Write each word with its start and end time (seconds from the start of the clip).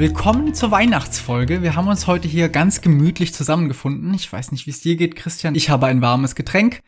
Willkommen 0.00 0.54
zur 0.54 0.70
Weihnachtsfolge. 0.70 1.62
Wir 1.62 1.76
haben 1.76 1.86
uns 1.86 2.06
heute 2.06 2.26
hier 2.26 2.48
ganz 2.48 2.80
gemütlich 2.80 3.34
zusammengefunden. 3.34 4.14
Ich 4.14 4.32
weiß 4.32 4.50
nicht, 4.50 4.66
wie 4.66 4.70
es 4.70 4.80
dir 4.80 4.96
geht, 4.96 5.14
Christian. 5.14 5.54
Ich 5.54 5.68
habe 5.68 5.88
ein 5.88 6.00
warmes 6.00 6.34
Getränk, 6.34 6.80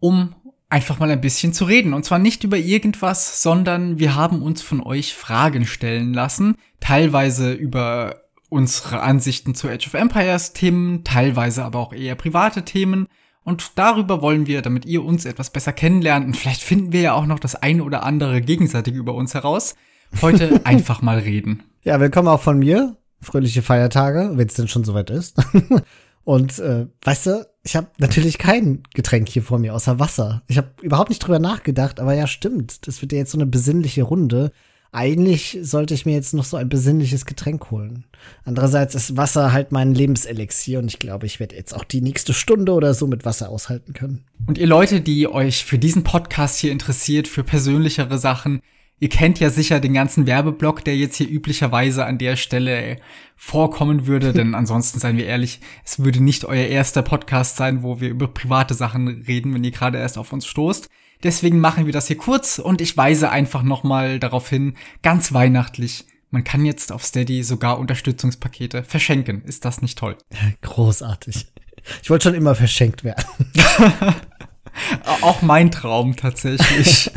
um 0.00 0.34
einfach 0.68 0.98
mal 0.98 1.08
ein 1.08 1.20
bisschen 1.20 1.52
zu 1.52 1.66
reden. 1.66 1.94
Und 1.94 2.04
zwar 2.04 2.18
nicht 2.18 2.42
über 2.42 2.56
irgendwas, 2.56 3.44
sondern 3.44 4.00
wir 4.00 4.16
haben 4.16 4.42
uns 4.42 4.60
von 4.60 4.82
euch 4.82 5.14
Fragen 5.14 5.66
stellen 5.66 6.12
lassen. 6.12 6.56
Teilweise 6.80 7.52
über 7.52 8.22
unsere 8.48 9.02
Ansichten 9.02 9.54
zu 9.54 9.68
Age 9.68 9.86
of 9.86 9.94
Empires 9.94 10.52
Themen, 10.52 11.04
teilweise 11.04 11.64
aber 11.64 11.78
auch 11.78 11.92
eher 11.92 12.16
private 12.16 12.64
Themen. 12.64 13.06
Und 13.44 13.70
darüber 13.76 14.20
wollen 14.20 14.48
wir, 14.48 14.62
damit 14.62 14.84
ihr 14.84 15.04
uns 15.04 15.26
etwas 15.26 15.50
besser 15.50 15.72
kennenlernt, 15.72 16.26
und 16.26 16.36
vielleicht 16.36 16.64
finden 16.64 16.92
wir 16.92 17.02
ja 17.02 17.12
auch 17.12 17.26
noch 17.26 17.38
das 17.38 17.54
eine 17.54 17.84
oder 17.84 18.02
andere 18.02 18.40
gegenseitig 18.40 18.94
über 18.94 19.14
uns 19.14 19.34
heraus, 19.34 19.76
heute 20.22 20.60
einfach 20.64 21.02
mal 21.02 21.20
reden. 21.20 21.62
Ja, 21.88 21.98
willkommen 22.00 22.28
auch 22.28 22.42
von 22.42 22.58
mir. 22.58 22.98
Fröhliche 23.22 23.62
Feiertage, 23.62 24.32
wenn 24.34 24.46
es 24.46 24.52
denn 24.52 24.68
schon 24.68 24.84
soweit 24.84 25.08
ist. 25.08 25.38
Und 26.22 26.58
äh, 26.58 26.86
weißt 27.00 27.24
du, 27.24 27.46
ich 27.62 27.76
habe 27.76 27.86
natürlich 27.96 28.36
kein 28.36 28.82
Getränk 28.92 29.26
hier 29.26 29.42
vor 29.42 29.58
mir 29.58 29.74
außer 29.74 29.98
Wasser. 29.98 30.42
Ich 30.48 30.58
habe 30.58 30.68
überhaupt 30.82 31.08
nicht 31.08 31.20
drüber 31.20 31.38
nachgedacht, 31.38 31.98
aber 31.98 32.12
ja, 32.12 32.26
stimmt. 32.26 32.86
Das 32.86 33.00
wird 33.00 33.12
ja 33.12 33.18
jetzt 33.18 33.30
so 33.30 33.38
eine 33.38 33.46
besinnliche 33.46 34.02
Runde. 34.02 34.52
Eigentlich 34.92 35.60
sollte 35.62 35.94
ich 35.94 36.04
mir 36.04 36.12
jetzt 36.12 36.34
noch 36.34 36.44
so 36.44 36.58
ein 36.58 36.68
besinnliches 36.68 37.24
Getränk 37.24 37.70
holen. 37.70 38.04
Andererseits 38.44 38.94
ist 38.94 39.16
Wasser 39.16 39.54
halt 39.54 39.72
mein 39.72 39.94
Lebenselixier 39.94 40.80
und 40.80 40.88
ich 40.88 40.98
glaube, 40.98 41.24
ich 41.24 41.40
werde 41.40 41.56
jetzt 41.56 41.74
auch 41.74 41.84
die 41.84 42.02
nächste 42.02 42.34
Stunde 42.34 42.72
oder 42.72 42.92
so 42.92 43.06
mit 43.06 43.24
Wasser 43.24 43.48
aushalten 43.48 43.94
können. 43.94 44.26
Und 44.46 44.58
ihr 44.58 44.66
Leute, 44.66 45.00
die 45.00 45.26
euch 45.26 45.64
für 45.64 45.78
diesen 45.78 46.04
Podcast 46.04 46.58
hier 46.58 46.70
interessiert, 46.70 47.28
für 47.28 47.44
persönlichere 47.44 48.18
Sachen, 48.18 48.60
Ihr 49.00 49.08
kennt 49.08 49.38
ja 49.38 49.50
sicher 49.50 49.78
den 49.78 49.94
ganzen 49.94 50.26
Werbeblock, 50.26 50.84
der 50.84 50.96
jetzt 50.96 51.16
hier 51.16 51.28
üblicherweise 51.28 52.04
an 52.04 52.18
der 52.18 52.36
Stelle 52.36 52.96
vorkommen 53.36 54.06
würde, 54.06 54.32
denn 54.32 54.54
ansonsten 54.56 54.98
seien 54.98 55.16
wir 55.16 55.26
ehrlich, 55.26 55.60
es 55.84 56.00
würde 56.00 56.22
nicht 56.22 56.44
euer 56.44 56.66
erster 56.66 57.02
Podcast 57.02 57.56
sein, 57.56 57.82
wo 57.82 58.00
wir 58.00 58.08
über 58.08 58.28
private 58.28 58.74
Sachen 58.74 59.08
reden, 59.26 59.54
wenn 59.54 59.64
ihr 59.64 59.70
gerade 59.70 59.98
erst 59.98 60.18
auf 60.18 60.32
uns 60.32 60.46
stoßt. 60.46 60.88
Deswegen 61.22 61.58
machen 61.58 61.86
wir 61.86 61.92
das 61.92 62.06
hier 62.06 62.16
kurz 62.16 62.58
und 62.58 62.80
ich 62.80 62.96
weise 62.96 63.30
einfach 63.30 63.62
nochmal 63.62 64.18
darauf 64.18 64.48
hin, 64.48 64.76
ganz 65.02 65.32
weihnachtlich. 65.32 66.04
Man 66.30 66.44
kann 66.44 66.64
jetzt 66.64 66.92
auf 66.92 67.04
Steady 67.04 67.42
sogar 67.42 67.78
Unterstützungspakete 67.78 68.84
verschenken. 68.84 69.42
Ist 69.44 69.64
das 69.64 69.80
nicht 69.80 69.98
toll? 69.98 70.16
Großartig. 70.60 71.46
Ich 72.02 72.10
wollte 72.10 72.24
schon 72.24 72.34
immer 72.34 72.54
verschenkt 72.54 73.02
werden. 73.04 73.24
Auch 75.22 75.42
mein 75.42 75.70
Traum 75.70 76.16
tatsächlich. 76.16 77.10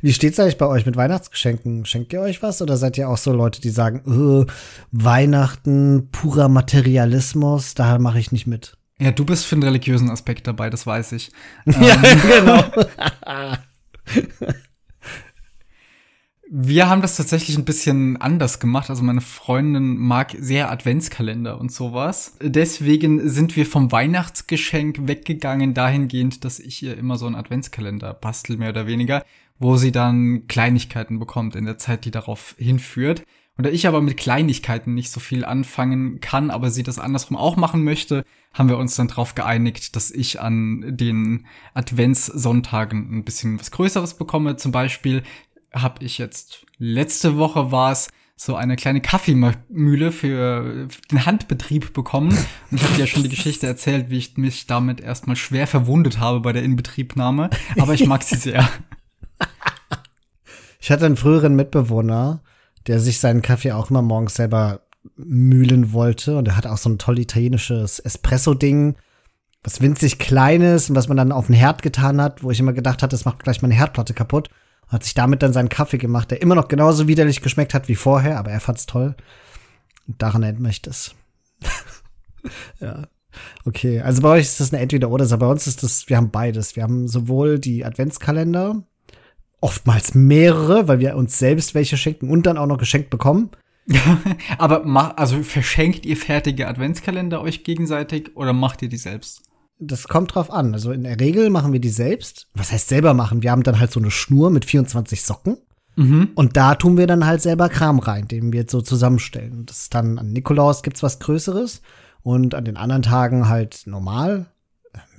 Wie 0.00 0.12
steht's 0.12 0.38
eigentlich 0.38 0.58
bei 0.58 0.66
euch 0.66 0.86
mit 0.86 0.96
Weihnachtsgeschenken? 0.96 1.84
Schenkt 1.84 2.12
ihr 2.12 2.20
euch 2.20 2.40
was 2.40 2.62
oder 2.62 2.76
seid 2.76 2.96
ihr 2.98 3.08
auch 3.08 3.16
so 3.16 3.32
Leute, 3.32 3.60
die 3.60 3.70
sagen, 3.70 4.02
äh, 4.06 4.46
Weihnachten, 4.92 6.08
purer 6.12 6.48
Materialismus, 6.48 7.74
da 7.74 7.98
mache 7.98 8.20
ich 8.20 8.30
nicht 8.30 8.46
mit? 8.46 8.76
Ja, 9.00 9.10
du 9.10 9.24
bist 9.24 9.44
für 9.46 9.56
den 9.56 9.64
religiösen 9.64 10.08
Aspekt 10.10 10.46
dabei, 10.46 10.70
das 10.70 10.86
weiß 10.86 11.12
ich. 11.12 11.32
ja, 11.66 11.96
Ähm, 12.02 12.18
genau. 12.28 12.64
Wir 16.50 16.88
haben 16.88 17.02
das 17.02 17.16
tatsächlich 17.16 17.58
ein 17.58 17.66
bisschen 17.66 18.16
anders 18.16 18.58
gemacht. 18.58 18.88
Also 18.88 19.02
meine 19.02 19.20
Freundin 19.20 19.98
mag 19.98 20.34
sehr 20.38 20.70
Adventskalender 20.70 21.60
und 21.60 21.70
sowas. 21.70 22.38
Deswegen 22.40 23.28
sind 23.28 23.54
wir 23.54 23.66
vom 23.66 23.92
Weihnachtsgeschenk 23.92 25.06
weggegangen 25.06 25.74
dahingehend, 25.74 26.44
dass 26.46 26.58
ich 26.58 26.82
ihr 26.82 26.96
immer 26.96 27.18
so 27.18 27.26
einen 27.26 27.34
Adventskalender 27.34 28.14
bastel, 28.14 28.56
mehr 28.56 28.70
oder 28.70 28.86
weniger, 28.86 29.24
wo 29.58 29.76
sie 29.76 29.92
dann 29.92 30.46
Kleinigkeiten 30.46 31.18
bekommt 31.18 31.56
in 31.56 31.64
der 31.64 31.78
Zeit, 31.78 32.04
die 32.04 32.10
darauf 32.10 32.54
hinführt. 32.58 33.24
Und 33.56 33.66
da 33.66 33.70
ich 33.70 33.88
aber 33.88 34.00
mit 34.00 34.16
Kleinigkeiten 34.16 34.94
nicht 34.94 35.10
so 35.10 35.18
viel 35.18 35.44
anfangen 35.44 36.20
kann, 36.20 36.50
aber 36.50 36.70
sie 36.70 36.84
das 36.84 37.00
andersrum 37.00 37.36
auch 37.36 37.56
machen 37.56 37.82
möchte, 37.82 38.24
haben 38.54 38.68
wir 38.68 38.78
uns 38.78 38.94
dann 38.94 39.08
darauf 39.08 39.34
geeinigt, 39.34 39.96
dass 39.96 40.12
ich 40.12 40.40
an 40.40 40.84
den 40.96 41.46
Adventssonntagen 41.74 43.18
ein 43.18 43.24
bisschen 43.24 43.58
was 43.58 43.72
Größeres 43.72 44.14
bekomme. 44.14 44.56
Zum 44.56 44.70
Beispiel 44.70 45.24
habe 45.72 46.04
ich 46.04 46.18
jetzt 46.18 46.66
letzte 46.78 47.36
Woche 47.36 47.72
war 47.72 47.90
es 47.90 48.08
so 48.36 48.54
eine 48.54 48.76
kleine 48.76 49.00
Kaffeemühle 49.00 50.12
für 50.12 50.86
den 51.10 51.26
Handbetrieb 51.26 51.92
bekommen. 51.92 52.30
Und 52.70 52.76
ich 52.76 52.82
habe 52.84 52.94
dir 52.94 53.00
ja 53.00 53.06
schon 53.08 53.24
die 53.24 53.28
Geschichte 53.28 53.66
erzählt, 53.66 54.10
wie 54.10 54.18
ich 54.18 54.36
mich 54.36 54.68
damit 54.68 55.00
erstmal 55.00 55.34
schwer 55.34 55.66
verwundet 55.66 56.20
habe 56.20 56.38
bei 56.40 56.52
der 56.52 56.62
Inbetriebnahme. 56.62 57.50
Aber 57.76 57.94
ich 57.94 58.06
mag 58.06 58.22
sie 58.22 58.36
sehr. 58.36 58.68
Ich 60.78 60.90
hatte 60.90 61.06
einen 61.06 61.16
früheren 61.16 61.56
Mitbewohner, 61.56 62.40
der 62.86 63.00
sich 63.00 63.18
seinen 63.18 63.42
Kaffee 63.42 63.72
auch 63.72 63.90
immer 63.90 64.02
morgens 64.02 64.34
selber 64.34 64.80
mühlen 65.16 65.92
wollte. 65.92 66.36
Und 66.36 66.48
er 66.48 66.56
hat 66.56 66.66
auch 66.66 66.78
so 66.78 66.88
ein 66.90 66.98
toll 66.98 67.18
italienisches 67.18 67.98
Espresso-Ding, 67.98 68.96
was 69.62 69.80
winzig 69.80 70.18
kleines 70.18 70.88
und 70.88 70.96
was 70.96 71.08
man 71.08 71.16
dann 71.16 71.32
auf 71.32 71.46
den 71.46 71.56
Herd 71.56 71.82
getan 71.82 72.20
hat, 72.20 72.42
wo 72.42 72.50
ich 72.50 72.60
immer 72.60 72.72
gedacht 72.72 73.02
hatte, 73.02 73.14
das 73.14 73.24
macht 73.24 73.42
gleich 73.42 73.62
meine 73.62 73.74
Herdplatte 73.74 74.14
kaputt. 74.14 74.48
Hat 74.86 75.04
sich 75.04 75.14
damit 75.14 75.42
dann 75.42 75.52
seinen 75.52 75.68
Kaffee 75.68 75.98
gemacht, 75.98 76.30
der 76.30 76.40
immer 76.40 76.54
noch 76.54 76.68
genauso 76.68 77.08
widerlich 77.08 77.42
geschmeckt 77.42 77.74
hat 77.74 77.88
wie 77.88 77.94
vorher, 77.94 78.38
aber 78.38 78.50
er 78.50 78.60
fand's 78.60 78.86
toll. 78.86 79.16
Und 80.06 80.22
daran 80.22 80.42
erinnert 80.42 80.62
mich 80.62 80.80
das. 80.80 81.14
ja. 82.80 83.06
Okay, 83.66 84.00
also 84.00 84.22
bei 84.22 84.30
euch 84.30 84.46
ist 84.46 84.60
das 84.60 84.72
eine 84.72 84.80
Entweder-Oder, 84.82 85.24
aber 85.26 85.46
bei 85.46 85.52
uns 85.52 85.66
ist 85.66 85.82
das, 85.82 86.08
wir 86.08 86.16
haben 86.16 86.30
beides. 86.30 86.74
Wir 86.74 86.84
haben 86.84 87.06
sowohl 87.06 87.58
die 87.58 87.84
Adventskalender, 87.84 88.82
oftmals 89.60 90.14
mehrere, 90.14 90.88
weil 90.88 91.00
wir 91.00 91.16
uns 91.16 91.38
selbst 91.38 91.74
welche 91.74 91.96
schenken 91.96 92.30
und 92.30 92.46
dann 92.46 92.58
auch 92.58 92.66
noch 92.66 92.78
geschenkt 92.78 93.10
bekommen. 93.10 93.50
Aber 94.58 94.84
also 95.18 95.42
verschenkt 95.42 96.04
ihr 96.04 96.16
fertige 96.16 96.68
Adventskalender 96.68 97.40
euch 97.40 97.64
gegenseitig 97.64 98.36
oder 98.36 98.52
macht 98.52 98.82
ihr 98.82 98.88
die 98.88 98.98
selbst? 98.98 99.42
Das 99.78 100.08
kommt 100.08 100.34
drauf 100.34 100.52
an. 100.52 100.74
Also 100.74 100.92
in 100.92 101.04
der 101.04 101.18
Regel 101.20 101.50
machen 101.50 101.72
wir 101.72 101.80
die 101.80 101.88
selbst. 101.88 102.48
Was 102.54 102.72
heißt 102.72 102.88
selber 102.88 103.14
machen? 103.14 103.42
Wir 103.42 103.50
haben 103.50 103.62
dann 103.62 103.78
halt 103.78 103.92
so 103.92 104.00
eine 104.00 104.10
Schnur 104.10 104.50
mit 104.50 104.64
24 104.64 105.22
Socken. 105.22 105.58
Mhm. 105.96 106.30
Und 106.34 106.56
da 106.56 106.74
tun 106.74 106.96
wir 106.96 107.06
dann 107.06 107.26
halt 107.26 107.42
selber 107.42 107.68
Kram 107.68 107.98
rein, 107.98 108.28
den 108.28 108.52
wir 108.52 108.60
jetzt 108.60 108.72
so 108.72 108.80
zusammenstellen. 108.80 109.66
Das 109.66 109.82
ist 109.82 109.94
dann 109.94 110.18
an 110.18 110.32
Nikolaus 110.32 110.82
gibt's 110.82 111.02
was 111.02 111.18
Größeres 111.18 111.82
und 112.22 112.54
an 112.54 112.64
den 112.64 112.76
anderen 112.76 113.02
Tagen 113.02 113.48
halt 113.48 113.82
normal. 113.86 114.46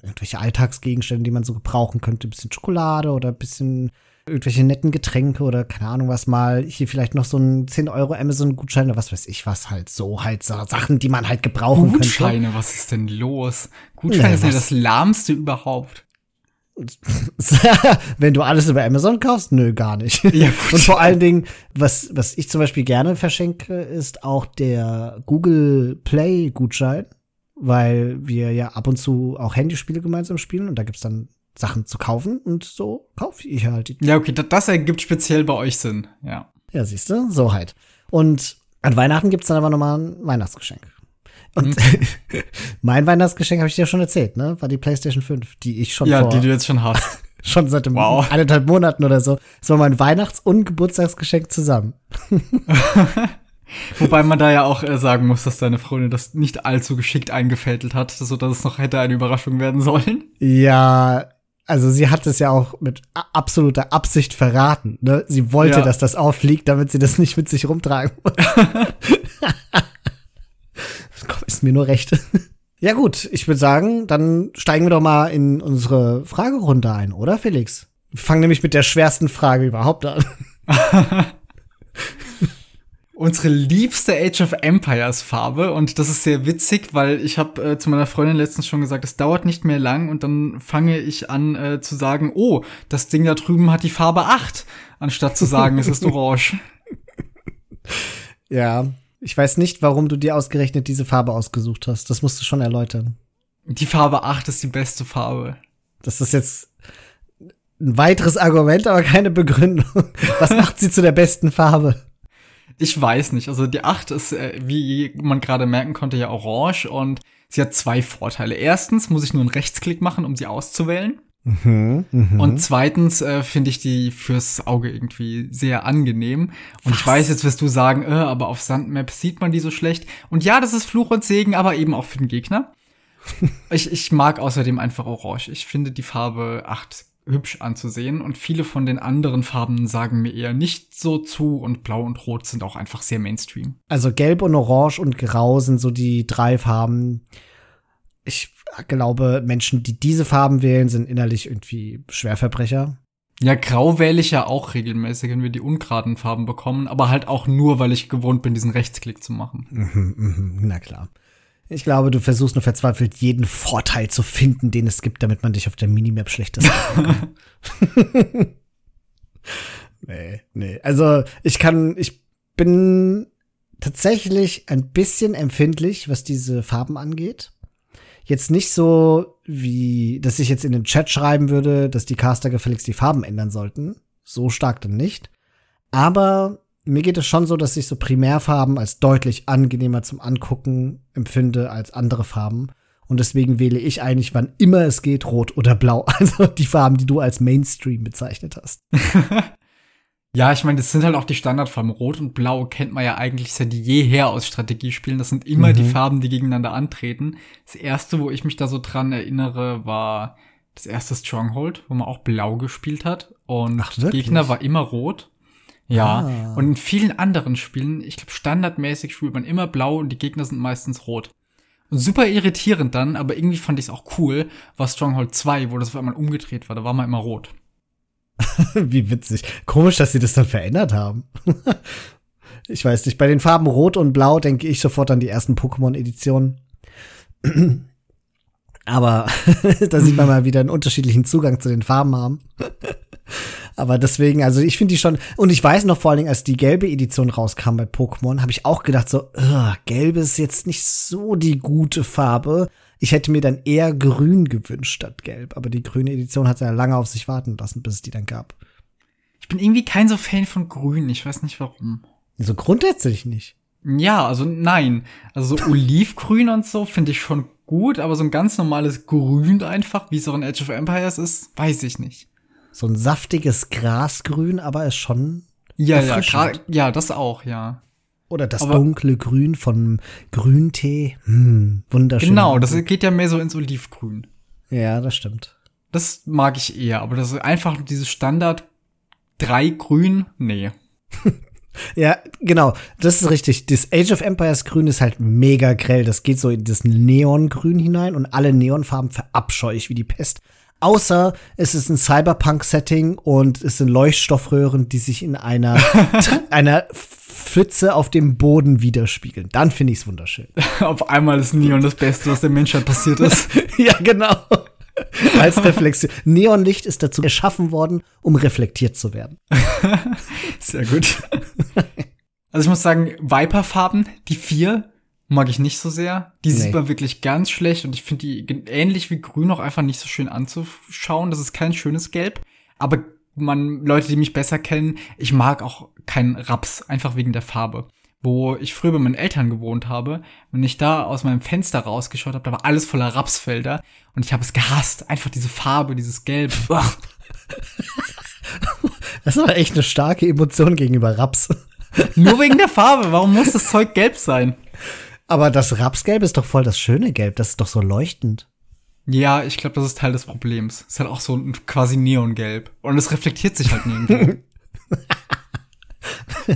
Irgendwelche 0.02 0.40
Alltagsgegenstände, 0.40 1.24
die 1.24 1.32
man 1.32 1.44
so 1.44 1.54
gebrauchen 1.54 2.02
könnte. 2.02 2.28
Ein 2.28 2.32
bisschen 2.32 2.52
Schokolade 2.52 3.12
oder 3.12 3.30
ein 3.30 3.38
bisschen 3.38 3.92
irgendwelche 4.30 4.64
netten 4.64 4.92
Getränke 4.92 5.44
oder 5.44 5.64
keine 5.64 5.90
Ahnung 5.90 6.08
was 6.08 6.28
mal. 6.28 6.64
Hier 6.64 6.88
vielleicht 6.88 7.16
noch 7.16 7.26
so 7.26 7.38
ein 7.38 7.68
10 7.68 7.90
Euro 7.90 8.14
Amazon-Gutschein 8.14 8.86
oder 8.86 8.98
was 8.98 9.12
weiß 9.12 9.28
ich 9.28 9.46
was 9.46 9.70
halt 9.70 9.90
so. 9.90 10.24
Halt 10.24 10.44
so 10.44 10.56
Sachen, 10.66 11.00
die 11.00 11.10
man 11.10 11.28
halt 11.28 11.44
gebrauchen 11.44 11.92
könnte. 11.92 12.08
Gutscheine, 12.08 12.54
was 12.54 12.74
ist 12.74 12.92
denn 12.92 13.08
los? 13.08 13.70
Gutscheine 13.96 14.38
sind 14.38 14.50
ja 14.50 14.56
das 14.56 14.72
lahmste 14.72 15.34
überhaupt. 15.34 16.06
Wenn 18.18 18.34
du 18.34 18.42
alles 18.42 18.70
über 18.70 18.84
Amazon 18.84 19.20
kaufst? 19.20 19.52
Nö, 19.52 19.74
gar 19.74 19.98
nicht. 19.98 20.24
Ja. 20.24 20.48
Und 20.72 20.80
vor 20.80 21.02
allen 21.02 21.20
Dingen, 21.20 21.46
was, 21.76 22.10
was 22.14 22.38
ich 22.38 22.50
zum 22.50 22.60
Beispiel 22.60 22.84
gerne 22.84 23.16
verschenke, 23.16 23.82
ist 23.82 24.24
auch 24.24 24.46
der 24.46 25.22
Google 25.26 25.98
Play 26.04 26.52
Gutschein, 26.52 27.06
weil 27.56 28.18
wir 28.26 28.54
ja 28.54 28.70
ab 28.70 28.88
und 28.88 28.98
zu 28.98 29.36
auch 29.38 29.56
Handyspiele 29.56 30.02
gemeinsam 30.02 30.38
spielen 30.38 30.70
und 30.70 30.76
da 30.76 30.84
gibt's 30.84 31.02
dann 31.02 31.28
Sachen 31.60 31.86
zu 31.86 31.98
kaufen 31.98 32.38
und 32.40 32.64
so 32.64 33.10
kaufe 33.18 33.48
ich 33.48 33.66
halt 33.68 33.90
die. 33.90 33.98
Ja, 34.02 34.16
okay, 34.16 34.32
da- 34.32 34.44
das 34.44 34.68
ergibt 34.70 35.02
speziell 35.02 35.44
bei 35.44 35.54
euch 35.54 35.78
Sinn. 35.78 36.08
Ja. 36.24 36.52
Ja, 36.72 36.86
siehst 36.86 37.10
du, 37.10 37.30
so 37.32 37.52
halt. 37.54 37.76
Und 38.10 38.58
an 38.82 38.96
Weihnachten 38.96 39.30
gibt's 39.30 39.48
dann 39.48 39.58
aber 39.58 39.70
nochmal 39.70 40.00
ein 40.00 40.16
Weihnachtsgeschenk. 40.26 40.82
Und 41.56 41.76
mein 42.82 43.06
Weihnachtsgeschenk 43.08 43.60
habe 43.60 43.68
ich 43.68 43.76
dir 43.76 43.86
schon 43.88 44.00
erzählt, 44.00 44.38
ne? 44.38 44.56
War 44.62 44.70
die 44.70 44.78
PlayStation 44.78 45.22
5, 45.24 45.56
die 45.58 45.82
ich 45.82 45.94
schon 45.94 46.08
Ja, 46.08 46.22
vor 46.22 46.30
die 46.30 46.40
du 46.40 46.48
jetzt 46.48 46.66
schon 46.66 46.82
hast. 46.84 47.24
schon 47.44 47.68
seit 47.70 47.92
Wow. 47.94 48.32
eineinhalb 48.32 48.68
Monaten 48.68 49.04
oder 49.04 49.20
so. 49.20 49.38
Das 49.60 49.70
war 49.70 49.78
mein 49.78 50.00
Weihnachts- 50.00 50.40
und 50.40 50.64
Geburtstagsgeschenk 50.66 51.52
zusammen. 51.52 51.94
Wobei 54.00 54.24
man 54.24 54.40
da 54.40 54.52
ja 54.52 54.64
auch 54.64 54.84
äh, 54.84 54.98
sagen 54.98 55.28
muss, 55.28 55.44
dass 55.44 55.58
deine 55.58 55.78
Freundin 55.78 56.10
das 56.10 56.34
nicht 56.34 56.66
allzu 56.66 56.96
geschickt 56.96 57.30
eingefädelt 57.32 57.94
hat, 57.94 58.10
so 58.12 58.36
dass 58.36 58.58
es 58.58 58.64
noch 58.64 58.78
hätte 58.80 59.00
eine 59.00 59.14
Überraschung 59.14 59.60
werden 59.60 59.82
sollen. 59.82 60.24
Ja, 60.40 61.30
also 61.70 61.90
sie 61.92 62.10
hat 62.10 62.26
es 62.28 62.40
ja 62.40 62.50
auch 62.50 62.80
mit 62.82 63.02
absoluter 63.34 63.94
Absicht 63.94 64.34
verraten. 64.34 64.98
Ne? 65.02 65.24
Sie 65.28 65.54
wollte, 65.54 65.80
Ja. 65.80 65.86
dass 65.86 65.98
das 65.98 66.16
auffliegt, 66.16 66.68
damit 66.68 66.92
sie 66.92 67.00
das 67.00 67.18
nicht 67.20 67.38
mit 67.38 67.48
sich 67.50 67.68
rumtragen 67.70 68.12
muss. 68.24 68.34
Komm, 71.28 71.44
ist 71.48 71.64
mir 71.64 71.74
nur 71.74 71.88
recht. 71.88 72.18
Ja 72.80 72.94
gut, 72.94 73.28
ich 73.32 73.48
würde 73.48 73.60
sagen, 73.60 74.08
dann 74.08 74.52
steigen 74.56 74.86
wir 74.86 74.90
doch 74.90 75.02
mal 75.02 75.28
in 75.28 75.62
unsere 75.62 76.26
Fragerunde 76.26 76.92
ein, 76.94 77.12
oder 77.14 77.38
Felix? 77.38 77.88
Wir 78.12 78.20
fangen 78.20 78.40
nämlich 78.42 78.64
mit 78.64 78.74
der 78.74 78.84
schwersten 78.84 79.28
Frage 79.30 79.66
überhaupt 79.66 80.06
an. 80.06 80.24
Unsere 83.20 83.50
liebste 83.50 84.14
Age 84.14 84.40
of 84.40 84.54
Empires 84.62 85.22
Farbe 85.22 85.74
und 85.74 86.00
das 86.00 86.08
ist 86.08 86.24
sehr 86.24 86.46
witzig, 86.46 86.94
weil 86.94 87.20
ich 87.20 87.38
habe 87.38 87.72
äh, 87.72 87.78
zu 87.78 87.90
meiner 87.90 88.06
Freundin 88.06 88.38
letztens 88.38 88.66
schon 88.66 88.80
gesagt, 88.80 89.04
es 89.04 89.18
dauert 89.18 89.44
nicht 89.44 89.66
mehr 89.66 89.78
lang 89.78 90.08
und 90.08 90.24
dann 90.24 90.62
fange 90.62 90.98
ich 90.98 91.30
an 91.30 91.54
äh, 91.54 91.82
zu 91.82 91.98
sagen, 91.98 92.32
oh, 92.34 92.64
das 92.88 93.10
Ding 93.10 93.26
da 93.26 93.34
drüben 93.36 93.72
hat 93.72 93.84
die 93.84 93.90
Farbe 93.90 94.28
8, 94.28 94.66
anstatt 95.00 95.36
zu 95.36 95.44
sagen, 95.44 95.78
es 95.80 95.90
ist 95.90 96.06
orange. 96.06 96.62
Ja, 98.48 98.88
Ich 99.20 99.36
weiß 99.38 99.58
nicht, 99.58 99.82
warum 99.82 100.08
du 100.08 100.16
dir 100.16 100.38
ausgerechnet 100.38 100.88
diese 100.88 101.04
Farbe 101.04 101.34
ausgesucht 101.34 101.88
hast. 101.88 102.10
Das 102.10 102.22
musst 102.22 102.40
du 102.40 102.46
schon 102.46 102.62
erläutern. 102.62 103.18
Die 103.66 103.86
Farbe 103.86 104.24
8 104.24 104.48
ist 104.48 104.64
die 104.64 104.68
beste 104.68 105.04
Farbe. 105.04 105.58
Das 106.04 106.22
ist 106.22 106.32
jetzt 106.32 106.70
ein 107.82 107.98
weiteres 107.98 108.38
Argument, 108.38 108.88
aber 108.88 109.04
keine 109.04 109.30
Begründung. 109.30 110.06
Was 110.40 110.52
macht 110.52 110.80
sie 110.80 110.90
zu 110.90 111.02
der 111.02 111.12
besten 111.12 111.52
Farbe? 111.52 112.09
Ich 112.80 113.00
weiß 113.00 113.34
nicht. 113.34 113.50
Also 113.50 113.68
die 113.68 113.84
8 113.84 114.12
ist, 114.12 114.32
äh, 114.32 114.60
wie 114.64 115.14
man 115.22 115.42
gerade 115.42 115.66
merken 115.66 115.94
konnte, 115.94 116.18
ja 116.18 116.30
orange 116.30 116.86
und 116.86 117.20
sie 117.50 117.62
hat 117.62 117.74
zwei 117.74 118.02
Vorteile. 118.02 118.56
Erstens 118.56 119.10
muss 119.10 119.24
ich 119.24 119.34
nur 119.34 119.42
einen 119.42 119.50
Rechtsklick 119.50 120.02
machen, 120.02 120.26
um 120.26 120.36
sie 120.36 120.48
auszuwählen. 120.48 121.20
Mhm, 121.44 122.06
mh. 122.12 122.44
Und 122.44 122.60
zweitens 122.60 123.22
äh, 123.22 123.44
finde 123.44 123.70
ich 123.70 123.80
die 123.80 124.12
fürs 124.12 124.66
Auge 124.68 124.90
irgendwie 124.90 125.48
sehr 125.52 125.86
angenehm. 125.86 126.52
Und 126.84 126.92
Was? 126.92 127.00
ich 127.00 127.08
weiß, 127.08 127.30
jetzt 127.30 127.44
wirst 127.44 127.62
du 127.62 127.68
sagen, 127.68 128.04
äh, 128.04 128.08
aber 128.08 128.48
auf 128.48 128.62
Sandmaps 128.62 129.20
sieht 129.20 129.42
man 129.42 129.52
die 129.52 129.60
so 129.60 129.72
schlecht. 129.72 130.06
Und 130.30 130.44
ja, 130.44 130.62
das 130.62 130.74
ist 130.74 130.86
Fluch 130.86 131.12
und 131.12 131.24
Segen, 131.24 131.56
aber 131.56 131.76
eben 131.76 131.94
auch 131.94 132.06
für 132.06 132.18
den 132.18 132.28
Gegner. 132.28 132.74
ich, 133.70 133.92
ich 133.92 134.12
mag 134.12 134.40
außerdem 134.40 134.80
einfach 134.80 135.06
Orange. 135.06 135.50
Ich 135.52 135.66
finde 135.66 135.92
die 135.92 136.04
Farbe 136.04 136.64
8 136.66 137.06
hübsch 137.30 137.62
anzusehen 137.62 138.22
und 138.22 138.38
viele 138.38 138.64
von 138.64 138.86
den 138.86 139.00
anderen 139.00 139.44
Farben 139.44 139.88
sagen 139.88 140.22
mir 140.22 140.34
eher 140.34 140.54
nicht 140.54 140.94
so 140.94 141.20
zu 141.20 141.58
und 141.58 141.84
Blau 141.84 142.04
und 142.04 142.26
Rot 142.28 142.46
sind 142.46 142.64
auch 142.64 142.76
einfach 142.76 143.02
sehr 143.02 143.20
Mainstream. 143.20 143.76
Also 143.88 144.12
Gelb 144.12 144.42
und 144.42 144.56
Orange 144.56 145.00
und 145.00 145.18
Grau 145.18 145.60
sind 145.60 145.80
so 145.80 145.92
die 145.92 146.28
drei 146.28 146.58
Farben. 146.58 147.26
Ich 148.24 148.56
glaube, 148.88 149.42
Menschen, 149.46 149.84
die 149.84 150.00
diese 150.00 150.26
Farben 150.26 150.62
wählen, 150.62 150.90
sind 150.90 151.08
innerlich 151.08 151.48
irgendwie 151.48 152.04
Schwerverbrecher. 152.10 152.98
Ja, 153.42 153.56
grau 153.56 154.00
wähle 154.00 154.20
ich 154.20 154.32
ja 154.32 154.46
auch 154.46 154.74
regelmäßig, 154.74 155.32
wenn 155.32 155.42
wir 155.42 155.50
die 155.50 155.62
ungeraden 155.62 156.18
Farben 156.18 156.46
bekommen, 156.46 156.90
aber 156.90 157.10
halt 157.10 157.28
auch 157.30 157.48
nur, 157.48 157.80
weil 157.80 157.94
ich 157.94 158.10
gewohnt 158.10 158.42
bin, 158.42 158.54
diesen 158.54 158.72
Rechtsklick 158.72 159.24
zu 159.24 159.32
machen. 159.32 159.66
Mhm, 159.70 160.14
mhm, 160.18 160.60
na 160.64 160.80
klar. 160.80 161.10
Ich 161.70 161.84
glaube, 161.84 162.12
du 162.12 162.20
versuchst 162.20 162.56
nur 162.56 162.64
verzweifelt, 162.64 163.16
jeden 163.16 163.46
Vorteil 163.46 164.10
zu 164.10 164.24
finden, 164.24 164.72
den 164.72 164.88
es 164.88 165.02
gibt, 165.02 165.22
damit 165.24 165.44
man 165.44 165.54
dich 165.54 165.68
auf 165.68 165.76
der 165.76 165.88
Minimap 165.88 166.30
schlechter 166.30 166.62
kann. 166.62 167.36
nee, 170.02 170.42
nee. 170.54 170.80
Also, 170.82 171.24
ich 171.44 171.60
kann, 171.60 171.96
ich 171.98 172.24
bin 172.56 173.28
tatsächlich 173.80 174.64
ein 174.68 174.90
bisschen 174.90 175.36
empfindlich, 175.36 176.10
was 176.10 176.24
diese 176.24 176.64
Farben 176.64 176.98
angeht 176.98 177.52
jetzt 178.30 178.52
nicht 178.52 178.72
so, 178.72 179.40
wie, 179.46 180.20
dass 180.22 180.40
ich 180.40 180.50
jetzt 180.50 180.64
in 180.64 180.72
den 180.72 180.84
Chat 180.84 181.10
schreiben 181.10 181.50
würde, 181.50 181.90
dass 181.90 182.06
die 182.06 182.16
Caster 182.16 182.50
gefälligst 182.50 182.88
die 182.88 182.94
Farben 182.94 183.24
ändern 183.24 183.50
sollten. 183.50 183.96
So 184.24 184.50
stark 184.50 184.82
dann 184.82 184.96
nicht. 184.96 185.30
Aber 185.92 186.64
mir 186.90 187.02
geht 187.02 187.18
es 187.18 187.26
schon 187.26 187.46
so, 187.46 187.58
dass 187.58 187.78
ich 187.78 187.88
so 187.88 187.96
Primärfarben 187.96 188.78
als 188.78 189.00
deutlich 189.00 189.48
angenehmer 189.48 190.02
zum 190.02 190.20
Angucken 190.20 191.04
empfinde 191.14 191.70
als 191.72 191.92
andere 191.92 192.24
Farben. 192.24 192.68
Und 193.08 193.20
deswegen 193.20 193.58
wähle 193.60 193.80
ich 193.80 194.04
eigentlich, 194.04 194.36
wann 194.36 194.54
immer 194.58 194.82
es 194.82 195.02
geht, 195.02 195.26
rot 195.26 195.58
oder 195.58 195.76
blau. 195.76 196.06
Also 196.20 196.48
die 196.48 196.66
Farben, 196.66 196.98
die 196.98 197.06
du 197.06 197.20
als 197.20 197.40
Mainstream 197.40 198.04
bezeichnet 198.04 198.60
hast. 198.62 198.84
Ja, 200.36 200.52
ich 200.52 200.64
meine, 200.64 200.78
das 200.78 200.92
sind 200.92 201.04
halt 201.04 201.16
auch 201.16 201.24
die 201.24 201.34
Standardfarben. 201.34 201.90
Rot 201.90 202.20
und 202.20 202.36
Blau 202.36 202.66
kennt 202.66 202.94
man 202.94 203.04
ja 203.04 203.18
eigentlich 203.18 203.52
seit 203.52 203.74
jeher 203.74 204.30
aus 204.30 204.46
Strategiespielen. 204.46 205.18
Das 205.18 205.30
sind 205.30 205.48
immer 205.48 205.70
mhm. 205.70 205.74
die 205.74 205.84
Farben, 205.86 206.22
die 206.22 206.30
gegeneinander 206.30 206.72
antreten. 206.72 207.38
Das 207.66 207.74
erste, 207.74 208.20
wo 208.20 208.30
ich 208.30 208.44
mich 208.44 208.56
da 208.56 208.68
so 208.68 208.78
dran 208.78 209.12
erinnere, 209.12 209.86
war 209.86 210.38
das 210.76 210.86
erste 210.86 211.16
Stronghold, 211.16 211.84
wo 211.88 211.96
man 211.96 212.08
auch 212.08 212.20
Blau 212.20 212.58
gespielt 212.58 213.06
hat. 213.06 213.34
Und 213.48 213.82
Ach, 213.82 213.92
Gegner 214.12 214.48
war 214.48 214.62
immer 214.62 214.82
Rot. 214.82 215.32
Ja. 215.90 216.20
Ah. 216.20 216.54
Und 216.56 216.66
in 216.66 216.76
vielen 216.76 217.18
anderen 217.20 217.56
Spielen, 217.56 218.02
ich 218.02 218.16
glaube, 218.16 218.32
standardmäßig 218.32 219.14
spielt 219.14 219.34
man 219.34 219.44
immer 219.44 219.68
Blau 219.68 219.98
und 219.98 220.10
die 220.10 220.18
Gegner 220.18 220.46
sind 220.46 220.60
meistens 220.60 221.08
Rot. 221.08 221.32
Und 221.90 221.98
super 221.98 222.28
irritierend 222.28 222.94
dann, 222.94 223.16
aber 223.16 223.36
irgendwie 223.36 223.58
fand 223.58 223.80
ich 223.80 223.86
es 223.86 223.90
auch 223.90 224.18
cool, 224.18 224.48
war 224.78 224.88
Stronghold 224.88 225.34
2, 225.34 225.72
wo 225.72 225.80
das 225.80 225.90
auf 225.90 225.96
einmal 225.96 226.14
umgedreht 226.14 226.70
war. 226.70 226.76
Da 226.76 226.84
war 226.84 226.94
man 226.94 227.06
immer 227.06 227.18
Rot. 227.18 227.50
Wie 228.76 229.10
witzig. 229.10 229.44
Komisch, 229.66 229.98
dass 229.98 230.12
sie 230.12 230.20
das 230.20 230.34
dann 230.34 230.46
verändert 230.46 230.94
haben. 230.94 231.24
ich 232.68 232.86
weiß 232.86 233.06
nicht. 233.08 233.18
Bei 233.18 233.28
den 233.28 233.40
Farben 233.40 233.68
Rot 233.68 233.98
und 233.98 234.14
Blau 234.14 234.40
denke 234.40 234.68
ich 234.68 234.80
sofort 234.80 235.12
an 235.12 235.20
die 235.20 235.28
ersten 235.28 235.56
Pokémon-Editionen. 235.56 236.62
Aber 238.90 239.28
da 239.90 240.02
sieht 240.02 240.18
man 240.18 240.28
mal 240.28 240.46
wieder 240.46 240.60
einen 240.60 240.70
unterschiedlichen 240.70 241.26
Zugang 241.26 241.60
zu 241.60 241.70
den 241.70 241.82
Farben 241.82 242.16
haben. 242.16 242.40
Aber 243.76 243.98
deswegen, 243.98 244.44
also 244.44 244.60
ich 244.60 244.78
finde 244.78 244.94
die 244.94 244.98
schon, 244.98 245.18
und 245.38 245.52
ich 245.52 245.64
weiß 245.64 245.86
noch 245.86 245.98
vor 245.98 246.12
allen 246.12 246.18
Dingen, 246.18 246.30
als 246.30 246.44
die 246.44 246.58
gelbe 246.58 246.88
Edition 246.88 247.30
rauskam 247.30 247.78
bei 247.78 247.86
Pokémon, 247.86 248.42
habe 248.42 248.52
ich 248.52 248.66
auch 248.66 248.84
gedacht, 248.84 249.08
so, 249.08 249.30
gelb 249.86 250.18
ist 250.18 250.38
jetzt 250.38 250.68
nicht 250.68 250.84
so 250.84 251.36
die 251.36 251.60
gute 251.60 252.04
Farbe. 252.04 252.70
Ich 253.00 253.14
hätte 253.14 253.32
mir 253.32 253.40
dann 253.40 253.62
eher 253.64 253.94
grün 253.94 254.50
gewünscht 254.50 254.92
statt 254.92 255.24
gelb, 255.24 255.56
aber 255.56 255.70
die 255.70 255.84
grüne 255.84 256.12
Edition 256.12 256.48
hat 256.50 256.60
ja 256.60 256.72
lange 256.72 256.98
auf 256.98 257.08
sich 257.08 257.30
warten 257.30 257.56
lassen, 257.58 257.82
bis 257.82 257.96
es 257.96 258.02
die 258.02 258.12
dann 258.12 258.26
gab. 258.26 258.54
Ich 259.40 259.48
bin 259.48 259.60
irgendwie 259.60 259.86
kein 259.86 260.10
so 260.10 260.18
Fan 260.18 260.46
von 260.46 260.68
grün, 260.68 261.08
ich 261.08 261.26
weiß 261.26 261.42
nicht 261.44 261.62
warum. 261.62 262.04
So 262.38 262.56
grundsätzlich 262.56 263.26
nicht. 263.26 263.56
Ja, 263.86 264.28
also 264.28 264.44
nein. 264.44 265.06
Also 265.34 265.56
so 265.56 265.64
Olivgrün 265.66 266.50
und 266.50 266.66
so 266.66 266.86
finde 266.86 267.12
ich 267.12 267.22
schon 267.22 267.46
gut, 267.70 268.00
aber 268.00 268.16
so 268.16 268.24
ein 268.24 268.32
ganz 268.32 268.58
normales 268.58 269.06
Grün 269.06 269.62
einfach, 269.62 270.10
wie 270.10 270.18
es 270.18 270.28
auch 270.28 270.34
in 270.34 270.44
Age 270.44 270.64
of 270.64 270.70
Empires 270.70 271.20
ist, 271.20 271.56
weiß 271.56 271.84
ich 271.84 272.00
nicht. 272.00 272.28
So 272.72 272.88
ein 272.88 272.96
saftiges 272.96 273.70
Grasgrün, 273.70 274.60
aber 274.60 274.88
ist 274.88 274.96
schon. 274.96 275.44
Ja, 275.76 276.02
ja, 276.02 276.52
ja, 276.68 276.92
das 276.92 277.12
auch, 277.12 277.46
ja. 277.46 277.84
Oder 278.28 278.48
das 278.48 278.64
Aber 278.64 278.74
dunkle 278.74 279.18
Grün 279.18 279.54
von 279.54 280.02
Grüntee. 280.32 281.18
Hm, 281.26 281.84
wunderschön. 281.92 282.30
Genau, 282.30 282.58
das 282.58 282.74
geht 282.86 283.04
ja 283.04 283.12
mehr 283.12 283.30
so 283.30 283.38
ins 283.38 283.54
Olivgrün. 283.54 284.26
Ja, 284.72 285.00
das 285.00 285.16
stimmt. 285.16 285.56
Das 285.92 286.24
mag 286.26 286.58
ich 286.58 286.76
eher, 286.76 287.04
aber 287.04 287.18
das 287.18 287.34
ist 287.34 287.40
einfach 287.40 287.80
dieses 287.84 288.10
Standard 288.10 288.64
drei 289.38 289.70
Grün, 289.70 290.26
nee. 290.40 290.72
ja, 291.96 292.18
genau, 292.40 292.74
das 293.00 293.22
ist 293.22 293.30
richtig. 293.30 293.66
Das 293.66 293.88
Age 293.94 294.12
of 294.12 294.22
Empires 294.22 294.66
Grün 294.66 294.88
ist 294.88 295.02
halt 295.02 295.20
mega 295.20 295.74
grell. 295.74 296.04
Das 296.04 296.24
geht 296.24 296.40
so 296.40 296.50
in 296.50 296.64
das 296.64 296.84
Neongrün 296.84 297.80
hinein 297.80 298.16
und 298.16 298.28
alle 298.28 298.54
Neonfarben 298.54 299.12
verabscheue 299.12 299.76
ich 299.76 299.90
wie 299.90 299.96
die 299.96 300.04
Pest. 300.04 300.42
Außer 300.82 301.34
es 301.58 301.76
ist 301.76 301.90
ein 301.90 301.98
Cyberpunk-Setting 301.98 303.18
und 303.18 303.62
es 303.62 303.78
sind 303.78 303.90
Leuchtstoffröhren, 303.90 304.88
die 304.88 305.00
sich 305.00 305.24
in 305.24 305.36
einer, 305.36 305.78
einer 306.50 306.88
Pfütze 306.94 307.94
auf 307.96 308.10
dem 308.10 308.38
Boden 308.38 308.82
widerspiegeln. 308.82 309.50
Dann 309.52 309.72
finde 309.72 309.94
ich 309.94 310.00
es 310.00 310.08
wunderschön. 310.08 310.48
auf 310.80 311.10
einmal 311.10 311.40
ist 311.40 311.54
Neon 311.54 311.82
das 311.82 311.96
Beste, 311.96 312.32
was 312.32 312.42
der 312.42 312.50
Menschheit 312.50 312.86
passiert 312.86 313.20
ist. 313.20 313.50
ja, 313.78 313.94
genau. 314.00 314.36
Als 315.40 315.64
Reflexion. 315.64 316.12
Neonlicht 316.26 316.86
ist 316.86 317.04
dazu 317.04 317.22
erschaffen 317.22 317.72
worden, 317.72 318.04
um 318.22 318.36
reflektiert 318.36 318.96
zu 318.96 319.14
werden. 319.14 319.38
Sehr 320.60 320.86
gut. 320.86 321.18
Also 322.52 322.66
ich 322.66 322.70
muss 322.70 322.82
sagen, 322.82 323.16
Viperfarben, 323.22 324.08
die 324.28 324.36
vier, 324.36 324.92
mag 325.28 325.48
ich 325.50 325.60
nicht 325.60 325.78
so 325.78 325.90
sehr. 325.90 326.34
Die 326.44 326.50
nee. 326.50 326.56
sieht 326.56 326.74
man 326.74 326.88
wirklich 326.88 327.22
ganz 327.22 327.50
schlecht 327.50 327.86
und 327.86 327.94
ich 327.94 328.04
finde 328.04 328.26
die 328.26 328.46
ähnlich 328.68 329.12
wie 329.12 329.22
grün 329.22 329.52
auch 329.52 329.60
einfach 329.60 329.84
nicht 329.84 330.00
so 330.00 330.08
schön 330.08 330.28
anzuschauen. 330.28 331.30
Das 331.30 331.40
ist 331.40 331.54
kein 331.54 331.74
schönes 331.74 332.12
Gelb. 332.12 332.42
Aber 332.80 333.04
man, 333.36 333.86
Leute, 333.86 334.08
die 334.08 334.16
mich 334.16 334.34
besser 334.34 334.60
kennen, 334.60 334.98
ich 335.18 335.32
mag 335.32 335.62
auch 335.62 335.90
keinen 336.06 336.36
Raps, 336.36 336.82
einfach 336.82 337.16
wegen 337.16 337.32
der 337.32 337.44
Farbe. 337.44 337.88
Wo 338.22 338.58
ich 338.58 338.74
früher 338.74 338.92
bei 338.92 339.00
meinen 339.00 339.16
Eltern 339.16 339.50
gewohnt 339.50 339.88
habe, 339.88 340.22
wenn 340.52 340.64
ich 340.64 340.78
da 340.78 341.04
aus 341.04 341.24
meinem 341.24 341.40
Fenster 341.40 341.80
rausgeschaut 341.80 342.34
habe, 342.34 342.44
da 342.44 342.52
war 342.52 342.66
alles 342.66 342.86
voller 342.86 343.08
Rapsfelder 343.08 343.82
und 344.14 344.26
ich 344.26 344.34
habe 344.34 344.44
es 344.44 344.52
gehasst. 344.52 345.10
Einfach 345.10 345.30
diese 345.30 345.48
Farbe, 345.48 345.96
dieses 345.96 346.26
Gelb. 346.26 346.52
das 349.24 349.38
aber 349.38 349.56
echt 349.56 349.74
eine 349.74 349.84
starke 349.84 350.28
Emotion 350.28 350.76
gegenüber 350.76 351.18
Raps. 351.18 351.50
Nur 352.16 352.40
wegen 352.40 352.58
der 352.58 352.68
Farbe. 352.70 353.12
Warum 353.12 353.34
muss 353.34 353.54
das 353.54 353.70
Zeug 353.70 353.94
gelb 353.94 354.18
sein? 354.18 354.56
Aber 355.28 355.52
das 355.52 355.80
Rapsgelb 355.80 356.24
ist 356.24 356.38
doch 356.38 356.46
voll 356.46 356.64
das 356.64 356.80
schöne 356.80 357.12
Gelb. 357.12 357.36
Das 357.36 357.50
ist 357.50 357.62
doch 357.62 357.68
so 357.68 357.82
leuchtend. 357.82 358.48
Ja, 359.06 359.44
ich 359.44 359.58
glaube, 359.58 359.76
das 359.76 359.86
ist 359.86 359.98
Teil 359.98 360.12
des 360.12 360.26
Problems. 360.26 360.82
Es 360.82 360.94
ist 360.94 361.00
halt 361.00 361.10
auch 361.10 361.20
so 361.20 361.36
ein 361.36 361.54
quasi 361.66 361.98
Neongelb. 361.98 362.72
Und 362.82 362.98
es 362.98 363.12
reflektiert 363.12 363.56
sich 363.58 363.72
halt 363.72 363.86
nirgendwo. 363.86 364.44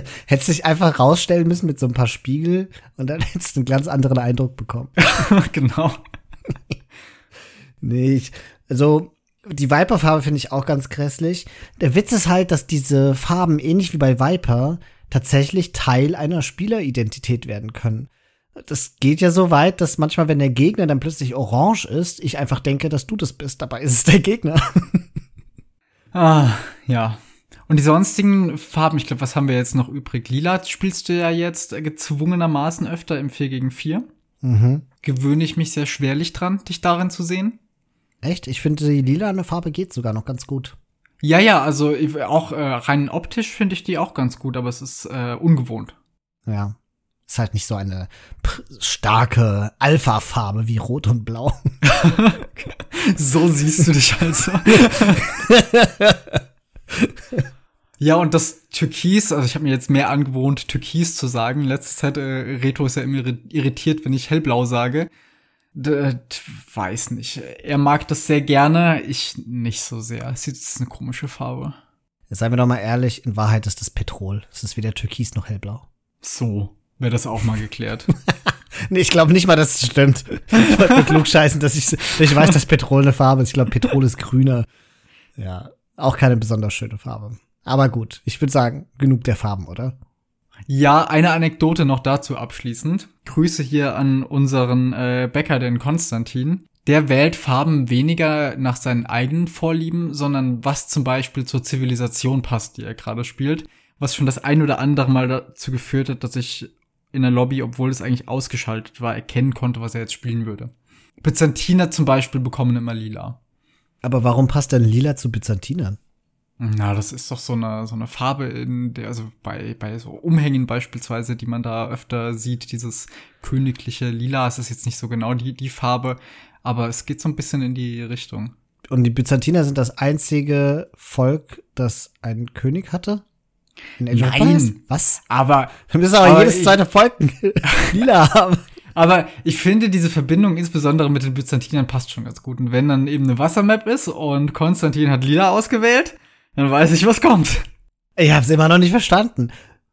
hättest 0.26 0.48
dich 0.48 0.64
einfach 0.64 0.98
rausstellen 0.98 1.46
müssen 1.46 1.66
mit 1.66 1.78
so 1.78 1.86
ein 1.86 1.94
paar 1.94 2.06
Spiegel 2.06 2.68
und 2.96 3.08
dann 3.08 3.20
hättest 3.32 3.56
du 3.56 3.60
einen 3.60 3.66
ganz 3.66 3.88
anderen 3.88 4.18
Eindruck 4.18 4.56
bekommen. 4.56 4.90
genau. 5.52 5.92
nee, 7.80 8.14
ich, 8.14 8.32
also 8.68 9.12
die 9.46 9.70
Viper-Farbe 9.70 10.22
finde 10.22 10.38
ich 10.38 10.52
auch 10.52 10.64
ganz 10.64 10.88
grässlich. 10.88 11.46
Der 11.80 11.94
Witz 11.94 12.12
ist 12.12 12.28
halt, 12.28 12.50
dass 12.50 12.66
diese 12.66 13.14
Farben, 13.14 13.58
ähnlich 13.58 13.92
wie 13.92 13.98
bei 13.98 14.18
Viper, 14.18 14.78
tatsächlich 15.10 15.72
Teil 15.72 16.14
einer 16.14 16.40
Spieleridentität 16.42 17.46
werden 17.46 17.72
können 17.72 18.08
das 18.66 18.96
geht 19.00 19.20
ja 19.20 19.30
so 19.30 19.50
weit, 19.50 19.80
dass 19.80 19.98
manchmal, 19.98 20.28
wenn 20.28 20.38
der 20.38 20.50
Gegner 20.50 20.86
dann 20.86 21.00
plötzlich 21.00 21.34
orange 21.34 21.86
ist, 21.86 22.22
ich 22.22 22.38
einfach 22.38 22.60
denke, 22.60 22.88
dass 22.88 23.06
du 23.06 23.16
das 23.16 23.32
bist. 23.32 23.60
Dabei 23.60 23.82
ist 23.82 23.92
es 23.92 24.04
der 24.04 24.20
Gegner. 24.20 24.60
ah, 26.12 26.50
ja. 26.86 27.18
Und 27.66 27.78
die 27.78 27.82
sonstigen 27.82 28.58
Farben, 28.58 28.98
ich 28.98 29.06
glaube, 29.06 29.22
was 29.22 29.36
haben 29.36 29.48
wir 29.48 29.56
jetzt 29.56 29.74
noch 29.74 29.88
übrig? 29.88 30.28
Lila 30.28 30.62
spielst 30.64 31.08
du 31.08 31.14
ja 31.14 31.30
jetzt 31.30 31.70
gezwungenermaßen 31.70 32.86
öfter 32.86 33.18
im 33.18 33.30
4 33.30 33.48
gegen 33.48 33.70
4. 33.70 34.04
Mhm. 34.40 34.82
Gewöhne 35.02 35.44
ich 35.44 35.56
mich 35.56 35.72
sehr 35.72 35.86
schwerlich 35.86 36.32
dran, 36.32 36.60
dich 36.68 36.82
darin 36.82 37.10
zu 37.10 37.22
sehen. 37.22 37.58
Echt? 38.20 38.46
Ich 38.46 38.60
finde, 38.60 38.88
die 38.88 39.02
lila 39.02 39.42
Farbe 39.44 39.70
geht 39.70 39.92
sogar 39.92 40.12
noch 40.12 40.24
ganz 40.24 40.46
gut. 40.46 40.76
Ja, 41.22 41.38
ja, 41.38 41.62
also 41.62 41.94
auch 42.26 42.52
äh, 42.52 42.60
rein 42.60 43.08
optisch 43.08 43.50
finde 43.50 43.74
ich 43.74 43.84
die 43.84 43.96
auch 43.96 44.12
ganz 44.12 44.38
gut, 44.38 44.56
aber 44.56 44.68
es 44.68 44.82
ist 44.82 45.06
äh, 45.06 45.36
ungewohnt. 45.40 45.96
Ja. 46.46 46.76
Ist 47.26 47.38
halt 47.38 47.54
nicht 47.54 47.66
so 47.66 47.74
eine 47.74 48.08
starke 48.78 49.72
Alpha-Farbe 49.78 50.68
wie 50.68 50.76
Rot 50.76 51.06
und 51.06 51.24
Blau. 51.24 51.54
so 53.16 53.48
siehst 53.48 53.88
du 53.88 53.92
dich 53.92 54.14
also. 54.20 54.52
ja, 57.98 58.16
und 58.16 58.34
das 58.34 58.68
Türkis, 58.70 59.32
also 59.32 59.44
ich 59.44 59.54
habe 59.54 59.64
mir 59.64 59.70
jetzt 59.70 59.90
mehr 59.90 60.10
angewohnt, 60.10 60.68
Türkis 60.68 61.16
zu 61.16 61.26
sagen. 61.26 61.62
Letzte 61.62 61.96
Zeit, 61.96 62.16
äh, 62.16 62.20
Reto 62.20 62.86
ist 62.86 62.96
ja 62.96 63.02
immer 63.02 63.22
irritiert, 63.48 64.04
wenn 64.04 64.12
ich 64.12 64.30
hellblau 64.30 64.64
sage. 64.64 65.10
D 65.76 66.14
weiß 66.74 67.10
nicht. 67.10 67.38
Er 67.62 67.78
mag 67.78 68.06
das 68.06 68.26
sehr 68.28 68.40
gerne, 68.40 69.02
ich 69.02 69.36
nicht 69.46 69.80
so 69.80 70.00
sehr. 70.00 70.28
Es 70.30 70.46
ist 70.46 70.78
eine 70.78 70.88
komische 70.88 71.26
Farbe. 71.26 71.74
Jetzt 72.28 72.38
seien 72.38 72.52
wir 72.52 72.56
doch 72.56 72.66
mal 72.66 72.78
ehrlich, 72.78 73.26
in 73.26 73.36
Wahrheit 73.36 73.66
ist 73.66 73.80
das 73.80 73.90
Petrol. 73.90 74.42
Es 74.52 74.62
ist 74.62 74.76
weder 74.76 74.94
Türkis 74.94 75.34
noch 75.34 75.48
hellblau. 75.48 75.86
So, 76.20 76.76
wäre 76.98 77.10
das 77.10 77.26
auch 77.26 77.42
mal 77.42 77.58
geklärt. 77.58 78.06
nee, 78.88 79.00
ich 79.00 79.10
glaube 79.10 79.32
nicht 79.32 79.46
mal, 79.46 79.56
dass 79.56 79.82
es 79.82 79.86
stimmt. 79.90 80.24
Ich 80.46 80.78
wollte 80.78 80.94
mir 80.94 81.04
klug 81.04 81.26
scheißen, 81.26 81.60
dass 81.60 81.74
ich, 81.74 81.92
ich 82.20 82.34
weiß, 82.34 82.50
dass 82.50 82.66
Petrol 82.66 83.02
eine 83.02 83.12
Farbe 83.12 83.42
ist. 83.42 83.48
Ich 83.48 83.54
glaube, 83.54 83.70
Petrol 83.70 84.04
ist 84.04 84.16
grüner. 84.16 84.64
Ja, 85.36 85.70
auch 85.96 86.16
keine 86.16 86.36
besonders 86.36 86.74
schöne 86.74 86.98
Farbe. 86.98 87.36
Aber 87.64 87.88
gut, 87.88 88.22
ich 88.24 88.40
würde 88.40 88.52
sagen, 88.52 88.86
genug 88.98 89.24
der 89.24 89.36
Farben, 89.36 89.66
oder? 89.66 89.98
Ja, 90.66 91.04
eine 91.04 91.30
Anekdote 91.30 91.84
noch 91.84 92.00
dazu 92.00 92.36
abschließend. 92.36 93.08
Grüße 93.24 93.62
hier 93.62 93.96
an 93.96 94.22
unseren 94.22 94.92
äh, 94.92 95.28
Bäcker, 95.32 95.58
den 95.58 95.78
Konstantin. 95.78 96.66
Der 96.86 97.08
wählt 97.08 97.34
Farben 97.34 97.88
weniger 97.88 98.56
nach 98.56 98.76
seinen 98.76 99.06
eigenen 99.06 99.48
Vorlieben, 99.48 100.12
sondern 100.12 100.64
was 100.64 100.88
zum 100.88 101.02
Beispiel 101.02 101.44
zur 101.44 101.62
Zivilisation 101.62 102.42
passt, 102.42 102.76
die 102.76 102.84
er 102.84 102.94
gerade 102.94 103.24
spielt. 103.24 103.64
Was 103.98 104.14
schon 104.14 104.26
das 104.26 104.42
ein 104.42 104.60
oder 104.60 104.78
andere 104.78 105.10
Mal 105.10 105.28
dazu 105.28 105.70
geführt 105.70 106.10
hat, 106.10 106.24
dass 106.24 106.36
ich 106.36 106.70
in 107.12 107.22
der 107.22 107.30
Lobby, 107.30 107.62
obwohl 107.62 107.90
es 107.90 108.02
eigentlich 108.02 108.28
ausgeschaltet 108.28 109.00
war, 109.00 109.14
erkennen 109.14 109.54
konnte, 109.54 109.80
was 109.80 109.94
er 109.94 110.02
jetzt 110.02 110.12
spielen 110.12 110.46
würde. 110.46 110.70
Byzantiner 111.22 111.90
zum 111.90 112.04
Beispiel 112.04 112.40
bekommen 112.40 112.76
immer 112.76 112.92
lila. 112.92 113.40
Aber 114.04 114.22
warum 114.22 114.48
passt 114.48 114.72
denn 114.72 114.84
lila 114.84 115.16
zu 115.16 115.32
Byzantinern? 115.32 115.96
Na, 116.58 116.94
das 116.94 117.10
ist 117.10 117.30
doch 117.30 117.38
so 117.38 117.54
eine, 117.54 117.86
so 117.86 117.94
eine 117.94 118.06
Farbe 118.06 118.44
in 118.44 118.92
der, 118.92 119.08
also 119.08 119.32
bei, 119.42 119.74
bei 119.78 119.98
so 119.98 120.10
Umhängen 120.10 120.66
beispielsweise, 120.66 121.36
die 121.36 121.46
man 121.46 121.62
da 121.62 121.88
öfter 121.88 122.34
sieht, 122.34 122.70
dieses 122.70 123.06
königliche 123.40 124.10
Lila, 124.10 124.46
es 124.46 124.58
ist 124.58 124.68
jetzt 124.68 124.84
nicht 124.84 124.98
so 124.98 125.08
genau 125.08 125.32
die, 125.32 125.54
die 125.54 125.70
Farbe, 125.70 126.16
aber 126.62 126.86
es 126.86 127.06
geht 127.06 127.20
so 127.22 127.30
ein 127.30 127.34
bisschen 127.34 127.62
in 127.62 127.74
die 127.74 128.02
Richtung. 128.02 128.54
Und 128.90 129.04
die 129.04 129.10
Byzantiner 129.10 129.64
sind 129.64 129.78
das 129.78 129.96
einzige 129.96 130.90
Volk, 130.94 131.62
das 131.74 132.12
einen 132.20 132.52
König 132.52 132.92
hatte? 132.92 133.24
In 133.98 134.08
Age 134.08 134.20
Nein. 134.20 134.82
Was? 134.86 135.22
Aber. 135.28 135.70
Wir 135.88 135.98
müssen 135.98 136.14
aber, 136.14 136.26
aber 136.26 136.40
jedes 136.40 136.62
zweite 136.62 136.84
Volk 136.84 137.14
lila 137.92 138.32
haben. 138.34 138.58
Aber 138.94 139.28
ich 139.42 139.58
finde, 139.58 139.90
diese 139.90 140.08
Verbindung 140.08 140.56
insbesondere 140.56 141.10
mit 141.10 141.24
den 141.24 141.34
Byzantinern 141.34 141.86
passt 141.86 142.10
schon 142.10 142.24
ganz 142.24 142.42
gut. 142.42 142.60
Und 142.60 142.72
wenn 142.72 142.88
dann 142.88 143.08
eben 143.08 143.24
eine 143.24 143.38
Wassermap 143.38 143.86
ist 143.86 144.08
und 144.08 144.54
Konstantin 144.54 145.10
hat 145.10 145.24
lila 145.24 145.50
ausgewählt, 145.50 146.16
dann 146.56 146.70
weiß 146.70 146.92
ich, 146.92 147.04
was 147.06 147.20
kommt. 147.20 147.62
Ich 148.16 148.30
hab's 148.30 148.50
immer 148.50 148.68
noch 148.68 148.78
nicht 148.78 148.92
verstanden. 148.92 149.50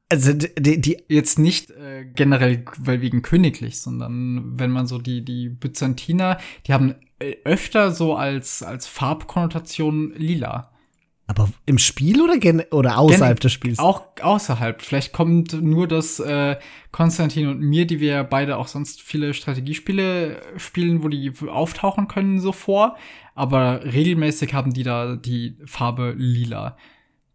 Also 0.10 0.34
die, 0.34 0.80
die 0.80 1.04
jetzt 1.08 1.40
nicht 1.40 1.72
äh, 1.72 2.06
generell 2.06 2.66
weil 2.78 3.02
wegen 3.02 3.22
königlich, 3.22 3.80
sondern 3.82 4.60
wenn 4.60 4.70
man 4.70 4.86
so 4.86 4.98
die 4.98 5.24
die 5.24 5.50
Byzantiner, 5.50 6.38
die 6.68 6.74
haben 6.74 6.96
äh, 7.20 7.38
öfter 7.46 7.92
so 7.92 8.16
als 8.16 8.62
als 8.62 8.88
Farbkonnotation 8.88 10.14
lila. 10.18 10.71
Aber 11.32 11.50
im 11.66 11.78
Spiel 11.78 12.22
oder 12.22 12.38
gen 12.38 12.62
oder 12.72 12.98
außerhalb 12.98 13.40
Gen 13.40 13.44
des 13.44 13.54
Spiels? 13.54 13.80
Auch 13.80 14.04
außerhalb. 14.22 14.82
Vielleicht 14.82 15.14
kommt 15.14 15.54
nur 15.54 15.88
das 15.88 16.20
äh, 16.20 16.58
Konstantin 16.92 17.48
und 17.48 17.62
mir, 17.62 17.88
die 17.88 18.02
wir 18.02 18.26
beide 18.26 18.58
auch 18.58 18.68
sonst 18.68 19.02
viele 19.02 19.34
Strategiespiele 19.34 20.42
spielen, 20.58 21.04
wo 21.04 21.08
die 21.08 21.32
auftauchen 21.48 22.10
können, 22.10 22.42
so 22.42 22.52
vor. 22.52 22.98
Aber 23.34 23.86
regelmäßig 23.86 24.54
haben 24.54 24.74
die 24.74 24.84
da 24.84 25.16
die 25.16 25.56
Farbe 25.66 26.14
lila. 26.18 26.76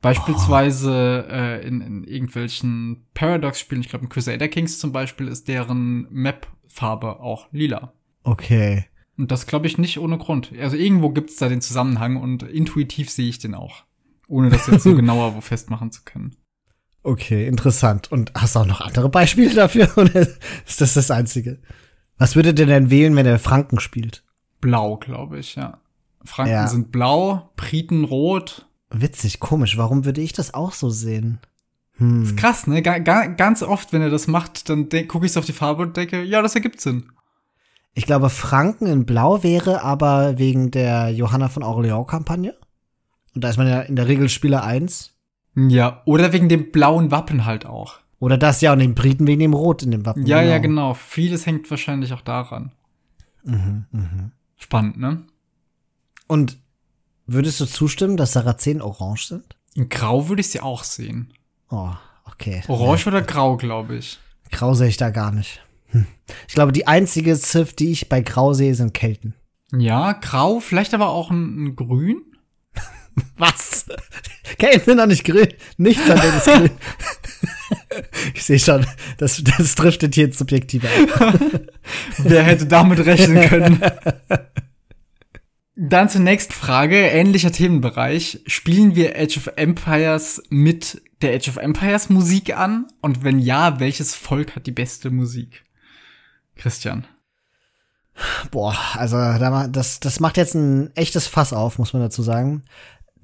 Beispielsweise 0.03 1.26
oh. 1.26 1.33
äh, 1.33 1.67
in, 1.67 1.81
in 1.81 2.05
irgendwelchen 2.05 3.07
Paradox-Spielen, 3.15 3.81
ich 3.81 3.88
glaube 3.88 4.05
in 4.05 4.11
Crusader 4.11 4.49
Kings 4.49 4.79
zum 4.79 4.93
Beispiel, 4.93 5.26
ist 5.26 5.49
deren 5.49 6.07
Map-Farbe 6.11 7.19
auch 7.21 7.49
lila. 7.50 7.95
Okay. 8.25 8.85
Und 9.17 9.31
das 9.31 9.47
glaube 9.47 9.67
ich 9.67 9.79
nicht 9.79 9.99
ohne 9.99 10.19
Grund. 10.19 10.53
Also 10.61 10.76
irgendwo 10.76 11.09
gibt 11.09 11.31
es 11.31 11.37
da 11.37 11.49
den 11.49 11.62
Zusammenhang 11.62 12.19
und 12.19 12.43
intuitiv 12.43 13.09
sehe 13.09 13.31
ich 13.31 13.38
den 13.38 13.55
auch. 13.55 13.86
Ohne 14.28 14.50
das 14.50 14.66
jetzt 14.66 14.83
so 14.83 14.95
genauer 14.97 15.35
wo 15.35 15.40
festmachen 15.40 15.92
zu 15.92 16.02
können. 16.04 16.37
Okay, 17.02 17.47
interessant. 17.47 18.11
Und 18.11 18.33
hast 18.35 18.56
du 18.56 18.61
auch 18.61 18.66
noch 18.66 18.80
andere 18.80 19.09
Beispiele 19.09 19.54
dafür? 19.54 19.88
Oder 19.97 20.26
ist 20.66 20.80
das 20.80 20.95
das 20.95 21.11
Einzige? 21.11 21.61
Was 22.18 22.35
würdet 22.35 22.59
ihr 22.59 22.66
denn 22.66 22.90
wählen, 22.90 23.14
wenn 23.14 23.26
er 23.26 23.38
Franken 23.38 23.78
spielt? 23.78 24.25
Blau, 24.61 24.97
glaube 24.97 25.38
ich, 25.38 25.54
ja. 25.54 25.78
Franken 26.25 26.52
ja. 26.52 26.66
sind 26.66 26.90
blau, 26.90 27.52
Briten 27.56 28.04
rot. 28.04 28.66
Witzig, 28.90 29.38
komisch. 29.38 29.76
Warum 29.76 30.04
würde 30.04 30.21
ich 30.21 30.33
das 30.33 30.54
auch 30.54 30.73
so 30.73 30.90
sehen? 30.90 31.38
Hm. 31.99 32.25
ist 32.25 32.37
krass, 32.37 32.66
ne? 32.66 32.83
Ga 32.83 32.99
ganz 32.99 33.62
oft, 33.62 33.92
wenn 33.92 34.02
er 34.02 34.11
das 34.11 34.26
macht, 34.26 34.68
dann 34.68 34.88
gucke 35.09 35.26
ich 35.26 35.33
so 35.33 35.40
auf 35.40 35.47
die 35.47 35.52
Farbe 35.52 35.83
und 35.83 35.97
denke, 35.97 36.23
ja, 36.23 36.42
das 36.42 36.54
ergibt 36.54 36.80
Sinn. 36.80 37.11
Ich 37.95 38.04
glaube, 38.04 38.28
Franken 38.28 38.87
in 38.87 39.06
Blau 39.06 39.42
wäre 39.42 39.83
aber 39.83 40.38
wegen 40.38 40.71
der 40.71 41.11
Johanna 41.11 41.49
von 41.49 41.62
Orleans-Kampagne. 41.62 42.54
Und 43.37 43.43
da 43.43 43.50
ist 43.50 43.59
man 43.59 43.69
ja 43.69 43.83
in 43.83 43.97
der 43.97 44.09
Regel 44.09 44.31
Spieler 44.31 44.64
1. 44.64 45.14
Ja, 45.55 46.00
oder 46.07 46.33
wegen 46.33 46.49
dem 46.49 46.73
blauen 46.73 47.11
Wappen 47.11 47.45
halt 47.45 47.66
auch. 47.66 47.99
Oder 48.19 48.38
das 48.38 48.62
ja 48.62 48.73
und 48.73 48.78
den 48.78 48.95
Briten 48.95 49.26
wegen 49.26 49.40
dem 49.40 49.52
Rot 49.52 49.83
in 49.83 49.90
dem 49.90 50.07
Wappen. 50.07 50.25
Ja, 50.25 50.40
genau. 50.40 50.50
ja, 50.50 50.59
genau. 50.59 50.95
Vieles 50.95 51.45
hängt 51.45 51.71
wahrscheinlich 51.71 52.14
auch 52.14 52.23
daran. 52.23 52.73
Mhm, 53.45 53.85
mh. 53.93 54.31
Spannend, 54.57 54.97
ne? 54.97 55.23
Und 56.26 56.57
würdest 57.26 57.61
du 57.61 57.66
zustimmen, 57.66 58.16
dass 58.16 58.33
Sarazenen 58.33 58.81
orange 58.81 59.26
sind? 59.26 59.57
In 59.75 59.90
Grau 59.90 60.31
würde 60.31 60.40
ich 60.40 60.49
sie 60.49 60.61
auch 60.61 60.83
sehen. 60.83 61.35
Oh, 61.69 61.93
okay. 62.25 62.62
Orange 62.69 63.05
ja. 63.05 63.12
oder 63.12 63.23
Grau, 63.23 63.59
glaube 63.59 63.97
ich. 63.97 64.19
Grau 64.50 64.73
sehe 64.73 64.88
ich 64.88 64.97
da 64.97 65.11
gar 65.11 65.31
nicht. 65.31 65.62
Hm. 65.88 66.07
Ich 66.49 66.55
glaube, 66.55 66.73
die 66.73 66.87
einzige 66.87 67.38
Ziff, 67.38 67.75
die 67.75 67.90
ich 67.90 68.09
bei 68.09 68.23
Grau 68.23 68.55
sehe, 68.55 68.75
sind 68.75 68.95
Kelten. 68.95 69.35
Ja, 69.73 70.12
Grau, 70.12 70.59
vielleicht 70.61 70.95
aber 70.95 71.11
auch 71.11 71.31
ein, 71.31 71.64
ein 71.64 71.76
Grün. 71.76 72.23
Was? 73.37 73.87
Kelten 74.58 74.85
sind 74.85 74.99
doch 74.99 75.06
nicht 75.06 75.25
grün. 75.25 75.49
Nichts 75.76 76.08
an 76.11 76.20
denen 76.20 76.37
ist 76.37 76.46
grün. 76.46 76.70
ich 78.35 78.44
sehe 78.44 78.58
schon, 78.58 78.87
das, 79.18 79.42
das 79.42 79.75
driftet 79.75 80.14
hier 80.14 80.26
ins 80.26 80.38
Subjektive. 80.38 80.88
Wer 82.18 82.42
hätte 82.42 82.66
damit 82.66 83.04
rechnen 83.04 83.49
können? 83.49 83.80
Dann 85.75 86.08
zur 86.08 86.23
nächsten 86.23 86.54
Frage, 86.54 86.96
ähnlicher 86.96 87.52
Themenbereich. 87.52 88.40
Spielen 88.46 88.94
wir 88.94 89.18
Age 89.18 89.37
of 89.37 89.50
Empires 89.56 90.42
mit 90.49 91.02
der 91.20 91.35
Age 91.35 91.49
of 91.49 91.56
Empires 91.56 92.08
Musik 92.08 92.56
an? 92.56 92.87
Und 93.02 93.25
wenn 93.25 93.38
ja, 93.38 93.78
welches 93.78 94.14
Volk 94.14 94.56
hat 94.56 94.66
die 94.66 94.73
beste 94.73 95.11
Musik? 95.11 95.64
Christian. 96.54 97.06
Boah, 98.50 98.76
also 98.94 99.18
das, 99.68 100.00
das 100.00 100.20
macht 100.20 100.38
jetzt 100.38 100.54
ein 100.54 100.94
echtes 100.96 101.26
Fass 101.26 101.52
auf, 101.52 101.78
muss 101.78 101.92
man 101.92 102.00
dazu 102.00 102.23
sagen. 102.23 102.62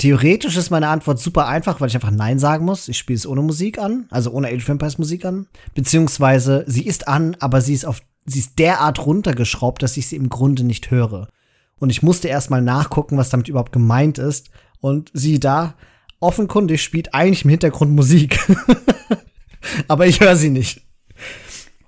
Theoretisch 0.02 0.56
ist 0.56 0.70
meine 0.70 0.88
Antwort 0.88 1.20
super 1.20 1.46
einfach, 1.46 1.80
weil 1.80 1.86
ich 1.86 1.94
einfach 1.94 2.10
Nein 2.10 2.40
sagen 2.40 2.64
muss. 2.64 2.88
Ich 2.88 2.98
spiele 2.98 3.16
es 3.16 3.24
ohne 3.24 3.40
Musik 3.40 3.78
an, 3.78 4.06
also 4.10 4.32
ohne 4.32 4.48
Age 4.48 4.64
of 4.64 4.68
Empires 4.68 4.98
Musik 4.98 5.24
an. 5.24 5.46
Beziehungsweise 5.76 6.64
sie 6.66 6.84
ist 6.84 7.06
an, 7.06 7.36
aber 7.38 7.60
sie 7.60 7.72
ist 7.72 7.84
auf, 7.84 8.02
sie 8.26 8.40
ist 8.40 8.58
derart 8.58 9.06
runtergeschraubt, 9.06 9.80
dass 9.80 9.96
ich 9.96 10.08
sie 10.08 10.16
im 10.16 10.28
Grunde 10.28 10.64
nicht 10.64 10.90
höre. 10.90 11.28
Und 11.78 11.90
ich 11.90 12.02
musste 12.02 12.26
erstmal 12.26 12.62
nachgucken, 12.62 13.16
was 13.16 13.30
damit 13.30 13.46
überhaupt 13.46 13.70
gemeint 13.70 14.18
ist. 14.18 14.50
Und 14.80 15.12
sie 15.14 15.38
da, 15.38 15.74
offenkundig 16.18 16.82
spielt 16.82 17.14
eigentlich 17.14 17.44
im 17.44 17.50
Hintergrund 17.50 17.92
Musik. 17.92 18.40
Aber 19.86 20.08
ich 20.08 20.18
höre 20.18 20.34
sie 20.34 20.50
nicht. 20.50 20.82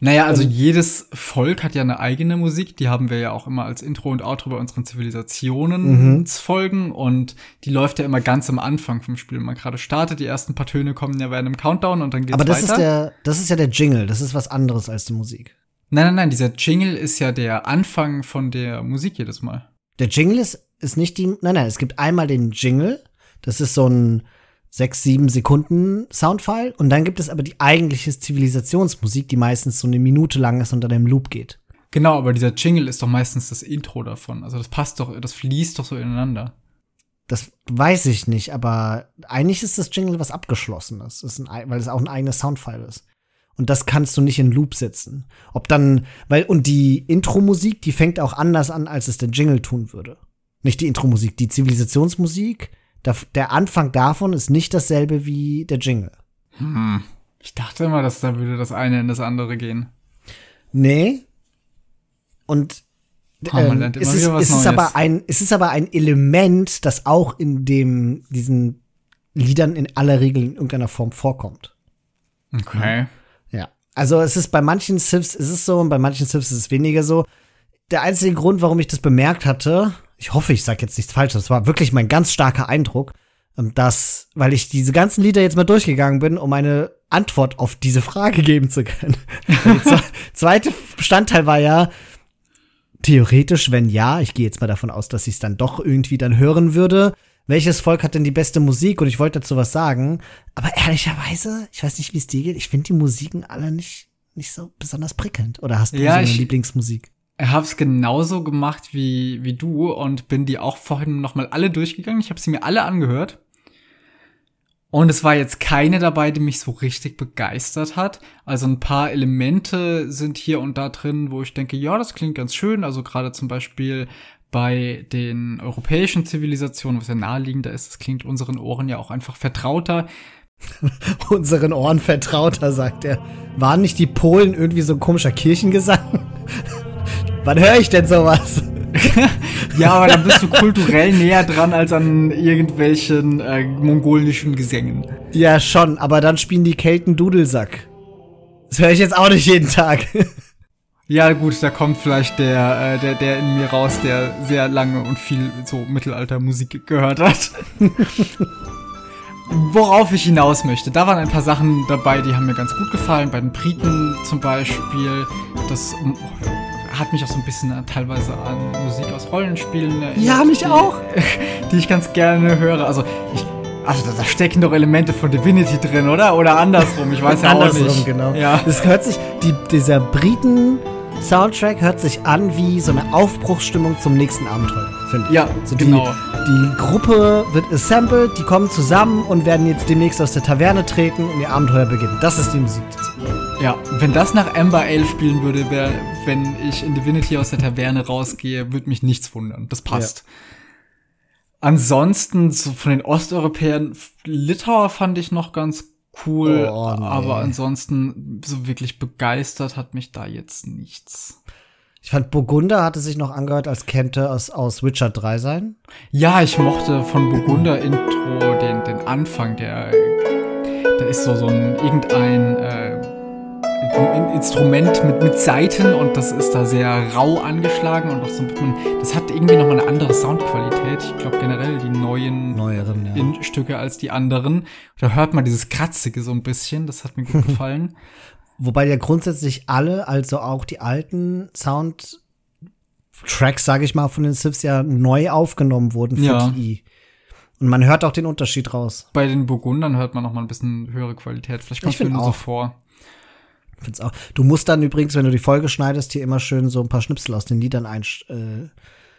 Naja, 0.05 0.27
also 0.27 0.43
jedes 0.43 1.09
Volk 1.15 1.63
hat 1.63 1.75
ja 1.75 1.81
eine 1.81 1.99
eigene 1.99 2.37
Musik. 2.37 2.77
Die 2.77 2.91
haben 2.91 3.09
wir 3.09 3.21
ja 3.21 3.33
auch 3.33 3.47
immer 3.47 3.65
als 3.65 3.81
Intro 3.81 4.11
und 4.11 4.21
Outro 4.21 4.51
bei 4.51 4.57
unseren 4.59 4.85
Zivilisationen 4.85 6.19
mhm. 6.19 6.27
folgen. 6.27 6.93
Und 6.93 7.35
die 7.65 7.71
läuft 7.71 7.99
ja 7.99 8.05
immer 8.05 8.21
ganz 8.21 8.51
am 8.51 8.59
Anfang 8.59 9.01
vom 9.01 9.17
Spiel. 9.17 9.39
Wenn 9.39 9.47
man 9.47 9.55
gerade 9.55 9.79
startet, 9.79 10.21
die 10.21 10.27
ersten 10.27 10.55
paar 10.55 10.67
Töne 10.67 10.93
kommen 10.93 11.19
ja 11.19 11.31
während 11.31 11.47
einem 11.47 11.57
Countdown 11.57 12.03
und 12.03 12.13
dann 12.13 12.27
geht's 12.27 12.35
Aber 12.35 12.45
das 12.45 12.65
weiter. 12.65 12.73
ist 12.75 12.79
der, 12.79 13.13
das 13.23 13.41
ist 13.41 13.49
ja 13.49 13.57
der 13.57 13.69
Jingle. 13.69 14.07
Das 14.07 14.21
ist 14.21 14.35
was 14.35 14.47
anderes 14.47 14.91
als 14.91 15.07
die 15.07 15.15
Musik. 15.15 15.57
Nein, 15.89 16.05
nein, 16.05 16.15
nein. 16.17 16.31
Dieser 16.31 16.53
Jingle 16.55 16.97
ist 16.97 17.19
ja 17.19 17.33
der 17.33 17.67
Anfang 17.67 18.25
von 18.25 18.51
der 18.51 18.83
Musik 18.83 19.17
jedes 19.17 19.41
Mal. 19.41 19.71
Der 20.01 20.09
Jingle 20.09 20.39
ist, 20.39 20.69
ist 20.81 20.99
nicht 20.99 21.17
die, 21.17 21.29
nein, 21.41 21.55
nein, 21.55 21.67
es 21.67 21.79
gibt 21.79 21.99
einmal 21.99 22.27
den 22.27 22.51
Jingle. 22.51 23.03
Das 23.41 23.59
ist 23.59 23.73
so 23.73 23.89
ein, 23.89 24.25
sechs, 24.75 25.05
sieben 25.05 25.29
Sekunden 25.29 26.09
Soundfile. 26.13 26.75
Und 26.79 26.91
dann 26.91 27.05
gibt 27.05 27.21
es 27.21 27.31
aber 27.31 27.45
die 27.45 27.61
eigentliche 27.61 28.19
Zivilisationsmusik, 28.19 29.29
die 29.29 29.37
meistens 29.37 29.79
so 29.79 29.87
eine 29.87 30.01
Minute 30.01 30.41
lang 30.41 30.61
ist 30.61 30.73
und 30.73 30.81
dann 30.81 30.91
im 30.91 31.07
Loop 31.07 31.31
geht. 31.31 31.61
Genau, 31.93 32.19
aber 32.19 32.33
dieser 32.33 32.53
Jingle 32.55 32.89
ist 32.89 33.01
doch 33.01 33.07
meistens 33.07 33.51
das 33.51 33.63
Intro 33.63 34.03
davon. 34.03 34.43
Also 34.43 34.59
das 34.59 34.67
passt 34.67 34.99
doch, 34.99 35.21
das 35.21 35.33
fließt 35.33 35.79
doch 35.79 35.85
so 35.85 35.97
ineinander. 35.97 36.55
Das 37.29 37.53
weiß 37.71 38.07
ich 38.07 38.27
nicht, 38.27 38.53
aber 38.53 39.11
eigentlich 39.29 39.63
ist 39.63 39.79
das 39.79 39.91
Jingle 39.93 40.19
was 40.19 40.33
Abgeschlossenes, 40.33 41.23
ist 41.23 41.49
ein, 41.49 41.71
weil 41.71 41.79
es 41.79 41.87
auch 41.87 42.01
ein 42.01 42.09
eigenes 42.09 42.41
Soundfile 42.41 42.85
ist. 42.85 43.05
Und 43.57 43.71
das 43.71 43.87
kannst 43.87 44.17
du 44.17 44.23
nicht 44.23 44.41
in 44.41 44.51
Loop 44.51 44.75
setzen. 44.75 45.27
Ob 45.53 45.69
dann, 45.69 46.07
weil, 46.29 46.43
und 46.47 46.67
die 46.67 46.99
Intro-Musik, 46.99 47.81
die 47.81 47.93
fängt 47.93 48.19
auch 48.19 48.33
anders 48.33 48.73
an, 48.73 48.89
als 48.89 49.07
es 49.07 49.19
der 49.19 49.29
Jingle 49.29 49.63
tun 49.63 49.93
würde. 49.93 50.17
Nicht 50.65 50.81
die 50.81 50.89
Intro-Musik, 50.89 51.37
die 51.37 51.47
Zivilisationsmusik, 51.47 52.73
der, 53.35 53.53
Anfang 53.53 53.93
davon 53.93 54.33
ist 54.33 54.51
nicht 54.51 54.75
dasselbe 54.75 55.27
wie 55.27 55.65
der 55.65 55.79
Jingle. 55.79 56.13
Hm. 56.59 57.03
Ich 57.39 57.55
dachte 57.55 57.85
immer, 57.85 58.03
dass 58.03 58.21
da 58.21 58.37
würde 58.37 58.57
das 58.57 58.73
eine 58.73 59.01
in 59.01 59.09
das 59.09 59.21
andere 59.21 59.57
gehen. 59.57 59.91
Nee. 60.73 61.27
Und 62.47 62.85
man 63.53 63.83
ähm, 63.83 63.93
es, 64.01 64.15
ist, 64.15 64.27
es, 64.27 64.51
ist 64.51 64.67
aber 64.67 64.97
ein, 64.97 65.23
es 65.27 65.43
ist 65.43 65.53
aber 65.53 65.71
ein 65.71 65.93
Element, 65.93 66.87
das 66.87 67.05
auch 67.05 67.39
in 67.39 67.65
dem, 67.65 68.25
diesen 68.31 68.83
Liedern 69.35 69.77
in 69.77 69.95
aller 69.97 70.21
Regel 70.21 70.43
in 70.43 70.55
irgendeiner 70.55 70.89
Form 70.89 71.13
vorkommt. 71.13 71.77
Okay. 72.55 73.07
Ja. 73.51 73.69
Also 73.95 74.21
es 74.21 74.37
ist 74.37 74.49
bei 74.49 74.63
manchen 74.63 74.99
Sifs 74.99 75.35
ist 75.35 75.51
es 75.51 75.67
so 75.67 75.81
und 75.81 75.89
bei 75.89 75.99
manchen 75.99 76.27
Sifs 76.27 76.51
ist 76.51 76.59
es 76.59 76.71
weniger 76.71 77.03
so. 77.03 77.27
Der 77.91 78.03
einzige 78.03 78.35
Grund, 78.35 78.63
warum 78.63 78.79
ich 78.81 78.87
das 78.87 79.01
bemerkt 79.01 79.45
hatte, 79.45 79.93
ich 80.25 80.33
hoffe, 80.33 80.55
ich 80.55 80.65
sage 80.65 80.81
jetzt 80.81 80.97
nichts 80.97 81.13
Falsches, 81.13 81.43
das 81.43 81.51
war 81.51 81.67
wirklich 81.67 81.93
mein 81.93 82.09
ganz 82.09 82.33
starker 82.33 82.71
Eindruck, 82.71 83.13
ähm, 83.59 83.75
dass, 83.75 84.29
weil 84.35 84.55
ich 84.55 84.71
diese 84.71 84.93
ganzen 84.93 85.23
Lieder 85.23 85.43
jetzt 85.43 85.55
mal 85.55 85.65
durchgegangen 85.65 86.19
bin, 86.19 86.39
um 86.39 86.51
eine 86.55 86.93
Antwort 87.11 87.59
auf 87.59 87.77
diese 87.77 88.01
Frage 88.01 88.41
geben 88.43 88.71
zu 88.71 88.85
können. 88.85 89.19
Der 89.49 89.57
zwe- 89.83 90.03
zweite 90.33 90.73
Bestandteil 90.97 91.45
war 91.45 91.59
ja, 91.59 91.91
theoretisch, 93.03 93.71
wenn 93.71 93.89
ja, 93.91 94.21
ich 94.21 94.35
gehe 94.35 94.47
jetzt 94.47 94.61
mal 94.63 94.67
davon 94.67 94.91
aus, 94.91 95.09
dass 95.09 95.27
ich 95.27 95.35
es 95.35 95.41
dann 95.41 95.57
doch 95.59 95.79
irgendwie 95.79 96.17
dann 96.19 96.39
hören 96.39 96.73
würde. 96.75 97.13
Welches 97.47 97.81
Volk 97.81 98.03
hat 98.03 98.15
denn 98.15 98.25
die 98.25 98.31
beste 98.31 98.61
Musik? 98.61 99.03
Und 99.03 99.09
ich 99.09 99.19
wollte 99.19 99.41
dazu 99.41 99.57
was 99.57 99.73
sagen. 99.73 100.21
Aber 100.55 100.71
ehrlicherweise, 100.77 101.69
ich 101.71 101.83
weiß 101.85 101.99
nicht, 101.99 102.15
wie 102.15 102.19
es 102.19 102.27
dir 102.27 102.43
geht, 102.43 102.57
ich 102.57 102.69
finde 102.71 102.85
die 102.85 102.93
Musiken 102.95 103.45
alle 103.45 103.71
nicht, 103.71 104.09
nicht 104.35 104.51
so 104.53 104.73
besonders 104.79 105.13
prickelnd. 105.13 105.63
Oder 105.63 105.79
hast 105.79 105.93
du 105.93 105.99
Ja, 105.99 106.13
so 106.13 106.19
eine 106.21 106.31
ich- 106.31 106.39
Lieblingsmusik? 106.39 107.13
Ich 107.39 107.49
hab's 107.49 107.77
genauso 107.77 108.45
gemacht 108.45 108.91
wie, 108.93 109.43
wie 109.43 109.55
du 109.55 109.93
und 109.93 110.29
bin 110.29 110.47
die 110.47 110.59
auch 110.59 110.77
vorhin 110.77 111.21
nochmal 111.21 111.49
alle 111.49 111.71
durchgegangen. 111.71 112.21
Ich 112.21 112.31
habe 112.31 112.39
sie 112.39 112.51
mir 112.51 112.63
alle 112.63 112.83
angehört. 112.83 113.39
Und 114.91 115.09
es 115.09 115.25
war 115.25 115.35
jetzt 115.35 115.59
keine 115.59 115.99
dabei, 115.99 116.31
die 116.31 116.39
mich 116.39 116.61
so 116.61 116.71
richtig 116.71 117.17
begeistert 117.17 117.97
hat. 117.97 118.21
Also 118.45 118.69
ein 118.69 118.79
paar 118.79 119.11
Elemente 119.11 120.13
sind 120.13 120.39
hier 120.39 120.61
und 120.61 120.79
da 120.79 120.89
drin, 120.89 121.33
wo 121.33 121.43
ich 121.43 121.53
denke, 121.53 121.77
ja, 121.77 121.99
das 121.99 122.15
klingt 122.15 122.37
ganz 122.37 122.55
schön. 122.55 122.85
Also 122.85 123.03
gerade 123.03 123.33
zum 123.33 123.49
Beispiel 123.49 124.07
bei 124.53 125.05
den 125.13 125.61
europäischen 125.61 126.27
Zivilisationen, 126.27 127.01
was 127.01 127.09
ja 127.09 127.17
naheliegender 127.17 127.73
ist, 127.73 127.89
das 127.89 127.99
klingt 127.99 128.25
unseren 128.25 128.57
Ohren 128.57 128.89
ja 128.89 128.99
auch 128.99 129.11
einfach 129.11 129.35
vertrauter. 129.35 130.07
Unseren 131.29 131.73
Ohren 131.73 131.99
vertrauter, 131.99 132.71
sagt 132.71 133.05
er. 133.05 133.19
Waren 133.57 133.81
nicht 133.81 133.99
die 133.99 134.07
Polen 134.07 134.55
irgendwie 134.55 134.83
so 134.83 134.95
ein 134.95 135.01
komischer 135.01 135.33
Kirchengesang? 135.33 136.25
Wann 137.45 137.59
höre 137.59 137.79
ich 137.79 137.89
denn 137.89 138.07
sowas? 138.07 138.63
Ja, 139.77 139.95
aber 139.95 140.07
dann 140.07 140.23
bist 140.23 140.41
du 140.41 140.49
kulturell 140.49 141.13
näher 141.13 141.43
dran 141.43 141.73
als 141.73 141.93
an 141.93 142.31
irgendwelchen 142.31 143.41
äh, 143.41 143.65
mongolischen 143.65 144.55
Gesängen. 144.55 145.05
Ja, 145.33 145.59
schon, 145.59 145.99
aber 145.99 146.21
dann 146.21 146.37
spielen 146.37 146.63
die 146.63 146.77
Kelten 146.77 147.17
Dudelsack. 147.17 147.89
Das 148.71 148.79
höre 148.79 148.91
ich 148.91 149.01
jetzt 149.01 149.17
auch 149.17 149.31
nicht 149.31 149.47
jeden 149.47 149.69
Tag. 149.69 150.07
Ja, 151.07 151.31
gut, 151.35 151.63
da 151.63 151.69
kommt 151.69 151.99
vielleicht 151.99 152.39
der, 152.39 152.95
äh, 152.95 152.99
der, 152.99 153.15
der 153.17 153.39
in 153.39 153.59
mir 153.59 153.67
raus, 153.67 154.01
der 154.03 154.35
sehr 154.49 154.69
lange 154.69 155.03
und 155.03 155.19
viel 155.19 155.51
so 155.67 155.85
Mittelaltermusik 155.87 156.87
gehört 156.87 157.21
hat. 157.21 157.51
Worauf 159.51 160.13
ich 160.13 160.23
hinaus 160.23 160.65
möchte, 160.65 160.91
da 160.91 161.07
waren 161.07 161.19
ein 161.19 161.29
paar 161.29 161.43
Sachen 161.43 161.85
dabei, 161.91 162.23
die 162.23 162.35
haben 162.35 162.47
mir 162.47 162.55
ganz 162.55 162.75
gut 162.75 162.91
gefallen. 162.91 163.31
Bei 163.31 163.39
den 163.39 163.53
Briten 163.53 164.17
zum 164.27 164.41
Beispiel, 164.41 165.27
das 165.69 165.93
ähm, 166.03 166.17
hat 166.99 167.13
mich 167.13 167.23
auch 167.25 167.29
so 167.29 167.35
ein 167.35 167.45
bisschen 167.45 167.71
äh, 167.73 167.83
teilweise 167.85 168.33
an 168.33 168.85
Musik 168.85 169.07
aus 169.13 169.29
Rollenspielen 169.31 170.03
erinnert. 170.03 170.25
Ja, 170.25 170.45
mich 170.45 170.59
die, 170.59 170.67
auch. 170.67 170.97
Die 171.73 171.77
ich 171.77 171.89
ganz 171.89 172.13
gerne 172.13 172.59
höre. 172.59 172.87
Also, 172.87 173.05
ich, 173.35 173.45
also 173.87 174.03
da, 174.17 174.25
stecken 174.25 174.61
doch 174.61 174.73
Elemente 174.73 175.13
von 175.13 175.31
Divinity 175.31 175.79
drin, 175.79 176.09
oder? 176.09 176.37
Oder 176.37 176.59
andersrum, 176.59 177.13
ich 177.13 177.23
weiß 177.23 177.43
ja 177.43 177.51
auch 177.53 177.61
Andersrum, 177.61 177.87
nicht. 177.87 178.07
genau. 178.07 178.33
Ja. 178.33 178.61
Das 178.65 178.85
hört 178.85 179.05
sich, 179.05 179.19
die, 179.43 179.55
dieser 179.71 180.01
Briten-Soundtrack 181.25 181.81
hört 181.81 182.01
sich 182.01 182.21
an 182.27 182.55
wie 182.55 182.79
so 182.81 182.93
eine 182.93 183.15
Aufbruchsstimmung 183.15 183.99
zum 183.99 184.15
nächsten 184.15 184.47
Abenteuer, 184.47 184.93
finde 185.11 185.27
ich. 185.29 185.33
Ja, 185.33 185.49
so 185.65 185.75
die, 185.75 185.87
genau. 185.87 186.15
Die 186.47 186.77
Gruppe 186.77 187.47
wird 187.55 187.65
assembled, 187.73 188.33
die 188.37 188.43
kommen 188.43 188.69
zusammen 188.69 189.23
und 189.23 189.47
werden 189.47 189.67
jetzt 189.67 189.89
demnächst 189.89 190.21
aus 190.21 190.33
der 190.33 190.43
Taverne 190.43 190.85
treten 190.85 191.25
und 191.25 191.41
ihr 191.41 191.49
Abenteuer 191.49 191.87
beginnen. 191.87 192.19
Das 192.21 192.39
ist 192.39 192.53
die 192.53 192.59
Musik. 192.59 192.83
Ja, 193.63 193.75
wenn 194.01 194.13
das 194.13 194.35
nach 194.35 194.55
Amber 194.55 194.81
Ale 194.81 195.07
spielen 195.07 195.43
würde, 195.43 195.71
wär, 195.71 195.93
wenn 196.27 196.57
ich 196.69 196.83
in 196.83 196.95
Divinity 196.95 197.39
aus 197.39 197.49
der 197.49 197.59
Taverne 197.59 198.07
rausgehe, 198.07 198.75
würde 198.75 198.91
mich 198.91 199.03
nichts 199.03 199.35
wundern. 199.35 199.67
Das 199.71 199.81
passt. 199.81 200.27
Ansonsten, 201.63 202.51
so 202.51 202.73
von 202.73 202.91
den 202.91 203.01
Osteuropäern, 203.01 203.97
Litauer 204.25 204.91
fand 204.91 205.17
ich 205.17 205.33
noch 205.33 205.53
ganz 205.53 205.94
cool, 206.27 206.69
Oh, 206.71 206.89
aber 206.89 207.37
ansonsten 207.37 208.41
so 208.45 208.67
wirklich 208.67 208.99
begeistert 208.99 209.77
hat 209.77 209.95
mich 209.95 210.13
da 210.13 210.27
jetzt 210.27 210.67
nichts. 210.67 211.43
Ich 212.03 212.11
fand, 212.11 212.31
Burgunder 212.31 212.85
hatte 212.85 213.01
sich 213.01 213.17
noch 213.17 213.31
angehört, 213.31 213.67
als 213.67 213.87
könnte 213.87 214.27
es 214.27 214.51
aus 214.51 214.83
Witcher 214.83 215.09
3 215.09 215.39
sein. 215.39 215.77
Ja, 216.11 216.43
ich 216.43 216.59
mochte 216.59 217.03
von 217.03 217.31
Burgunder 217.31 217.81
Intro 217.81 218.59
den, 218.61 218.85
den 218.85 219.07
Anfang, 219.07 219.57
der, 219.57 219.91
da 220.99 221.05
ist 221.07 221.25
so, 221.25 221.35
so 221.35 221.47
ein, 221.47 221.77
irgendein, 221.77 222.57
äh, 222.59 222.84
ein 223.97 224.35
Instrument 224.35 225.05
mit, 225.05 225.23
mit 225.23 225.39
Saiten 225.39 225.95
und 225.95 226.17
das 226.17 226.33
ist 226.33 226.53
da 226.53 226.67
sehr 226.67 227.15
rau 227.15 227.41
angeschlagen 227.41 228.11
und 228.11 228.23
auch 228.23 228.29
so, 228.29 228.43
mit 228.43 228.61
man, 228.61 228.75
das 228.99 229.15
hat 229.15 229.31
irgendwie 229.31 229.57
nochmal 229.57 229.81
eine 229.81 229.89
andere 229.89 230.13
Soundqualität. 230.13 231.05
Ich 231.05 231.17
glaube 231.19 231.39
generell 231.39 231.79
die 231.79 231.89
neuen 231.89 232.57
Neueren, 232.57 233.07
ja. 233.15 233.43
Stücke 233.43 233.79
als 233.79 233.99
die 233.99 234.11
anderen. 234.11 234.67
Da 234.99 235.11
hört 235.11 235.35
man 235.35 235.45
dieses 235.45 235.69
Kratzige 235.69 236.23
so 236.23 236.33
ein 236.33 236.43
bisschen, 236.43 236.87
das 236.87 237.05
hat 237.05 237.17
mir 237.17 237.25
gut 237.25 237.43
gefallen. 237.47 237.97
Wobei 238.59 238.87
ja 238.87 238.97
grundsätzlich 238.97 239.65
alle, 239.69 240.09
also 240.09 240.41
auch 240.41 240.65
die 240.65 240.81
alten 240.81 241.51
Soundtracks, 241.57 243.65
sage 243.65 243.85
ich 243.85 243.95
mal, 243.95 244.09
von 244.09 244.25
den 244.25 244.35
Sifs 244.35 244.63
ja 244.63 244.83
neu 244.83 245.31
aufgenommen 245.31 245.95
wurden 245.95 246.17
für 246.17 246.25
Ja. 246.25 246.51
TI. 246.51 246.85
Und 247.61 247.69
man 247.69 247.85
hört 247.85 248.05
auch 248.05 248.13
den 248.13 248.27
Unterschied 248.27 248.75
raus. 248.75 249.09
Bei 249.13 249.27
den 249.27 249.47
Burgundern 249.47 249.97
hört 249.97 250.15
man 250.15 250.25
nochmal 250.25 250.45
ein 250.45 250.49
bisschen 250.49 250.93
höhere 250.93 251.15
Qualität. 251.15 251.63
Vielleicht 251.63 251.83
kommt 251.83 251.95
es 251.95 252.01
mir 252.01 252.11
nur 252.11 252.25
so 252.25 252.33
vor. 252.33 252.75
Find's 253.85 254.01
auch. 254.01 254.13
Du 254.35 254.45
musst 254.45 254.69
dann 254.69 254.83
übrigens, 254.83 255.15
wenn 255.15 255.25
du 255.25 255.31
die 255.31 255.39
Folge 255.39 255.69
schneidest, 255.69 256.13
hier 256.13 256.23
immer 256.23 256.41
schön 256.41 256.69
so 256.69 256.81
ein 256.81 256.89
paar 256.89 257.03
Schnipsel 257.03 257.35
aus 257.35 257.45
den 257.45 257.61
Liedern 257.61 257.87
einsch 257.87 258.25
äh, 258.29 258.69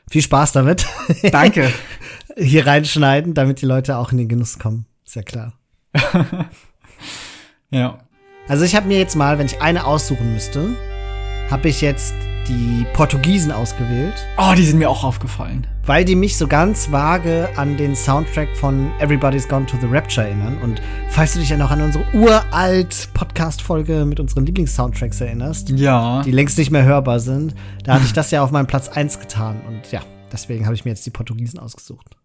viel 0.10 0.22
Spaß 0.22 0.52
damit. 0.52 0.86
Danke. 1.32 1.72
hier 2.38 2.68
reinschneiden, 2.68 3.34
damit 3.34 3.62
die 3.62 3.66
Leute 3.66 3.98
auch 3.98 4.12
in 4.12 4.18
den 4.18 4.30
Genuss 4.30 4.60
kommen. 4.60 4.86
Ist 5.06 5.16
ja 5.16 5.24
klar. 5.24 5.54
ja. 7.72 8.00
Also 8.48 8.64
ich 8.66 8.76
habe 8.76 8.88
mir 8.88 9.00
jetzt 9.00 9.16
mal, 9.16 9.40
wenn 9.40 9.48
ich 9.48 9.62
eine 9.62 9.86
aussuchen 9.86 10.34
müsste, 10.34 10.76
habe 11.50 11.70
ich 11.70 11.82
jetzt 11.82 12.14
die 12.48 12.86
Portugiesen 12.94 13.52
ausgewählt, 13.52 14.14
Oh, 14.38 14.54
die 14.56 14.64
sind 14.64 14.78
mir 14.78 14.90
auch 14.90 15.04
aufgefallen. 15.04 15.66
Weil 15.86 16.04
die 16.06 16.16
mich 16.16 16.38
so 16.38 16.48
ganz 16.48 16.92
vage 16.92 17.48
an 17.58 17.78
den 17.78 17.96
Soundtrack 17.96 18.50
von 18.58 18.92
Everybody's 19.00 19.48
Gone 19.48 19.66
to 19.68 19.78
the 19.80 19.88
Rapture 19.88 20.26
erinnern. 20.28 20.58
Und 20.64 20.82
falls 21.10 21.34
du 21.34 21.40
dich 21.40 21.50
ja 21.50 21.58
noch 21.58 21.70
an 21.72 21.82
unsere 21.82 22.04
uralt 22.14 23.10
Podcast-Folge 23.14 24.06
mit 24.06 24.20
unseren 24.20 24.46
Lieblings-Soundtracks 24.46 25.22
erinnerst, 25.22 25.70
Ja. 25.70 26.24
die 26.24 26.32
längst 26.32 26.58
nicht 26.58 26.72
mehr 26.72 26.84
hörbar 26.84 27.20
sind, 27.20 27.54
da 27.84 27.96
hatte 27.96 28.06
ich 28.06 28.14
das 28.14 28.32
ja 28.32 28.44
auf 28.44 28.52
meinen 28.52 28.68
Platz 28.68 28.90
1 28.90 29.20
getan. 29.20 29.62
Und 29.68 29.92
ja, 29.92 30.02
deswegen 30.32 30.66
habe 30.66 30.74
ich 30.76 30.86
mir 30.86 30.92
jetzt 30.92 31.06
die 31.06 31.12
Portugiesen 31.12 31.60
ausgesucht. 31.60 32.18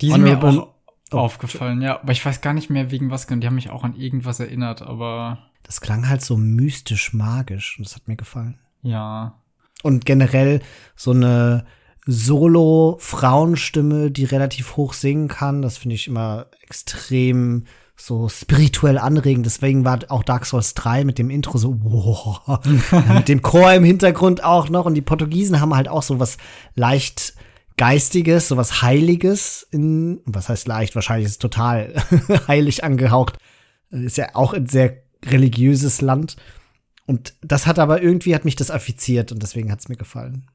Die 0.00 0.10
sind 0.10 0.22
mir 0.22 0.42
auch 0.42 0.68
aufgefallen, 1.10 1.82
ja. 1.82 2.00
Aber 2.00 2.12
ich 2.12 2.24
weiß 2.24 2.40
gar 2.40 2.54
nicht 2.54 2.70
mehr 2.70 2.90
wegen 2.90 3.10
was. 3.10 3.26
genau. 3.26 3.40
Die 3.40 3.46
haben 3.46 3.54
mich 3.56 3.68
auch 3.70 3.84
an 3.84 3.94
irgendwas 3.94 4.40
erinnert, 4.40 4.80
aber 4.80 5.38
Das 5.62 5.80
klang 5.82 6.08
halt 6.08 6.22
so 6.22 6.36
mystisch 6.38 7.12
magisch 7.12 7.76
und 7.78 7.86
das 7.86 7.94
hat 7.94 8.08
mir 8.08 8.16
gefallen. 8.16 8.58
ja. 8.82 9.34
Und 9.84 10.04
generell 10.06 10.60
so 10.94 11.10
eine 11.10 11.64
Solo-Frauenstimme, 12.06 14.10
die 14.10 14.24
relativ 14.24 14.76
hoch 14.76 14.92
singen 14.92 15.28
kann, 15.28 15.62
das 15.62 15.78
finde 15.78 15.94
ich 15.94 16.08
immer 16.08 16.46
extrem 16.62 17.64
so 17.96 18.28
spirituell 18.28 18.98
anregend. 18.98 19.46
Deswegen 19.46 19.84
war 19.84 20.00
auch 20.08 20.24
Dark 20.24 20.46
Souls 20.46 20.74
3 20.74 21.04
mit 21.04 21.18
dem 21.18 21.30
Intro 21.30 21.58
so, 21.58 21.76
wow. 21.80 22.60
mit 23.14 23.28
dem 23.28 23.42
Chor 23.42 23.72
im 23.72 23.84
Hintergrund 23.84 24.42
auch 24.42 24.68
noch. 24.68 24.86
Und 24.86 24.94
die 24.94 25.02
Portugiesen 25.02 25.60
haben 25.60 25.74
halt 25.74 25.88
auch 25.88 26.02
so 26.02 26.18
was 26.18 26.38
leicht 26.74 27.34
Geistiges, 27.76 28.48
sowas 28.48 28.82
Heiliges 28.82 29.66
in, 29.70 30.20
was 30.24 30.48
heißt 30.48 30.68
leicht, 30.68 30.94
wahrscheinlich 30.94 31.26
ist 31.26 31.32
es 31.32 31.38
total 31.38 31.94
heilig 32.48 32.84
angehaucht. 32.84 33.38
Ist 33.90 34.18
ja 34.18 34.30
auch 34.34 34.52
ein 34.52 34.66
sehr 34.66 35.02
religiöses 35.24 36.00
Land. 36.00 36.36
Und 37.06 37.34
das 37.42 37.66
hat 37.66 37.78
aber 37.78 38.02
irgendwie 38.02 38.34
hat 38.34 38.44
mich 38.44 38.56
das 38.56 38.70
affiziert 38.70 39.32
und 39.32 39.42
deswegen 39.42 39.70
hat 39.70 39.80
es 39.80 39.88
mir 39.88 39.96
gefallen. 39.96 40.46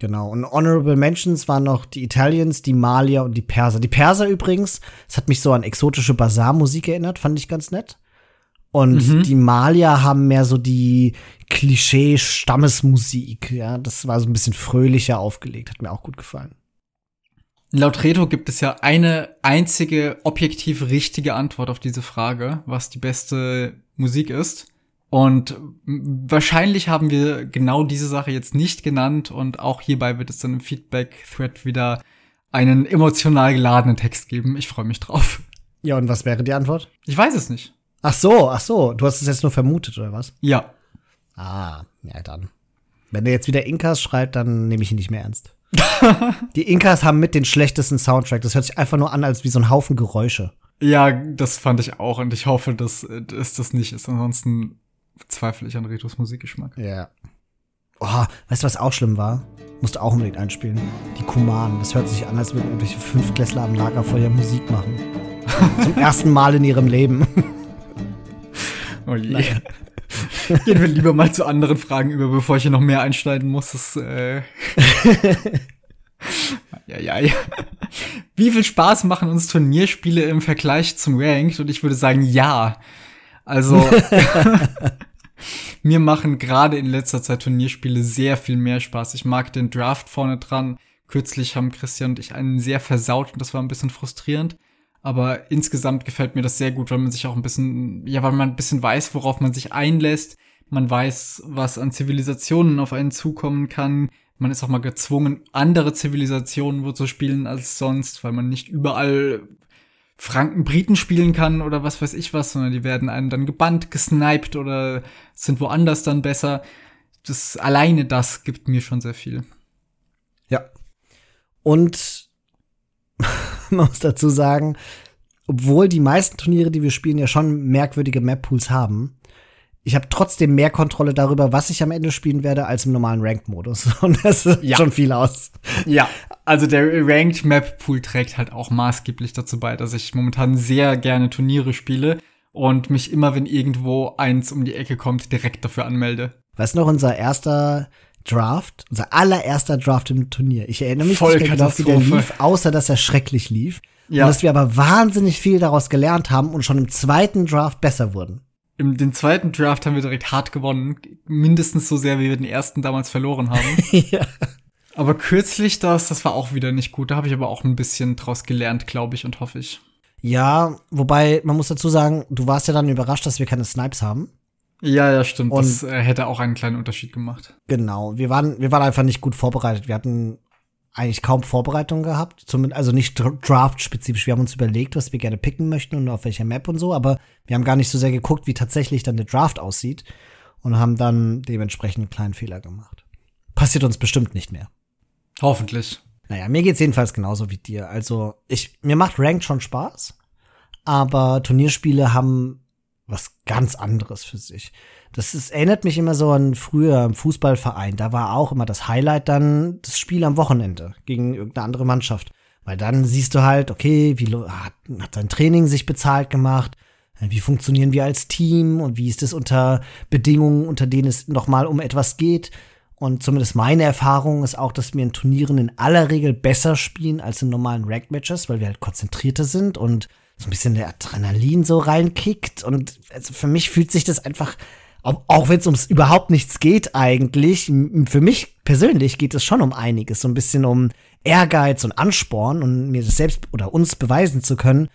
Genau. 0.00 0.28
Und 0.28 0.44
Honorable 0.44 0.96
Mentions 0.96 1.46
waren 1.48 1.64
noch 1.64 1.86
die 1.86 2.02
Italians, 2.02 2.62
die 2.62 2.74
Malier 2.74 3.22
und 3.22 3.34
die 3.34 3.42
Perser. 3.42 3.80
Die 3.80 3.88
Perser 3.88 4.28
übrigens, 4.28 4.80
das 5.06 5.16
hat 5.16 5.28
mich 5.28 5.40
so 5.40 5.52
an 5.52 5.62
exotische 5.62 6.14
Bazar-Musik 6.14 6.88
erinnert, 6.88 7.18
fand 7.18 7.38
ich 7.38 7.48
ganz 7.48 7.70
nett. 7.70 7.98
Und 8.72 9.06
mhm. 9.06 9.22
die 9.22 9.36
Malier 9.36 10.02
haben 10.02 10.26
mehr 10.26 10.44
so 10.44 10.58
die 10.58 11.12
Klischee-Stammesmusik. 11.48 13.52
Ja, 13.52 13.78
das 13.78 14.08
war 14.08 14.18
so 14.18 14.26
ein 14.26 14.32
bisschen 14.32 14.52
fröhlicher 14.52 15.20
aufgelegt, 15.20 15.70
hat 15.70 15.80
mir 15.80 15.92
auch 15.92 16.02
gut 16.02 16.16
gefallen. 16.16 16.56
Laut 17.70 18.02
Reto 18.02 18.26
gibt 18.26 18.48
es 18.48 18.60
ja 18.60 18.76
eine 18.80 19.36
einzige 19.42 20.18
objektiv 20.24 20.88
richtige 20.88 21.34
Antwort 21.34 21.70
auf 21.70 21.78
diese 21.78 22.02
Frage, 22.02 22.62
was 22.66 22.90
die 22.90 22.98
beste 22.98 23.80
Musik 23.96 24.30
ist. 24.30 24.73
Und 25.14 25.54
wahrscheinlich 25.86 26.88
haben 26.88 27.08
wir 27.08 27.44
genau 27.44 27.84
diese 27.84 28.08
Sache 28.08 28.32
jetzt 28.32 28.52
nicht 28.52 28.82
genannt 28.82 29.30
und 29.30 29.60
auch 29.60 29.80
hierbei 29.80 30.18
wird 30.18 30.28
es 30.28 30.40
dann 30.40 30.54
im 30.54 30.60
Feedback-Thread 30.60 31.64
wieder 31.64 32.02
einen 32.50 32.84
emotional 32.84 33.54
geladenen 33.54 33.96
Text 33.96 34.28
geben. 34.28 34.56
Ich 34.56 34.66
freue 34.66 34.84
mich 34.84 34.98
drauf. 34.98 35.40
Ja, 35.82 35.98
und 35.98 36.08
was 36.08 36.24
wäre 36.24 36.42
die 36.42 36.52
Antwort? 36.52 36.90
Ich 37.06 37.16
weiß 37.16 37.36
es 37.36 37.48
nicht. 37.48 37.74
Ach 38.02 38.12
so, 38.12 38.50
ach 38.50 38.58
so. 38.58 38.92
Du 38.92 39.06
hast 39.06 39.22
es 39.22 39.28
jetzt 39.28 39.44
nur 39.44 39.52
vermutet, 39.52 39.96
oder 39.98 40.10
was? 40.10 40.32
Ja. 40.40 40.74
Ah, 41.36 41.84
ja, 42.02 42.20
dann. 42.24 42.48
Wenn 43.12 43.24
der 43.24 43.34
jetzt 43.34 43.46
wieder 43.46 43.66
Inkas 43.66 44.02
schreibt, 44.02 44.34
dann 44.34 44.66
nehme 44.66 44.82
ich 44.82 44.90
ihn 44.90 44.96
nicht 44.96 45.12
mehr 45.12 45.22
ernst. 45.22 45.54
die 46.56 46.68
Inkas 46.68 47.04
haben 47.04 47.20
mit 47.20 47.36
den 47.36 47.44
schlechtesten 47.44 48.00
Soundtrack. 48.00 48.42
Das 48.42 48.56
hört 48.56 48.64
sich 48.64 48.78
einfach 48.78 48.98
nur 48.98 49.12
an, 49.12 49.22
als 49.22 49.44
wie 49.44 49.48
so 49.48 49.60
ein 49.60 49.70
Haufen 49.70 49.94
Geräusche. 49.94 50.54
Ja, 50.82 51.12
das 51.12 51.56
fand 51.56 51.78
ich 51.78 52.00
auch 52.00 52.18
und 52.18 52.32
ich 52.32 52.46
hoffe, 52.46 52.74
dass 52.74 53.04
es 53.04 53.54
das 53.54 53.72
nicht 53.72 53.92
ist. 53.92 54.08
Ansonsten 54.08 54.80
zweifle 55.28 55.68
ich 55.68 55.76
an 55.76 55.84
Retos 55.84 56.18
Musikgeschmack. 56.18 56.76
Ja. 56.76 57.10
Oh, 58.00 58.24
weißt 58.48 58.62
du, 58.62 58.66
was 58.66 58.76
auch 58.76 58.92
schlimm 58.92 59.16
war? 59.16 59.46
Musste 59.80 60.02
auch 60.02 60.12
unbedingt 60.12 60.36
einspielen. 60.36 60.80
Die 61.18 61.22
Kumanen. 61.22 61.78
Das 61.78 61.94
hört 61.94 62.08
sich 62.08 62.26
an, 62.26 62.38
als 62.38 62.54
würden 62.54 62.66
irgendwelche 62.66 62.98
Fünftklässler 62.98 63.62
am 63.62 63.74
Lagerfeuer 63.74 64.30
Musik 64.30 64.68
machen. 64.70 64.96
Zum 65.82 65.96
ersten 65.96 66.30
Mal 66.30 66.54
in 66.54 66.64
ihrem 66.64 66.86
Leben. 66.86 67.26
oh 69.06 69.14
je. 69.14 69.30
Naja. 69.30 69.60
Gehen 70.64 70.80
wir 70.80 70.88
lieber 70.88 71.12
mal 71.12 71.32
zu 71.32 71.44
anderen 71.44 71.76
Fragen 71.76 72.10
über, 72.10 72.28
bevor 72.28 72.56
ich 72.56 72.62
hier 72.62 72.70
noch 72.70 72.80
mehr 72.80 73.00
einschneiden 73.00 73.48
muss. 73.48 73.72
Das, 73.72 73.96
äh 73.96 74.42
ja, 76.86 77.00
ja, 77.00 77.18
ja. 77.18 77.32
Wie 78.36 78.50
viel 78.50 78.64
Spaß 78.64 79.04
machen 79.04 79.28
uns 79.28 79.48
Turnierspiele 79.48 80.22
im 80.22 80.40
Vergleich 80.40 80.96
zum 80.96 81.18
Ranked? 81.18 81.60
Und 81.60 81.70
ich 81.70 81.82
würde 81.82 81.96
sagen, 81.96 82.22
ja. 82.22 82.78
Also 83.44 83.76
mir 85.82 86.00
machen 86.00 86.38
gerade 86.38 86.78
in 86.78 86.86
letzter 86.86 87.22
Zeit 87.22 87.42
Turnierspiele 87.42 88.02
sehr 88.02 88.36
viel 88.36 88.56
mehr 88.56 88.80
Spaß. 88.80 89.14
Ich 89.14 89.24
mag 89.24 89.52
den 89.52 89.70
Draft 89.70 90.08
vorne 90.08 90.38
dran. 90.38 90.78
Kürzlich 91.06 91.56
haben 91.56 91.70
Christian 91.70 92.12
und 92.12 92.18
ich 92.18 92.34
einen 92.34 92.58
sehr 92.58 92.80
versaut 92.80 93.32
und 93.32 93.40
das 93.40 93.54
war 93.54 93.62
ein 93.62 93.68
bisschen 93.68 93.90
frustrierend. 93.90 94.56
Aber 95.02 95.50
insgesamt 95.50 96.06
gefällt 96.06 96.34
mir 96.34 96.40
das 96.40 96.56
sehr 96.56 96.72
gut, 96.72 96.90
weil 96.90 96.98
man 96.98 97.10
sich 97.10 97.26
auch 97.26 97.36
ein 97.36 97.42
bisschen, 97.42 98.06
ja, 98.06 98.22
weil 98.22 98.32
man 98.32 98.50
ein 98.50 98.56
bisschen 98.56 98.82
weiß, 98.82 99.14
worauf 99.14 99.38
man 99.38 99.52
sich 99.52 99.72
einlässt. 99.72 100.38
Man 100.70 100.88
weiß, 100.88 101.42
was 101.44 101.76
an 101.76 101.92
Zivilisationen 101.92 102.80
auf 102.80 102.94
einen 102.94 103.10
zukommen 103.10 103.68
kann. 103.68 104.08
Man 104.38 104.50
ist 104.50 104.64
auch 104.64 104.68
mal 104.68 104.78
gezwungen, 104.78 105.42
andere 105.52 105.92
Zivilisationen 105.92 106.84
wo 106.84 106.92
zu 106.92 107.06
spielen 107.06 107.46
als 107.46 107.78
sonst, 107.78 108.24
weil 108.24 108.32
man 108.32 108.48
nicht 108.48 108.68
überall 108.68 109.46
Franken-Briten 110.16 110.96
spielen 110.96 111.32
kann 111.32 111.60
oder 111.60 111.82
was 111.82 112.00
weiß 112.00 112.14
ich 112.14 112.32
was, 112.32 112.52
sondern 112.52 112.72
die 112.72 112.84
werden 112.84 113.08
einen 113.08 113.30
dann 113.30 113.46
gebannt, 113.46 113.90
gesniped 113.90 114.56
oder 114.56 115.02
sind 115.34 115.60
woanders 115.60 116.02
dann 116.02 116.22
besser. 116.22 116.62
Das 117.26 117.56
alleine 117.56 118.04
das 118.04 118.44
gibt 118.44 118.68
mir 118.68 118.80
schon 118.80 119.00
sehr 119.00 119.14
viel. 119.14 119.44
Ja. 120.48 120.64
Und 121.62 122.28
man 123.70 123.88
muss 123.88 123.98
dazu 123.98 124.28
sagen, 124.28 124.76
obwohl 125.46 125.88
die 125.88 126.00
meisten 126.00 126.36
Turniere, 126.36 126.70
die 126.70 126.82
wir 126.82 126.90
spielen, 126.90 127.18
ja 127.18 127.26
schon 127.26 127.64
merkwürdige 127.64 128.20
Map-Pools 128.20 128.70
haben, 128.70 129.16
ich 129.86 129.94
habe 129.94 130.08
trotzdem 130.08 130.54
mehr 130.54 130.70
Kontrolle 130.70 131.12
darüber, 131.12 131.52
was 131.52 131.68
ich 131.68 131.82
am 131.82 131.90
Ende 131.90 132.10
spielen 132.10 132.42
werde, 132.42 132.66
als 132.66 132.86
im 132.86 132.92
normalen 132.92 133.20
Ranked-Modus. 133.20 133.96
Und 134.00 134.24
das 134.24 134.46
ist 134.46 134.62
ja. 134.62 134.78
schon 134.78 134.90
viel 134.90 135.12
aus. 135.12 135.52
Ja, 135.84 136.08
also 136.46 136.66
der 136.66 137.06
Ranked 137.06 137.44
Map 137.44 137.78
Pool 137.78 138.00
trägt 138.00 138.38
halt 138.38 138.50
auch 138.50 138.70
maßgeblich 138.70 139.34
dazu 139.34 139.60
bei, 139.60 139.76
dass 139.76 139.92
ich 139.92 140.14
momentan 140.14 140.56
sehr 140.56 140.96
gerne 140.96 141.28
Turniere 141.28 141.74
spiele 141.74 142.18
und 142.52 142.88
mich 142.88 143.12
immer, 143.12 143.34
wenn 143.34 143.44
irgendwo 143.44 144.14
eins 144.16 144.52
um 144.52 144.64
die 144.64 144.74
Ecke 144.74 144.96
kommt, 144.96 145.30
direkt 145.32 145.64
dafür 145.64 145.84
anmelde. 145.84 146.32
Weißt 146.56 146.74
du 146.74 146.78
noch, 146.78 146.86
unser 146.86 147.16
erster 147.16 147.90
Draft, 148.24 148.86
unser 148.88 149.12
allererster 149.12 149.76
Draft 149.76 150.10
im 150.10 150.30
Turnier. 150.30 150.66
Ich 150.70 150.80
erinnere 150.80 151.08
mich 151.08 151.18
Voll 151.18 151.36
nicht 151.36 151.50
genau, 151.50 151.70
wie 151.76 151.82
der 151.82 151.98
lief, 151.98 152.32
außer 152.38 152.70
dass 152.70 152.88
er 152.88 152.96
schrecklich 152.96 153.50
lief. 153.50 153.82
Ja. 154.08 154.24
Und 154.24 154.28
dass 154.28 154.42
wir 154.42 154.50
aber 154.50 154.76
wahnsinnig 154.76 155.38
viel 155.40 155.58
daraus 155.58 155.90
gelernt 155.90 156.30
haben 156.30 156.50
und 156.54 156.64
schon 156.64 156.78
im 156.78 156.88
zweiten 156.88 157.44
Draft 157.44 157.82
besser 157.82 158.14
wurden 158.14 158.40
im 158.76 158.96
den 158.96 159.12
zweiten 159.12 159.52
Draft 159.52 159.86
haben 159.86 159.94
wir 159.94 160.02
direkt 160.02 160.32
hart 160.32 160.52
gewonnen. 160.52 160.96
Mindestens 161.26 161.88
so 161.88 161.96
sehr, 161.96 162.18
wie 162.18 162.28
wir 162.28 162.36
den 162.36 162.46
ersten 162.46 162.82
damals 162.82 163.08
verloren 163.08 163.50
haben. 163.50 163.60
ja. 163.90 164.26
Aber 164.96 165.14
kürzlich 165.14 165.78
das, 165.78 166.08
das 166.08 166.24
war 166.24 166.34
auch 166.34 166.52
wieder 166.52 166.72
nicht 166.72 166.92
gut. 166.92 167.10
Da 167.10 167.16
habe 167.16 167.26
ich 167.26 167.32
aber 167.32 167.48
auch 167.48 167.64
ein 167.64 167.76
bisschen 167.76 168.16
draus 168.16 168.44
gelernt, 168.44 168.86
glaube 168.86 169.14
ich 169.14 169.24
und 169.24 169.40
hoffe 169.40 169.58
ich. 169.58 169.80
Ja, 170.20 170.76
wobei 170.90 171.42
man 171.44 171.56
muss 171.56 171.68
dazu 171.68 171.88
sagen, 171.88 172.24
du 172.30 172.46
warst 172.46 172.66
ja 172.68 172.74
dann 172.74 172.88
überrascht, 172.88 173.26
dass 173.26 173.38
wir 173.38 173.46
keine 173.46 173.64
Snipes 173.64 174.02
haben. 174.02 174.30
Ja, 174.80 175.10
ja, 175.12 175.24
stimmt. 175.24 175.52
Und 175.52 175.64
das 175.64 175.82
äh, 175.82 176.00
hätte 176.00 176.26
auch 176.26 176.40
einen 176.40 176.54
kleinen 176.54 176.76
Unterschied 176.76 177.12
gemacht. 177.12 177.54
Genau. 177.68 178.16
Wir 178.16 178.28
waren, 178.28 178.60
wir 178.60 178.72
waren 178.72 178.82
einfach 178.82 179.02
nicht 179.02 179.20
gut 179.20 179.34
vorbereitet. 179.34 179.88
Wir 179.88 179.94
hatten 179.94 180.38
eigentlich 180.94 181.22
kaum 181.22 181.42
Vorbereitung 181.42 182.04
gehabt, 182.04 182.40
zumindest, 182.46 182.78
also 182.78 182.92
nicht 182.92 183.18
Draft-spezifisch. 183.18 184.26
Wir 184.26 184.32
haben 184.32 184.40
uns 184.40 184.54
überlegt, 184.54 184.94
was 184.94 185.12
wir 185.12 185.18
gerne 185.18 185.36
picken 185.36 185.68
möchten 185.68 185.96
und 185.96 186.08
auf 186.08 186.24
welcher 186.24 186.44
Map 186.44 186.68
und 186.68 186.78
so, 186.78 186.94
aber 186.94 187.18
wir 187.46 187.54
haben 187.54 187.64
gar 187.64 187.76
nicht 187.76 187.90
so 187.90 187.98
sehr 187.98 188.12
geguckt, 188.12 188.46
wie 188.46 188.54
tatsächlich 188.54 189.02
dann 189.02 189.16
der 189.16 189.26
Draft 189.26 189.58
aussieht 189.58 190.04
und 190.60 190.78
haben 190.78 190.96
dann 190.96 191.42
dementsprechend 191.42 192.02
einen 192.02 192.10
kleinen 192.10 192.34
Fehler 192.34 192.60
gemacht. 192.60 193.04
Passiert 193.56 193.82
uns 193.82 193.98
bestimmt 193.98 194.34
nicht 194.34 194.52
mehr. 194.52 194.70
Hoffentlich. 195.42 196.00
Naja, 196.28 196.48
mir 196.48 196.62
geht's 196.62 196.80
jedenfalls 196.80 197.12
genauso 197.12 197.50
wie 197.50 197.58
dir. 197.58 197.88
Also, 197.90 198.34
ich, 198.46 198.78
mir 198.82 198.96
macht 198.96 199.18
Ranked 199.18 199.44
schon 199.44 199.60
Spaß, 199.60 200.16
aber 200.84 201.42
Turnierspiele 201.42 202.14
haben 202.14 202.64
was 203.06 203.36
ganz 203.44 203.74
anderes 203.74 204.24
für 204.24 204.38
sich. 204.38 204.72
Das 205.14 205.32
ist, 205.32 205.50
erinnert 205.50 205.84
mich 205.84 205.96
immer 205.96 206.14
so 206.14 206.32
an 206.32 206.56
früher 206.56 207.04
im 207.04 207.14
Fußballverein. 207.14 207.96
Da 207.96 208.12
war 208.12 208.34
auch 208.34 208.50
immer 208.50 208.66
das 208.66 208.88
Highlight 208.88 209.28
dann 209.28 209.78
das 209.82 209.96
Spiel 209.96 210.24
am 210.24 210.36
Wochenende 210.36 210.94
gegen 211.06 211.34
irgendeine 211.34 211.64
andere 211.64 211.86
Mannschaft. 211.86 212.32
Weil 212.64 212.76
dann 212.76 213.04
siehst 213.04 213.34
du 213.34 213.42
halt, 213.42 213.70
okay, 213.70 214.18
wie 214.18 214.34
hat, 214.34 214.72
hat 214.98 215.14
sein 215.14 215.28
Training 215.28 215.68
sich 215.68 215.86
bezahlt 215.86 216.30
gemacht? 216.30 216.76
Wie 217.20 217.38
funktionieren 217.38 217.92
wir 217.92 218.02
als 218.02 218.26
Team 218.26 218.80
und 218.80 218.96
wie 218.96 219.08
ist 219.08 219.22
es 219.22 219.32
unter 219.32 219.82
Bedingungen, 220.10 220.66
unter 220.66 220.86
denen 220.86 221.06
es 221.06 221.28
nochmal 221.28 221.66
um 221.66 221.78
etwas 221.78 222.16
geht? 222.16 222.50
Und 222.96 223.22
zumindest 223.22 223.54
meine 223.54 223.84
Erfahrung 223.84 224.42
ist 224.42 224.58
auch, 224.58 224.72
dass 224.72 224.94
wir 224.94 225.02
in 225.02 225.12
Turnieren 225.12 225.58
in 225.58 225.78
aller 225.78 226.10
Regel 226.10 226.32
besser 226.32 226.74
spielen 226.74 227.20
als 227.20 227.40
in 227.40 227.50
normalen 227.50 227.84
Ranked-Matches, 227.84 228.48
weil 228.48 228.58
wir 228.58 228.66
halt 228.66 228.80
konzentrierter 228.80 229.44
sind 229.44 229.78
und 229.78 230.08
so 230.38 230.48
ein 230.48 230.50
bisschen 230.50 230.74
der 230.74 230.88
Adrenalin 230.88 231.62
so 231.62 231.78
reinkickt. 231.78 232.64
Und 232.64 232.98
also 233.12 233.32
für 233.32 233.46
mich 233.46 233.70
fühlt 233.70 233.92
sich 233.92 234.02
das 234.02 234.24
einfach, 234.24 234.56
auch, 235.04 235.48
wenn 235.48 235.60
es 235.60 235.66
ums 235.66 235.86
überhaupt 235.86 236.30
nichts 236.30 236.60
geht 236.60 236.94
eigentlich, 236.94 237.66
für 238.06 238.20
mich 238.20 238.56
persönlich 238.64 239.18
geht 239.18 239.34
es 239.34 239.44
schon 239.44 239.60
um 239.60 239.72
einiges. 239.72 240.22
So 240.22 240.28
ein 240.28 240.34
bisschen 240.34 240.64
um 240.64 240.90
Ehrgeiz 241.24 241.84
und 241.84 241.92
Ansporn 241.92 242.62
und 242.62 242.90
mir 242.90 243.02
das 243.02 243.16
selbst 243.16 243.48
oder 243.52 243.74
uns 243.74 243.96
beweisen 243.96 244.42
zu 244.42 244.56
können. 244.56 244.88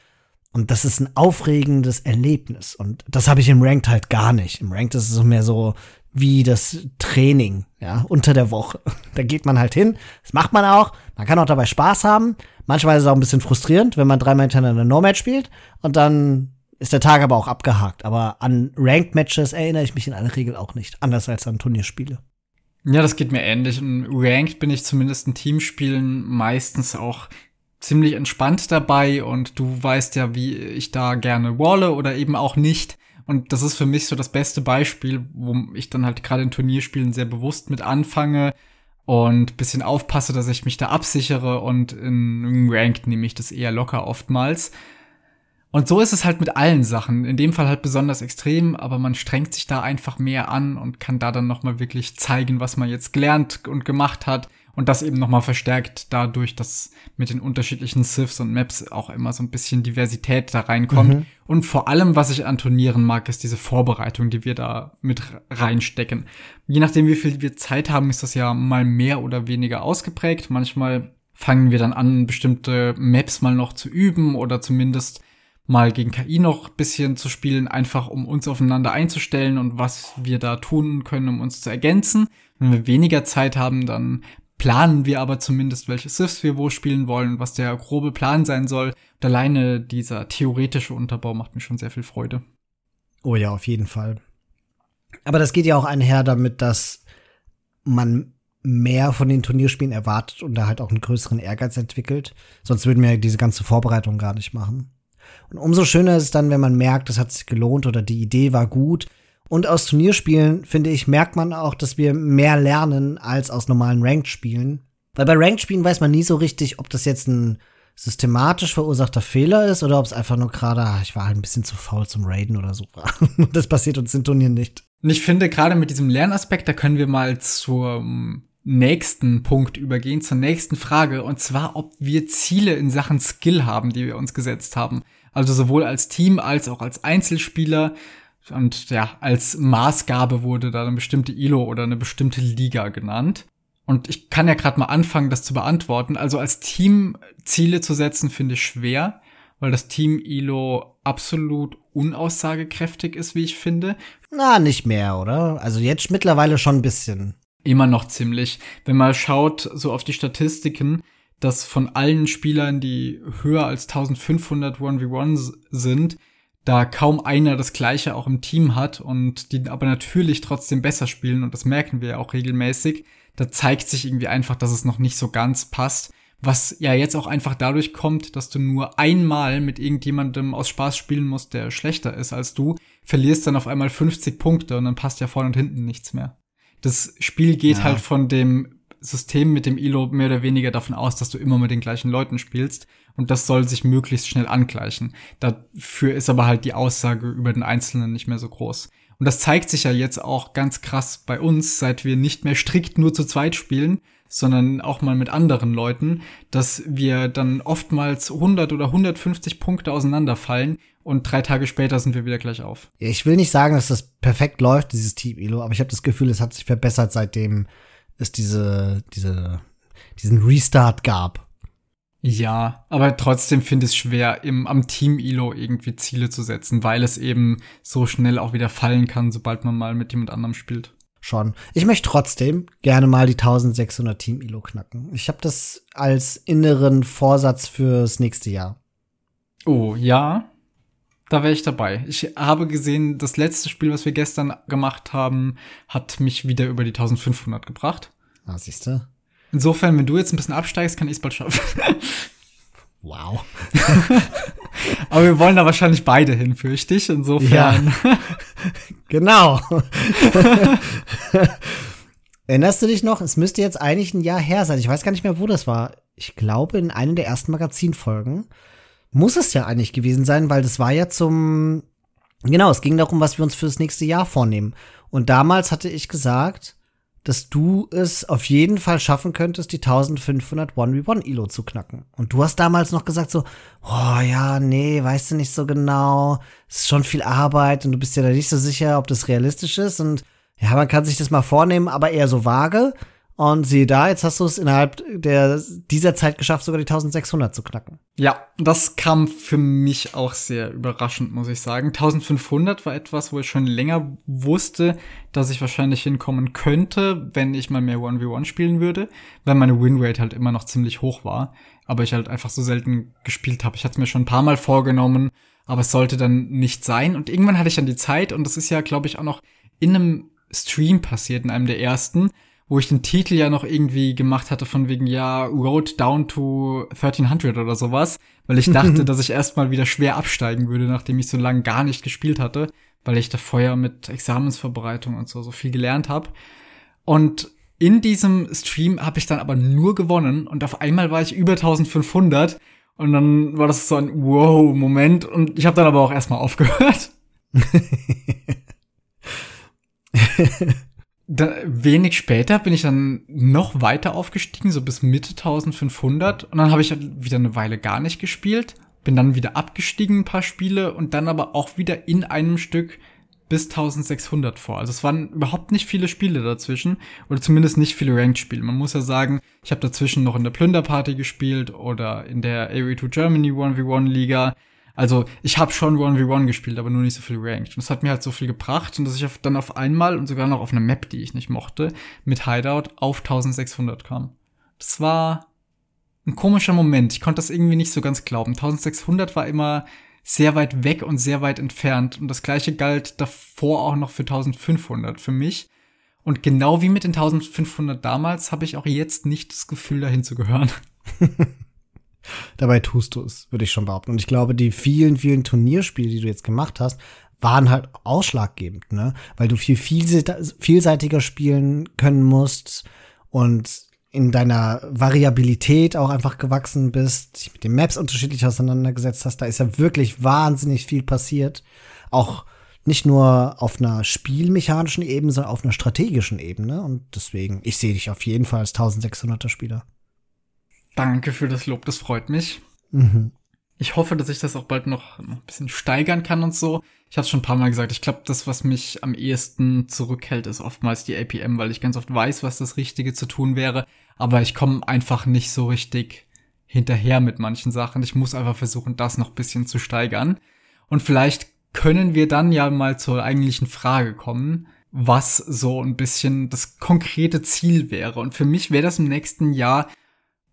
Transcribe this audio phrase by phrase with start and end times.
[0.51, 2.73] Und das ist ein aufregendes Erlebnis.
[2.73, 4.61] Und das habe ich im Ranked halt gar nicht.
[4.61, 5.75] Im Ranked ist es mehr so
[6.11, 8.79] wie das Training, ja, unter der Woche.
[9.15, 9.97] Da geht man halt hin.
[10.23, 10.93] Das macht man auch.
[11.17, 12.35] Man kann auch dabei Spaß haben.
[12.67, 15.49] Manchmal ist es auch ein bisschen frustrierend, wenn man dreimal hintereinander No-Match spielt
[15.81, 18.05] und dann ist der Tag aber auch abgehakt.
[18.05, 22.19] Aber an Ranked-Matches erinnere ich mich in aller Regel auch nicht, anders als an Turnierspiele.
[22.85, 23.81] Ja, das geht mir ähnlich.
[23.81, 27.27] Und Ranked bin ich zumindest in Teamspielen meistens auch
[27.79, 32.55] ziemlich entspannt dabei und du weißt ja, wie ich da gerne walle oder eben auch
[32.55, 32.97] nicht.
[33.25, 36.51] Und das ist für mich so das beste Beispiel, wo ich dann halt gerade in
[36.51, 38.53] Turnierspielen sehr bewusst mit anfange
[39.05, 43.71] und bisschen aufpasse, dass ich mich da absichere und in Ranked nehme ich das eher
[43.71, 44.71] locker oftmals.
[45.71, 47.25] Und so ist es halt mit allen Sachen.
[47.25, 50.99] In dem Fall halt besonders extrem, aber man strengt sich da einfach mehr an und
[50.99, 54.49] kann da dann nochmal wirklich zeigen, was man jetzt gelernt und gemacht hat.
[54.73, 59.33] Und das eben nochmal verstärkt dadurch, dass mit den unterschiedlichen Sifs und Maps auch immer
[59.33, 61.09] so ein bisschen Diversität da reinkommt.
[61.09, 61.25] Mhm.
[61.45, 65.21] Und vor allem, was ich an Turnieren mag, ist diese Vorbereitung, die wir da mit
[65.51, 66.27] reinstecken.
[66.67, 70.49] Je nachdem, wie viel wir Zeit haben, ist das ja mal mehr oder weniger ausgeprägt.
[70.49, 75.21] Manchmal fangen wir dann an, bestimmte Maps mal noch zu üben oder zumindest
[75.69, 80.39] mal gegen KI noch bisschen zu spielen, einfach um uns aufeinander einzustellen und was wir
[80.39, 82.27] da tun können, um uns zu ergänzen.
[82.57, 84.23] Wenn wir weniger Zeit haben, dann
[84.57, 88.67] planen wir aber zumindest, welche Sifs wir wo spielen wollen, was der grobe Plan sein
[88.67, 88.87] soll.
[88.87, 92.41] Und alleine dieser theoretische Unterbau macht mir schon sehr viel Freude.
[93.23, 94.21] Oh ja, auf jeden Fall.
[95.23, 97.05] Aber das geht ja auch einher damit, dass
[97.83, 102.33] man mehr von den Turnierspielen erwartet und da halt auch einen größeren Ehrgeiz entwickelt.
[102.63, 104.91] Sonst würden wir diese ganze Vorbereitung gar nicht machen.
[105.51, 108.21] Und umso schöner ist es dann, wenn man merkt, es hat sich gelohnt oder die
[108.21, 109.07] Idee war gut.
[109.47, 114.03] Und aus Turnierspielen, finde ich, merkt man auch, dass wir mehr lernen als aus normalen
[114.03, 114.81] Ranked-Spielen.
[115.15, 117.57] Weil bei Ranked-Spielen weiß man nie so richtig, ob das jetzt ein
[117.95, 121.41] systematisch verursachter Fehler ist oder ob es einfach nur gerade, ah, ich war halt ein
[121.41, 122.85] bisschen zu faul zum Raiden oder so
[123.51, 124.83] das passiert uns in Turnieren nicht.
[125.01, 130.21] Und ich finde, gerade mit diesem Lernaspekt, da können wir mal zum nächsten Punkt übergehen,
[130.21, 134.33] zur nächsten Frage, und zwar, ob wir Ziele in Sachen Skill haben, die wir uns
[134.33, 135.03] gesetzt haben.
[135.39, 137.93] Also sowohl als Team als auch als Einzelspieler.
[138.49, 143.45] Und ja, als Maßgabe wurde da eine bestimmte ILO oder eine bestimmte Liga genannt.
[143.85, 146.17] Und ich kann ja gerade mal anfangen, das zu beantworten.
[146.17, 149.21] Also als Team Ziele zu setzen, finde ich schwer,
[149.61, 153.95] weil das Team ILO absolut unaussagekräftig ist, wie ich finde.
[154.31, 155.61] Na, nicht mehr, oder?
[155.61, 157.35] Also jetzt mittlerweile schon ein bisschen.
[157.63, 158.59] Immer noch ziemlich.
[158.83, 161.01] Wenn man schaut, so auf die Statistiken,
[161.39, 166.17] dass von allen Spielern, die höher als 1500 1v1 sind,
[166.65, 171.07] da kaum einer das gleiche auch im Team hat und die aber natürlich trotzdem besser
[171.07, 174.85] spielen und das merken wir ja auch regelmäßig, da zeigt sich irgendwie einfach, dass es
[174.85, 176.13] noch nicht so ganz passt.
[176.41, 180.95] Was ja jetzt auch einfach dadurch kommt, dass du nur einmal mit irgendjemandem aus Spaß
[180.95, 184.95] spielen musst, der schlechter ist als du, verlierst dann auf einmal 50 Punkte und dann
[184.95, 186.37] passt ja vorne und hinten nichts mehr.
[186.81, 187.83] Das Spiel geht ja.
[187.83, 191.57] halt von dem System mit dem ILO mehr oder weniger davon aus, dass du immer
[191.57, 195.13] mit den gleichen Leuten spielst und das soll sich möglichst schnell angleichen.
[195.39, 198.89] Dafür ist aber halt die Aussage über den Einzelnen nicht mehr so groß.
[199.19, 202.55] Und das zeigt sich ja jetzt auch ganz krass bei uns, seit wir nicht mehr
[202.55, 208.31] strikt nur zu zweit spielen, sondern auch mal mit anderen Leuten, dass wir dann oftmals
[208.31, 212.91] 100 oder 150 Punkte auseinanderfallen und drei Tage später sind wir wieder gleich auf.
[212.99, 216.03] Ich will nicht sagen, dass das perfekt läuft, dieses Team Elo, aber ich habe das
[216.03, 217.67] Gefühl, es hat sich verbessert, seitdem
[218.19, 219.61] es diese, diese,
[220.21, 221.47] diesen Restart gab.
[222.21, 227.01] Ja, aber trotzdem finde ich es schwer, im, am Team-Elo irgendwie Ziele zu setzen, weil
[227.01, 230.93] es eben so schnell auch wieder fallen kann, sobald man mal mit jemand anderem spielt.
[231.21, 231.53] Schon.
[231.73, 235.09] Ich möchte trotzdem gerne mal die 1600 Team-Elo knacken.
[235.13, 238.81] Ich habe das als inneren Vorsatz fürs nächste Jahr.
[239.65, 240.49] Oh, ja.
[241.29, 242.03] Da wäre ich dabei.
[242.07, 245.55] Ich habe gesehen, das letzte Spiel, was wir gestern gemacht haben,
[245.87, 248.11] hat mich wieder über die 1500 gebracht.
[248.45, 249.05] Ah, siehst du?
[249.51, 251.59] Insofern, wenn du jetzt ein bisschen absteigst, kann ich es bald schaffen.
[253.01, 253.45] Wow.
[255.09, 257.09] Aber wir wollen da wahrscheinlich beide hin, fürchte ich.
[257.09, 257.93] Insofern.
[258.03, 258.19] Ja.
[259.07, 259.61] genau.
[262.47, 263.21] Erinnerst du dich noch?
[263.21, 264.79] Es müsste jetzt eigentlich ein Jahr her sein.
[264.79, 265.93] Ich weiß gar nicht mehr, wo das war.
[266.15, 268.47] Ich glaube, in einer der ersten Magazinfolgen
[269.11, 271.83] muss es ja eigentlich gewesen sein, weil das war ja zum.
[272.43, 274.73] Genau, es ging darum, was wir uns fürs nächste Jahr vornehmen.
[275.09, 276.77] Und damals hatte ich gesagt,
[277.23, 282.05] dass du es auf jeden Fall schaffen könntest, die 1500 1v1 Elo zu knacken.
[282.15, 283.43] Und du hast damals noch gesagt so,
[283.83, 287.97] oh ja, nee, weißt du nicht so genau, es ist schon viel Arbeit und du
[287.97, 290.23] bist ja da nicht so sicher, ob das realistisch ist und
[290.57, 292.93] ja, man kann sich das mal vornehmen, aber eher so vage.
[293.39, 297.55] Und siehe da, jetzt hast du es innerhalb der, dieser Zeit geschafft, sogar die 1600
[297.55, 297.97] zu knacken.
[298.17, 301.87] Ja, das kam für mich auch sehr überraschend, muss ich sagen.
[301.87, 304.97] 1500 war etwas, wo ich schon länger wusste,
[305.31, 309.07] dass ich wahrscheinlich hinkommen könnte, wenn ich mal mehr 1v1 spielen würde,
[309.45, 311.53] weil meine Winrate halt immer noch ziemlich hoch war,
[311.85, 313.77] aber ich halt einfach so selten gespielt habe.
[313.77, 315.31] Ich hatte es mir schon ein paar Mal vorgenommen,
[315.65, 317.15] aber es sollte dann nicht sein.
[317.15, 319.41] Und irgendwann hatte ich dann die Zeit, und das ist ja, glaube ich, auch noch
[319.79, 322.31] in einem Stream passiert, in einem der ersten,
[322.69, 326.87] wo ich den Titel ja noch irgendwie gemacht hatte von wegen, ja, Road Down to
[326.91, 331.27] 1300 oder sowas, weil ich dachte, dass ich erstmal wieder schwer absteigen würde, nachdem ich
[331.27, 332.71] so lange gar nicht gespielt hatte,
[333.03, 336.29] weil ich da vorher mit Examensvorbereitung und so so viel gelernt habe.
[337.05, 341.35] Und in diesem Stream habe ich dann aber nur gewonnen und auf einmal war ich
[341.35, 342.59] über 1500
[342.97, 347.09] und dann war das so ein Wow-Moment und ich habe dann aber auch erstmal aufgehört.
[351.31, 356.71] da, wenig später bin ich dann noch weiter aufgestiegen, so bis Mitte 1500 und dann
[356.71, 360.93] habe ich wieder eine Weile gar nicht gespielt, bin dann wieder abgestiegen ein paar Spiele
[360.93, 362.97] und dann aber auch wieder in einem Stück
[363.47, 364.79] bis 1600 vor.
[364.79, 366.97] Also es waren überhaupt nicht viele Spiele dazwischen
[367.29, 368.63] oder zumindest nicht viele Ranked-Spiele.
[368.63, 372.73] Man muss ja sagen, ich habe dazwischen noch in der Plünderparty gespielt oder in der
[372.73, 374.55] ARE2 Germany 1v1 Liga.
[374.99, 377.69] Also ich habe schon 1v1 gespielt, aber nur nicht so viel Ranked.
[377.69, 380.27] Und das hat mir halt so viel gebracht und dass ich dann auf einmal und
[380.27, 381.93] sogar noch auf einer Map, die ich nicht mochte,
[382.25, 384.35] mit Hideout auf 1600 kam.
[384.77, 385.53] Das war
[386.27, 387.13] ein komischer Moment.
[387.13, 388.51] Ich konnte das irgendwie nicht so ganz glauben.
[388.51, 389.85] 1600 war immer
[390.21, 392.19] sehr weit weg und sehr weit entfernt.
[392.19, 395.69] Und das gleiche galt davor auch noch für 1500 für mich.
[396.23, 400.25] Und genau wie mit den 1500 damals habe ich auch jetzt nicht das Gefühl, dahin
[400.25, 400.69] zu gehören.
[402.57, 404.11] Dabei tust du es, würde ich schon behaupten.
[404.11, 406.99] Und ich glaube, die vielen, vielen Turnierspiele, die du jetzt gemacht hast,
[407.41, 409.13] waren halt ausschlaggebend, ne?
[409.37, 412.83] Weil du viel vielseitiger spielen können musst
[413.29, 419.37] und in deiner Variabilität auch einfach gewachsen bist, dich mit den Maps unterschiedlich auseinandergesetzt hast,
[419.37, 421.63] da ist ja wirklich wahnsinnig viel passiert.
[422.09, 422.45] Auch
[422.85, 426.81] nicht nur auf einer spielmechanischen Ebene, sondern auf einer strategischen Ebene.
[426.81, 429.85] Und deswegen, ich sehe dich auf jeden Fall als 1600er Spieler.
[430.95, 432.61] Danke für das Lob, das freut mich.
[432.91, 433.31] Mhm.
[433.77, 436.83] Ich hoffe, dass ich das auch bald noch, noch ein bisschen steigern kann und so.
[437.09, 440.47] Ich habe schon ein paar Mal gesagt, ich glaube, das, was mich am ehesten zurückhält,
[440.47, 443.87] ist oftmals die APM, weil ich ganz oft weiß, was das Richtige zu tun wäre,
[444.17, 446.27] aber ich komme einfach nicht so richtig
[446.65, 448.03] hinterher mit manchen Sachen.
[448.03, 450.39] Ich muss einfach versuchen, das noch ein bisschen zu steigern.
[450.87, 456.49] Und vielleicht können wir dann ja mal zur eigentlichen Frage kommen, was so ein bisschen
[456.49, 458.19] das konkrete Ziel wäre.
[458.19, 459.89] Und für mich wäre das im nächsten Jahr,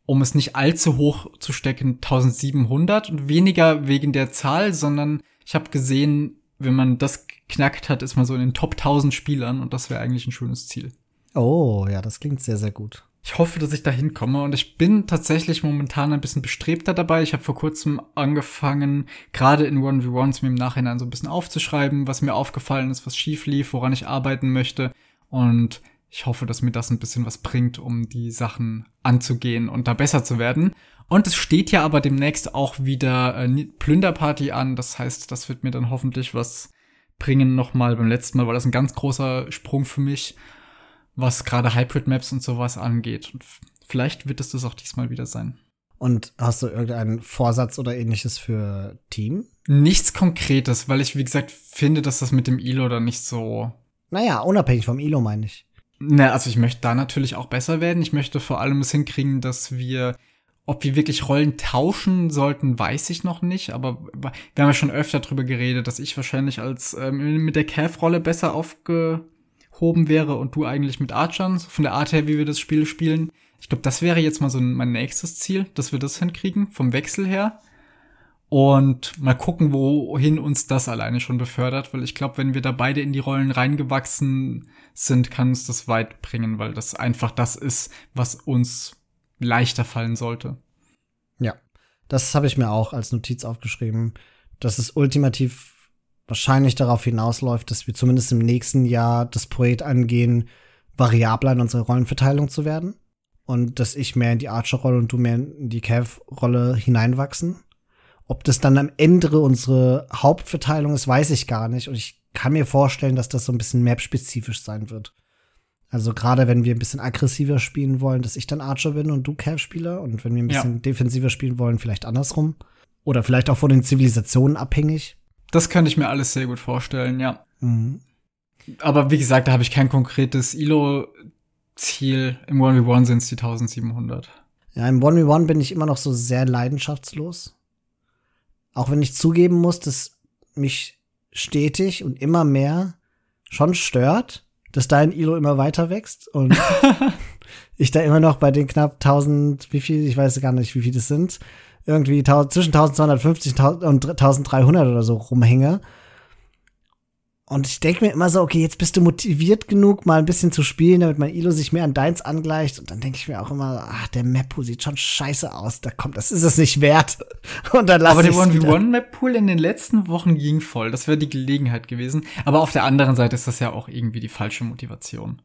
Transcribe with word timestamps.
um 0.07 0.23
es 0.23 0.35
nicht 0.35 0.57
allzu 0.57 0.97
hoch 0.97 1.27
zu 1.39 1.53
stecken, 1.53 1.95
1700 1.95 3.11
und 3.11 3.29
weniger 3.29 3.87
wegen 3.87 4.13
der 4.13 4.33
Zahl, 4.33 4.73
sondern 4.73 5.21
ich 5.45 5.55
habe 5.55 5.71
gesehen, 5.71 6.37
wenn 6.59 6.75
man 6.75 6.99
das 6.99 7.27
knackt 7.49 7.89
hat, 7.89 8.03
ist 8.03 8.17
man 8.17 8.25
so 8.25 8.35
in 8.35 8.41
den 8.41 8.55
Top 8.55 8.73
1000 8.73 9.13
Spielern 9.13 9.61
und 9.61 9.73
das 9.73 9.91
wäre 9.91 10.01
eigentlich 10.01 10.27
ein 10.27 10.33
schönes 10.33 10.69
Ziel. 10.69 10.93
Oh, 11.35 11.87
ja, 11.91 12.01
das 12.01 12.21
klingt 12.21 12.41
sehr, 12.41 12.57
sehr 12.57 12.71
gut. 12.71 13.05
Ich 13.23 13.39
hoffe, 13.39 13.59
dass 13.59 13.73
ich 13.73 13.83
da 13.83 13.91
hinkomme 13.91 14.43
und 14.43 14.55
ich 14.55 14.79
bin 14.79 15.09
tatsächlich 15.09 15.65
momentan 15.65 16.13
ein 16.13 16.21
bisschen 16.21 16.43
bestrebter 16.43 16.95
dabei. 16.95 17.23
Ich 17.23 17.33
habe 17.33 17.43
vor 17.43 17.57
kurzem 17.57 18.01
angefangen, 18.15 19.09
gerade 19.33 19.67
in 19.67 19.79
1v1s 19.79 20.43
mir 20.43 20.51
im 20.51 20.55
Nachhinein 20.55 21.01
so 21.01 21.05
ein 21.05 21.11
bisschen 21.11 21.29
aufzuschreiben, 21.29 22.07
was 22.07 22.23
mir 22.23 22.35
aufgefallen 22.35 22.91
ist, 22.91 23.05
was 23.05 23.17
schief 23.17 23.47
lief, 23.47 23.73
woran 23.73 23.93
ich 23.93 24.07
arbeiten 24.07 24.53
möchte 24.53 24.93
und 25.29 25.81
ich 26.09 26.27
hoffe, 26.27 26.47
dass 26.47 26.63
mir 26.63 26.71
das 26.71 26.91
ein 26.91 26.99
bisschen 26.99 27.27
was 27.27 27.39
bringt, 27.39 27.79
um 27.79 28.09
die 28.09 28.31
Sachen 28.31 28.89
anzugehen 29.03 29.69
und 29.69 29.89
da 29.89 29.95
besser 29.95 30.25
zu 30.25 30.39
werden. 30.39 30.73
Und 31.09 31.27
es 31.27 31.35
steht 31.35 31.71
ja 31.71 31.85
aber 31.85 32.01
demnächst 32.01 32.55
auch 32.55 32.81
wieder 32.81 33.37
äh, 33.37 33.65
Plünderparty 33.79 34.51
an. 34.51 34.77
Das 34.77 34.99
heißt, 34.99 35.31
das 35.31 35.49
wird 35.49 35.63
mir 35.63 35.71
dann 35.71 35.91
hoffentlich 35.91 36.35
was 36.35 36.71
bringen 37.19 37.55
nochmal. 37.55 37.97
Beim 37.97 38.09
letzten 38.09 38.39
Mal 38.39 38.47
war 38.47 38.55
das 38.55 38.65
ein 38.65 38.73
ganz 38.73 38.95
großer 38.95 39.51
Sprung 39.53 39.85
für 39.85 40.01
mich, 40.01 40.37
was 41.15 41.45
gerade 41.45 41.75
Hybrid 41.75 42.07
Maps 42.07 42.33
und 42.33 42.43
sowas 42.43 42.77
angeht. 42.77 43.31
Und 43.33 43.45
vielleicht 43.87 44.29
wird 44.29 44.41
es 44.41 44.51
das 44.51 44.65
auch 44.65 44.75
diesmal 44.75 45.11
wieder 45.11 45.27
sein. 45.27 45.59
Und 45.99 46.35
hast 46.37 46.63
du 46.63 46.67
irgendeinen 46.67 47.21
Vorsatz 47.21 47.79
oder 47.79 47.97
ähnliches 47.97 48.37
für 48.37 48.99
Team? 49.09 49.47
Nichts 49.67 50.13
Konkretes, 50.13 50.89
weil 50.89 51.01
ich, 51.01 51.17
wie 51.17 51.25
gesagt, 51.25 51.51
finde, 51.51 52.03
dass 52.03 52.19
das 52.19 52.33
mit 52.33 52.47
dem 52.47 52.59
ILO 52.59 52.89
da 52.89 53.01
nicht 53.01 53.23
so. 53.23 53.73
Naja, 54.11 54.41
unabhängig 54.41 54.85
vom 54.85 54.99
ILO 54.99 55.21
meine 55.21 55.47
ich. 55.47 55.66
Na, 55.99 56.33
also 56.33 56.51
ich 56.51 56.57
möchte 56.57 56.81
da 56.83 56.95
natürlich 56.95 57.37
auch 57.37 57.47
besser 57.47 57.81
werden. 57.81 58.03
Ich 58.03 58.13
möchte 58.13 58.41
vor 58.41 58.61
allem 58.61 58.81
es 58.81 58.91
hinkriegen, 58.91 59.41
dass 59.41 59.77
wir 59.77 60.17
ob 60.67 60.83
wir 60.83 60.97
wirklich 60.97 61.29
Rollen 61.29 61.57
tauschen 61.57 62.29
sollten, 62.31 62.79
weiß 62.79 63.09
ich 63.11 63.23
noch 63.23 63.41
nicht, 63.41 63.71
aber 63.71 63.99
wir 64.13 64.31
haben 64.59 64.69
ja 64.69 64.73
schon 64.73 64.91
öfter 64.91 65.21
drüber 65.21 65.45
geredet, 65.45 65.87
dass 65.87 66.01
ich 66.01 66.17
wahrscheinlich 66.17 66.59
als 66.59 66.95
ähm, 66.95 67.37
mit 67.45 67.55
der 67.55 67.65
Cav-Rolle 67.65 68.19
besser 68.19 68.53
aufgehoben 68.53 70.09
wäre 70.09 70.35
und 70.35 70.57
du 70.57 70.65
eigentlich 70.65 70.99
mit 70.99 71.13
Archern, 71.13 71.61
so 71.61 71.69
von 71.69 71.85
der 71.85 71.93
Art 71.93 72.13
her, 72.13 72.27
wie 72.27 72.37
wir 72.37 72.45
das 72.45 72.59
Spiel 72.59 72.85
spielen. 72.85 73.31
Ich 73.61 73.69
glaube, 73.69 73.83
das 73.83 74.03
wäre 74.03 74.19
jetzt 74.19 74.41
mal 74.41 74.51
so 74.51 74.61
mein 74.61 74.91
nächstes 74.91 75.39
Ziel, 75.39 75.67
dass 75.75 75.93
wir 75.93 76.01
das 76.01 76.19
hinkriegen, 76.19 76.67
vom 76.67 76.93
Wechsel 76.93 77.27
her. 77.27 77.61
Und 78.49 79.21
mal 79.21 79.35
gucken, 79.35 79.73
wohin 79.73 80.39
uns 80.39 80.69
das 80.69 80.89
alleine 80.89 81.19
schon 81.19 81.37
befördert, 81.37 81.93
weil 81.93 82.05
ich 82.05 82.15
glaube, 82.15 82.39
wenn 82.39 82.55
wir 82.55 82.63
da 82.63 82.71
beide 82.71 83.01
in 83.01 83.13
die 83.13 83.19
Rollen 83.19 83.51
reingewachsen 83.51 84.71
sind, 84.95 85.31
kann 85.33 85.49
uns 85.49 85.67
das 85.67 85.89
weit 85.89 86.23
bringen, 86.23 86.59
weil 86.59 86.73
das 86.73 86.95
einfach 86.95 87.33
das 87.33 87.57
ist, 87.57 87.93
was 88.15 88.37
uns 88.37 88.97
leichter 89.39 89.85
fallen 89.85 90.15
sollte. 90.15 90.59
Ja, 91.41 91.55
das 92.09 92.35
habe 92.35 92.47
ich 92.47 92.57
mir 92.57 92.71
auch 92.71 92.93
als 92.93 93.11
Notiz 93.11 93.45
aufgeschrieben, 93.45 94.15
dass 94.61 94.79
es 94.79 94.91
ultimativ 94.91 95.91
wahrscheinlich 96.29 96.75
darauf 96.77 97.05
hinausläuft, 97.05 97.71
dass 97.71 97.87
wir 97.87 97.95
zumindest 97.95 98.33
im 98.33 98.39
nächsten 98.39 98.85
Jahr 98.85 99.27
das 99.27 99.47
Projekt 99.47 99.83
angehen, 99.83 100.49
variabler 100.97 101.53
in 101.53 101.61
unsere 101.61 101.83
Rollenverteilung 101.83 102.49
zu 102.49 102.65
werden. 102.65 102.97
Und 103.45 103.79
dass 103.79 103.95
ich 103.95 104.17
mehr 104.17 104.33
in 104.33 104.41
die 104.41 104.49
Archer-Rolle 104.49 104.99
und 104.99 105.13
du 105.13 105.19
mehr 105.19 105.35
in 105.35 105.69
die 105.69 105.81
Cav-Rolle 105.81 106.75
hineinwachsen. 106.75 107.63
Ob 108.29 108.45
das 108.45 108.61
dann 108.61 108.79
am 108.79 108.91
Ende 108.97 109.39
unsere 109.39 110.07
Hauptverteilung 110.13 110.95
ist, 110.95 111.07
weiß 111.07 111.31
ich 111.31 111.47
gar 111.47 111.69
nicht. 111.69 111.89
Und 111.89 111.95
ich 111.95 112.21
kann 112.35 112.53
mir 112.53 112.67
vorstellen, 112.67 113.17
dass 113.17 113.29
das 113.29 113.45
so 113.45 113.53
ein 113.53 113.59
bisschen 113.59 113.83
map-spezifisch 113.83 114.63
sein 114.63 114.91
wird. 114.91 115.15
Also 115.89 116.13
gerade 116.13 116.49
wenn 116.49 116.65
wir 116.65 116.75
ein 116.75 116.79
bisschen 116.81 117.01
aggressiver 117.01 117.59
spielen 117.59 118.01
wollen, 118.01 118.23
dass 118.23 118.37
ich 118.37 118.47
dann 118.47 118.61
Archer 118.61 118.93
bin 118.93 119.11
und 119.11 119.23
du 119.23 119.35
Cav-Spieler 119.35 120.01
und 120.01 120.25
wenn 120.25 120.35
wir 120.35 120.43
ein 120.43 120.49
bisschen 120.49 120.75
ja. 120.75 120.81
defensiver 120.81 121.31
spielen 121.31 121.59
wollen, 121.59 121.79
vielleicht 121.79 122.05
andersrum. 122.05 122.57
Oder 123.05 123.23
vielleicht 123.23 123.49
auch 123.51 123.57
von 123.57 123.71
den 123.71 123.85
Zivilisationen 123.85 124.57
abhängig. 124.57 125.17
Das 125.53 125.71
könnte 125.71 125.89
ich 125.89 125.97
mir 125.97 126.09
alles 126.09 126.33
sehr 126.33 126.47
gut 126.47 126.59
vorstellen, 126.59 127.21
ja. 127.21 127.45
Mhm. 127.61 128.01
Aber 128.81 129.13
wie 129.13 129.19
gesagt, 129.19 129.47
da 129.47 129.53
habe 129.53 129.63
ich 129.63 129.71
kein 129.71 129.89
konkretes 129.89 130.55
ILO-Ziel. 130.55 132.39
Im 132.49 132.59
1v1 132.59 133.05
sind 133.05 133.19
es 133.19 133.29
die 133.29 133.37
1700. 133.37 134.29
Ja, 134.73 134.89
im 134.89 135.01
1v1 135.01 135.47
bin 135.47 135.61
ich 135.61 135.71
immer 135.71 135.87
noch 135.87 135.99
so 135.99 136.13
sehr 136.13 136.47
leidenschaftslos. 136.47 137.56
Auch 138.77 138.91
wenn 138.91 139.01
ich 139.01 139.15
zugeben 139.15 139.57
muss, 139.57 139.81
dass 139.81 140.19
mich 140.55 140.99
stetig 141.33 142.05
und 142.05 142.21
immer 142.21 142.45
mehr 142.45 142.93
schon 143.49 143.75
stört, 143.75 144.45
dass 144.71 144.87
dein 144.87 145.13
Ilo 145.13 145.35
immer 145.35 145.57
weiter 145.57 145.89
wächst 145.89 146.29
und 146.29 146.55
ich 147.79 147.91
da 147.91 148.01
immer 148.03 148.21
noch 148.21 148.37
bei 148.37 148.51
den 148.51 148.67
knapp 148.67 148.97
1000, 149.03 149.73
wie 149.73 149.81
viel, 149.81 150.07
ich 150.07 150.15
weiß 150.15 150.43
gar 150.43 150.53
nicht, 150.53 150.75
wie 150.75 150.83
viel 150.83 150.93
das 150.93 151.09
sind, 151.09 151.39
irgendwie 151.87 152.23
zwischen 152.23 152.75
1250 152.75 153.59
und 153.59 154.07
1300 154.11 154.87
oder 154.87 155.03
so 155.03 155.15
rumhänge 155.15 155.81
und 157.49 157.69
ich 157.69 157.79
denke 157.79 158.05
mir 158.05 158.13
immer 158.13 158.29
so, 158.29 158.41
okay, 158.41 158.61
jetzt 158.61 158.77
bist 158.79 158.97
du 158.97 159.01
motiviert 159.01 159.69
genug, 159.69 160.05
mal 160.05 160.19
ein 160.19 160.25
bisschen 160.25 160.51
zu 160.51 160.65
spielen, 160.65 160.99
damit 160.99 161.19
mein 161.19 161.33
Ilo 161.33 161.53
sich 161.53 161.73
mehr 161.73 161.85
an 161.85 161.95
deins 161.95 162.21
angleicht. 162.21 162.81
Und 162.81 162.91
dann 162.91 162.99
denke 162.99 163.19
ich 163.19 163.29
mir 163.29 163.41
auch 163.41 163.53
immer, 163.53 163.87
ach, 163.89 164.09
der 164.09 164.25
Map-Pool 164.25 164.65
sieht 164.65 164.83
schon 164.83 164.97
scheiße 164.97 165.55
aus. 165.55 165.81
Da 165.81 165.91
kommt, 165.91 166.17
das 166.17 166.33
ist 166.33 166.43
es 166.43 166.59
nicht 166.59 166.81
wert. 166.81 167.19
Und 167.73 167.89
dann 167.89 168.01
lass 168.01 168.13
Aber 168.13 168.25
der 168.25 168.33
1v1-Map-Pool 168.33 169.37
in 169.37 169.47
den 169.47 169.59
letzten 169.59 170.09
Wochen 170.09 170.35
ging 170.35 170.61
voll. 170.61 170.91
Das 170.91 171.07
wäre 171.07 171.19
die 171.19 171.29
Gelegenheit 171.29 171.87
gewesen. 171.87 172.27
Aber 172.45 172.61
auf 172.61 172.73
der 172.73 172.83
anderen 172.83 173.15
Seite 173.15 173.37
ist 173.37 173.47
das 173.47 173.61
ja 173.61 173.73
auch 173.73 173.87
irgendwie 173.87 174.19
die 174.19 174.29
falsche 174.29 174.65
Motivation. 174.65 175.41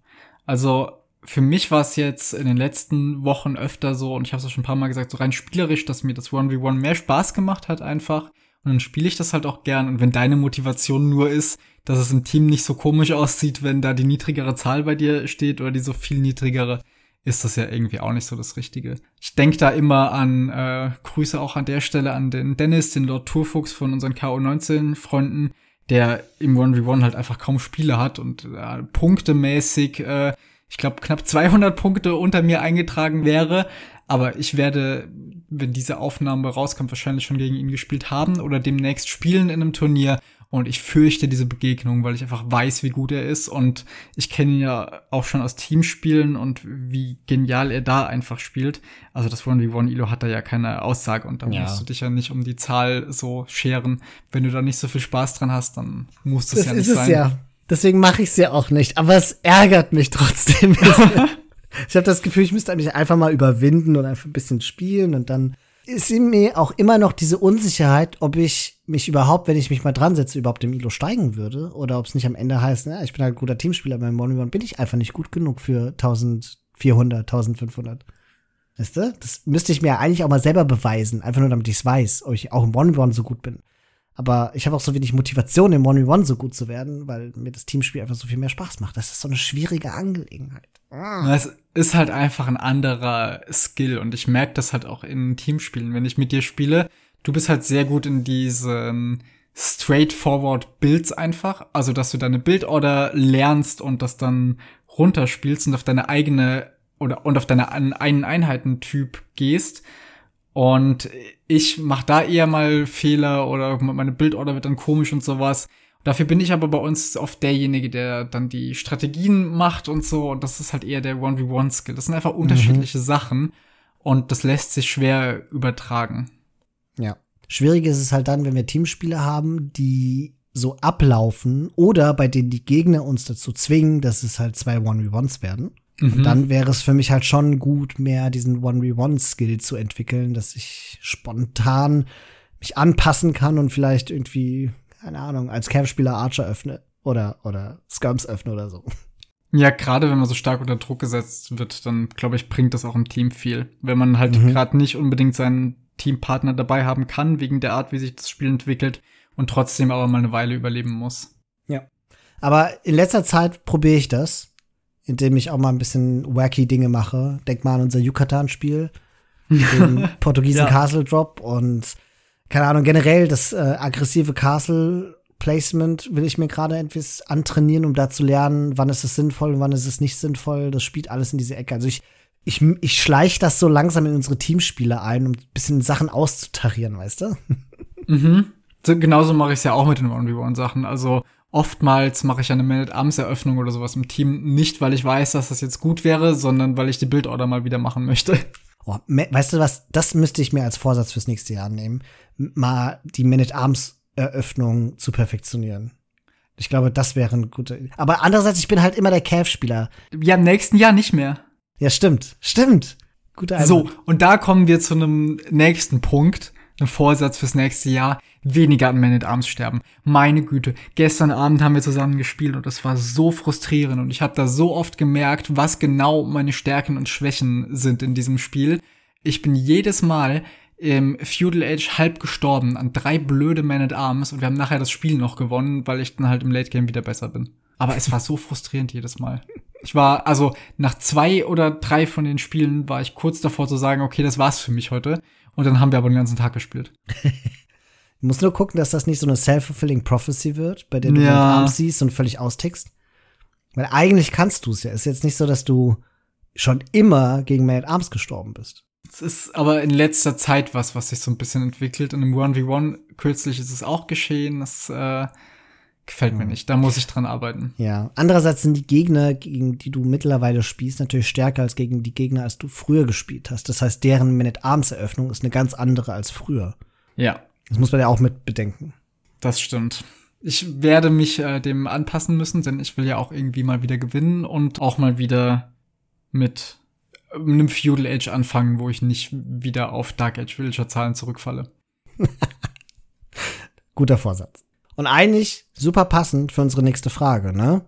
Also, 0.47 0.93
für 1.23 1.41
mich 1.41 1.69
war 1.69 1.81
es 1.81 1.97
jetzt 1.97 2.33
in 2.33 2.47
den 2.47 2.57
letzten 2.57 3.23
Wochen 3.25 3.55
öfter 3.55 3.93
so, 3.93 4.15
und 4.15 4.25
ich 4.25 4.33
habe 4.33 4.43
es 4.43 4.51
schon 4.51 4.63
ein 4.63 4.65
paar 4.65 4.75
Mal 4.75 4.87
gesagt, 4.87 5.11
so 5.11 5.17
rein 5.17 5.31
spielerisch, 5.31 5.85
dass 5.85 6.01
mir 6.01 6.15
das 6.15 6.31
1v1 6.31 6.73
mehr 6.73 6.95
Spaß 6.95 7.35
gemacht 7.35 7.67
hat 7.67 7.83
einfach. 7.83 8.31
Und 8.63 8.71
dann 8.71 8.79
spiele 8.79 9.07
ich 9.07 9.17
das 9.17 9.33
halt 9.33 9.45
auch 9.45 9.63
gern. 9.63 9.87
Und 9.87 9.99
wenn 9.99 10.11
deine 10.11 10.35
Motivation 10.35 11.09
nur 11.09 11.29
ist, 11.29 11.59
dass 11.85 11.99
es 11.99 12.11
im 12.11 12.23
Team 12.23 12.45
nicht 12.45 12.63
so 12.63 12.73
komisch 12.73 13.11
aussieht, 13.11 13.63
wenn 13.63 13.81
da 13.81 13.93
die 13.93 14.03
niedrigere 14.03 14.55
Zahl 14.55 14.83
bei 14.83 14.95
dir 14.95 15.27
steht 15.27 15.61
oder 15.61 15.71
die 15.71 15.79
so 15.79 15.93
viel 15.93 16.19
niedrigere, 16.19 16.81
ist 17.23 17.43
das 17.43 17.55
ja 17.55 17.69
irgendwie 17.69 17.99
auch 17.99 18.13
nicht 18.13 18.25
so 18.25 18.35
das 18.35 18.57
Richtige. 18.57 18.95
Ich 19.19 19.35
denke 19.35 19.57
da 19.57 19.69
immer 19.69 20.11
an, 20.11 20.49
äh, 20.49 20.91
Grüße 21.03 21.39
auch 21.39 21.55
an 21.55 21.65
der 21.65 21.81
Stelle 21.81 22.13
an 22.13 22.31
den 22.31 22.57
Dennis, 22.57 22.91
den 22.91 23.03
Lord 23.03 23.27
Turfuchs 23.27 23.71
von 23.71 23.93
unseren 23.93 24.13
KO19-Freunden, 24.13 25.51
der 25.89 26.23
im 26.39 26.57
1v1 26.57 27.03
halt 27.03 27.15
einfach 27.15 27.37
kaum 27.37 27.59
Spiele 27.59 27.97
hat 27.97 28.17
und 28.17 28.45
äh, 28.45 28.83
punktemäßig, 28.83 29.99
äh, 29.99 30.33
ich 30.69 30.77
glaube, 30.77 31.01
knapp 31.01 31.27
200 31.27 31.75
Punkte 31.75 32.15
unter 32.15 32.41
mir 32.41 32.61
eingetragen 32.61 33.25
wäre. 33.25 33.67
Aber 34.07 34.37
ich 34.37 34.57
werde, 34.57 35.07
wenn 35.49 35.73
diese 35.73 35.99
Aufnahme 35.99 36.49
rauskommt, 36.49 36.91
wahrscheinlich 36.91 37.25
schon 37.25 37.37
gegen 37.37 37.55
ihn 37.55 37.69
gespielt 37.69 38.09
haben 38.09 38.39
oder 38.39 38.59
demnächst 38.59 39.09
spielen 39.09 39.49
in 39.49 39.61
einem 39.61 39.73
Turnier. 39.73 40.19
Und 40.51 40.67
ich 40.67 40.81
fürchte 40.81 41.29
diese 41.29 41.45
Begegnung, 41.45 42.03
weil 42.03 42.13
ich 42.13 42.23
einfach 42.23 42.43
weiß, 42.45 42.83
wie 42.83 42.89
gut 42.89 43.13
er 43.13 43.25
ist. 43.25 43.47
Und 43.47 43.85
ich 44.17 44.29
kenne 44.29 44.51
ihn 44.51 44.59
ja 44.59 45.01
auch 45.09 45.23
schon 45.23 45.41
aus 45.41 45.55
Teamspielen 45.55 46.35
und 46.35 46.59
wie 46.65 47.19
genial 47.25 47.71
er 47.71 47.79
da 47.79 48.05
einfach 48.05 48.37
spielt. 48.37 48.81
Also 49.13 49.29
das 49.29 49.43
1v1 49.43 49.89
Ilo 49.89 50.11
hat 50.11 50.23
da 50.23 50.27
ja 50.27 50.41
keine 50.41 50.81
Aussage 50.81 51.25
und 51.25 51.41
da 51.41 51.47
ja. 51.47 51.61
musst 51.61 51.79
du 51.79 51.85
dich 51.85 52.01
ja 52.01 52.09
nicht 52.09 52.31
um 52.31 52.43
die 52.43 52.57
Zahl 52.57 53.05
so 53.13 53.45
scheren. 53.47 54.01
Wenn 54.29 54.43
du 54.43 54.51
da 54.51 54.61
nicht 54.61 54.77
so 54.77 54.89
viel 54.89 54.99
Spaß 54.99 55.35
dran 55.35 55.53
hast, 55.53 55.77
dann 55.77 56.09
muss 56.25 56.47
das, 56.47 56.59
das 56.59 56.65
ja 56.65 56.73
nicht 56.73 56.89
sein. 56.89 57.09
Ja. 57.09 57.39
Deswegen 57.69 57.99
mache 57.99 58.21
ich 58.21 58.29
es 58.29 58.35
ja 58.35 58.51
auch 58.51 58.71
nicht. 58.71 58.97
Aber 58.97 59.15
es 59.15 59.39
ärgert 59.43 59.93
mich 59.93 60.09
trotzdem. 60.09 60.73
ich 61.87 61.95
habe 61.95 62.03
das 62.03 62.23
Gefühl, 62.23 62.43
ich 62.43 62.51
müsste 62.51 62.75
mich 62.75 62.93
einfach 62.93 63.15
mal 63.15 63.31
überwinden 63.31 63.95
und 63.95 64.03
einfach 64.05 64.25
ein 64.25 64.33
bisschen 64.33 64.59
spielen 64.59 65.15
und 65.15 65.29
dann 65.29 65.55
ist 65.91 66.11
in 66.11 66.29
mir 66.29 66.57
auch 66.57 66.71
immer 66.71 66.97
noch 66.97 67.11
diese 67.11 67.37
Unsicherheit, 67.37 68.17
ob 68.19 68.35
ich 68.35 68.81
mich 68.85 69.07
überhaupt, 69.07 69.47
wenn 69.47 69.57
ich 69.57 69.69
mich 69.69 69.83
mal 69.83 69.91
dran 69.91 70.15
setze, 70.15 70.39
überhaupt 70.39 70.63
im 70.63 70.73
Ilo 70.73 70.89
steigen 70.89 71.35
würde 71.35 71.71
oder 71.73 71.99
ob 71.99 72.07
es 72.07 72.15
nicht 72.15 72.25
am 72.25 72.35
Ende 72.35 72.61
heißt, 72.61 72.87
na, 72.87 73.03
ich 73.03 73.13
bin 73.13 73.23
halt 73.23 73.35
ein 73.35 73.39
guter 73.39 73.57
Teamspieler 73.57 73.97
beim 73.97 74.19
One 74.19 74.45
bin 74.47 74.61
ich 74.61 74.79
einfach 74.79 74.97
nicht 74.97 75.13
gut 75.13 75.31
genug 75.31 75.61
für 75.61 75.89
1400, 75.89 77.19
1500. 77.21 78.05
Weißt 78.77 78.97
du? 78.97 79.13
Das 79.19 79.41
müsste 79.45 79.71
ich 79.71 79.81
mir 79.81 79.99
eigentlich 79.99 80.23
auch 80.23 80.29
mal 80.29 80.41
selber 80.41 80.65
beweisen, 80.65 81.21
einfach 81.21 81.41
nur 81.41 81.49
damit 81.49 81.67
ich 81.67 81.75
es 81.75 81.85
weiß, 81.85 82.23
ob 82.25 82.33
ich 82.33 82.51
auch 82.51 82.63
im 82.63 82.75
One 82.75 83.13
so 83.13 83.23
gut 83.23 83.41
bin. 83.41 83.59
Aber 84.21 84.51
ich 84.53 84.67
habe 84.67 84.75
auch 84.75 84.81
so 84.81 84.93
wenig 84.93 85.13
Motivation, 85.13 85.73
im 85.73 85.83
One 85.83 86.25
so 86.25 86.35
gut 86.35 86.53
zu 86.53 86.67
werden, 86.67 87.07
weil 87.07 87.33
mir 87.35 87.51
das 87.51 87.65
Teamspiel 87.65 88.01
einfach 88.01 88.13
so 88.13 88.27
viel 88.27 88.37
mehr 88.37 88.49
Spaß 88.49 88.79
macht. 88.79 88.95
Das 88.95 89.11
ist 89.11 89.19
so 89.19 89.27
eine 89.27 89.35
schwierige 89.35 89.93
Angelegenheit. 89.93 90.69
Ah. 90.91 91.33
Es 91.33 91.57
ist 91.73 91.95
halt 91.95 92.11
einfach 92.11 92.47
ein 92.47 92.55
anderer 92.55 93.41
Skill 93.51 93.97
und 93.97 94.13
ich 94.13 94.27
merke 94.27 94.53
das 94.53 94.73
halt 94.73 94.85
auch 94.85 95.03
in 95.03 95.37
Teamspielen. 95.37 95.95
Wenn 95.95 96.05
ich 96.05 96.19
mit 96.19 96.31
dir 96.31 96.43
spiele, 96.43 96.87
du 97.23 97.33
bist 97.33 97.49
halt 97.49 97.63
sehr 97.63 97.83
gut 97.83 98.05
in 98.05 98.23
diesen 98.23 99.23
straightforward 99.55 100.79
Builds 100.79 101.11
einfach. 101.11 101.65
Also, 101.73 101.91
dass 101.91 102.11
du 102.11 102.19
deine 102.19 102.37
Bildorder 102.37 103.09
lernst 103.15 103.81
und 103.81 104.03
das 104.03 104.17
dann 104.17 104.59
runterspielst 104.99 105.65
und 105.65 105.73
auf 105.73 105.83
deine 105.83 106.09
eigene 106.09 106.69
oder 106.99 107.25
und 107.25 107.39
auf 107.39 107.47
deine 107.47 107.71
einen 107.71 108.23
Einheitentyp 108.23 109.23
gehst. 109.35 109.81
Und 110.53 111.09
ich 111.47 111.77
mach 111.77 112.03
da 112.03 112.21
eher 112.21 112.47
mal 112.47 112.85
Fehler 112.85 113.47
oder 113.47 113.81
meine 113.81 114.11
Bildorder 114.11 114.53
wird 114.53 114.65
dann 114.65 114.75
komisch 114.75 115.13
und 115.13 115.23
sowas. 115.23 115.67
Dafür 116.03 116.25
bin 116.25 116.39
ich 116.39 116.51
aber 116.51 116.67
bei 116.67 116.77
uns 116.77 117.15
oft 117.15 117.43
derjenige, 117.43 117.89
der 117.89 118.25
dann 118.25 118.49
die 118.49 118.75
Strategien 118.75 119.45
macht 119.45 119.87
und 119.87 120.03
so. 120.03 120.31
Und 120.31 120.43
das 120.43 120.59
ist 120.59 120.73
halt 120.73 120.83
eher 120.83 121.01
der 121.01 121.17
1v1-Skill. 121.17 121.95
Das 121.95 122.05
sind 122.05 122.15
einfach 122.15 122.33
unterschiedliche 122.33 122.97
mhm. 122.97 123.03
Sachen. 123.03 123.53
Und 123.99 124.31
das 124.31 124.43
lässt 124.43 124.73
sich 124.73 124.89
schwer 124.89 125.47
übertragen. 125.51 126.31
Ja. 126.97 127.17
Schwierig 127.47 127.85
ist 127.85 127.99
es 127.99 128.11
halt 128.11 128.27
dann, 128.27 128.45
wenn 128.45 128.55
wir 128.55 128.65
Teamspiele 128.65 129.19
haben, 129.19 129.71
die 129.73 130.33
so 130.53 130.77
ablaufen 130.77 131.69
oder 131.75 132.13
bei 132.13 132.27
denen 132.27 132.49
die 132.49 132.65
Gegner 132.65 133.05
uns 133.05 133.25
dazu 133.25 133.51
zwingen, 133.51 134.01
dass 134.01 134.23
es 134.23 134.39
halt 134.39 134.55
zwei 134.55 134.77
1v1s 134.77 135.41
werden. 135.41 135.71
Mhm. 136.01 136.23
Dann 136.23 136.49
wäre 136.49 136.69
es 136.69 136.81
für 136.81 136.93
mich 136.93 137.11
halt 137.11 137.25
schon 137.25 137.59
gut, 137.59 137.99
mehr 137.99 138.29
diesen 138.29 138.61
1v1-Skill 138.61 139.59
zu 139.59 139.75
entwickeln, 139.75 140.33
dass 140.33 140.55
ich 140.55 140.97
spontan 141.01 142.05
mich 142.59 142.77
anpassen 142.77 143.33
kann 143.33 143.57
und 143.57 143.69
vielleicht 143.69 144.11
irgendwie 144.11 144.71
keine 145.01 145.19
Ahnung, 145.19 145.49
als 145.49 145.69
Campspieler 145.69 146.13
Archer 146.13 146.45
öffne 146.45 146.83
oder, 147.03 147.39
oder 147.43 147.81
Skirms 147.89 148.27
öffne 148.27 148.53
oder 148.53 148.69
so. 148.69 148.85
Ja, 149.51 149.69
gerade 149.69 150.09
wenn 150.09 150.17
man 150.17 150.27
so 150.27 150.35
stark 150.35 150.61
unter 150.61 150.77
Druck 150.77 150.99
gesetzt 150.99 151.57
wird, 151.57 151.85
dann 151.85 152.09
glaube 152.09 152.35
ich, 152.35 152.47
bringt 152.47 152.73
das 152.73 152.85
auch 152.85 152.95
im 152.95 153.09
Team 153.09 153.31
viel. 153.31 153.69
Wenn 153.81 153.97
man 153.97 154.17
halt 154.17 154.37
mhm. 154.37 154.49
gerade 154.49 154.77
nicht 154.77 154.95
unbedingt 154.95 155.35
seinen 155.35 155.75
Teampartner 155.97 156.53
dabei 156.53 156.85
haben 156.85 157.07
kann, 157.07 157.39
wegen 157.39 157.59
der 157.59 157.73
Art, 157.73 157.91
wie 157.91 157.99
sich 157.99 158.15
das 158.15 158.29
Spiel 158.29 158.47
entwickelt 158.47 159.01
und 159.35 159.49
trotzdem 159.49 159.91
aber 159.91 160.07
mal 160.07 160.19
eine 160.19 160.31
Weile 160.31 160.55
überleben 160.55 160.91
muss. 160.91 161.35
Ja. 161.67 161.87
Aber 162.39 162.85
in 162.85 162.95
letzter 162.95 163.23
Zeit 163.23 163.65
probiere 163.65 163.97
ich 163.97 164.07
das, 164.07 164.50
indem 165.05 165.37
ich 165.37 165.49
auch 165.49 165.57
mal 165.57 165.69
ein 165.69 165.77
bisschen 165.77 166.35
wacky 166.35 166.67
Dinge 166.67 166.89
mache. 166.89 167.39
Denk 167.47 167.63
mal 167.63 167.75
an 167.75 167.81
unser 167.81 167.99
Yucatan-Spiel, 167.99 168.91
den 169.49 170.09
portugiesen 170.19 170.59
ja. 170.59 170.67
Castle 170.67 171.03
Drop 171.03 171.39
und 171.39 171.95
keine 172.49 172.67
Ahnung, 172.67 172.83
generell 172.83 173.27
das 173.27 173.53
äh, 173.53 173.57
aggressive 173.79 174.33
Castle 174.33 175.15
Placement 175.41 176.07
will 176.11 176.23
ich 176.23 176.37
mir 176.37 176.47
gerade 176.47 176.77
etwas 176.77 177.21
antrainieren, 177.23 177.83
um 177.83 177.95
da 177.95 178.09
zu 178.09 178.23
lernen, 178.23 178.77
wann 178.77 178.89
ist 178.89 179.03
es 179.03 179.15
sinnvoll 179.15 179.55
und 179.55 179.59
wann 179.59 179.71
ist 179.71 179.87
es 179.87 179.99
nicht 179.99 180.15
sinnvoll. 180.15 180.69
Das 180.69 180.83
spielt 180.83 181.09
alles 181.09 181.31
in 181.31 181.39
diese 181.39 181.55
Ecke. 181.55 181.73
Also 181.73 181.87
ich, 181.87 182.03
ich, 182.43 182.61
ich 182.81 183.01
schleich 183.01 183.39
das 183.39 183.59
so 183.59 183.67
langsam 183.67 184.05
in 184.05 184.13
unsere 184.13 184.37
Teamspiele 184.37 185.01
ein, 185.01 185.25
um 185.25 185.31
ein 185.31 185.37
bisschen 185.53 185.81
Sachen 185.81 186.09
auszutarieren, 186.09 186.95
weißt 186.95 187.21
du? 187.21 187.37
Mhm. 188.07 188.51
So, 188.85 188.97
genauso 188.99 189.33
mache 189.33 189.53
ich 189.53 189.59
es 189.59 189.63
ja 189.63 189.73
auch 189.73 189.87
mit 189.87 189.97
den 189.97 190.11
One-v-One-Sachen. 190.11 190.85
Also 190.85 191.23
oftmals 191.51 192.23
mache 192.23 192.41
ich 192.41 192.51
eine 192.51 192.63
Man-at-Arms-Eröffnung 192.63 193.57
oder 193.57 193.71
sowas 193.71 193.95
im 193.95 194.07
Team 194.07 194.53
nicht, 194.53 194.81
weil 194.81 194.93
ich 194.93 195.03
weiß, 195.03 195.33
dass 195.33 195.49
das 195.49 195.61
jetzt 195.61 195.79
gut 195.79 196.03
wäre, 196.03 196.35
sondern 196.35 196.77
weil 196.77 196.89
ich 196.89 196.97
die 196.97 197.05
Bildorder 197.05 197.47
mal 197.47 197.63
wieder 197.63 197.77
machen 197.77 198.05
möchte. 198.05 198.37
Oh, 198.85 198.97
weißt 199.07 199.53
du 199.53 199.59
was? 199.59 199.87
Das 199.91 200.15
müsste 200.15 200.41
ich 200.41 200.53
mir 200.53 200.63
als 200.63 200.77
Vorsatz 200.77 201.11
fürs 201.11 201.27
nächste 201.27 201.53
Jahr 201.53 201.69
nehmen 201.69 202.01
mal 202.55 202.99
die 203.03 203.23
Man-at-Arms-Eröffnung 203.23 204.97
zu 204.97 205.11
perfektionieren. 205.11 205.91
Ich 206.57 206.69
glaube, 206.69 206.91
das 206.91 207.15
wäre 207.15 207.35
ein 207.35 207.49
guter. 207.49 207.77
Aber 207.97 208.23
andererseits, 208.23 208.59
ich 208.59 208.67
bin 208.67 208.81
halt 208.81 208.95
immer 208.95 209.09
der 209.09 209.21
Cav-Spieler. 209.21 209.89
Ja, 210.21 210.35
im 210.35 210.43
nächsten 210.43 210.77
Jahr 210.77 210.91
nicht 210.91 211.13
mehr. 211.13 211.39
Ja, 211.79 211.89
stimmt. 211.89 212.35
Stimmt. 212.39 212.97
Guter 213.35 213.55
Einwand. 213.55 213.67
So, 213.67 213.89
und 214.05 214.21
da 214.21 214.37
kommen 214.37 214.67
wir 214.67 214.79
zu 214.79 214.93
einem 214.93 215.39
nächsten 215.49 216.01
Punkt. 216.01 216.53
Ein 216.79 216.87
Vorsatz 216.87 217.37
fürs 217.37 217.55
nächste 217.55 217.89
Jahr. 217.89 218.19
Weniger 218.43 218.89
an 218.89 218.99
Man 218.99 219.13
at 219.13 219.23
Arms 219.23 219.47
sterben. 219.47 219.81
Meine 220.03 220.43
Güte. 220.43 220.73
Gestern 220.95 221.31
Abend 221.31 221.61
haben 221.61 221.75
wir 221.75 221.81
zusammen 221.81 222.17
gespielt 222.17 222.55
und 222.55 222.65
das 222.65 222.83
war 222.83 222.97
so 222.97 223.31
frustrierend 223.31 224.01
und 224.01 224.11
ich 224.11 224.21
habe 224.21 224.33
da 224.35 224.47
so 224.47 224.75
oft 224.75 224.97
gemerkt, 224.97 225.55
was 225.55 225.79
genau 225.79 226.23
meine 226.23 226.53
Stärken 226.53 226.97
und 226.97 227.09
Schwächen 227.09 227.67
sind 227.69 228.01
in 228.01 228.15
diesem 228.15 228.37
Spiel. 228.37 228.79
Ich 229.23 229.41
bin 229.41 229.55
jedes 229.55 230.01
Mal 230.01 230.43
im 230.77 231.17
Feudal 231.21 231.61
Age 231.61 231.99
halb 231.99 232.19
gestorben 232.19 232.75
an 232.75 232.91
drei 232.91 233.19
blöde 233.19 233.61
Man 233.61 233.83
at 233.83 233.93
Arms 233.93 234.33
und 234.33 234.41
wir 234.41 234.47
haben 234.47 234.55
nachher 234.55 234.79
das 234.79 234.89
Spiel 234.89 235.17
noch 235.17 235.35
gewonnen, 235.35 235.85
weil 235.85 235.99
ich 235.99 236.15
dann 236.15 236.27
halt 236.27 236.41
im 236.41 236.51
Late 236.51 236.71
Game 236.71 236.87
wieder 236.87 237.03
besser 237.03 237.29
bin. 237.29 237.51
Aber 237.77 237.95
es 237.95 238.11
war 238.11 238.19
so 238.19 238.35
frustrierend 238.37 238.91
jedes 238.91 239.19
Mal. 239.19 239.43
Ich 239.83 239.95
war, 239.95 240.27
also 240.27 240.55
nach 240.77 240.95
zwei 240.95 241.45
oder 241.45 241.71
drei 241.71 242.07
von 242.07 242.23
den 242.23 242.37
Spielen 242.37 242.89
war 242.89 243.01
ich 243.01 243.15
kurz 243.15 243.41
davor 243.41 243.67
zu 243.67 243.77
sagen, 243.77 244.01
okay, 244.01 244.23
das 244.23 244.37
war's 244.37 244.59
für 244.59 244.71
mich 244.71 244.91
heute. 244.91 245.21
Und 245.55 245.65
dann 245.65 245.79
haben 245.79 245.91
wir 245.91 245.99
aber 245.99 246.09
den 246.09 246.15
ganzen 246.15 246.37
Tag 246.37 246.53
gespielt. 246.53 246.93
du 248.21 248.27
musst 248.27 248.41
nur 248.41 248.53
gucken, 248.53 248.77
dass 248.77 248.91
das 248.91 249.07
nicht 249.07 249.19
so 249.19 249.27
eine 249.27 249.35
self-fulfilling 249.35 250.03
prophecy 250.03 250.55
wird, 250.55 250.89
bei 250.89 250.99
der 250.99 251.11
du 251.11 251.21
ja. 251.21 251.31
Man 251.31 251.37
Arms 251.37 251.77
siehst 251.77 252.01
und 252.01 252.11
völlig 252.11 252.39
austickst. 252.39 252.89
Weil 253.73 253.87
eigentlich 253.91 254.31
kannst 254.31 254.65
du 254.65 254.71
es 254.71 254.83
ja. 254.83 254.91
Es 254.91 255.01
ist 255.01 255.05
jetzt 255.05 255.23
nicht 255.23 255.37
so, 255.37 255.45
dass 255.45 255.63
du 255.63 255.97
schon 256.55 256.83
immer 256.91 257.43
gegen 257.43 257.65
Man 257.65 257.77
at 257.77 257.87
Arms 257.87 258.11
gestorben 258.11 258.53
bist. 258.53 258.83
Es 259.09 259.21
ist 259.21 259.55
aber 259.55 259.81
in 259.81 259.89
letzter 259.89 260.37
Zeit 260.37 260.73
was, 260.73 260.95
was 260.95 261.09
sich 261.09 261.19
so 261.19 261.31
ein 261.31 261.37
bisschen 261.37 261.63
entwickelt. 261.63 262.13
Und 262.13 262.23
im 262.23 262.33
1v1 262.33 262.97
kürzlich 263.17 263.59
ist 263.59 263.71
es 263.71 263.83
auch 263.83 264.07
geschehen. 264.07 264.59
Das 264.59 264.89
äh, 264.89 265.27
gefällt 266.05 266.35
mir 266.35 266.45
nicht. 266.45 266.69
Da 266.69 266.77
muss 266.77 266.97
ich 266.97 267.07
dran 267.07 267.25
arbeiten. 267.25 267.73
Ja. 267.77 268.11
Andererseits 268.15 268.61
sind 268.61 268.75
die 268.75 268.87
Gegner, 268.87 269.33
gegen 269.33 269.77
die 269.77 269.91
du 269.91 270.03
mittlerweile 270.03 270.63
spielst, 270.63 270.99
natürlich 270.99 271.27
stärker 271.27 271.63
als 271.63 271.75
gegen 271.75 272.03
die 272.03 272.13
Gegner, 272.13 272.43
als 272.43 272.57
du 272.57 272.67
früher 272.67 273.05
gespielt 273.05 273.51
hast. 273.51 273.69
Das 273.69 273.81
heißt, 273.81 274.03
deren 274.03 274.35
Minute-Arms-Eröffnung 274.37 275.29
ist 275.31 275.43
eine 275.43 275.49
ganz 275.49 275.73
andere 275.73 276.13
als 276.13 276.31
früher. 276.31 276.75
Ja. 277.15 277.41
Das 277.71 277.79
muss 277.79 277.93
man 277.93 278.01
ja 278.01 278.07
auch 278.07 278.19
mit 278.19 278.43
bedenken. 278.43 278.91
Das 279.39 279.61
stimmt. 279.61 280.03
Ich 280.41 280.83
werde 280.83 281.09
mich 281.09 281.39
äh, 281.39 281.61
dem 281.61 281.87
anpassen 281.87 282.35
müssen, 282.35 282.63
denn 282.63 282.81
ich 282.81 282.97
will 282.97 283.05
ja 283.05 283.15
auch 283.15 283.31
irgendwie 283.31 283.63
mal 283.63 283.81
wieder 283.81 283.97
gewinnen 283.97 284.43
und 284.43 284.81
auch 284.81 284.97
mal 284.97 285.17
wieder 285.17 285.71
mit 286.31 286.79
einem 287.33 287.69
Feudal 287.69 288.07
Age 288.07 288.27
anfangen, 288.27 288.77
wo 288.77 288.89
ich 288.89 289.01
nicht 289.01 289.29
wieder 289.31 289.93
auf 289.93 290.11
Dark 290.11 290.37
Age 290.37 290.59
Villager 290.59 290.89
Zahlen 290.89 291.15
zurückfalle. 291.15 291.71
Guter 293.95 294.17
Vorsatz. 294.17 294.65
Und 294.95 295.07
eigentlich 295.07 295.65
super 295.73 296.03
passend 296.03 296.51
für 296.51 296.61
unsere 296.61 296.83
nächste 296.83 297.09
Frage, 297.09 297.53
ne? 297.55 297.85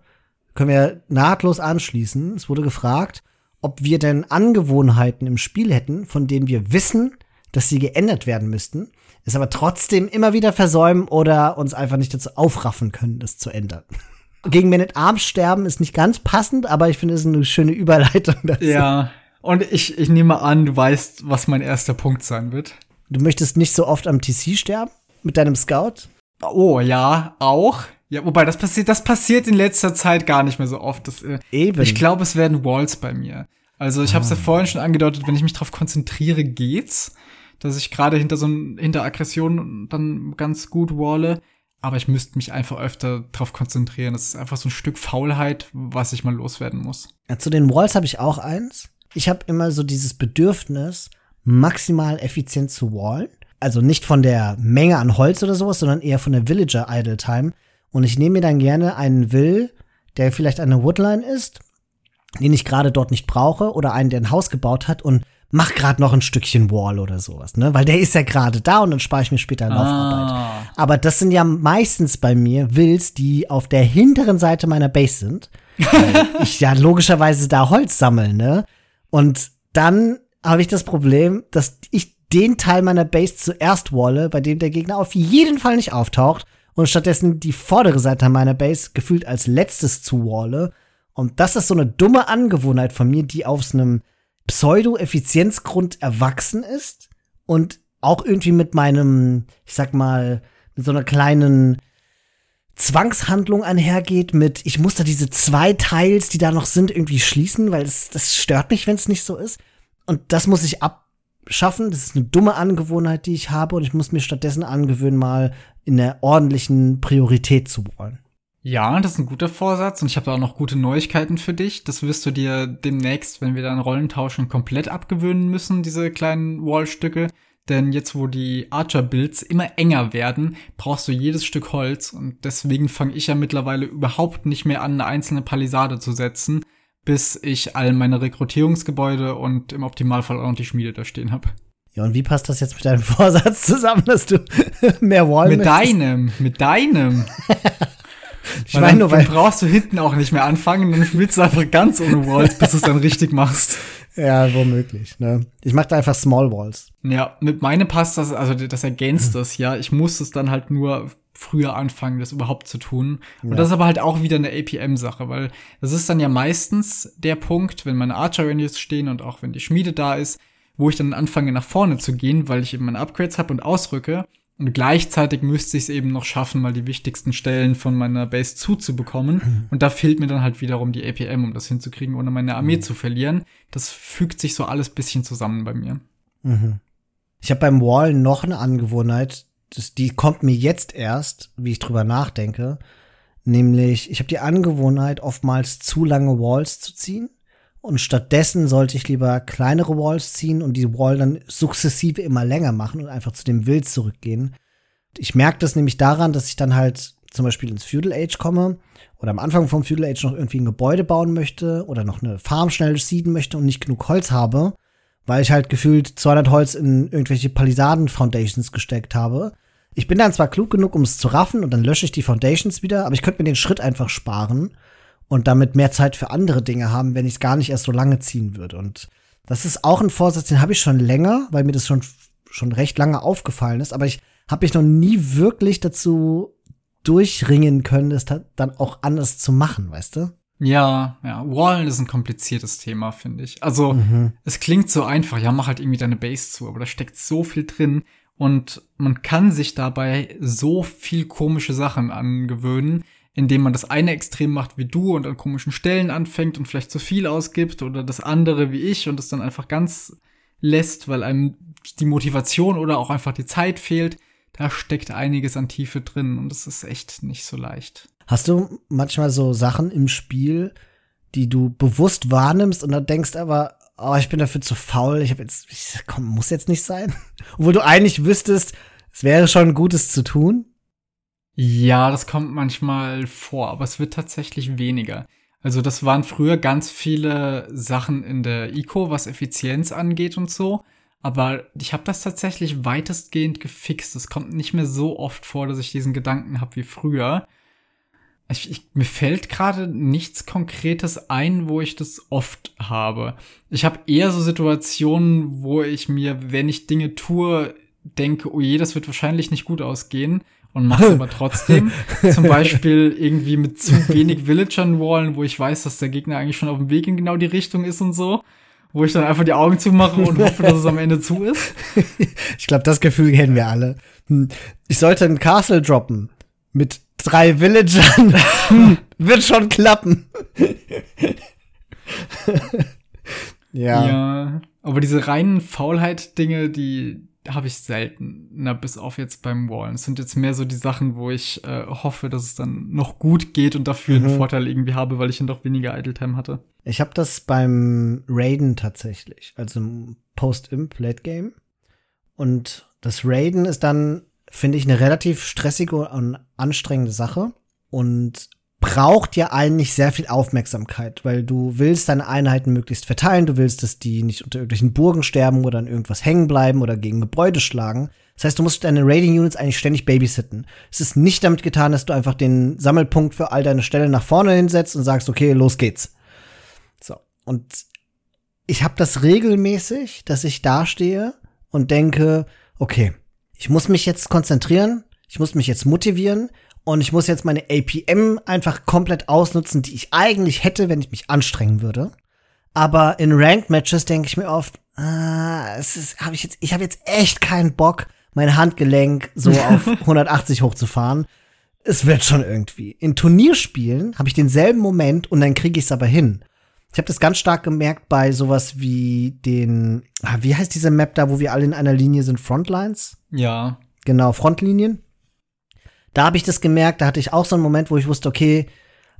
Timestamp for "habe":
34.14-34.24, 47.94-48.06, 49.28-49.40, 80.44-80.60, 113.50-113.76, 120.16-120.32, 141.32-141.50, 173.38-173.52, 187.50-187.60, 194.20-194.28, 214.30-214.72, 219.14-219.52, 230.60-230.72, 234.48-234.64, 275.30-275.42, 291.94-292.02, 296.60-296.76, 302.78-303.36, 303.86-304.00, 337.48-337.66, 344.94-345.18, 347.00-347.10, 378.82-378.94, 396.74-396.82, 404.18-404.28, 406.98-407.06, 416.26-416.36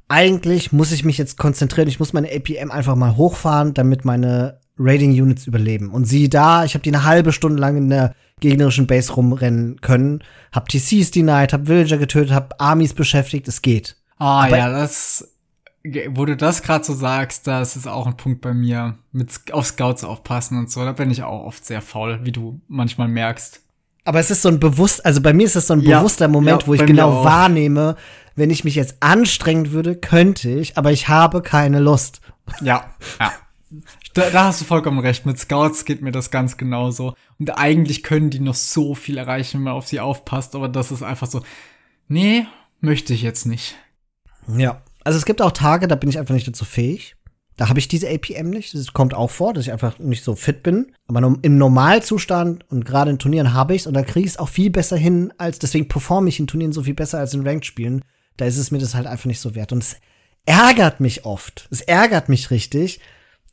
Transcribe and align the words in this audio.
eigentlich 0.08 0.72
muss 0.72 0.92
ich 0.92 1.04
mich 1.04 1.18
jetzt 1.18 1.38
konzentrieren, 1.38 1.88
ich 1.88 1.98
muss 1.98 2.12
meine 2.12 2.30
APM 2.30 2.70
einfach 2.70 2.94
mal 2.94 3.16
hochfahren, 3.16 3.74
damit 3.74 4.04
meine 4.04 4.60
Raiding 4.78 5.10
Units 5.10 5.46
überleben. 5.46 5.90
Und 5.90 6.06
sieh 6.06 6.28
da, 6.28 6.64
ich 6.64 6.74
habe 6.74 6.82
die 6.82 6.90
eine 6.90 7.04
halbe 7.04 7.32
Stunde 7.32 7.60
lang 7.60 7.76
in 7.76 7.90
der 7.90 8.14
gegnerischen 8.40 8.86
Base 8.86 9.12
rumrennen 9.12 9.80
können, 9.80 10.22
hab 10.52 10.68
TCs 10.68 11.10
denied, 11.10 11.52
hab 11.52 11.68
Villager 11.68 11.98
getötet, 11.98 12.34
hab 12.34 12.60
Armies 12.60 12.92
beschäftigt, 12.94 13.48
es 13.48 13.62
geht. 13.62 13.96
Ah 14.18 14.44
Aber 14.44 14.56
ja, 14.56 14.70
das 14.70 15.30
wo 16.08 16.24
du 16.24 16.34
das 16.34 16.62
gerade 16.62 16.84
so 16.84 16.94
sagst, 16.94 17.46
das 17.46 17.76
ist 17.76 17.86
auch 17.86 18.06
ein 18.06 18.16
Punkt 18.16 18.40
bei 18.40 18.54
mir 18.54 18.96
mit 19.12 19.52
auf 19.52 19.66
Scouts 19.66 20.02
aufpassen 20.02 20.58
und 20.58 20.70
so, 20.70 20.84
da 20.84 20.92
bin 20.92 21.10
ich 21.10 21.22
auch 21.22 21.44
oft 21.44 21.64
sehr 21.64 21.82
faul, 21.82 22.20
wie 22.22 22.32
du 22.32 22.60
manchmal 22.68 23.08
merkst. 23.08 23.60
Aber 24.04 24.20
es 24.20 24.30
ist 24.30 24.42
so 24.42 24.48
ein 24.48 24.60
bewusst, 24.60 25.04
also 25.04 25.20
bei 25.20 25.32
mir 25.32 25.46
ist 25.46 25.56
es 25.56 25.66
so 25.66 25.74
ein 25.74 25.80
ja, 25.80 25.98
bewusster 25.98 26.28
Moment, 26.28 26.62
ja, 26.62 26.68
wo 26.68 26.74
ich 26.74 26.84
genau 26.84 27.24
wahrnehme, 27.24 27.96
wenn 28.36 28.50
ich 28.50 28.64
mich 28.64 28.74
jetzt 28.74 28.96
anstrengen 29.00 29.72
würde, 29.72 29.96
könnte 29.96 30.50
ich, 30.50 30.76
aber 30.76 30.92
ich 30.92 31.08
habe 31.08 31.40
keine 31.40 31.80
Lust. 31.80 32.20
Ja, 32.60 32.90
ja. 33.20 33.32
Da, 34.12 34.30
da 34.30 34.44
hast 34.44 34.60
du 34.60 34.64
vollkommen 34.64 35.00
recht. 35.00 35.26
Mit 35.26 35.38
Scouts 35.38 35.84
geht 35.84 36.00
mir 36.00 36.12
das 36.12 36.30
ganz 36.30 36.56
genauso. 36.56 37.14
Und 37.40 37.50
eigentlich 37.58 38.04
können 38.04 38.30
die 38.30 38.38
noch 38.38 38.54
so 38.54 38.94
viel 38.94 39.18
erreichen, 39.18 39.58
wenn 39.58 39.64
man 39.64 39.72
auf 39.72 39.88
sie 39.88 39.98
aufpasst, 39.98 40.54
aber 40.54 40.68
das 40.68 40.92
ist 40.92 41.02
einfach 41.02 41.26
so, 41.26 41.42
nee, 42.06 42.46
möchte 42.80 43.12
ich 43.12 43.22
jetzt 43.22 43.46
nicht. 43.46 43.74
Ja. 44.56 44.82
Also 45.02 45.18
es 45.18 45.24
gibt 45.24 45.42
auch 45.42 45.50
Tage, 45.50 45.88
da 45.88 45.96
bin 45.96 46.08
ich 46.08 46.18
einfach 46.18 46.34
nicht 46.34 46.46
dazu 46.46 46.64
fähig. 46.64 47.16
Da 47.56 47.68
habe 47.68 47.78
ich 47.78 47.86
diese 47.86 48.08
APM 48.08 48.50
nicht. 48.50 48.74
Das 48.74 48.92
kommt 48.92 49.14
auch 49.14 49.30
vor, 49.30 49.54
dass 49.54 49.66
ich 49.66 49.72
einfach 49.72 49.98
nicht 49.98 50.24
so 50.24 50.34
fit 50.34 50.62
bin. 50.62 50.92
Aber 51.06 51.36
im 51.42 51.58
Normalzustand 51.58 52.68
und 52.70 52.84
gerade 52.84 53.10
in 53.10 53.18
Turnieren 53.18 53.54
habe 53.54 53.74
ich 53.74 53.82
es 53.82 53.86
und 53.86 53.94
da 53.94 54.02
kriege 54.02 54.26
ich 54.26 54.32
es 54.32 54.38
auch 54.38 54.48
viel 54.48 54.70
besser 54.70 54.96
hin, 54.96 55.32
als 55.38 55.58
deswegen 55.60 55.88
performe 55.88 56.28
ich 56.28 56.40
in 56.40 56.46
Turnieren 56.46 56.72
so 56.72 56.82
viel 56.82 56.94
besser 56.94 57.18
als 57.18 57.34
in 57.34 57.46
Ranked-Spielen. 57.46 58.04
Da 58.36 58.46
ist 58.46 58.58
es 58.58 58.70
mir 58.70 58.78
das 58.78 58.94
halt 58.94 59.06
einfach 59.06 59.26
nicht 59.26 59.40
so 59.40 59.54
wert. 59.54 59.72
Und 59.72 59.82
es 59.84 59.96
ärgert 60.46 60.98
mich 61.00 61.24
oft. 61.24 61.68
Es 61.70 61.80
ärgert 61.80 62.28
mich 62.28 62.50
richtig. 62.50 63.00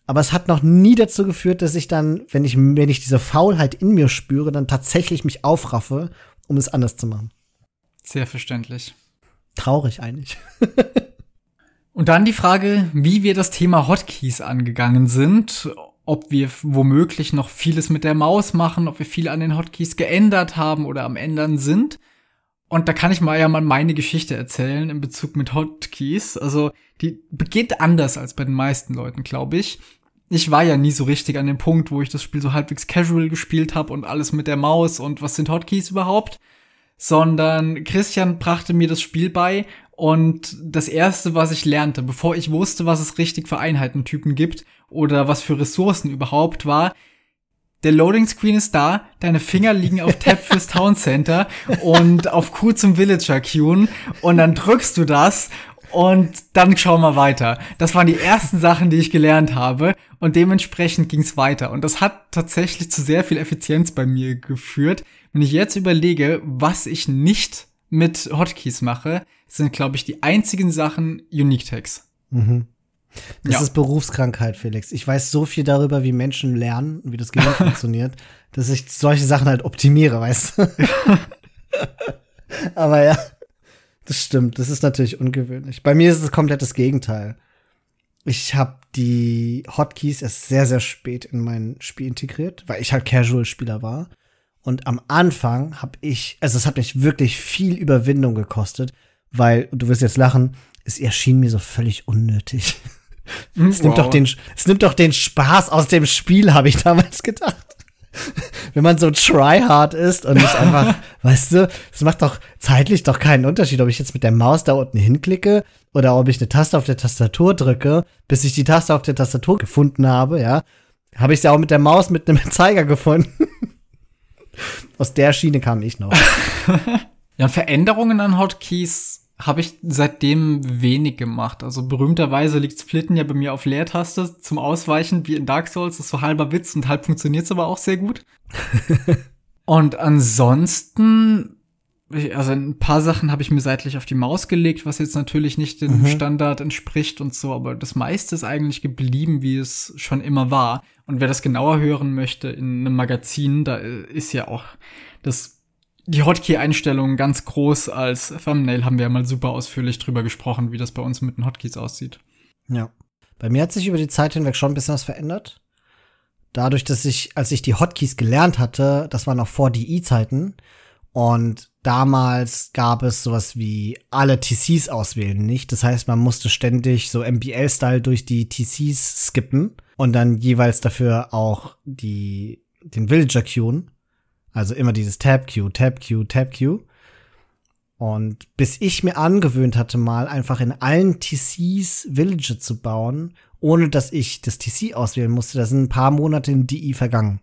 Aber 0.08 0.20
es 0.20 0.34
hat 0.34 0.48
noch 0.48 0.64
nie 0.64 0.96
dazu 0.96 1.24
geführt, 1.26 1.62
dass 1.62 1.76
ich 1.76 1.88
dann, 1.88 2.24
wenn 2.32 2.44
ich, 2.44 2.58
wenn 2.58 2.90
ich 2.90 3.02
diese 3.02 3.20
Faulheit 3.20 3.76
in 3.76 3.90
mir 3.90 4.10
spüre, 4.10 4.52
dann 4.52 4.68
tatsächlich 4.68 5.24
mich 5.24 5.46
aufraffe, 5.46 6.10
um 6.48 6.58
es 6.58 6.68
anders 6.70 6.98
zu 6.98 7.06
machen. 7.06 7.32
Sehr 8.04 8.26
verständlich. 8.26 8.96
Traurig 9.56 10.02
eigentlich. 10.02 10.38
Und 11.94 12.08
dann 12.08 12.26
die 12.26 12.34
Frage, 12.34 12.90
wie 12.94 13.24
wir 13.24 13.34
das 13.34 13.52
Thema 13.52 13.88
Hotkeys 13.88 14.40
angegangen 14.40 15.08
sind, 15.08 15.70
ob 16.06 16.32
wir 16.32 16.50
womöglich 16.62 17.34
noch 17.34 17.50
vieles 17.50 17.90
mit 17.90 18.04
der 18.04 18.14
Maus 18.14 18.54
machen, 18.54 18.88
ob 18.88 19.00
wir 19.00 19.06
viel 19.06 19.28
an 19.28 19.40
den 19.40 19.58
Hotkeys 19.58 19.98
geändert 19.98 20.58
haben 20.58 20.86
oder 20.86 21.04
am 21.04 21.16
ändern 21.16 21.58
sind. 21.58 22.00
Und 22.70 22.88
da 22.88 22.94
kann 22.94 23.12
ich 23.12 23.20
mal 23.20 23.38
ja 23.38 23.50
mal 23.50 23.62
meine 23.62 23.94
Geschichte 23.94 24.36
erzählen 24.36 24.90
in 24.90 25.02
Bezug 25.02 25.36
mit 25.36 25.54
Hotkeys. 25.54 26.38
Also, 26.38 26.72
die 27.02 27.20
beginnt 27.30 27.82
anders 27.82 28.18
als 28.18 28.34
bei 28.34 28.46
den 28.46 28.54
meisten 28.54 28.94
Leuten, 28.94 29.24
glaube 29.24 29.58
ich. 29.58 29.80
Ich 30.30 30.50
war 30.50 30.64
ja 30.64 30.78
nie 30.78 30.92
so 30.92 31.04
richtig 31.04 31.38
an 31.38 31.48
dem 31.48 31.58
Punkt, 31.58 31.92
wo 31.92 32.02
ich 32.02 32.08
das 32.08 32.24
Spiel 32.24 32.42
so 32.42 32.54
halbwegs 32.54 32.88
casual 32.88 33.28
gespielt 33.28 33.76
habe 33.76 33.92
und 33.92 34.06
alles 34.06 34.32
mit 34.32 34.48
der 34.48 34.56
Maus 34.56 35.02
und 35.02 35.22
was 35.22 35.36
sind 35.36 35.50
Hotkeys 35.50 35.92
überhaupt, 35.92 36.40
sondern 36.96 37.84
Christian 37.84 38.40
brachte 38.40 38.74
mir 38.74 38.88
das 38.88 39.02
Spiel 39.02 39.30
bei 39.30 39.66
und 40.02 40.58
das 40.64 40.88
erste, 40.88 41.36
was 41.36 41.52
ich 41.52 41.64
lernte, 41.64 42.02
bevor 42.02 42.36
ich 42.36 42.50
wusste, 42.50 42.88
was 42.88 43.00
es 43.00 43.20
richtig 43.20 43.48
für 43.48 43.60
Einheitentypen 43.60 44.34
gibt 44.34 44.66
oder 44.90 45.28
was 45.28 45.44
für 45.44 45.60
Ressourcen 45.60 46.10
überhaupt 46.10 46.66
war, 46.66 46.96
der 47.84 47.92
Loading 47.92 48.26
Screen 48.26 48.56
ist 48.56 48.74
da, 48.74 49.06
deine 49.20 49.40
Finger 49.40 49.76
liegen 49.76 50.02
auf 50.02 50.18
Tab 50.18 50.40
fürs 50.44 50.66
Town 50.66 50.96
Center 50.96 51.48
und 51.84 52.34
auf 52.34 52.52
Q 52.52 52.72
zum 52.72 52.98
Villager 52.98 53.42
queuen 53.42 53.90
und 54.22 54.38
dann 54.38 54.56
drückst 54.56 54.98
du 54.98 55.06
das 55.06 55.52
und 55.92 56.32
dann 56.54 56.76
schau 56.78 56.98
mal 56.98 57.16
weiter. 57.16 57.60
Das 57.78 57.94
waren 57.94 58.08
die 58.08 58.18
ersten 58.18 58.60
Sachen, 58.60 58.90
die 58.90 58.98
ich 58.98 59.12
gelernt 59.12 59.54
habe 59.54 59.94
und 60.18 60.36
dementsprechend 60.36 61.10
ging's 61.10 61.38
weiter 61.38 61.70
und 61.70 61.84
das 61.84 62.02
hat 62.02 62.32
tatsächlich 62.32 62.90
zu 62.90 63.04
sehr 63.04 63.24
viel 63.24 63.38
Effizienz 63.38 63.92
bei 63.92 64.08
mir 64.08 64.34
geführt. 64.34 65.04
Wenn 65.32 65.44
ich 65.44 65.52
jetzt 65.52 65.76
überlege, 65.76 66.42
was 66.44 66.88
ich 66.88 67.08
nicht 67.08 67.68
mit 67.92 68.30
Hotkeys 68.32 68.82
mache, 68.82 69.24
sind, 69.48 69.74
glaube 69.74 69.98
ich, 69.98 70.06
die 70.06 70.24
einzigen 70.24 70.72
Sachen 70.72 71.22
Unique 71.32 71.66
Tags. 71.66 72.08
Mhm. 72.32 72.68
Das 73.44 73.54
ja. 73.54 73.62
ist 73.62 73.74
Berufskrankheit, 73.74 74.56
Felix. 74.56 74.94
Ich 74.94 75.06
weiß 75.06 75.30
so 75.30 75.46
viel 75.46 75.66
darüber, 75.66 76.02
wie 76.02 76.14
Menschen 76.14 76.56
lernen, 76.56 77.02
wie 77.04 77.18
das 77.18 77.34
Gehirn 77.34 77.54
funktioniert, 77.54 78.16
dass 78.54 78.70
ich 78.70 78.90
solche 78.90 79.26
Sachen 79.26 79.48
halt 79.48 79.66
optimiere, 79.66 80.20
weißt 80.20 80.58
du? 80.58 80.72
Aber 82.76 83.04
ja, 83.04 83.18
das 84.06 84.24
stimmt. 84.24 84.58
Das 84.58 84.70
ist 84.70 84.84
natürlich 84.84 85.20
ungewöhnlich. 85.20 85.84
Bei 85.84 85.94
mir 85.94 86.12
ist 86.12 86.24
es 86.24 86.32
komplett 86.32 86.62
das 86.62 86.74
Gegenteil. 86.74 87.36
Ich 88.24 88.56
habe 88.56 88.80
die 88.96 89.64
Hotkeys 89.68 90.22
erst 90.22 90.48
sehr, 90.48 90.66
sehr 90.66 90.80
spät 90.80 91.26
in 91.26 91.42
mein 91.42 91.76
Spiel 91.80 92.08
integriert, 92.08 92.64
weil 92.68 92.82
ich 92.82 92.94
halt 92.94 93.06
Casual-Spieler 93.06 93.82
war. 93.82 94.10
Und 94.64 94.88
am 94.88 95.02
Anfang 95.08 95.82
habe 95.82 95.98
ich, 96.02 96.38
also 96.40 96.58
es 96.58 96.66
hat 96.66 96.78
mich 96.78 97.02
wirklich 97.02 97.38
viel 97.38 97.76
Überwindung 97.76 98.36
gekostet, 98.36 98.94
weil, 99.32 99.68
du 99.72 99.88
wirst 99.88 100.02
jetzt 100.02 100.18
lachen, 100.18 100.56
es 100.84 101.00
erschien 101.00 101.40
mir 101.40 101.50
so 101.50 101.60
völlig 101.60 102.08
unnötig. 102.08 102.76
es, 103.56 103.80
wow. 103.80 103.82
nimmt 103.84 103.98
doch 103.98 104.10
den, 104.10 104.28
es 104.56 104.68
nimmt 104.68 104.84
doch 104.84 104.94
den 104.94 105.14
Spaß 105.14 105.70
aus 105.70 105.88
dem 105.88 106.06
Spiel, 106.06 106.54
habe 106.54 106.70
ich 106.70 106.78
damals 106.78 107.24
gedacht. 107.24 107.72
wenn 108.74 108.84
man 108.84 108.98
so 108.98 109.10
tryhard 109.10 109.94
ist 109.94 110.26
und 110.26 110.36
nicht 110.36 110.56
einfach, 110.56 110.96
weißt 111.24 111.52
du, 111.54 111.70
es 111.94 112.02
macht 112.02 112.22
doch 112.22 112.40
zeitlich 112.60 113.04
doch 113.04 113.20
keinen 113.20 113.46
Unterschied, 113.46 113.82
ob 113.82 113.88
ich 113.88 114.00
jetzt 114.00 114.14
mit 114.14 114.24
der 114.24 114.32
Maus 114.32 114.64
da 114.64 114.74
unten 114.74 114.98
hinklicke 114.98 115.64
oder 115.94 116.16
ob 116.18 116.28
ich 116.28 116.40
eine 116.40 116.50
Taste 116.50 116.78
auf 116.78 116.86
der 116.86 116.98
Tastatur 116.98 117.54
drücke, 117.54 118.06
bis 118.28 118.44
ich 118.44 118.54
die 118.54 118.64
Taste 118.64 118.94
auf 118.94 119.02
der 119.02 119.16
Tastatur 119.16 119.58
gefunden 119.58 120.08
habe, 120.08 120.42
ja. 120.42 120.64
Habe 121.16 121.34
ich 121.34 121.42
sie 121.42 121.50
auch 121.50 121.58
mit 121.58 121.72
der 121.72 121.80
Maus 121.80 122.10
mit 122.10 122.30
einem 122.30 122.40
Zeiger 122.52 122.86
gefunden. 122.86 123.48
Aus 125.02 125.16
der 125.16 125.34
Schiene 125.34 125.60
kam 125.60 125.82
ich 125.82 125.98
noch. 125.98 126.14
ja, 127.38 127.48
Veränderungen 127.48 128.20
an 128.20 128.38
Hotkeys 128.38 129.32
habe 129.40 129.60
ich 129.60 129.80
seitdem 129.82 130.62
wenig 130.80 131.18
gemacht. 131.18 131.64
Also 131.64 131.88
berühmterweise 131.88 132.60
liegt 132.60 132.80
Splitten 132.80 133.18
ja 133.18 133.24
bei 133.24 133.34
mir 133.34 133.52
auf 133.52 133.66
Leertaste 133.66 134.38
zum 134.40 134.60
Ausweichen, 134.60 135.26
wie 135.26 135.38
in 135.38 135.48
Dark 135.48 135.70
Souls. 135.70 135.98
Das 135.98 136.06
ist 136.06 136.12
so 136.12 136.22
halber 136.22 136.52
Witz 136.52 136.76
und 136.76 136.88
halb 136.88 137.06
funktioniert 137.06 137.46
es 137.46 137.52
aber 137.52 137.66
auch 137.66 137.80
sehr 137.80 137.98
gut. 137.98 138.24
und 139.66 139.98
ansonsten, 139.98 141.61
also 142.34 142.52
ein 142.52 142.78
paar 142.80 143.02
Sachen 143.02 143.32
habe 143.32 143.42
ich 143.42 143.52
mir 143.52 143.62
seitlich 143.62 143.98
auf 143.98 144.06
die 144.06 144.16
Maus 144.16 144.48
gelegt, 144.48 144.86
was 144.86 145.00
jetzt 145.00 145.16
natürlich 145.16 145.58
nicht 145.58 145.82
dem 145.82 146.02
mhm. 146.02 146.08
Standard 146.08 146.62
entspricht 146.62 147.22
und 147.22 147.34
so, 147.34 147.54
aber 147.54 147.76
das 147.76 147.96
meiste 147.96 148.36
ist 148.36 148.44
eigentlich 148.44 148.82
geblieben, 148.82 149.42
wie 149.42 149.58
es 149.58 149.94
schon 149.98 150.22
immer 150.22 150.52
war. 150.52 150.84
Und 151.06 151.20
wer 151.20 151.28
das 151.28 151.42
genauer 151.42 151.80
hören 151.80 152.14
möchte 152.14 152.50
in 152.50 152.82
einem 152.82 152.96
Magazin, 152.96 153.64
da 153.64 153.76
ist 153.76 154.34
ja 154.34 154.48
auch 154.48 154.64
das 155.24 155.62
die 156.08 156.24
Hotkey-Einstellungen 156.24 157.16
ganz 157.16 157.46
groß 157.46 157.90
als 157.90 158.34
Thumbnail 158.44 158.84
haben 158.84 158.98
wir 158.98 159.04
ja 159.04 159.10
mal 159.10 159.26
super 159.26 159.50
ausführlich 159.50 160.00
drüber 160.00 160.24
gesprochen, 160.24 160.72
wie 160.72 160.78
das 160.78 160.92
bei 160.92 161.02
uns 161.02 161.22
mit 161.22 161.38
den 161.38 161.46
Hotkeys 161.46 161.78
aussieht. 161.78 162.20
Ja. 162.68 162.92
Bei 163.38 163.50
mir 163.50 163.64
hat 163.64 163.72
sich 163.72 163.88
über 163.88 163.98
die 163.98 164.08
Zeit 164.08 164.34
hinweg 164.34 164.56
schon 164.56 164.72
ein 164.72 164.76
bisschen 164.76 164.94
was 164.94 165.04
verändert. 165.04 165.62
Dadurch, 166.54 166.84
dass 166.84 167.06
ich, 167.06 167.32
als 167.36 167.52
ich 167.52 167.62
die 167.62 167.76
Hotkeys 167.76 168.18
gelernt 168.18 168.60
hatte, 168.60 169.08
das 169.10 169.26
war 169.26 169.36
noch 169.36 169.48
vor 169.48 169.72
DI-Zeiten. 169.72 170.56
Und 171.14 171.72
damals 171.84 172.72
gab 172.74 173.04
es 173.04 173.24
sowas 173.24 173.58
wie 173.58 174.00
alle 174.12 174.40
TCs 174.40 174.90
auswählen 174.90 175.46
nicht. 175.46 175.72
Das 175.72 175.84
heißt, 175.84 176.08
man 176.08 176.20
musste 176.20 176.50
ständig 176.50 177.12
so 177.12 177.24
MBL-Style 177.24 178.02
durch 178.02 178.26
die 178.26 178.48
TCs 178.48 179.28
skippen 179.28 179.76
und 179.98 180.14
dann 180.14 180.38
jeweils 180.38 180.80
dafür 180.80 181.34
auch 181.34 181.76
die, 181.84 182.64
den 182.82 183.10
Villager 183.10 183.42
queuen. 183.42 183.92
Also 184.54 184.74
immer 184.74 184.94
dieses 184.94 185.18
Tab 185.18 185.52
Q, 185.52 185.70
Tab 185.70 186.00
Q, 186.06 186.24
Tab 186.26 186.58
Q. 186.58 186.80
Und 187.98 188.48
bis 188.58 188.78
ich 188.80 189.04
mir 189.04 189.18
angewöhnt 189.18 189.76
hatte, 189.76 189.98
mal 189.98 190.28
einfach 190.28 190.60
in 190.62 190.72
allen 190.72 191.20
TCs 191.20 192.08
Villager 192.10 192.58
zu 192.58 192.82
bauen, 192.82 193.36
ohne 193.60 193.90
dass 193.90 194.12
ich 194.12 194.42
das 194.42 194.58
TC 194.58 194.96
auswählen 194.96 195.30
musste, 195.30 195.58
da 195.58 195.66
sind 195.66 195.84
ein 195.84 195.90
paar 195.90 196.10
Monate 196.10 196.52
in 196.52 196.66
DI 196.66 196.94
vergangen. 196.94 197.42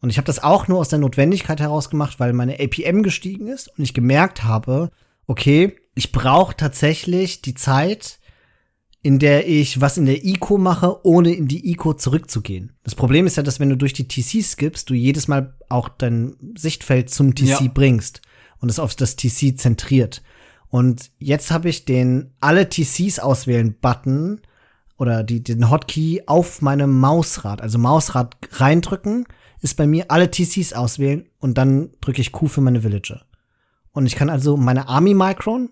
Und 0.00 0.10
ich 0.10 0.18
habe 0.18 0.26
das 0.26 0.42
auch 0.42 0.68
nur 0.68 0.78
aus 0.78 0.88
der 0.88 0.98
Notwendigkeit 0.98 1.60
heraus 1.60 1.90
gemacht, 1.90 2.20
weil 2.20 2.32
meine 2.32 2.58
APM 2.60 3.02
gestiegen 3.02 3.48
ist 3.48 3.68
und 3.76 3.82
ich 3.82 3.94
gemerkt 3.94 4.44
habe, 4.44 4.90
okay, 5.26 5.76
ich 5.94 6.12
brauche 6.12 6.56
tatsächlich 6.56 7.42
die 7.42 7.54
Zeit, 7.54 8.20
in 9.02 9.18
der 9.18 9.48
ich 9.48 9.80
was 9.80 9.96
in 9.96 10.06
der 10.06 10.24
ICO 10.24 10.58
mache, 10.58 11.04
ohne 11.04 11.32
in 11.32 11.48
die 11.48 11.70
ICO 11.70 11.94
zurückzugehen. 11.94 12.72
Das 12.84 12.94
Problem 12.94 13.26
ist 13.26 13.36
ja, 13.36 13.42
dass 13.42 13.60
wenn 13.60 13.70
du 13.70 13.76
durch 13.76 13.92
die 13.92 14.06
TC 14.06 14.42
skippst, 14.44 14.90
du 14.90 14.94
jedes 14.94 15.28
Mal 15.28 15.56
auch 15.68 15.88
dein 15.88 16.36
Sichtfeld 16.56 17.10
zum 17.10 17.34
TC 17.34 17.46
ja. 17.46 17.70
bringst 17.72 18.22
und 18.60 18.68
es 18.68 18.78
auf 18.78 18.94
das 18.94 19.16
TC 19.16 19.58
zentriert. 19.58 20.22
Und 20.68 21.10
jetzt 21.18 21.50
habe 21.50 21.68
ich 21.68 21.84
den 21.84 22.32
alle 22.40 22.68
TCs 22.68 23.18
auswählen 23.20 23.74
Button 23.80 24.40
oder 24.98 25.22
die, 25.22 25.42
den 25.42 25.70
Hotkey 25.70 26.22
auf 26.26 26.60
meinem 26.60 26.98
Mausrad, 26.98 27.62
also 27.62 27.78
Mausrad 27.78 28.36
reindrücken, 28.52 29.26
ist 29.60 29.76
bei 29.76 29.86
mir 29.86 30.10
alle 30.10 30.30
TCs 30.30 30.72
auswählen 30.72 31.26
und 31.38 31.58
dann 31.58 31.90
drücke 32.00 32.20
ich 32.20 32.32
Q 32.32 32.48
für 32.48 32.60
meine 32.60 32.84
Villager. 32.84 33.24
Und 33.92 34.06
ich 34.06 34.14
kann 34.14 34.30
also 34.30 34.56
meine 34.56 34.88
Army 34.88 35.14
Micron 35.14 35.70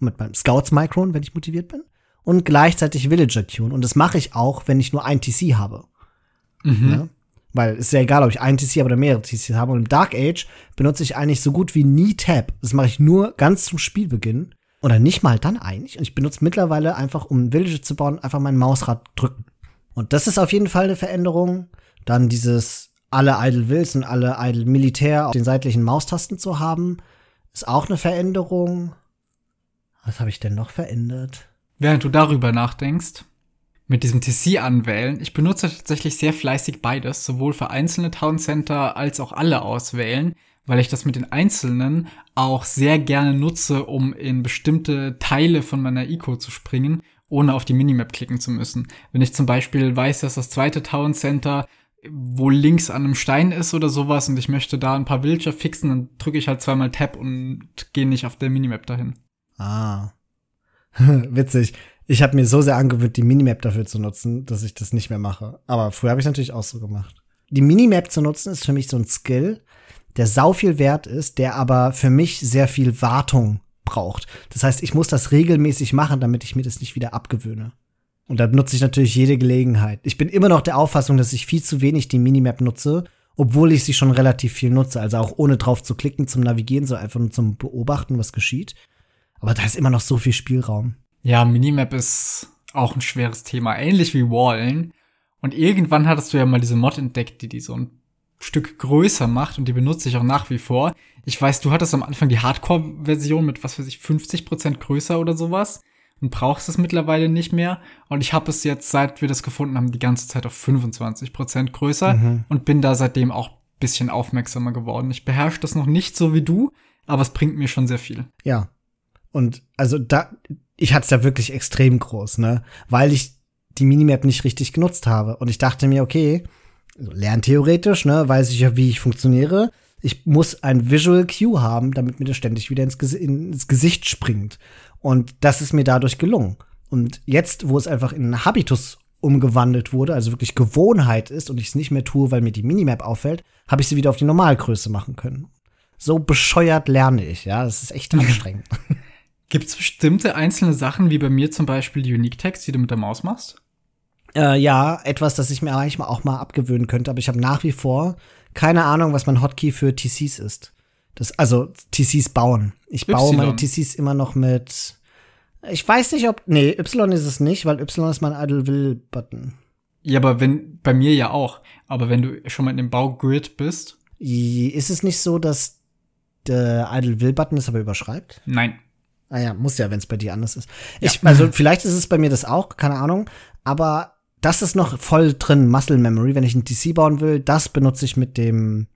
mit 0.00 0.18
meinem 0.18 0.34
Scouts 0.34 0.72
Micron, 0.72 1.14
wenn 1.14 1.22
ich 1.22 1.34
motiviert 1.34 1.68
bin, 1.68 1.82
und 2.24 2.44
gleichzeitig 2.44 3.10
Villager 3.10 3.42
queuen. 3.42 3.72
Und 3.72 3.82
das 3.82 3.94
mache 3.94 4.18
ich 4.18 4.34
auch, 4.34 4.64
wenn 4.66 4.80
ich 4.80 4.92
nur 4.92 5.04
ein 5.04 5.20
TC 5.20 5.54
habe. 5.54 5.84
Mhm. 6.64 6.90
Ja? 6.90 7.08
Weil 7.52 7.74
es 7.74 7.86
ist 7.86 7.92
ja 7.92 8.00
egal, 8.00 8.22
ob 8.22 8.30
ich 8.30 8.40
ein 8.40 8.56
TC 8.56 8.84
oder 8.84 8.96
mehrere 8.96 9.22
TCs 9.22 9.54
habe. 9.54 9.72
Und 9.72 9.78
im 9.78 9.88
Dark 9.88 10.14
Age 10.14 10.46
benutze 10.76 11.02
ich 11.02 11.16
eigentlich 11.16 11.40
so 11.40 11.52
gut 11.52 11.74
wie 11.74 11.84
nie 11.84 12.14
Tab. 12.14 12.52
Das 12.60 12.72
mache 12.72 12.86
ich 12.86 12.98
nur 12.98 13.32
ganz 13.36 13.64
zum 13.64 13.78
Spielbeginn. 13.78 14.54
Oder 14.80 14.98
nicht 14.98 15.22
mal 15.22 15.38
dann 15.38 15.56
eigentlich. 15.56 15.96
Und 15.96 16.02
ich 16.02 16.14
benutze 16.14 16.44
mittlerweile 16.44 16.94
einfach, 16.94 17.24
um 17.24 17.52
Villager 17.52 17.82
zu 17.82 17.96
bauen, 17.96 18.18
einfach 18.18 18.38
mein 18.38 18.56
Mausrad 18.56 19.08
drücken. 19.16 19.44
Und 19.94 20.12
das 20.12 20.28
ist 20.28 20.38
auf 20.38 20.52
jeden 20.52 20.68
Fall 20.68 20.84
eine 20.84 20.96
Veränderung. 20.96 21.68
Dann 22.04 22.28
dieses 22.28 22.87
alle 23.10 23.36
Idle 23.40 23.68
Wills 23.68 23.96
und 23.96 24.04
alle 24.04 24.36
Idle 24.38 24.66
Militär 24.66 25.26
auf 25.26 25.32
den 25.32 25.44
seitlichen 25.44 25.82
Maustasten 25.82 26.38
zu 26.38 26.58
haben, 26.58 26.98
ist 27.52 27.66
auch 27.66 27.88
eine 27.88 27.96
Veränderung. 27.96 28.94
Was 30.04 30.20
habe 30.20 30.30
ich 30.30 30.40
denn 30.40 30.54
noch 30.54 30.70
verändert? 30.70 31.48
Während 31.78 32.04
du 32.04 32.08
darüber 32.08 32.52
nachdenkst, 32.52 33.24
mit 33.86 34.02
diesem 34.02 34.20
TC 34.20 34.62
anwählen, 34.62 35.18
ich 35.20 35.32
benutze 35.32 35.68
tatsächlich 35.68 36.18
sehr 36.18 36.34
fleißig 36.34 36.82
beides, 36.82 37.24
sowohl 37.24 37.54
für 37.54 37.70
einzelne 37.70 38.10
Town 38.10 38.38
Center 38.38 38.96
als 38.96 39.18
auch 39.18 39.32
alle 39.32 39.62
auswählen, 39.62 40.34
weil 40.66 40.78
ich 40.78 40.88
das 40.88 41.06
mit 41.06 41.16
den 41.16 41.32
einzelnen 41.32 42.08
auch 42.34 42.64
sehr 42.64 42.98
gerne 42.98 43.32
nutze, 43.32 43.86
um 43.86 44.12
in 44.12 44.42
bestimmte 44.42 45.18
Teile 45.18 45.62
von 45.62 45.80
meiner 45.80 46.08
Eco 46.08 46.36
zu 46.36 46.50
springen, 46.50 47.02
ohne 47.30 47.54
auf 47.54 47.64
die 47.64 47.72
Minimap 47.72 48.12
klicken 48.12 48.40
zu 48.40 48.50
müssen. 48.50 48.88
Wenn 49.12 49.22
ich 49.22 49.34
zum 49.34 49.46
Beispiel 49.46 49.96
weiß, 49.96 50.20
dass 50.20 50.34
das 50.34 50.50
zweite 50.50 50.82
Town 50.82 51.14
Center 51.14 51.66
wo 52.08 52.50
links 52.50 52.90
an 52.90 53.04
einem 53.04 53.14
Stein 53.14 53.52
ist 53.52 53.74
oder 53.74 53.88
sowas 53.88 54.28
und 54.28 54.38
ich 54.38 54.48
möchte 54.48 54.78
da 54.78 54.94
ein 54.94 55.04
paar 55.04 55.22
Villager 55.22 55.52
fixen, 55.52 55.88
dann 55.90 56.08
drücke 56.18 56.38
ich 56.38 56.48
halt 56.48 56.62
zweimal 56.62 56.90
Tab 56.90 57.16
und 57.16 57.68
gehe 57.92 58.06
nicht 58.06 58.26
auf 58.26 58.36
der 58.36 58.50
Minimap 58.50 58.86
dahin. 58.86 59.14
Ah, 59.58 60.12
Witzig. 60.98 61.74
Ich 62.06 62.22
habe 62.22 62.36
mir 62.36 62.46
so 62.46 62.62
sehr 62.62 62.76
angewöhnt, 62.76 63.16
die 63.16 63.22
Minimap 63.22 63.60
dafür 63.62 63.84
zu 63.84 63.98
nutzen, 63.98 64.46
dass 64.46 64.62
ich 64.62 64.74
das 64.74 64.92
nicht 64.92 65.10
mehr 65.10 65.18
mache. 65.18 65.60
Aber 65.66 65.92
früher 65.92 66.10
habe 66.10 66.20
ich 66.20 66.26
natürlich 66.26 66.52
auch 66.52 66.62
so 66.62 66.80
gemacht. 66.80 67.22
Die 67.50 67.60
Minimap 67.60 68.10
zu 68.10 68.22
nutzen 68.22 68.52
ist 68.52 68.64
für 68.64 68.72
mich 68.72 68.88
so 68.88 68.96
ein 68.96 69.06
Skill, 69.06 69.62
der 70.16 70.26
sau 70.26 70.52
viel 70.52 70.78
wert 70.78 71.06
ist, 71.06 71.38
der 71.38 71.54
aber 71.54 71.92
für 71.92 72.10
mich 72.10 72.40
sehr 72.40 72.66
viel 72.66 73.02
Wartung 73.02 73.60
braucht. 73.84 74.26
Das 74.50 74.64
heißt, 74.64 74.82
ich 74.82 74.94
muss 74.94 75.08
das 75.08 75.32
regelmäßig 75.32 75.92
machen, 75.92 76.20
damit 76.20 76.44
ich 76.44 76.56
mir 76.56 76.62
das 76.62 76.80
nicht 76.80 76.94
wieder 76.94 77.14
abgewöhne. 77.14 77.72
Und 78.28 78.38
da 78.38 78.46
nutze 78.46 78.76
ich 78.76 78.82
natürlich 78.82 79.14
jede 79.14 79.38
Gelegenheit. 79.38 80.00
Ich 80.02 80.18
bin 80.18 80.28
immer 80.28 80.50
noch 80.50 80.60
der 80.60 80.76
Auffassung, 80.76 81.16
dass 81.16 81.32
ich 81.32 81.46
viel 81.46 81.62
zu 81.62 81.80
wenig 81.80 82.08
die 82.08 82.18
Minimap 82.18 82.60
nutze, 82.60 83.04
obwohl 83.36 83.72
ich 83.72 83.84
sie 83.84 83.94
schon 83.94 84.10
relativ 84.10 84.52
viel 84.52 84.70
nutze. 84.70 85.00
Also 85.00 85.16
auch 85.16 85.32
ohne 85.38 85.56
drauf 85.56 85.82
zu 85.82 85.94
klicken 85.94 86.28
zum 86.28 86.42
Navigieren, 86.42 86.86
so 86.86 86.94
einfach 86.94 87.18
nur 87.18 87.30
zum 87.30 87.56
Beobachten, 87.56 88.18
was 88.18 88.32
geschieht. 88.32 88.74
Aber 89.40 89.54
da 89.54 89.64
ist 89.64 89.76
immer 89.76 89.90
noch 89.90 90.02
so 90.02 90.18
viel 90.18 90.34
Spielraum. 90.34 90.96
Ja, 91.22 91.44
Minimap 91.46 91.94
ist 91.94 92.48
auch 92.74 92.94
ein 92.94 93.00
schweres 93.00 93.44
Thema, 93.44 93.78
ähnlich 93.78 94.12
wie 94.12 94.28
Wallen. 94.28 94.92
Und 95.40 95.54
irgendwann 95.54 96.06
hattest 96.06 96.32
du 96.32 96.36
ja 96.36 96.44
mal 96.44 96.60
diese 96.60 96.76
Mod 96.76 96.98
entdeckt, 96.98 97.40
die 97.40 97.48
die 97.48 97.60
so 97.60 97.74
ein 97.74 97.90
Stück 98.40 98.78
größer 98.78 99.26
macht 99.26 99.58
und 99.58 99.66
die 99.66 99.72
benutze 99.72 100.08
ich 100.08 100.16
auch 100.16 100.22
nach 100.22 100.50
wie 100.50 100.58
vor. 100.58 100.94
Ich 101.24 101.40
weiß, 101.40 101.60
du 101.60 101.70
hattest 101.70 101.94
am 101.94 102.02
Anfang 102.02 102.28
die 102.28 102.38
Hardcore-Version 102.38 103.44
mit, 103.44 103.64
was 103.64 103.78
weiß 103.78 103.86
ich, 103.86 103.96
50% 103.96 104.78
größer 104.78 105.18
oder 105.18 105.36
sowas 105.36 105.80
und 106.20 106.30
brauchst 106.30 106.68
es 106.68 106.78
mittlerweile 106.78 107.28
nicht 107.28 107.52
mehr. 107.52 107.80
Und 108.08 108.20
ich 108.20 108.32
habe 108.32 108.50
es 108.50 108.64
jetzt, 108.64 108.90
seit 108.90 109.20
wir 109.20 109.28
das 109.28 109.42
gefunden 109.42 109.76
haben, 109.76 109.92
die 109.92 109.98
ganze 109.98 110.28
Zeit 110.28 110.46
auf 110.46 110.54
25% 110.54 111.70
größer 111.70 112.14
mhm. 112.14 112.44
und 112.48 112.64
bin 112.64 112.82
da 112.82 112.94
seitdem 112.94 113.30
auch 113.30 113.50
bisschen 113.80 114.10
aufmerksamer 114.10 114.72
geworden. 114.72 115.10
Ich 115.10 115.24
beherrsche 115.24 115.60
das 115.60 115.74
noch 115.74 115.86
nicht 115.86 116.16
so 116.16 116.34
wie 116.34 116.42
du, 116.42 116.72
aber 117.06 117.22
es 117.22 117.30
bringt 117.30 117.56
mir 117.56 117.68
schon 117.68 117.86
sehr 117.86 117.98
viel. 117.98 118.24
Ja, 118.44 118.68
und 119.30 119.62
also 119.76 119.98
da, 119.98 120.30
ich 120.76 120.94
hatte 120.94 121.04
es 121.04 121.10
ja 121.10 121.22
wirklich 121.22 121.52
extrem 121.52 121.98
groß, 121.98 122.38
ne? 122.38 122.64
Weil 122.88 123.12
ich 123.12 123.34
die 123.78 123.84
Minimap 123.84 124.24
nicht 124.24 124.44
richtig 124.44 124.72
genutzt 124.72 125.06
habe. 125.06 125.36
Und 125.36 125.48
ich 125.48 125.58
dachte 125.58 125.86
mir, 125.86 126.02
okay, 126.02 126.44
also 126.98 127.12
lerntheoretisch, 127.12 128.04
ne, 128.04 128.28
weiß 128.28 128.50
ich 128.50 128.60
ja, 128.60 128.76
wie 128.76 128.90
ich 128.90 129.00
funktioniere. 129.00 129.70
Ich 130.00 130.26
muss 130.26 130.62
ein 130.62 130.90
Visual 130.90 131.26
Cue 131.26 131.60
haben, 131.60 131.92
damit 131.92 132.20
mir 132.20 132.26
das 132.26 132.36
ständig 132.36 132.70
wieder 132.70 132.84
ins, 132.84 132.98
Ges 132.98 133.14
ins 133.14 133.66
Gesicht 133.68 134.08
springt. 134.08 134.58
Und 135.00 135.36
das 135.40 135.60
ist 135.60 135.72
mir 135.72 135.84
dadurch 135.84 136.18
gelungen. 136.18 136.56
Und 136.90 137.20
jetzt, 137.26 137.68
wo 137.68 137.76
es 137.78 137.86
einfach 137.86 138.12
in 138.12 138.44
Habitus 138.44 138.98
umgewandelt 139.20 139.92
wurde, 139.92 140.14
also 140.14 140.32
wirklich 140.32 140.54
Gewohnheit 140.54 141.30
ist 141.30 141.50
und 141.50 141.58
ich 141.58 141.68
es 141.68 141.74
nicht 141.74 141.90
mehr 141.90 142.04
tue, 142.04 142.30
weil 142.30 142.40
mir 142.40 142.52
die 142.52 142.62
Minimap 142.62 143.02
auffällt, 143.02 143.42
habe 143.68 143.82
ich 143.82 143.88
sie 143.88 143.96
wieder 143.96 144.10
auf 144.10 144.16
die 144.16 144.24
Normalgröße 144.24 144.90
machen 144.90 145.16
können. 145.16 145.48
So 145.98 146.18
bescheuert 146.18 146.88
lerne 146.88 147.24
ich, 147.24 147.44
ja, 147.44 147.64
das 147.64 147.82
ist 147.82 147.90
echt 147.90 148.14
anstrengend. 148.14 148.66
Gibt 149.48 149.66
es 149.66 149.76
bestimmte 149.76 150.34
einzelne 150.34 150.74
Sachen, 150.74 151.10
wie 151.10 151.18
bei 151.18 151.30
mir 151.30 151.50
zum 151.50 151.66
Beispiel 151.66 152.02
die 152.02 152.14
Unique 152.14 152.38
Text, 152.38 152.66
die 152.66 152.72
du 152.72 152.78
mit 152.78 152.90
der 152.90 152.98
Maus 152.98 153.22
machst? 153.22 153.60
Äh, 154.34 154.58
ja, 154.60 155.00
etwas, 155.04 155.34
das 155.34 155.50
ich 155.50 155.62
mir 155.62 155.74
eigentlich 155.74 155.98
auch 156.00 156.22
mal 156.22 156.38
abgewöhnen 156.38 156.86
könnte, 156.86 157.10
aber 157.10 157.18
ich 157.18 157.28
habe 157.28 157.40
nach 157.40 157.64
wie 157.64 157.72
vor 157.72 158.16
keine 158.54 158.84
Ahnung, 158.84 159.12
was 159.12 159.26
mein 159.26 159.40
Hotkey 159.40 159.70
für 159.72 159.94
TCs 159.94 160.38
ist. 160.38 160.72
Das, 161.18 161.36
also 161.36 161.72
TCs 161.90 162.28
bauen. 162.28 162.74
Ich 162.86 163.08
baue 163.08 163.32
y. 163.32 163.36
meine 163.36 163.56
TCs 163.56 163.96
immer 163.96 164.14
noch 164.14 164.36
mit. 164.36 164.94
Ich 165.68 165.86
weiß 165.86 166.12
nicht, 166.12 166.28
ob. 166.28 166.42
Nee, 166.46 166.70
Y 166.78 167.10
ist 167.10 167.24
es 167.24 167.40
nicht, 167.40 167.66
weil 167.66 167.80
Y 167.80 168.08
ist 168.08 168.20
mein 168.20 168.40
Idle 168.40 168.68
Will-Button. 168.68 169.54
Ja, 170.02 170.20
aber 170.20 170.38
wenn, 170.38 170.78
bei 170.80 170.94
mir 170.94 171.12
ja 171.16 171.30
auch. 171.30 171.60
Aber 171.88 172.08
wenn 172.08 172.22
du 172.22 172.40
schon 172.46 172.66
mal 172.66 172.70
in 172.70 172.76
dem 172.76 172.90
Baugrid 172.90 173.56
bist, 173.56 173.98
Ist 174.20 174.90
es 174.90 175.02
nicht 175.02 175.18
so, 175.18 175.40
dass 175.40 175.80
der 176.46 176.88
Idle 176.92 177.20
Will 177.20 177.32
Button 177.32 177.58
es 177.58 177.68
aber 177.68 177.80
überschreibt? 177.80 178.40
Nein. 178.46 178.78
Ah 179.28 179.40
ja, 179.40 179.54
muss 179.54 179.76
ja, 179.76 179.90
wenn 179.90 179.98
es 179.98 180.06
bei 180.06 180.16
dir 180.16 180.32
anders 180.32 180.54
ist. 180.54 180.68
Ja. 181.00 181.10
Ich, 181.10 181.24
also 181.24 181.50
vielleicht 181.50 181.84
ist 181.84 181.94
es 181.94 182.06
bei 182.06 182.16
mir 182.16 182.30
das 182.30 182.44
auch, 182.44 182.76
keine 182.76 182.94
Ahnung. 182.94 183.28
Aber 183.64 184.18
das 184.40 184.62
ist 184.62 184.76
noch 184.76 185.00
voll 185.00 185.34
drin, 185.36 185.68
Muscle 185.68 185.98
Memory. 185.98 186.36
Wenn 186.36 186.44
ich 186.44 186.54
ein 186.54 186.62
DC 186.62 186.94
bauen 186.94 187.20
will, 187.20 187.40
das 187.40 187.68
benutze 187.68 188.04
ich 188.04 188.16
mit 188.16 188.38
dem 188.38 188.86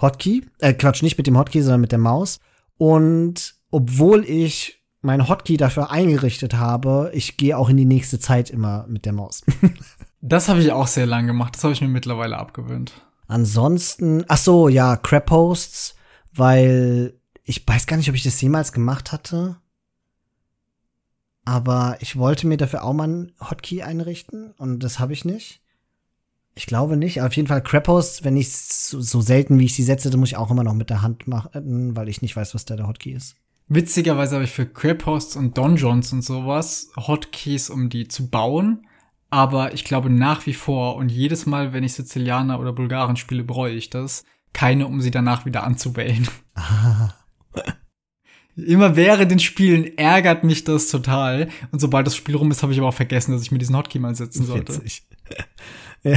Hotkey. 0.00 0.46
Äh, 0.58 0.74
Quatsch, 0.74 1.02
nicht 1.02 1.18
mit 1.18 1.26
dem 1.26 1.38
Hotkey, 1.38 1.62
sondern 1.62 1.80
mit 1.80 1.92
der 1.92 1.98
Maus. 1.98 2.40
Und 2.76 3.54
obwohl 3.70 4.24
ich 4.24 4.78
mein 5.00 5.28
Hotkey 5.28 5.56
dafür 5.56 5.90
eingerichtet 5.90 6.54
habe, 6.54 7.10
ich 7.14 7.36
gehe 7.36 7.56
auch 7.56 7.68
in 7.68 7.76
die 7.76 7.84
nächste 7.84 8.18
Zeit 8.18 8.50
immer 8.50 8.86
mit 8.88 9.04
der 9.04 9.12
Maus. 9.12 9.42
das 10.20 10.48
habe 10.48 10.60
ich 10.60 10.72
auch 10.72 10.86
sehr 10.86 11.06
lang 11.06 11.26
gemacht. 11.26 11.54
Das 11.56 11.64
habe 11.64 11.72
ich 11.72 11.80
mir 11.80 11.88
mittlerweile 11.88 12.36
abgewöhnt. 12.36 12.92
Ansonsten, 13.26 14.24
ach 14.28 14.38
so, 14.38 14.68
ja, 14.68 14.96
Crap 14.96 15.26
Posts, 15.26 15.96
weil 16.34 17.14
ich 17.44 17.66
weiß 17.66 17.86
gar 17.86 17.96
nicht, 17.96 18.08
ob 18.08 18.14
ich 18.14 18.22
das 18.22 18.40
jemals 18.40 18.72
gemacht 18.72 19.12
hatte. 19.12 19.56
Aber 21.44 21.96
ich 22.00 22.16
wollte 22.16 22.46
mir 22.46 22.58
dafür 22.58 22.84
auch 22.84 22.92
mal 22.92 23.04
einen 23.04 23.32
Hotkey 23.40 23.82
einrichten 23.82 24.52
und 24.58 24.80
das 24.80 24.98
habe 24.98 25.12
ich 25.12 25.24
nicht. 25.24 25.62
Ich 26.58 26.66
glaube 26.66 26.96
nicht. 26.96 27.22
Auf 27.22 27.34
jeden 27.34 27.46
Fall 27.46 27.62
Crapos, 27.62 28.24
wenn 28.24 28.36
ich 28.36 28.52
so, 28.52 29.00
so, 29.00 29.20
selten 29.20 29.60
wie 29.60 29.66
ich 29.66 29.76
sie 29.76 29.84
setze, 29.84 30.10
dann 30.10 30.18
muss 30.18 30.30
ich 30.30 30.36
auch 30.36 30.50
immer 30.50 30.64
noch 30.64 30.74
mit 30.74 30.90
der 30.90 31.02
Hand 31.02 31.28
machen, 31.28 31.94
weil 31.94 32.08
ich 32.08 32.20
nicht 32.20 32.34
weiß, 32.34 32.52
was 32.52 32.64
da 32.64 32.74
der 32.74 32.88
Hotkey 32.88 33.12
ist. 33.12 33.36
Witzigerweise 33.68 34.34
habe 34.34 34.44
ich 34.44 34.50
für 34.50 34.66
Craphosts 34.66 35.36
und 35.36 35.56
Donjons 35.56 36.12
und 36.12 36.22
sowas 36.22 36.90
Hotkeys, 36.96 37.70
um 37.70 37.90
die 37.90 38.08
zu 38.08 38.28
bauen. 38.28 38.88
Aber 39.30 39.72
ich 39.72 39.84
glaube 39.84 40.10
nach 40.10 40.46
wie 40.46 40.52
vor 40.52 40.96
und 40.96 41.12
jedes 41.12 41.46
Mal, 41.46 41.72
wenn 41.72 41.84
ich 41.84 41.92
Sizilianer 41.92 42.58
oder 42.58 42.72
Bulgaren 42.72 43.14
spiele, 43.14 43.44
bereue 43.44 43.74
ich 43.74 43.88
das. 43.88 44.24
Keine, 44.52 44.88
um 44.88 45.00
sie 45.00 45.12
danach 45.12 45.46
wieder 45.46 45.62
anzuwählen. 45.62 46.26
Ah. 46.56 47.14
Immer 48.56 48.96
während 48.96 49.30
den 49.30 49.38
Spielen 49.38 49.96
ärgert 49.96 50.42
mich 50.42 50.64
das 50.64 50.88
total. 50.88 51.50
Und 51.70 51.78
sobald 51.78 52.08
das 52.08 52.16
Spiel 52.16 52.34
rum 52.34 52.50
ist, 52.50 52.64
habe 52.64 52.72
ich 52.72 52.80
aber 52.80 52.88
auch 52.88 52.94
vergessen, 52.94 53.30
dass 53.30 53.42
ich 53.42 53.52
mir 53.52 53.58
diesen 53.58 53.76
Hotkey 53.76 54.00
mal 54.00 54.16
setzen 54.16 54.44
sollte. 54.44 54.74
Witzig. 54.74 55.06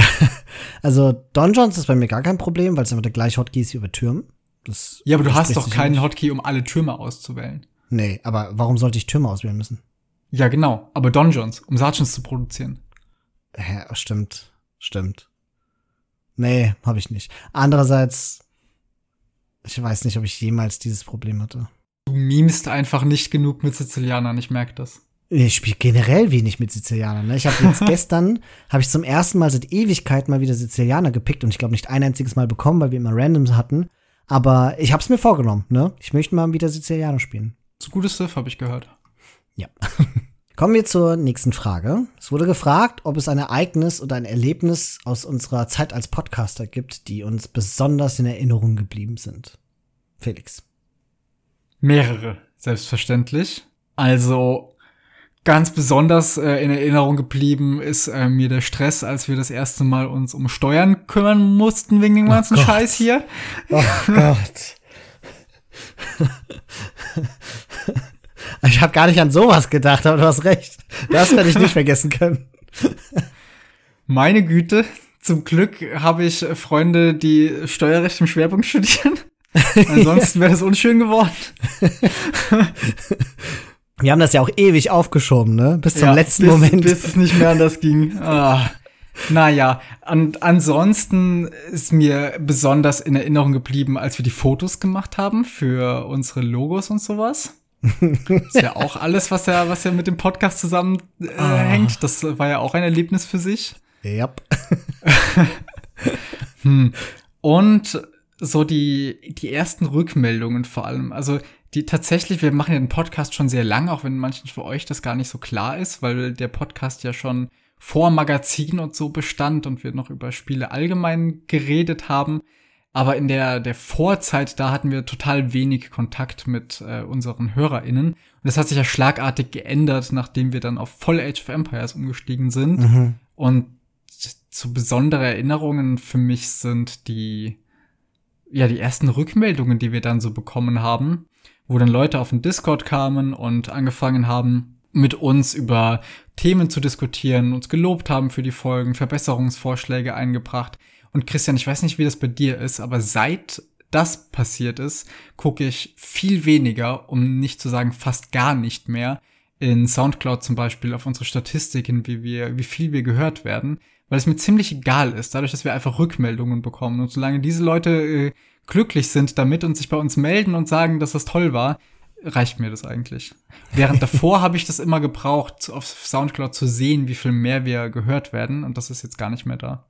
Also 0.82 1.12
Donjons 1.32 1.78
ist 1.78 1.86
bei 1.86 1.94
mir 1.94 2.08
gar 2.08 2.22
kein 2.22 2.38
Problem, 2.38 2.76
weil 2.76 2.84
es 2.84 2.92
einfach 2.92 3.02
der 3.02 3.12
gleiche 3.12 3.40
Hotkey 3.40 3.60
ist 3.60 3.74
wie 3.74 3.78
bei 3.78 3.88
Türmen. 3.88 4.24
Das 4.64 5.02
ja, 5.04 5.16
aber 5.16 5.24
du 5.24 5.34
hast 5.34 5.56
doch 5.56 5.70
keinen 5.70 5.92
nicht. 5.92 6.00
Hotkey, 6.00 6.30
um 6.30 6.40
alle 6.40 6.64
Türme 6.64 6.98
auszuwählen. 6.98 7.66
Nee, 7.90 8.20
aber 8.24 8.50
warum 8.52 8.78
sollte 8.78 8.98
ich 8.98 9.06
Türme 9.06 9.28
auswählen 9.28 9.56
müssen? 9.56 9.80
Ja, 10.30 10.48
genau. 10.48 10.90
Aber 10.94 11.10
Donjons, 11.10 11.60
um 11.60 11.76
Sergeants 11.76 12.12
zu 12.12 12.22
produzieren. 12.22 12.78
Ja, 13.56 13.94
stimmt. 13.94 14.52
Stimmt. 14.78 15.28
Nee, 16.36 16.74
habe 16.84 16.98
ich 16.98 17.10
nicht. 17.10 17.30
Andererseits, 17.52 18.40
ich 19.64 19.80
weiß 19.80 20.04
nicht, 20.04 20.16
ob 20.16 20.24
ich 20.24 20.40
jemals 20.40 20.78
dieses 20.78 21.04
Problem 21.04 21.42
hatte. 21.42 21.68
Du 22.06 22.14
memest 22.14 22.66
einfach 22.66 23.04
nicht 23.04 23.30
genug 23.30 23.62
mit 23.62 23.74
Sizilianern, 23.74 24.38
ich 24.38 24.50
merke 24.50 24.74
das. 24.74 25.02
Ich 25.34 25.54
spiele 25.54 25.76
generell 25.78 26.30
wenig 26.30 26.60
mit 26.60 26.70
Sizilianern. 26.70 27.26
Ne? 27.26 27.36
Ich 27.36 27.46
habe 27.46 27.56
jetzt 27.64 27.80
gestern, 27.86 28.40
habe 28.68 28.82
ich 28.82 28.90
zum 28.90 29.02
ersten 29.02 29.38
Mal 29.38 29.50
seit 29.50 29.72
Ewigkeit 29.72 30.28
mal 30.28 30.42
wieder 30.42 30.52
Sizilianer 30.52 31.10
gepickt 31.10 31.42
und 31.42 31.48
ich 31.48 31.56
glaube 31.56 31.72
nicht 31.72 31.88
ein 31.88 32.02
einziges 32.02 32.36
Mal 32.36 32.46
bekommen, 32.46 32.82
weil 32.82 32.90
wir 32.90 32.98
immer 32.98 33.16
Randoms 33.16 33.52
hatten. 33.52 33.88
Aber 34.26 34.74
ich 34.78 34.92
habe 34.92 35.02
es 35.02 35.08
mir 35.08 35.16
vorgenommen. 35.16 35.64
Ne? 35.70 35.94
Ich 36.00 36.12
möchte 36.12 36.34
mal 36.34 36.52
wieder 36.52 36.68
Sizilianer 36.68 37.18
spielen. 37.18 37.56
Zu 37.78 37.90
gutes 37.90 38.14
Surf 38.14 38.36
habe 38.36 38.50
ich 38.50 38.58
gehört. 38.58 38.94
Ja. 39.54 39.68
Kommen 40.56 40.74
wir 40.74 40.84
zur 40.84 41.16
nächsten 41.16 41.54
Frage. 41.54 42.06
Es 42.18 42.30
wurde 42.30 42.44
gefragt, 42.44 43.00
ob 43.04 43.16
es 43.16 43.26
ein 43.26 43.38
Ereignis 43.38 44.02
oder 44.02 44.16
ein 44.16 44.26
Erlebnis 44.26 44.98
aus 45.06 45.24
unserer 45.24 45.66
Zeit 45.66 45.94
als 45.94 46.08
Podcaster 46.08 46.66
gibt, 46.66 47.08
die 47.08 47.22
uns 47.22 47.48
besonders 47.48 48.18
in 48.18 48.26
Erinnerung 48.26 48.76
geblieben 48.76 49.16
sind. 49.16 49.58
Felix. 50.18 50.62
Mehrere, 51.80 52.36
selbstverständlich. 52.58 53.64
Also 53.96 54.71
ganz 55.44 55.72
besonders 55.72 56.36
äh, 56.36 56.62
in 56.62 56.70
Erinnerung 56.70 57.16
geblieben 57.16 57.80
ist 57.80 58.06
äh, 58.08 58.28
mir 58.28 58.48
der 58.48 58.60
Stress, 58.60 59.02
als 59.02 59.28
wir 59.28 59.36
das 59.36 59.50
erste 59.50 59.84
Mal 59.84 60.06
uns 60.06 60.34
um 60.34 60.48
Steuern 60.48 61.06
kümmern 61.06 61.56
mussten 61.56 62.00
wegen 62.00 62.14
dem 62.14 62.26
oh 62.26 62.30
ganzen 62.30 62.56
Gott. 62.56 62.66
Scheiß 62.66 62.94
hier. 62.94 63.24
Oh 63.70 63.82
Gott. 64.06 64.76
ich 68.62 68.80
habe 68.80 68.92
gar 68.92 69.06
nicht 69.08 69.20
an 69.20 69.30
sowas 69.30 69.68
gedacht, 69.68 70.06
aber 70.06 70.18
du 70.18 70.24
hast 70.24 70.44
recht. 70.44 70.78
Das 71.10 71.34
werde 71.34 71.48
ich 71.48 71.58
nicht 71.58 71.72
vergessen 71.72 72.10
können. 72.10 72.46
Meine 74.06 74.44
Güte, 74.44 74.84
zum 75.20 75.44
Glück 75.44 75.76
habe 75.94 76.24
ich 76.24 76.44
Freunde, 76.54 77.14
die 77.14 77.66
Steuerrecht 77.66 78.20
im 78.20 78.26
Schwerpunkt 78.26 78.66
studieren. 78.66 79.18
Ansonsten 79.88 80.40
wäre 80.40 80.52
das 80.52 80.62
unschön 80.62 80.98
geworden. 80.98 81.30
Wir 84.02 84.12
haben 84.12 84.20
das 84.20 84.32
ja 84.32 84.40
auch 84.40 84.50
ewig 84.56 84.90
aufgeschoben, 84.90 85.54
ne? 85.54 85.78
Bis 85.80 85.94
zum 85.94 86.08
ja, 86.08 86.14
letzten 86.14 86.44
bis, 86.44 86.52
Moment. 86.52 86.82
Bis 86.82 87.04
es 87.04 87.16
nicht 87.16 87.38
mehr 87.38 87.50
anders 87.50 87.80
ging. 87.80 88.18
Ah. 88.18 88.70
Naja, 89.28 89.80
und 90.10 90.42
ansonsten 90.42 91.48
ist 91.70 91.92
mir 91.92 92.34
besonders 92.40 93.00
in 93.00 93.14
Erinnerung 93.14 93.52
geblieben, 93.52 93.98
als 93.98 94.18
wir 94.18 94.24
die 94.24 94.30
Fotos 94.30 94.80
gemacht 94.80 95.18
haben 95.18 95.44
für 95.44 96.06
unsere 96.06 96.40
Logos 96.40 96.90
und 96.90 97.00
sowas. 97.00 97.54
ist 97.82 98.62
ja 98.62 98.76
auch 98.76 98.96
alles, 98.96 99.30
was 99.30 99.46
ja, 99.46 99.68
was 99.68 99.84
ja 99.84 99.90
mit 99.90 100.06
dem 100.06 100.16
Podcast 100.16 100.60
zusammenhängt. 100.60 101.10
Äh, 101.20 101.34
ah. 101.36 101.98
Das 102.00 102.24
war 102.38 102.48
ja 102.48 102.58
auch 102.58 102.74
ein 102.74 102.82
Erlebnis 102.82 103.24
für 103.24 103.38
sich. 103.38 103.74
Ja. 104.02 104.10
Yep. 104.10 104.42
hm. 106.62 106.92
Und 107.40 108.02
so 108.40 108.64
die, 108.64 109.34
die 109.34 109.52
ersten 109.52 109.86
Rückmeldungen 109.86 110.64
vor 110.64 110.86
allem. 110.86 111.12
Also 111.12 111.38
die 111.74 111.86
tatsächlich, 111.86 112.42
wir 112.42 112.52
machen 112.52 112.74
ja 112.74 112.78
den 112.78 112.88
Podcast 112.88 113.34
schon 113.34 113.48
sehr 113.48 113.64
lang, 113.64 113.88
auch 113.88 114.04
wenn 114.04 114.18
manchen 114.18 114.48
für 114.48 114.64
euch 114.64 114.84
das 114.84 115.02
gar 115.02 115.14
nicht 115.14 115.28
so 115.28 115.38
klar 115.38 115.78
ist, 115.78 116.02
weil 116.02 116.32
der 116.32 116.48
Podcast 116.48 117.02
ja 117.02 117.12
schon 117.12 117.48
vor 117.78 118.10
Magazin 118.10 118.78
und 118.78 118.94
so 118.94 119.08
bestand 119.08 119.66
und 119.66 119.82
wir 119.82 119.92
noch 119.92 120.10
über 120.10 120.32
Spiele 120.32 120.70
allgemein 120.70 121.42
geredet 121.46 122.08
haben. 122.08 122.42
Aber 122.92 123.16
in 123.16 123.26
der, 123.26 123.58
der 123.58 123.74
Vorzeit, 123.74 124.60
da 124.60 124.70
hatten 124.70 124.90
wir 124.90 125.06
total 125.06 125.54
wenig 125.54 125.90
Kontakt 125.90 126.46
mit 126.46 126.82
äh, 126.86 127.02
unseren 127.02 127.54
HörerInnen. 127.54 128.08
Und 128.08 128.16
das 128.42 128.58
hat 128.58 128.68
sich 128.68 128.76
ja 128.76 128.84
schlagartig 128.84 129.50
geändert, 129.50 130.12
nachdem 130.12 130.52
wir 130.52 130.60
dann 130.60 130.76
auf 130.76 130.90
Voll 130.90 131.18
Age 131.18 131.40
of 131.40 131.48
Empires 131.48 131.94
umgestiegen 131.94 132.50
sind. 132.50 132.80
Mhm. 132.80 133.14
Und 133.34 133.66
zu 134.50 134.74
besondere 134.74 135.24
Erinnerungen 135.24 135.96
für 135.96 136.18
mich 136.18 136.50
sind 136.50 137.08
die 137.08 137.58
ja, 138.52 138.68
die 138.68 138.78
ersten 138.78 139.08
Rückmeldungen, 139.08 139.78
die 139.78 139.92
wir 139.92 140.02
dann 140.02 140.20
so 140.20 140.30
bekommen 140.30 140.82
haben, 140.82 141.24
wo 141.72 141.78
dann 141.78 141.88
Leute 141.88 142.20
auf 142.20 142.30
den 142.30 142.42
Discord 142.42 142.84
kamen 142.84 143.32
und 143.34 143.68
angefangen 143.68 144.26
haben, 144.26 144.78
mit 144.92 145.14
uns 145.14 145.54
über 145.54 146.00
Themen 146.36 146.70
zu 146.70 146.80
diskutieren, 146.80 147.52
uns 147.52 147.68
gelobt 147.68 148.10
haben 148.10 148.30
für 148.30 148.42
die 148.42 148.50
Folgen, 148.50 148.94
Verbesserungsvorschläge 148.94 150.14
eingebracht. 150.14 150.78
Und 151.12 151.26
Christian, 151.26 151.56
ich 151.56 151.66
weiß 151.66 151.82
nicht, 151.82 151.98
wie 151.98 152.04
das 152.04 152.16
bei 152.16 152.26
dir 152.26 152.58
ist, 152.58 152.80
aber 152.80 153.00
seit 153.00 153.62
das 153.90 154.30
passiert 154.30 154.78
ist, 154.78 155.08
gucke 155.36 155.66
ich 155.66 155.94
viel 155.96 156.44
weniger, 156.44 157.10
um 157.10 157.38
nicht 157.38 157.60
zu 157.60 157.68
sagen 157.68 157.92
fast 157.92 158.32
gar 158.32 158.54
nicht 158.54 158.88
mehr, 158.88 159.20
in 159.58 159.86
Soundcloud 159.86 160.42
zum 160.42 160.56
Beispiel 160.56 160.92
auf 160.92 161.06
unsere 161.06 161.24
Statistiken, 161.24 162.06
wie 162.06 162.22
wir, 162.22 162.58
wie 162.58 162.64
viel 162.64 162.90
wir 162.92 163.02
gehört 163.04 163.44
werden, 163.44 163.78
weil 164.08 164.18
es 164.18 164.26
mir 164.26 164.36
ziemlich 164.36 164.72
egal 164.72 165.12
ist, 165.12 165.34
dadurch, 165.34 165.52
dass 165.52 165.64
wir 165.64 165.72
einfach 165.72 165.98
Rückmeldungen 166.00 166.62
bekommen. 166.62 166.98
Und 167.00 167.12
solange 167.12 167.38
diese 167.38 167.62
Leute 167.62 167.90
äh, 167.90 168.32
glücklich 168.66 169.08
sind 169.08 169.38
damit 169.38 169.64
und 169.64 169.76
sich 169.76 169.88
bei 169.88 169.96
uns 169.96 170.16
melden 170.16 170.54
und 170.54 170.68
sagen, 170.68 171.00
dass 171.00 171.12
das 171.12 171.24
toll 171.24 171.52
war, 171.52 171.78
reicht 172.24 172.60
mir 172.60 172.70
das 172.70 172.84
eigentlich. 172.84 173.34
Während 173.72 174.02
davor 174.02 174.40
habe 174.42 174.56
ich 174.56 174.64
das 174.64 174.78
immer 174.78 175.00
gebraucht, 175.00 175.70
auf 175.70 175.84
Soundcloud 175.84 176.54
zu 176.54 176.66
sehen, 176.66 177.08
wie 177.08 177.14
viel 177.14 177.32
mehr 177.32 177.64
wir 177.64 177.90
gehört 177.90 178.32
werden. 178.32 178.64
Und 178.64 178.78
das 178.78 178.90
ist 178.90 179.02
jetzt 179.02 179.18
gar 179.18 179.30
nicht 179.30 179.46
mehr 179.46 179.56
da. 179.56 179.86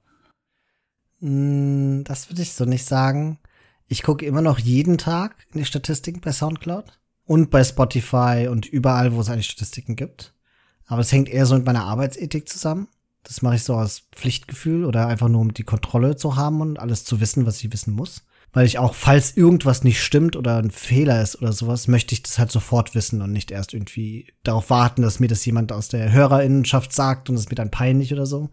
Mm, 1.21 2.03
das 2.05 2.31
würde 2.31 2.43
ich 2.43 2.53
so 2.53 2.65
nicht 2.65 2.85
sagen. 2.85 3.39
Ich 3.87 4.03
gucke 4.03 4.25
immer 4.25 4.43
noch 4.43 4.59
jeden 4.59 4.99
Tag 4.99 5.37
in 5.53 5.59
die 5.59 5.67
Statistiken 5.67 6.21
bei 6.21 6.33
Soundcloud 6.33 6.99
und 7.25 7.51
bei 7.51 7.63
Spotify 7.63 8.49
und 8.51 8.67
überall, 8.67 9.15
wo 9.15 9.21
es 9.21 9.29
eigentlich 9.29 9.47
Statistiken 9.47 9.97
gibt. 9.97 10.35
Aber 10.87 11.01
es 11.01 11.13
hängt 11.13 11.29
eher 11.29 11.47
so 11.47 11.55
mit 11.55 11.67
meiner 11.67 11.85
Arbeitsethik 11.85 12.49
zusammen. 12.49 12.89
Das 13.23 13.43
mache 13.43 13.55
ich 13.55 13.65
so 13.65 13.75
aus 13.75 14.09
Pflichtgefühl 14.13 14.85
oder 14.85 15.07
einfach 15.07 15.29
nur, 15.29 15.41
um 15.41 15.55
die 15.55 15.63
Kontrolle 15.63 16.17
zu 16.17 16.37
haben 16.37 16.61
und 16.61 16.79
alles 16.79 17.05
zu 17.05 17.21
wissen, 17.21 17.47
was 17.47 17.63
ich 17.63 17.73
wissen 17.73 17.95
muss. 17.95 18.25
Weil 18.53 18.67
ich 18.67 18.79
auch, 18.79 18.95
falls 18.95 19.37
irgendwas 19.37 19.83
nicht 19.83 20.03
stimmt 20.03 20.37
oder 20.37 20.59
ein 20.59 20.71
Fehler 20.71 21.23
ist 21.23 21.41
oder 21.41 21.53
sowas, 21.53 21.89
möchte 21.89 22.15
ich 22.15 22.23
das 22.23 22.39
halt 22.39 22.51
sofort 22.51 22.95
wissen 22.95 23.23
und 23.23 23.33
nicht 23.33 23.51
erst 23.51 23.73
irgendwie 23.73 24.27
darauf 24.43 24.69
warten, 24.69 25.01
dass 25.01 25.21
mir 25.21 25.29
das 25.29 25.45
jemand 25.47 25.73
aus 25.73 25.89
der 25.89 26.13
Hörerinnenschaft 26.13 26.93
sagt 26.93 27.31
und 27.31 27.37
es 27.37 27.49
mir 27.49 27.55
dann 27.55 27.71
peinlich 27.71 28.13
oder 28.13 28.27
so. 28.27 28.51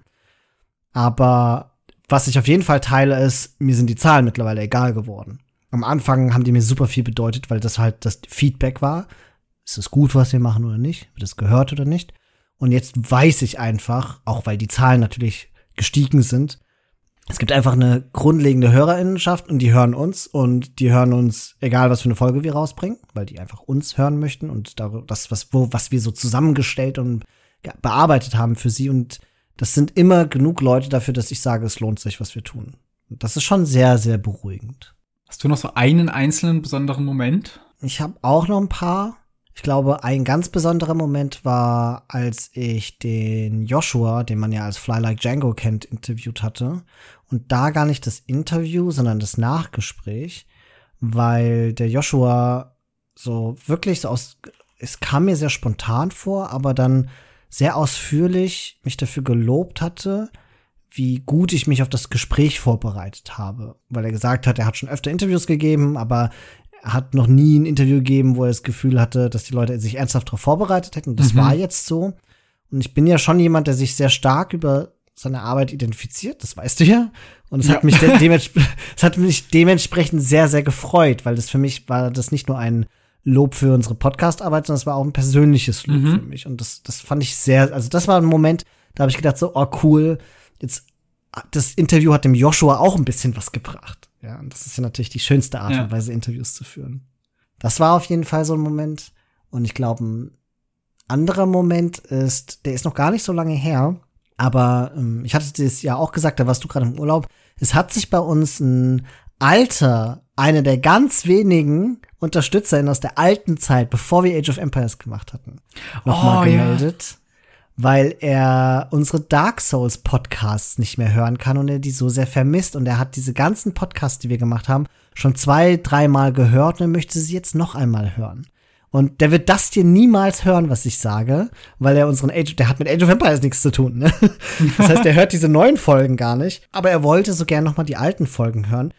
Aber 0.93 1.77
was 2.07 2.27
ich 2.27 2.39
auf 2.39 2.47
jeden 2.47 2.63
Fall 2.63 2.79
teile, 2.79 3.21
ist, 3.23 3.59
mir 3.59 3.75
sind 3.75 3.87
die 3.87 3.95
Zahlen 3.95 4.25
mittlerweile 4.25 4.61
egal 4.61 4.93
geworden. 4.93 5.39
Am 5.69 5.83
Anfang 5.83 6.33
haben 6.33 6.43
die 6.43 6.51
mir 6.51 6.61
super 6.61 6.87
viel 6.87 7.03
bedeutet, 7.03 7.49
weil 7.49 7.59
das 7.59 7.77
halt 7.77 8.05
das 8.05 8.21
Feedback 8.27 8.81
war. 8.81 9.07
Ist 9.65 9.77
es 9.77 9.91
gut, 9.91 10.15
was 10.15 10.33
wir 10.33 10.39
machen 10.39 10.65
oder 10.65 10.77
nicht? 10.77 11.09
Wird 11.13 11.23
es 11.23 11.35
gehört 11.35 11.73
oder 11.73 11.85
nicht? 11.85 12.13
Und 12.57 12.71
jetzt 12.71 13.11
weiß 13.11 13.41
ich 13.43 13.59
einfach, 13.59 14.21
auch 14.25 14.45
weil 14.45 14.57
die 14.57 14.67
Zahlen 14.67 15.01
natürlich 15.01 15.51
gestiegen 15.75 16.23
sind, 16.23 16.59
es 17.29 17.37
gibt 17.37 17.51
einfach 17.51 17.73
eine 17.73 18.03
grundlegende 18.11 18.71
Hörerinnenschaft 18.71 19.49
und 19.49 19.59
die 19.59 19.71
hören 19.71 19.93
uns 19.93 20.25
und 20.25 20.79
die 20.79 20.91
hören 20.91 21.13
uns, 21.13 21.55
egal 21.61 21.91
was 21.91 22.01
für 22.01 22.09
eine 22.09 22.15
Folge 22.15 22.43
wir 22.43 22.53
rausbringen, 22.53 22.97
weil 23.13 23.27
die 23.27 23.39
einfach 23.39 23.61
uns 23.61 23.99
hören 23.99 24.19
möchten 24.19 24.49
und 24.49 24.79
das, 24.79 25.29
was, 25.29 25.53
wo, 25.53 25.71
was 25.71 25.91
wir 25.91 26.01
so 26.01 26.09
zusammengestellt 26.09 26.97
und 26.97 27.23
bearbeitet 27.81 28.35
haben 28.35 28.55
für 28.55 28.71
sie. 28.71 28.89
Und 28.89 29.19
das 29.57 29.75
sind 29.75 29.95
immer 29.95 30.25
genug 30.25 30.61
Leute 30.61 30.89
dafür, 30.89 31.13
dass 31.13 31.29
ich 31.29 31.41
sage, 31.41 31.67
es 31.67 31.79
lohnt 31.79 31.99
sich, 31.99 32.19
was 32.19 32.33
wir 32.33 32.43
tun. 32.43 32.77
Und 33.09 33.23
das 33.23 33.37
ist 33.37 33.43
schon 33.43 33.65
sehr, 33.65 33.99
sehr 33.99 34.17
beruhigend. 34.17 34.95
Hast 35.27 35.43
du 35.43 35.47
noch 35.47 35.57
so 35.57 35.73
einen 35.75 36.09
einzelnen 36.09 36.63
besonderen 36.63 37.05
Moment? 37.05 37.59
Ich 37.81 38.01
habe 38.01 38.15
auch 38.23 38.47
noch 38.47 38.59
ein 38.59 38.69
paar. 38.69 39.17
Ich 39.53 39.63
glaube, 39.63 40.03
ein 40.03 40.23
ganz 40.23 40.49
besonderer 40.49 40.93
Moment 40.93 41.43
war, 41.43 42.05
als 42.07 42.49
ich 42.53 42.97
den 42.97 43.63
Joshua, 43.63 44.23
den 44.23 44.39
man 44.39 44.51
ja 44.53 44.63
als 44.63 44.77
Fly 44.77 44.99
Like 44.99 45.19
Django 45.19 45.53
kennt, 45.53 45.85
interviewt 45.85 46.41
hatte. 46.41 46.83
Und 47.31 47.51
da 47.51 47.69
gar 47.69 47.85
nicht 47.85 48.07
das 48.07 48.19
Interview, 48.19 48.91
sondern 48.91 49.19
das 49.19 49.37
Nachgespräch, 49.37 50.47
weil 50.99 51.73
der 51.73 51.89
Joshua 51.89 52.75
so 53.15 53.55
wirklich 53.65 54.01
so 54.01 54.09
aus, 54.09 54.37
es 54.77 54.99
kam 54.99 55.25
mir 55.25 55.35
sehr 55.35 55.49
spontan 55.49 56.11
vor, 56.11 56.51
aber 56.51 56.73
dann 56.73 57.09
sehr 57.49 57.75
ausführlich 57.75 58.79
mich 58.83 58.97
dafür 58.97 59.23
gelobt 59.23 59.81
hatte, 59.81 60.29
wie 60.91 61.19
gut 61.19 61.53
ich 61.53 61.67
mich 61.67 61.81
auf 61.81 61.89
das 61.89 62.09
Gespräch 62.09 62.59
vorbereitet 62.59 63.37
habe. 63.37 63.75
Weil 63.89 64.05
er 64.05 64.11
gesagt 64.11 64.47
hat, 64.47 64.57
er 64.57 64.65
hat 64.65 64.77
schon 64.77 64.89
öfter 64.89 65.11
Interviews 65.11 65.47
gegeben, 65.47 65.97
aber 65.97 66.31
hat 66.83 67.13
noch 67.13 67.27
nie 67.27 67.59
ein 67.59 67.65
Interview 67.65 67.97
gegeben, 67.97 68.35
wo 68.35 68.43
er 68.43 68.49
das 68.49 68.63
Gefühl 68.63 68.99
hatte, 68.99 69.29
dass 69.29 69.43
die 69.43 69.53
Leute 69.53 69.79
sich 69.79 69.95
ernsthaft 69.95 70.29
darauf 70.29 70.41
vorbereitet 70.41 70.95
hätten. 70.95 71.15
Das 71.15 71.33
mhm. 71.33 71.39
war 71.39 71.53
jetzt 71.53 71.85
so. 71.85 72.13
Und 72.71 72.81
ich 72.81 72.93
bin 72.93 73.07
ja 73.07 73.17
schon 73.17 73.39
jemand, 73.39 73.67
der 73.67 73.73
sich 73.73 73.95
sehr 73.95 74.09
stark 74.09 74.53
über 74.53 74.89
seine 75.19 75.41
Arbeit 75.41 75.73
identifiziert, 75.73 76.43
das 76.43 76.55
weißt 76.55 76.79
du 76.79 76.85
ja. 76.85 77.11
Und 77.49 77.59
es 77.59 77.67
ja. 77.67 77.75
hat 77.75 77.83
mich 77.83 78.01
es 78.95 79.03
hat 79.03 79.17
mich 79.17 79.49
dementsprechend 79.49 80.23
sehr, 80.23 80.47
sehr 80.47 80.63
gefreut, 80.63 81.25
weil 81.25 81.35
das 81.35 81.49
für 81.49 81.57
mich 81.57 81.89
war 81.89 82.09
das 82.09 82.31
nicht 82.31 82.47
nur 82.47 82.57
ein 82.57 82.85
Lob 83.25 83.53
für 83.53 83.73
unsere 83.73 83.95
Podcast-Arbeit, 83.95 84.67
sondern 84.67 84.79
es 84.79 84.85
war 84.85 84.95
auch 84.95 85.03
ein 85.03 85.11
persönliches 85.11 85.87
Lob 85.87 85.97
mhm. 85.97 86.19
für 86.19 86.25
mich. 86.25 86.45
Und 86.45 86.61
das, 86.61 86.83
das 86.83 87.01
fand 87.01 87.21
ich 87.21 87.35
sehr, 87.35 87.73
also 87.73 87.89
das 87.89 88.07
war 88.07 88.17
ein 88.17 88.23
Moment, 88.23 88.63
da 88.95 89.01
habe 89.01 89.11
ich 89.11 89.17
gedacht 89.17 89.37
so, 89.37 89.51
oh 89.55 89.67
cool, 89.83 90.19
jetzt 90.61 90.85
das 91.51 91.73
Interview 91.73 92.13
hat 92.13 92.23
dem 92.23 92.33
Joshua 92.33 92.77
auch 92.77 92.95
ein 92.95 93.03
bisschen 93.03 93.35
was 93.35 93.51
gebracht. 93.51 94.09
Ja, 94.21 94.39
und 94.39 94.53
das 94.53 94.65
ist 94.67 94.77
ja 94.77 94.81
natürlich 94.81 95.09
die 95.09 95.19
schönste 95.19 95.59
Art 95.59 95.73
ja. 95.73 95.83
und 95.83 95.91
Weise, 95.91 96.13
Interviews 96.13 96.53
zu 96.53 96.63
führen. 96.63 97.05
Das 97.59 97.81
war 97.81 97.95
auf 97.97 98.05
jeden 98.05 98.23
Fall 98.23 98.45
so 98.45 98.53
ein 98.53 98.61
Moment. 98.61 99.11
Und 99.49 99.65
ich 99.65 99.73
glaube, 99.73 100.05
ein 100.05 100.31
anderer 101.09 101.45
Moment 101.45 101.97
ist, 101.99 102.65
der 102.65 102.73
ist 102.73 102.85
noch 102.85 102.93
gar 102.93 103.11
nicht 103.11 103.23
so 103.23 103.33
lange 103.33 103.53
her, 103.53 103.99
aber 104.39 104.91
ähm, 104.95 105.23
ich 105.25 105.35
hatte 105.35 105.51
das 105.61 105.81
ja 105.81 105.95
auch 105.95 106.11
gesagt, 106.11 106.39
da 106.39 106.47
warst 106.47 106.63
du 106.63 106.67
gerade 106.67 106.85
im 106.85 106.99
Urlaub. 106.99 107.27
Es 107.59 107.73
hat 107.73 107.91
sich 107.91 108.09
bei 108.09 108.19
uns 108.19 108.59
ein 108.59 109.05
alter, 109.37 110.21
einer 110.35 110.61
der 110.61 110.77
ganz 110.77 111.25
wenigen 111.25 111.99
UnterstützerInnen 112.19 112.89
aus 112.89 112.99
der 112.99 113.17
alten 113.17 113.57
Zeit, 113.57 113.89
bevor 113.89 114.23
wir 114.23 114.37
Age 114.37 114.49
of 114.49 114.57
Empires 114.57 114.97
gemacht 114.97 115.33
hatten, 115.33 115.61
nochmal 116.05 116.39
oh, 116.39 116.49
gemeldet. 116.49 117.05
Ja 117.11 117.19
weil 117.81 118.17
er 118.19 118.89
unsere 118.91 119.21
Dark 119.21 119.61
Souls 119.61 119.99
Podcasts 119.99 120.79
nicht 120.79 120.97
mehr 120.97 121.13
hören 121.13 121.37
kann 121.37 121.57
und 121.57 121.69
er 121.69 121.79
die 121.79 121.91
so 121.91 122.09
sehr 122.09 122.27
vermisst 122.27 122.75
und 122.75 122.85
er 122.85 122.99
hat 122.99 123.15
diese 123.15 123.31
ganzen 123.31 123.73
Podcasts, 123.73 124.19
die 124.19 124.27
wir 124.27 124.37
gemacht 124.37 124.67
haben, 124.67 124.85
schon 125.13 125.33
zwei, 125.35 125.77
dreimal 125.77 126.33
gehört 126.33 126.81
und 126.81 126.87
er 126.87 126.89
möchte 126.89 127.17
sie 127.19 127.33
jetzt 127.33 127.55
noch 127.55 127.75
einmal 127.75 128.17
hören. 128.17 128.47
Und 128.91 129.21
der 129.21 129.31
wird 129.31 129.49
das 129.49 129.71
hier 129.71 129.83
niemals 129.83 130.45
hören, 130.45 130.69
was 130.69 130.85
ich 130.85 130.97
sage, 130.97 131.49
weil 131.77 131.95
er 131.95 132.07
unseren 132.07 132.31
Age, 132.31 132.55
der 132.55 132.69
hat 132.69 132.79
mit 132.79 132.89
Age 132.89 133.03
of 133.03 133.09
Empires 133.09 133.41
nichts 133.41 133.61
zu 133.61 133.71
tun. 133.71 133.99
Ne? 133.99 134.11
Das 134.77 134.89
heißt, 134.89 135.05
er 135.05 135.13
hört 135.13 135.31
diese 135.31 135.47
neuen 135.47 135.77
Folgen 135.77 136.17
gar 136.17 136.35
nicht, 136.35 136.67
aber 136.71 136.89
er 136.89 137.03
wollte 137.03 137.33
so 137.33 137.45
gern 137.45 137.63
noch 137.63 137.77
mal 137.77 137.83
die 137.83 137.97
alten 137.97 138.25
Folgen 138.25 138.69
hören. 138.69 138.93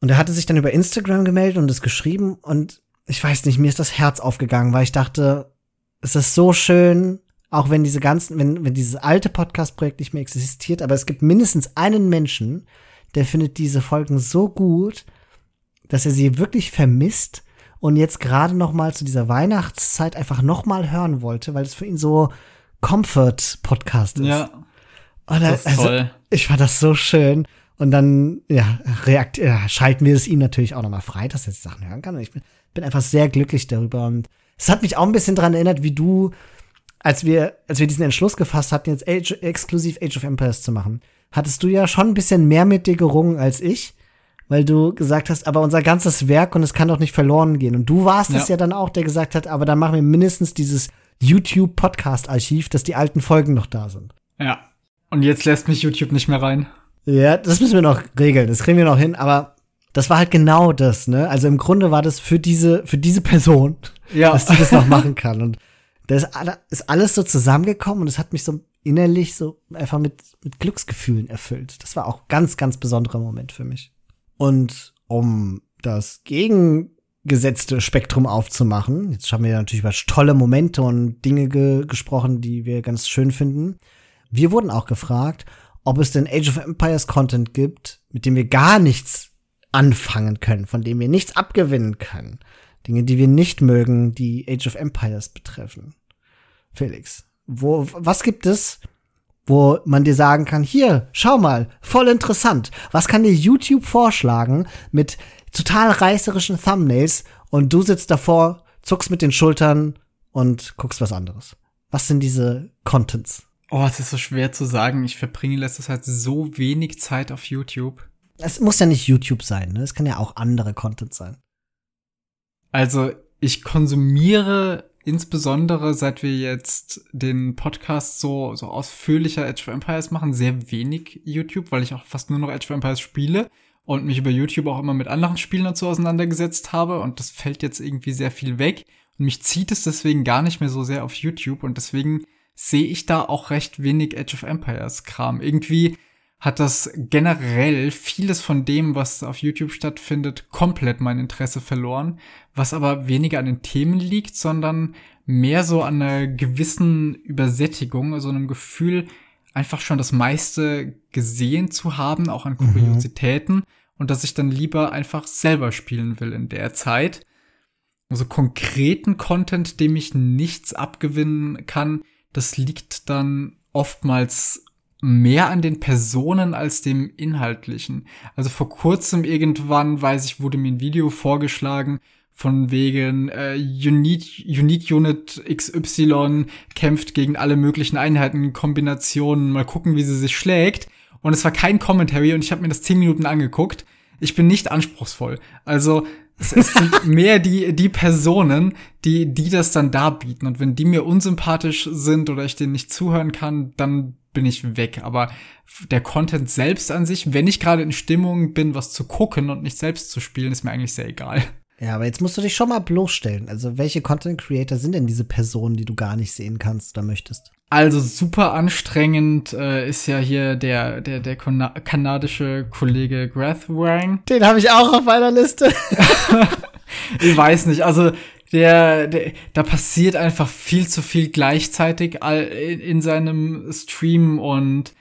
Und 0.00 0.10
er 0.10 0.18
hatte 0.18 0.32
sich 0.32 0.46
dann 0.46 0.56
über 0.56 0.72
Instagram 0.72 1.24
gemeldet 1.24 1.58
und 1.58 1.70
es 1.70 1.82
geschrieben 1.82 2.34
und 2.40 2.80
ich 3.06 3.22
weiß 3.22 3.44
nicht, 3.44 3.58
mir 3.58 3.68
ist 3.68 3.78
das 3.78 3.98
Herz 3.98 4.20
aufgegangen, 4.20 4.72
weil 4.72 4.84
ich 4.84 4.92
dachte, 4.92 5.52
es 6.00 6.16
ist 6.16 6.34
so 6.34 6.52
schön, 6.52 7.20
auch 7.50 7.68
wenn 7.68 7.84
diese 7.84 8.00
ganzen, 8.00 8.38
wenn, 8.38 8.64
wenn 8.64 8.74
dieses 8.74 8.96
alte 8.96 9.28
Podcast-Projekt 9.28 10.00
nicht 10.00 10.14
mehr 10.14 10.22
existiert, 10.22 10.80
aber 10.82 10.94
es 10.94 11.06
gibt 11.06 11.20
mindestens 11.22 11.76
einen 11.76 12.08
Menschen, 12.08 12.66
der 13.14 13.24
findet 13.26 13.58
diese 13.58 13.82
Folgen 13.82 14.18
so 14.18 14.48
gut, 14.48 15.04
dass 15.88 16.06
er 16.06 16.12
sie 16.12 16.38
wirklich 16.38 16.70
vermisst 16.70 17.44
und 17.82 17.96
jetzt 17.96 18.20
gerade 18.20 18.54
noch 18.54 18.72
mal 18.72 18.94
zu 18.94 19.04
dieser 19.04 19.28
Weihnachtszeit 19.28 20.14
einfach 20.14 20.40
noch 20.40 20.66
mal 20.66 20.92
hören 20.92 21.20
wollte, 21.20 21.52
weil 21.52 21.64
es 21.64 21.74
für 21.74 21.84
ihn 21.84 21.96
so 21.96 22.28
Comfort-Podcast 22.80 24.20
ist. 24.20 24.26
Ja. 24.26 24.50
Und 25.26 25.42
das 25.42 25.60
ist 25.60 25.66
also, 25.66 25.82
toll. 25.82 26.10
Ich 26.30 26.46
fand 26.46 26.60
das 26.60 26.78
so 26.78 26.94
schön. 26.94 27.44
Und 27.78 27.90
dann, 27.90 28.42
ja, 28.48 28.78
reakt, 29.04 29.36
ja, 29.36 29.68
schalten 29.68 30.04
wir 30.04 30.14
es 30.14 30.28
ihm 30.28 30.38
natürlich 30.38 30.76
auch 30.76 30.82
noch 30.82 30.90
mal 30.90 31.00
frei, 31.00 31.26
dass 31.26 31.48
er 31.48 31.54
die 31.54 31.58
Sachen 31.58 31.88
hören 31.88 32.02
kann. 32.02 32.14
Und 32.14 32.20
ich 32.20 32.30
bin, 32.30 32.42
bin 32.72 32.84
einfach 32.84 33.00
sehr 33.00 33.28
glücklich 33.28 33.66
darüber. 33.66 34.06
Und 34.06 34.28
es 34.56 34.68
hat 34.68 34.82
mich 34.82 34.96
auch 34.96 35.04
ein 35.04 35.10
bisschen 35.10 35.34
dran 35.34 35.54
erinnert, 35.54 35.82
wie 35.82 35.92
du 35.92 36.30
als 37.00 37.24
wir, 37.24 37.56
als 37.66 37.80
wir 37.80 37.88
diesen 37.88 38.04
Entschluss 38.04 38.36
gefasst 38.36 38.70
hatten, 38.70 38.90
jetzt 38.90 39.08
Age, 39.08 39.32
exklusiv 39.42 39.98
Age 40.00 40.18
of 40.18 40.22
Empires 40.22 40.62
zu 40.62 40.70
machen, 40.70 41.00
hattest 41.32 41.60
du 41.64 41.66
ja 41.66 41.88
schon 41.88 42.06
ein 42.06 42.14
bisschen 42.14 42.46
mehr 42.46 42.64
mit 42.64 42.86
dir 42.86 42.96
gerungen 42.96 43.38
als 43.40 43.60
ich, 43.60 43.94
weil 44.52 44.66
du 44.66 44.94
gesagt 44.94 45.30
hast, 45.30 45.46
aber 45.46 45.62
unser 45.62 45.80
ganzes 45.80 46.28
Werk 46.28 46.54
und 46.54 46.62
es 46.62 46.74
kann 46.74 46.88
doch 46.88 46.98
nicht 46.98 47.12
verloren 47.12 47.58
gehen. 47.58 47.74
Und 47.74 47.86
du 47.86 48.04
warst 48.04 48.28
es 48.34 48.48
ja. 48.48 48.52
ja 48.52 48.56
dann 48.58 48.74
auch, 48.74 48.90
der 48.90 49.02
gesagt 49.02 49.34
hat, 49.34 49.46
aber 49.46 49.64
dann 49.64 49.78
machen 49.78 49.94
wir 49.94 50.02
mindestens 50.02 50.52
dieses 50.52 50.90
YouTube-Podcast-Archiv, 51.22 52.68
dass 52.68 52.82
die 52.82 52.94
alten 52.94 53.22
Folgen 53.22 53.54
noch 53.54 53.64
da 53.64 53.88
sind. 53.88 54.14
Ja. 54.38 54.60
Und 55.08 55.22
jetzt 55.22 55.46
lässt 55.46 55.68
mich 55.68 55.80
YouTube 55.80 56.12
nicht 56.12 56.28
mehr 56.28 56.42
rein. 56.42 56.66
Ja, 57.06 57.38
das 57.38 57.60
müssen 57.60 57.72
wir 57.72 57.80
noch 57.80 58.02
regeln. 58.20 58.46
Das 58.46 58.62
kriegen 58.62 58.76
wir 58.76 58.84
noch 58.84 58.98
hin, 58.98 59.14
aber 59.14 59.56
das 59.94 60.10
war 60.10 60.18
halt 60.18 60.30
genau 60.30 60.74
das, 60.74 61.08
ne? 61.08 61.30
Also 61.30 61.48
im 61.48 61.56
Grunde 61.56 61.90
war 61.90 62.02
das 62.02 62.20
für 62.20 62.38
diese, 62.38 62.86
für 62.86 62.98
diese 62.98 63.22
Person, 63.22 63.78
ja. 64.12 64.32
dass 64.32 64.44
die 64.44 64.56
das 64.56 64.70
noch 64.70 64.86
machen 64.86 65.14
kann. 65.14 65.40
Und 65.40 65.56
das 66.08 66.26
ist 66.68 66.90
alles 66.90 67.14
so 67.14 67.22
zusammengekommen 67.22 68.02
und 68.02 68.08
es 68.08 68.18
hat 68.18 68.34
mich 68.34 68.44
so 68.44 68.60
innerlich 68.84 69.34
so 69.34 69.62
einfach 69.72 69.98
mit, 69.98 70.22
mit 70.44 70.60
Glücksgefühlen 70.60 71.30
erfüllt. 71.30 71.82
Das 71.82 71.96
war 71.96 72.06
auch 72.06 72.28
ganz, 72.28 72.58
ganz 72.58 72.76
besonderer 72.76 73.18
Moment 73.18 73.50
für 73.50 73.64
mich. 73.64 73.94
Und 74.42 74.92
um 75.06 75.62
das 75.82 76.24
gegengesetzte 76.24 77.80
Spektrum 77.80 78.26
aufzumachen, 78.26 79.12
jetzt 79.12 79.30
haben 79.30 79.44
wir 79.44 79.54
natürlich 79.54 79.84
über 79.84 79.92
tolle 79.92 80.34
Momente 80.34 80.82
und 80.82 81.24
Dinge 81.24 81.48
ge 81.48 81.86
gesprochen, 81.86 82.40
die 82.40 82.64
wir 82.64 82.82
ganz 82.82 83.06
schön 83.06 83.30
finden. 83.30 83.78
Wir 84.32 84.50
wurden 84.50 84.72
auch 84.72 84.86
gefragt, 84.86 85.46
ob 85.84 85.98
es 85.98 86.10
denn 86.10 86.26
Age 86.26 86.48
of 86.48 86.56
Empires 86.56 87.06
Content 87.06 87.54
gibt, 87.54 88.00
mit 88.10 88.26
dem 88.26 88.34
wir 88.34 88.48
gar 88.48 88.80
nichts 88.80 89.30
anfangen 89.70 90.40
können, 90.40 90.66
von 90.66 90.82
dem 90.82 90.98
wir 90.98 91.08
nichts 91.08 91.36
abgewinnen 91.36 91.98
können. 91.98 92.40
Dinge, 92.88 93.04
die 93.04 93.18
wir 93.18 93.28
nicht 93.28 93.60
mögen, 93.60 94.12
die 94.12 94.44
Age 94.50 94.66
of 94.66 94.74
Empires 94.74 95.28
betreffen. 95.28 95.94
Felix, 96.72 97.26
wo, 97.46 97.86
was 97.92 98.24
gibt 98.24 98.46
es, 98.46 98.80
wo 99.46 99.78
man 99.84 100.04
dir 100.04 100.14
sagen 100.14 100.44
kann, 100.44 100.62
hier, 100.62 101.08
schau 101.12 101.38
mal, 101.38 101.68
voll 101.80 102.08
interessant. 102.08 102.70
Was 102.92 103.08
kann 103.08 103.24
dir 103.24 103.32
YouTube 103.32 103.84
vorschlagen 103.84 104.66
mit 104.92 105.18
total 105.52 105.90
reißerischen 105.90 106.60
Thumbnails 106.60 107.24
und 107.50 107.72
du 107.72 107.82
sitzt 107.82 108.10
davor, 108.10 108.64
zuckst 108.82 109.10
mit 109.10 109.22
den 109.22 109.32
Schultern 109.32 109.98
und 110.30 110.76
guckst 110.76 111.00
was 111.00 111.12
anderes? 111.12 111.56
Was 111.90 112.08
sind 112.08 112.20
diese 112.20 112.70
Contents? 112.84 113.44
Oh, 113.70 113.84
es 113.86 114.00
ist 114.00 114.10
so 114.10 114.18
schwer 114.18 114.52
zu 114.52 114.64
sagen. 114.64 115.04
Ich 115.04 115.16
verbringe 115.16 115.56
letztes 115.56 115.86
Zeit 115.86 116.04
so 116.04 116.56
wenig 116.56 117.00
Zeit 117.00 117.32
auf 117.32 117.44
YouTube. 117.46 118.06
Es 118.38 118.60
muss 118.60 118.78
ja 118.78 118.86
nicht 118.86 119.06
YouTube 119.06 119.42
sein, 119.42 119.72
ne? 119.72 119.82
Es 119.82 119.94
kann 119.94 120.06
ja 120.06 120.18
auch 120.18 120.36
andere 120.36 120.74
Content 120.74 121.14
sein. 121.14 121.38
Also, 122.70 123.12
ich 123.40 123.62
konsumiere 123.62 124.90
insbesondere 125.04 125.94
seit 125.94 126.22
wir 126.22 126.36
jetzt 126.36 127.04
den 127.12 127.56
Podcast 127.56 128.20
so, 128.20 128.54
so 128.54 128.66
ausführlicher 128.66 129.46
Edge 129.46 129.62
of 129.62 129.74
Empires 129.74 130.10
machen, 130.10 130.32
sehr 130.32 130.70
wenig 130.70 131.20
YouTube, 131.24 131.72
weil 131.72 131.82
ich 131.82 131.94
auch 131.94 132.04
fast 132.04 132.30
nur 132.30 132.38
noch 132.38 132.50
Edge 132.50 132.66
of 132.66 132.70
Empires 132.70 133.00
spiele 133.00 133.50
und 133.84 134.04
mich 134.04 134.18
über 134.18 134.30
YouTube 134.30 134.66
auch 134.66 134.78
immer 134.78 134.94
mit 134.94 135.08
anderen 135.08 135.36
Spielen 135.36 135.64
dazu 135.64 135.88
auseinandergesetzt 135.88 136.72
habe 136.72 137.00
und 137.00 137.18
das 137.18 137.30
fällt 137.30 137.62
jetzt 137.62 137.80
irgendwie 137.80 138.12
sehr 138.12 138.30
viel 138.30 138.58
weg 138.58 138.84
und 139.18 139.24
mich 139.24 139.42
zieht 139.42 139.72
es 139.72 139.84
deswegen 139.84 140.24
gar 140.24 140.42
nicht 140.42 140.60
mehr 140.60 140.68
so 140.68 140.84
sehr 140.84 141.04
auf 141.04 141.14
YouTube 141.14 141.62
und 141.62 141.76
deswegen 141.76 142.24
sehe 142.54 142.84
ich 142.84 143.06
da 143.06 143.22
auch 143.22 143.50
recht 143.50 143.82
wenig 143.82 144.16
Edge 144.16 144.34
of 144.34 144.42
Empires 144.42 145.04
Kram. 145.04 145.40
Irgendwie 145.40 145.96
hat 146.42 146.58
das 146.58 146.90
generell 146.96 147.92
vieles 147.92 148.40
von 148.40 148.64
dem, 148.64 148.96
was 148.96 149.22
auf 149.22 149.38
YouTube 149.38 149.70
stattfindet, 149.70 150.48
komplett 150.48 151.00
mein 151.00 151.20
Interesse 151.20 151.60
verloren, 151.60 152.18
was 152.52 152.74
aber 152.74 153.06
weniger 153.06 153.38
an 153.38 153.46
den 153.46 153.62
Themen 153.62 154.00
liegt, 154.00 154.34
sondern 154.34 154.96
mehr 155.24 155.62
so 155.62 155.84
an 155.84 156.02
einer 156.02 156.26
gewissen 156.26 157.14
Übersättigung, 157.14 158.12
also 158.12 158.28
einem 158.28 158.48
Gefühl, 158.48 159.06
einfach 159.54 159.80
schon 159.80 159.98
das 159.98 160.10
meiste 160.10 160.96
gesehen 161.12 161.70
zu 161.70 161.96
haben, 161.96 162.28
auch 162.28 162.44
an 162.44 162.56
mhm. 162.58 162.72
Kuriositäten, 162.72 163.54
mhm. 163.54 163.62
und 163.98 164.10
dass 164.10 164.24
ich 164.24 164.34
dann 164.34 164.50
lieber 164.50 164.90
einfach 164.90 165.28
selber 165.28 165.70
spielen 165.70 166.18
will 166.18 166.32
in 166.32 166.48
der 166.48 166.74
Zeit. 166.74 167.24
Also 168.08 168.24
konkreten 168.24 169.16
Content, 169.16 169.78
dem 169.78 169.94
ich 169.94 170.12
nichts 170.12 170.74
abgewinnen 170.74 171.66
kann, 171.66 172.02
das 172.32 172.56
liegt 172.56 173.08
dann 173.08 173.58
oftmals 173.72 174.64
mehr 175.02 175.50
an 175.50 175.60
den 175.60 175.80
Personen 175.80 176.54
als 176.54 176.80
dem 176.80 177.12
Inhaltlichen. 177.16 178.06
Also 178.36 178.48
vor 178.48 178.68
kurzem 178.68 179.24
irgendwann, 179.24 180.00
weiß 180.00 180.24
ich, 180.24 180.40
wurde 180.40 180.56
mir 180.56 180.72
ein 180.72 180.80
Video 180.80 181.10
vorgeschlagen 181.10 181.98
von 182.30 182.70
wegen 182.70 183.28
äh, 183.28 183.56
Unique, 183.56 184.44
Unique 184.46 184.90
Unit 184.92 185.42
XY 185.54 186.46
kämpft 186.76 187.14
gegen 187.14 187.36
alle 187.36 187.56
möglichen 187.56 187.96
Einheiten, 187.96 188.52
Kombinationen, 188.52 189.50
mal 189.50 189.66
gucken, 189.66 189.96
wie 189.96 190.04
sie 190.04 190.16
sich 190.16 190.36
schlägt. 190.36 190.88
Und 191.20 191.32
es 191.32 191.44
war 191.44 191.50
kein 191.50 191.80
Commentary 191.80 192.32
und 192.32 192.44
ich 192.44 192.52
habe 192.52 192.62
mir 192.62 192.68
das 192.68 192.82
zehn 192.82 192.98
Minuten 192.98 193.26
angeguckt. 193.26 193.84
Ich 194.20 194.36
bin 194.36 194.46
nicht 194.46 194.70
anspruchsvoll. 194.70 195.40
Also 195.64 196.06
es, 196.38 196.52
es 196.52 196.74
sind 196.74 197.06
mehr 197.06 197.40
die, 197.40 197.72
die 197.72 197.88
Personen, 197.88 198.74
die, 199.04 199.34
die 199.34 199.50
das 199.50 199.72
dann 199.72 199.90
darbieten. 199.90 200.46
Und 200.46 200.60
wenn 200.60 200.76
die 200.76 200.84
mir 200.84 201.04
unsympathisch 201.04 201.88
sind 201.90 202.30
oder 202.30 202.44
ich 202.44 202.54
denen 202.54 202.72
nicht 202.72 202.92
zuhören 202.92 203.32
kann, 203.32 203.72
dann 203.76 204.14
bin 204.32 204.46
ich 204.46 204.76
weg. 204.76 205.00
Aber 205.02 205.30
der 205.90 206.00
Content 206.00 206.50
selbst 206.50 206.90
an 206.90 207.06
sich, 207.06 207.32
wenn 207.32 207.46
ich 207.46 207.60
gerade 207.60 207.82
in 207.82 207.92
Stimmung 207.92 208.54
bin, 208.54 208.74
was 208.74 208.92
zu 208.92 209.04
gucken 209.04 209.50
und 209.50 209.62
nicht 209.62 209.78
selbst 209.78 210.10
zu 210.10 210.20
spielen, 210.20 210.52
ist 210.52 210.64
mir 210.64 210.70
eigentlich 210.70 210.94
sehr 210.94 211.08
egal. 211.08 211.42
Ja, 211.78 211.96
aber 211.96 212.04
jetzt 212.04 212.20
musst 212.20 212.36
du 212.36 212.42
dich 212.42 212.54
schon 212.54 212.68
mal 212.68 212.78
bloßstellen. 212.78 213.48
Also, 213.48 213.76
welche 213.76 214.02
Content 214.02 214.40
Creator 214.40 214.78
sind 214.78 214.94
denn 214.94 215.06
diese 215.06 215.24
Personen, 215.24 215.76
die 215.76 215.84
du 215.84 215.94
gar 215.94 216.16
nicht 216.16 216.32
sehen 216.32 216.58
kannst 216.58 216.96
oder 216.96 217.04
möchtest? 217.04 217.50
Also 217.72 218.00
super 218.00 218.52
anstrengend 218.52 219.54
äh, 219.54 219.88
ist 219.88 220.06
ja 220.06 220.18
hier 220.18 220.56
der 220.56 221.00
der 221.00 221.20
der 221.20 221.36
kanadische 221.36 222.66
Kollege 222.68 223.30
Grath 223.30 223.66
Wang. 223.70 224.22
Den 224.28 224.44
habe 224.44 224.58
ich 224.58 224.70
auch 224.70 224.92
auf 224.92 225.04
meiner 225.04 225.30
Liste. 225.30 225.72
ich 227.20 227.34
weiß 227.34 227.64
nicht, 227.64 227.82
also 227.82 228.12
der, 228.52 229.06
der 229.08 229.32
da 229.52 229.62
passiert 229.62 230.16
einfach 230.16 230.48
viel 230.48 230.86
zu 230.86 231.02
viel 231.02 231.28
gleichzeitig 231.30 232.22
in 232.22 233.00
seinem 233.00 233.72
Stream 233.72 234.38
und 234.38 234.94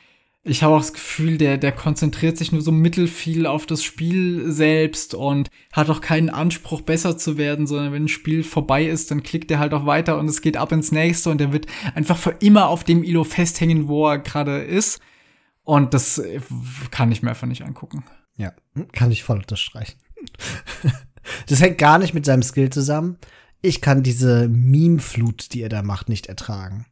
ich 0.44 0.64
habe 0.64 0.74
auch 0.74 0.80
das 0.80 0.94
Gefühl, 0.94 1.38
der, 1.38 1.58
der 1.58 1.72
konzentriert 1.72 2.36
sich 2.36 2.52
nur 2.52 2.62
so 2.62 2.72
mittelfiel 2.72 3.46
auf 3.46 3.68
das 3.68 3.84
Spiel 3.84 4.52
selbst 4.52 5.14
und 5.14 5.52
hat 5.72 5.90
auch 5.92 6.02
keinen 6.02 6.32
Anspruch, 6.32 6.82
besser 6.82 7.16
zu 7.16 7.38
werden, 7.38 7.68
sondern 7.68 7.94
wenn 7.94 8.06
ein 8.06 8.08
Spiel 8.08 8.44
vorbei 8.44 8.86
ist, 8.86 9.12
dann 9.12 9.22
klickt 9.22 9.52
er 9.52 9.60
halt 9.60 9.74
auch 9.74 9.86
weiter 9.86 10.18
und 10.18 10.28
es 10.28 10.42
geht 10.42 10.58
ab 10.58 10.72
ins 10.72 10.92
nächste 10.92 11.30
und 11.30 11.42
er 11.42 11.54
wird 11.54 11.68
einfach 11.94 12.18
für 12.18 12.32
immer 12.40 12.70
auf 12.70 12.84
dem 12.84 13.04
Ilo 13.04 13.24
festhängen, 13.24 13.88
wo 13.88 14.08
er 14.08 14.18
gerade 14.18 14.64
ist. 14.64 15.00
Und 15.64 15.94
das 15.94 16.20
kann 16.90 17.12
ich 17.12 17.22
mir 17.22 17.30
einfach 17.30 17.48
nicht 17.48 17.64
angucken. 17.64 18.04
Ja, 18.36 18.52
kann 18.94 19.12
ich 19.12 19.24
voll 19.24 19.38
unterstreichen. 19.38 20.00
das 21.48 21.62
hängt 21.62 21.78
gar 21.78 22.00
nicht 22.00 22.16
mit 22.16 22.26
seinem 22.26 22.42
Skill 22.42 22.72
zusammen. 22.72 23.20
Ich 23.62 23.82
kann 23.82 24.02
diese 24.02 24.48
Meme-Flut, 24.48 25.54
die 25.54 25.62
er 25.62 25.70
da 25.70 25.84
macht, 25.84 26.10
nicht 26.10 26.28
ertragen. 26.28 26.88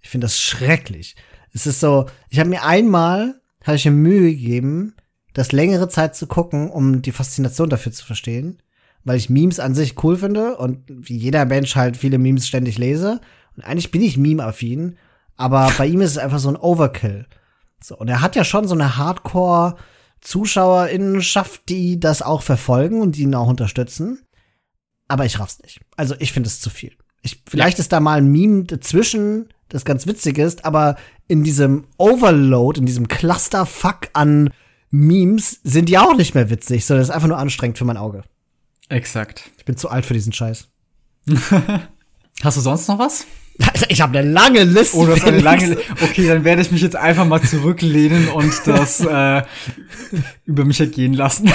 Ich 0.00 0.10
finde 0.10 0.24
das 0.24 0.40
schrecklich. 0.40 1.14
Es 1.52 1.66
ist 1.66 1.80
so, 1.80 2.06
ich 2.28 2.40
habe 2.40 2.50
mir 2.50 2.64
einmal, 2.64 3.40
habe 3.64 3.76
ich 3.76 3.84
mir 3.84 3.92
Mühe 3.92 4.30
gegeben, 4.30 4.94
das 5.32 5.52
längere 5.52 5.88
Zeit 5.88 6.16
zu 6.16 6.26
gucken, 6.26 6.70
um 6.70 7.02
die 7.02 7.12
Faszination 7.12 7.70
dafür 7.70 7.92
zu 7.92 8.04
verstehen, 8.04 8.60
weil 9.04 9.16
ich 9.16 9.30
Memes 9.30 9.60
an 9.60 9.74
sich 9.74 10.02
cool 10.02 10.16
finde 10.16 10.56
und 10.56 10.82
wie 10.88 11.16
jeder 11.16 11.44
Mensch 11.44 11.76
halt 11.76 11.96
viele 11.96 12.18
Memes 12.18 12.48
ständig 12.48 12.78
lese. 12.78 13.20
Und 13.56 13.64
eigentlich 13.64 13.92
bin 13.92 14.02
ich 14.02 14.18
Meme-affin, 14.18 14.96
aber 15.36 15.72
bei 15.78 15.86
ihm 15.86 16.00
ist 16.00 16.10
es 16.12 16.18
einfach 16.18 16.40
so 16.40 16.48
ein 16.48 16.56
Overkill. 16.56 17.26
So, 17.80 17.96
und 17.96 18.08
er 18.08 18.22
hat 18.22 18.34
ja 18.34 18.42
schon 18.42 18.66
so 18.66 18.74
eine 18.74 18.96
Hardcore 18.96 19.76
ZuschauerInnenschaft, 20.20 21.68
die 21.68 22.00
das 22.00 22.22
auch 22.22 22.42
verfolgen 22.42 23.00
und 23.00 23.14
die 23.14 23.22
ihn 23.22 23.34
auch 23.36 23.46
unterstützen. 23.46 24.18
Aber 25.08 25.24
ich 25.24 25.38
raff's 25.38 25.58
nicht. 25.62 25.80
Also 25.96 26.14
ich 26.18 26.32
finde 26.32 26.48
es 26.48 26.60
zu 26.60 26.70
viel. 26.70 26.92
Ich, 27.22 27.42
vielleicht 27.48 27.78
ja. 27.78 27.82
ist 27.82 27.92
da 27.92 28.00
mal 28.00 28.18
ein 28.18 28.28
Meme 28.28 28.64
dazwischen, 28.64 29.48
das 29.68 29.84
ganz 29.84 30.06
witzig 30.06 30.38
ist, 30.38 30.64
aber 30.64 30.96
in 31.26 31.44
diesem 31.44 31.86
Overload, 31.96 32.78
in 32.78 32.86
diesem 32.86 33.08
Clusterfuck 33.08 34.08
an 34.12 34.50
Memes 34.90 35.60
sind 35.64 35.88
die 35.88 35.98
auch 35.98 36.16
nicht 36.16 36.34
mehr 36.34 36.50
witzig, 36.50 36.86
sondern 36.86 37.02
es 37.02 37.08
ist 37.08 37.14
einfach 37.14 37.28
nur 37.28 37.38
anstrengend 37.38 37.78
für 37.78 37.84
mein 37.84 37.96
Auge. 37.96 38.22
Exakt. 38.88 39.50
Ich 39.58 39.64
bin 39.64 39.76
zu 39.76 39.90
alt 39.90 40.06
für 40.06 40.14
diesen 40.14 40.32
Scheiß. 40.32 40.68
Hast 42.42 42.56
du 42.56 42.60
sonst 42.60 42.88
noch 42.88 42.98
was? 42.98 43.26
Ich 43.88 44.00
habe 44.00 44.18
eine 44.18 44.30
lange 44.30 44.62
Liste. 44.62 44.96
Oh, 44.96 45.06
das 45.06 45.24
eine 45.24 45.40
lange 45.40 45.76
Okay, 46.00 46.28
dann 46.28 46.44
werde 46.44 46.62
ich 46.62 46.70
mich 46.70 46.80
jetzt 46.80 46.94
einfach 46.94 47.26
mal 47.26 47.42
zurücklehnen 47.42 48.28
und 48.28 48.52
das 48.66 49.00
äh, 49.00 49.42
über 50.44 50.64
mich 50.64 50.78
ergehen 50.78 51.12
lassen. 51.12 51.50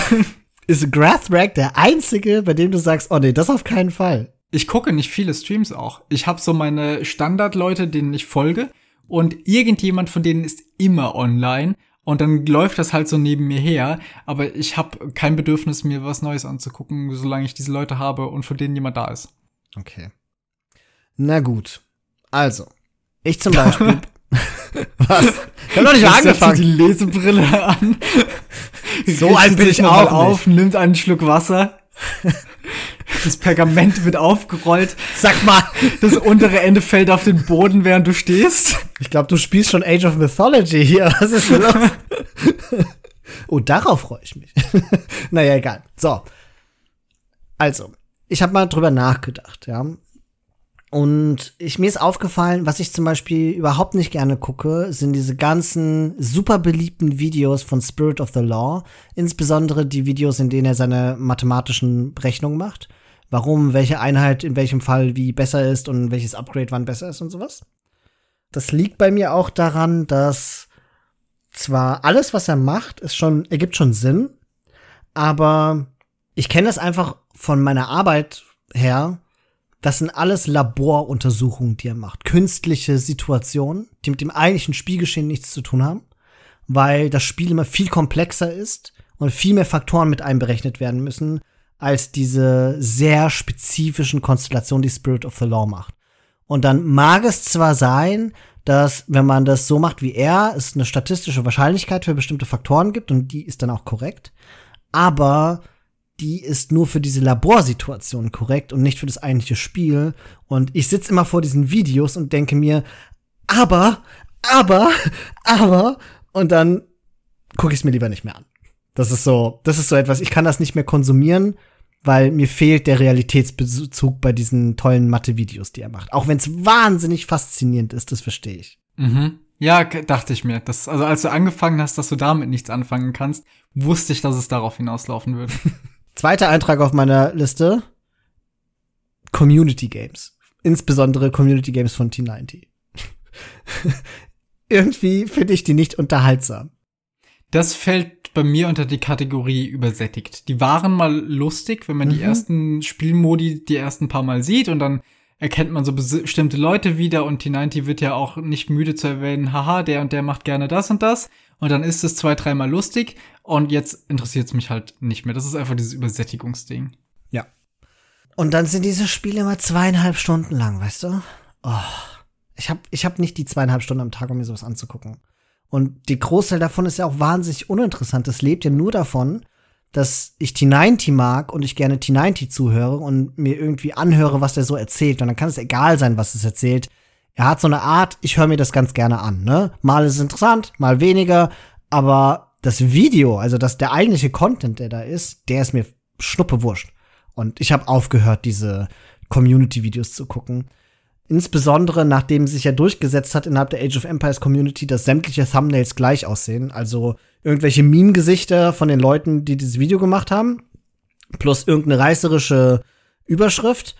Ist 0.68 0.91
Grathrack 0.91 1.55
der 1.55 1.78
einzige, 1.78 2.43
bei 2.43 2.53
dem 2.53 2.72
du 2.72 2.78
sagst, 2.78 3.11
oh 3.11 3.20
nee, 3.20 3.34
das 3.34 3.49
auf 3.49 3.64
keinen 3.64 3.91
Fall? 3.91 4.34
Ich 4.51 4.68
gucke 4.68 4.93
nicht 4.93 5.09
viele 5.09 5.34
Streams 5.34 5.72
auch. 5.72 6.01
Ich 6.09 6.28
habe 6.28 6.39
so 6.39 6.53
meine 6.53 7.05
Standardleute, 7.05 7.88
denen 7.88 8.14
ich 8.14 8.26
folge 8.26 8.70
und 9.07 9.47
irgendjemand 9.47 10.09
von 10.09 10.24
denen 10.24 10.43
ist 10.43 10.61
immer 10.78 11.16
online 11.16 11.76
und 12.03 12.22
dann 12.22 12.45
läuft 12.45 12.78
das 12.78 12.93
halt 12.93 13.07
so 13.07 13.18
neben 13.18 13.47
mir 13.47 13.59
her, 13.59 13.99
aber 14.26 14.55
ich 14.55 14.78
habe 14.78 15.11
kein 15.14 15.36
Bedürfnis, 15.36 15.84
mir 15.84 16.03
was 16.03 16.22
Neues 16.22 16.45
anzugucken, 16.45 17.14
solange 17.16 17.45
ich 17.45 17.53
diese 17.53 17.72
Leute 17.72 17.97
habe 17.97 18.28
und 18.28 18.43
von 18.43 18.57
denen 18.57 18.76
jemand 18.76 18.97
da 18.97 19.05
ist. 19.05 19.30
Okay. 19.76 20.09
Na 21.16 21.39
gut. 21.39 21.82
Also, 22.32 22.68
ich 23.24 23.39
zum 23.39 23.53
Beispiel. 23.53 24.01
was? 24.97 25.26
Ich 25.70 25.78
hab 25.78 25.84
noch 25.84 25.93
nicht 25.93 26.03
mal 26.03 26.18
angefangen. 26.18 26.55
die 26.55 26.64
Lesebrille 26.64 27.64
an. 27.64 27.97
So 29.07 29.35
alt 29.35 29.57
bin 29.57 29.69
ich 29.69 29.83
auch 29.83 30.11
auf, 30.11 30.47
nimmt 30.47 30.75
einen 30.75 30.95
Schluck 30.95 31.25
Wasser. 31.25 31.79
Das 33.23 33.37
Pergament 33.37 34.05
wird 34.05 34.15
aufgerollt. 34.15 34.95
Sag 35.15 35.43
mal, 35.43 35.63
das 36.01 36.17
untere 36.17 36.61
Ende 36.61 36.81
fällt 36.81 37.09
auf 37.09 37.23
den 37.23 37.45
Boden, 37.45 37.83
während 37.85 38.07
du 38.07 38.13
stehst. 38.13 38.77
Ich 38.99 39.09
glaube, 39.09 39.27
du 39.27 39.37
spielst 39.37 39.71
schon 39.71 39.83
Age 39.83 40.05
of 40.05 40.15
Mythology 40.15 40.85
hier. 40.85 41.13
Was 41.19 41.31
ist 41.31 41.49
denn 41.49 41.61
los? 41.61 41.75
oh, 43.47 43.59
darauf 43.59 44.01
freue 44.01 44.21
ich 44.23 44.35
mich. 44.35 44.51
naja, 45.31 45.55
egal. 45.55 45.83
So. 45.95 46.21
Also, 47.57 47.93
ich 48.27 48.41
habe 48.41 48.53
mal 48.53 48.65
drüber 48.65 48.91
nachgedacht, 48.91 49.67
ja. 49.67 49.85
Und 50.93 51.55
ich, 51.57 51.79
mir 51.79 51.87
ist 51.87 51.99
aufgefallen, 51.99 52.67
was 52.67 52.79
ich 52.79 52.93
zum 52.93 53.03
Beispiel 53.03 53.49
überhaupt 53.49 53.95
nicht 53.95 54.11
gerne 54.11 54.37
gucke, 54.37 54.93
sind 54.93 55.13
diese 55.13 55.35
ganzen 55.35 56.13
super 56.21 56.59
beliebten 56.59 57.17
Videos 57.17 57.63
von 57.63 57.81
Spirit 57.81 58.21
of 58.21 58.29
the 58.29 58.41
Law. 58.41 58.83
Insbesondere 59.15 59.87
die 59.87 60.05
Videos, 60.05 60.39
in 60.39 60.51
denen 60.51 60.67
er 60.67 60.75
seine 60.75 61.15
mathematischen 61.17 62.13
Rechnungen 62.19 62.59
macht. 62.59 62.89
Warum 63.31 63.73
welche 63.73 63.99
Einheit 63.99 64.43
in 64.43 64.55
welchem 64.55 64.81
Fall 64.81 65.15
wie 65.15 65.31
besser 65.31 65.67
ist 65.67 65.89
und 65.89 66.11
welches 66.11 66.35
Upgrade 66.35 66.69
wann 66.69 66.85
besser 66.85 67.09
ist 67.09 67.21
und 67.21 67.31
sowas. 67.31 67.65
Das 68.51 68.71
liegt 68.71 68.99
bei 68.99 69.09
mir 69.09 69.33
auch 69.33 69.49
daran, 69.49 70.05
dass 70.05 70.67
zwar 71.49 72.05
alles, 72.05 72.35
was 72.35 72.47
er 72.47 72.55
macht, 72.55 72.99
ist 72.99 73.15
schon, 73.15 73.45
ergibt 73.45 73.75
schon 73.75 73.93
Sinn, 73.93 74.29
aber 75.15 75.87
ich 76.35 76.49
kenne 76.49 76.67
das 76.67 76.77
einfach 76.77 77.15
von 77.34 77.63
meiner 77.63 77.89
Arbeit 77.89 78.43
her, 78.76 79.18
das 79.84 79.97
sind 79.97 80.10
alles 80.11 80.47
Laboruntersuchungen, 80.47 81.76
die 81.76 81.89
er 81.89 81.95
macht. 81.95 82.23
Künstliche 82.23 82.97
Situationen, 82.97 83.89
die 84.05 84.11
mit 84.11 84.22
dem 84.22 84.31
eigentlichen 84.31 84.73
Spielgeschehen 84.73 85.27
nichts 85.27 85.51
zu 85.51 85.61
tun 85.61 85.84
haben, 85.84 86.03
weil 86.68 87.10
das 87.10 87.23
Spiel 87.23 87.51
immer 87.51 87.65
viel 87.65 87.89
komplexer 87.89 88.51
ist 88.51 88.93
und 89.18 89.31
viel 89.31 89.53
mehr 89.53 89.65
Faktoren 89.65 90.10
mit 90.10 90.22
einberechnet 90.22 90.80
werden 90.80 91.03
müssen, 91.03 91.41
als 91.80 92.14
diese 92.14 92.81
sehr 92.81 93.30
spezifischen 93.30 94.22
Konstellationen, 94.22 94.84
die 94.84 94.89
Spirit 94.89 95.26
of 95.26 95.38
the 95.38 95.45
Law 95.45 95.65
macht. 95.65 95.93
Und 96.47 96.64
dann 96.64 96.85
mag 96.85 97.26
es 97.26 97.43
zwar 97.43 97.76
sein, 97.76 98.31
dass, 98.64 99.03
wenn 99.07 99.26
man 99.26 99.43
das 99.43 99.68
so 99.68 99.80
macht 99.80 100.01
wie 100.01 100.14
er, 100.14 100.53
es 100.55 100.76
eine 100.76 100.85
statistische 100.85 101.43
Wahrscheinlichkeit 101.43 102.05
für 102.05 102.15
bestimmte 102.15 102.45
Faktoren 102.45 102.93
gibt 102.93 103.11
und 103.11 103.34
die 103.34 103.45
ist 103.45 103.61
dann 103.61 103.69
auch 103.69 103.84
korrekt, 103.84 104.31
aber 104.93 105.61
die 106.19 106.41
ist 106.41 106.72
nur 106.72 106.88
für 106.88 107.02
diese 107.02 107.22
Laborsituation 107.22 108.31
korrekt 108.31 108.72
und 108.72 108.81
nicht 108.81 108.99
für 108.99 109.06
das 109.06 109.18
eigentliche 109.18 109.56
Spiel. 109.56 110.14
Und 110.48 110.72
ich 110.73 110.88
sitze 110.88 111.11
immer 111.11 111.26
vor 111.26 111.41
diesen 111.41 111.72
Videos 111.72 112.18
und 112.18 112.34
denke 112.34 112.56
mir, 112.56 112.84
aber, 113.48 114.03
aber, 114.41 114.91
aber, 115.44 115.98
und 116.31 116.52
dann 116.52 116.84
gucke 117.57 117.73
ich 117.73 117.80
es 117.80 117.84
mir 117.84 117.91
lieber 117.91 118.10
nicht 118.10 118.23
mehr 118.23 118.35
an. 118.35 118.45
Das 118.94 119.11
ist 119.11 119.23
so, 119.23 119.60
das 119.64 119.80
ist 119.80 119.90
so 119.90 119.95
etwas, 119.95 120.22
ich 120.22 120.30
kann 120.30 120.45
das 120.45 120.60
nicht 120.60 120.76
mehr 120.76 120.84
konsumieren, 120.84 121.56
weil 122.03 122.31
mir 122.31 122.48
fehlt 122.48 122.85
der 122.85 122.99
Realitätsbezug 122.99 124.22
bei 124.22 124.34
diesen 124.34 124.77
tollen 124.77 125.10
Mathe-Videos, 125.10 125.72
die 125.72 125.81
er 125.81 125.90
macht. 125.90 126.14
Auch 126.14 126.27
wenn 126.27 126.38
es 126.38 126.65
wahnsinnig 126.65 127.26
faszinierend 127.26 127.94
ist, 127.94 128.11
das 128.11 128.22
verstehe 128.22 128.57
ich. 128.57 128.80
Mhm. 128.98 129.40
Ja, 129.60 129.84
dachte 129.84 130.34
ich 130.34 130.44
mir. 130.44 130.60
Das, 130.60 130.88
also 130.88 131.06
als 131.06 131.22
du 131.22 131.31
angefangen 131.31 131.81
hast, 131.81 131.98
dass 131.98 132.10
du 132.10 132.15
damit 132.15 132.49
nichts 132.49 132.69
anfangen 132.69 133.14
kannst, 133.14 133.45
wusste 133.73 134.14
ich, 134.14 134.22
dass 134.22 134.35
es 134.35 134.48
darauf 134.48 134.77
hinauslaufen 134.77 135.35
würde. 135.38 135.53
Zweiter 136.15 136.49
Eintrag 136.49 136.80
auf 136.80 136.94
meiner 136.94 137.34
Liste. 137.34 137.84
Community 139.31 139.88
Games. 139.88 140.38
Insbesondere 140.64 141.31
Community 141.31 141.72
Games 141.72 141.95
von 141.95 142.11
T90. 142.11 142.68
Irgendwie 144.69 145.27
finde 145.27 145.53
ich 145.53 145.64
die 145.64 145.73
nicht 145.73 145.95
unterhaltsam. 145.95 146.72
Das 147.52 147.76
fällt 147.76 148.34
bei 148.34 148.44
mir 148.44 148.68
unter 148.68 148.85
die 148.85 148.99
Kategorie 148.99 149.65
übersättigt. 149.65 150.48
Die 150.48 150.60
waren 150.60 150.91
mal 150.91 151.14
lustig, 151.14 151.88
wenn 151.88 151.98
man 151.98 152.07
mhm. 152.07 152.14
die 152.14 152.22
ersten 152.22 152.81
Spielmodi 152.81 153.64
die 153.65 153.76
ersten 153.76 154.07
paar 154.07 154.23
Mal 154.23 154.44
sieht 154.44 154.69
und 154.69 154.80
dann 154.80 155.02
erkennt 155.44 155.72
man 155.72 155.84
so 155.84 155.91
bestimmte 155.91 156.56
Leute 156.56 156.98
wieder 156.98 157.26
und 157.26 157.44
T90 157.44 157.86
wird 157.86 157.99
ja 157.99 158.14
auch 158.14 158.38
nicht 158.38 158.70
müde 158.70 158.95
zu 158.95 159.07
erwähnen, 159.07 159.52
haha, 159.52 159.84
der 159.84 159.99
und 159.99 160.14
der 160.14 160.22
macht 160.22 160.45
gerne 160.45 160.70
das 160.70 160.90
und 160.90 161.03
das. 161.03 161.30
Und 161.60 161.70
dann 161.70 161.84
ist 161.84 162.02
es 162.06 162.15
zwei, 162.15 162.34
dreimal 162.34 162.70
lustig 162.70 163.18
und 163.41 163.70
jetzt 163.70 164.10
interessiert 164.10 164.48
es 164.48 164.53
mich 164.53 164.70
halt 164.70 164.95
nicht 165.02 165.26
mehr. 165.26 165.36
Das 165.36 165.45
ist 165.45 165.56
einfach 165.56 165.76
dieses 165.76 165.91
Übersättigungsding. 165.91 166.95
Ja. 167.30 167.45
Und 168.38 168.53
dann 168.53 168.68
sind 168.68 168.86
diese 168.86 169.06
Spiele 169.06 169.41
immer 169.41 169.60
zweieinhalb 169.60 170.15
Stunden 170.15 170.56
lang, 170.56 170.80
weißt 170.80 171.03
du? 171.03 171.22
Oh. 171.64 171.74
Ich 172.56 172.70
habe 172.70 172.80
ich 172.91 173.03
hab 173.03 173.20
nicht 173.20 173.38
die 173.38 173.44
zweieinhalb 173.44 173.82
Stunden 173.82 173.99
am 173.99 174.11
Tag, 174.11 174.30
um 174.30 174.38
mir 174.38 174.45
sowas 174.45 174.64
anzugucken. 174.64 175.18
Und 175.68 176.07
die 176.07 176.20
Großteil 176.20 176.60
davon 176.60 176.86
ist 176.86 176.99
ja 176.99 177.06
auch 177.06 177.20
wahnsinnig 177.20 177.70
uninteressant. 177.70 178.30
Das 178.30 178.41
lebt 178.41 178.64
ja 178.64 178.72
nur 178.72 178.94
davon, 178.94 179.45
dass 179.94 180.36
ich 180.40 180.52
T90 180.52 181.14
mag 181.14 181.53
und 181.53 181.61
ich 181.61 181.76
gerne 181.76 181.95
T90 181.95 182.49
zuhöre 182.49 182.98
und 182.98 183.38
mir 183.38 183.57
irgendwie 183.57 183.94
anhöre, 183.94 184.41
was 184.41 184.56
der 184.56 184.64
so 184.64 184.76
erzählt. 184.76 185.22
Und 185.22 185.28
dann 185.28 185.36
kann 185.36 185.49
es 185.49 185.57
egal 185.57 185.98
sein, 185.99 186.18
was 186.18 186.36
es 186.36 186.44
erzählt. 186.44 186.90
Er 187.36 187.45
hat 187.45 187.61
so 187.61 187.68
eine 187.68 187.82
Art, 187.82 188.18
ich 188.22 188.38
höre 188.38 188.48
mir 188.48 188.57
das 188.57 188.72
ganz 188.72 188.94
gerne 188.94 189.20
an. 189.20 189.44
Ne? 189.44 189.72
Mal 189.82 190.06
ist 190.06 190.15
es 190.15 190.22
interessant, 190.22 190.74
mal 190.80 190.99
weniger. 190.99 191.52
Aber 191.91 192.53
das 192.64 192.91
Video, 192.91 193.38
also 193.38 193.60
das 193.60 193.78
der 193.78 193.91
eigentliche 193.91 194.32
Content, 194.32 194.80
der 194.80 194.90
da 194.90 195.02
ist, 195.02 195.48
der 195.48 195.61
ist 195.61 195.74
mir 195.74 195.86
schnuppewurscht. 196.20 196.91
Und 197.36 197.61
ich 197.61 197.72
habe 197.72 197.88
aufgehört, 197.88 198.45
diese 198.45 198.88
Community-Videos 199.30 200.14
zu 200.14 200.26
gucken. 200.26 200.70
Insbesondere 201.29 202.03
nachdem 202.03 202.47
sich 202.47 202.65
ja 202.65 202.73
durchgesetzt 202.73 203.33
hat 203.33 203.47
innerhalb 203.47 203.69
der 203.69 203.81
Age 203.81 203.97
of 203.97 204.03
Empires 204.03 204.41
Community, 204.41 204.85
dass 204.85 205.05
sämtliche 205.05 205.49
Thumbnails 205.49 205.95
gleich 205.95 206.25
aussehen. 206.25 206.71
Also 206.71 207.15
irgendwelche 207.43 207.83
Meme-Gesichter 207.83 208.73
von 208.73 208.89
den 208.89 208.99
Leuten, 208.99 209.45
die 209.45 209.57
dieses 209.57 209.79
Video 209.79 209.99
gemacht 209.99 210.31
haben, 210.31 210.63
plus 211.39 211.65
irgendeine 211.65 211.99
reißerische 211.99 212.81
Überschrift. 213.25 213.95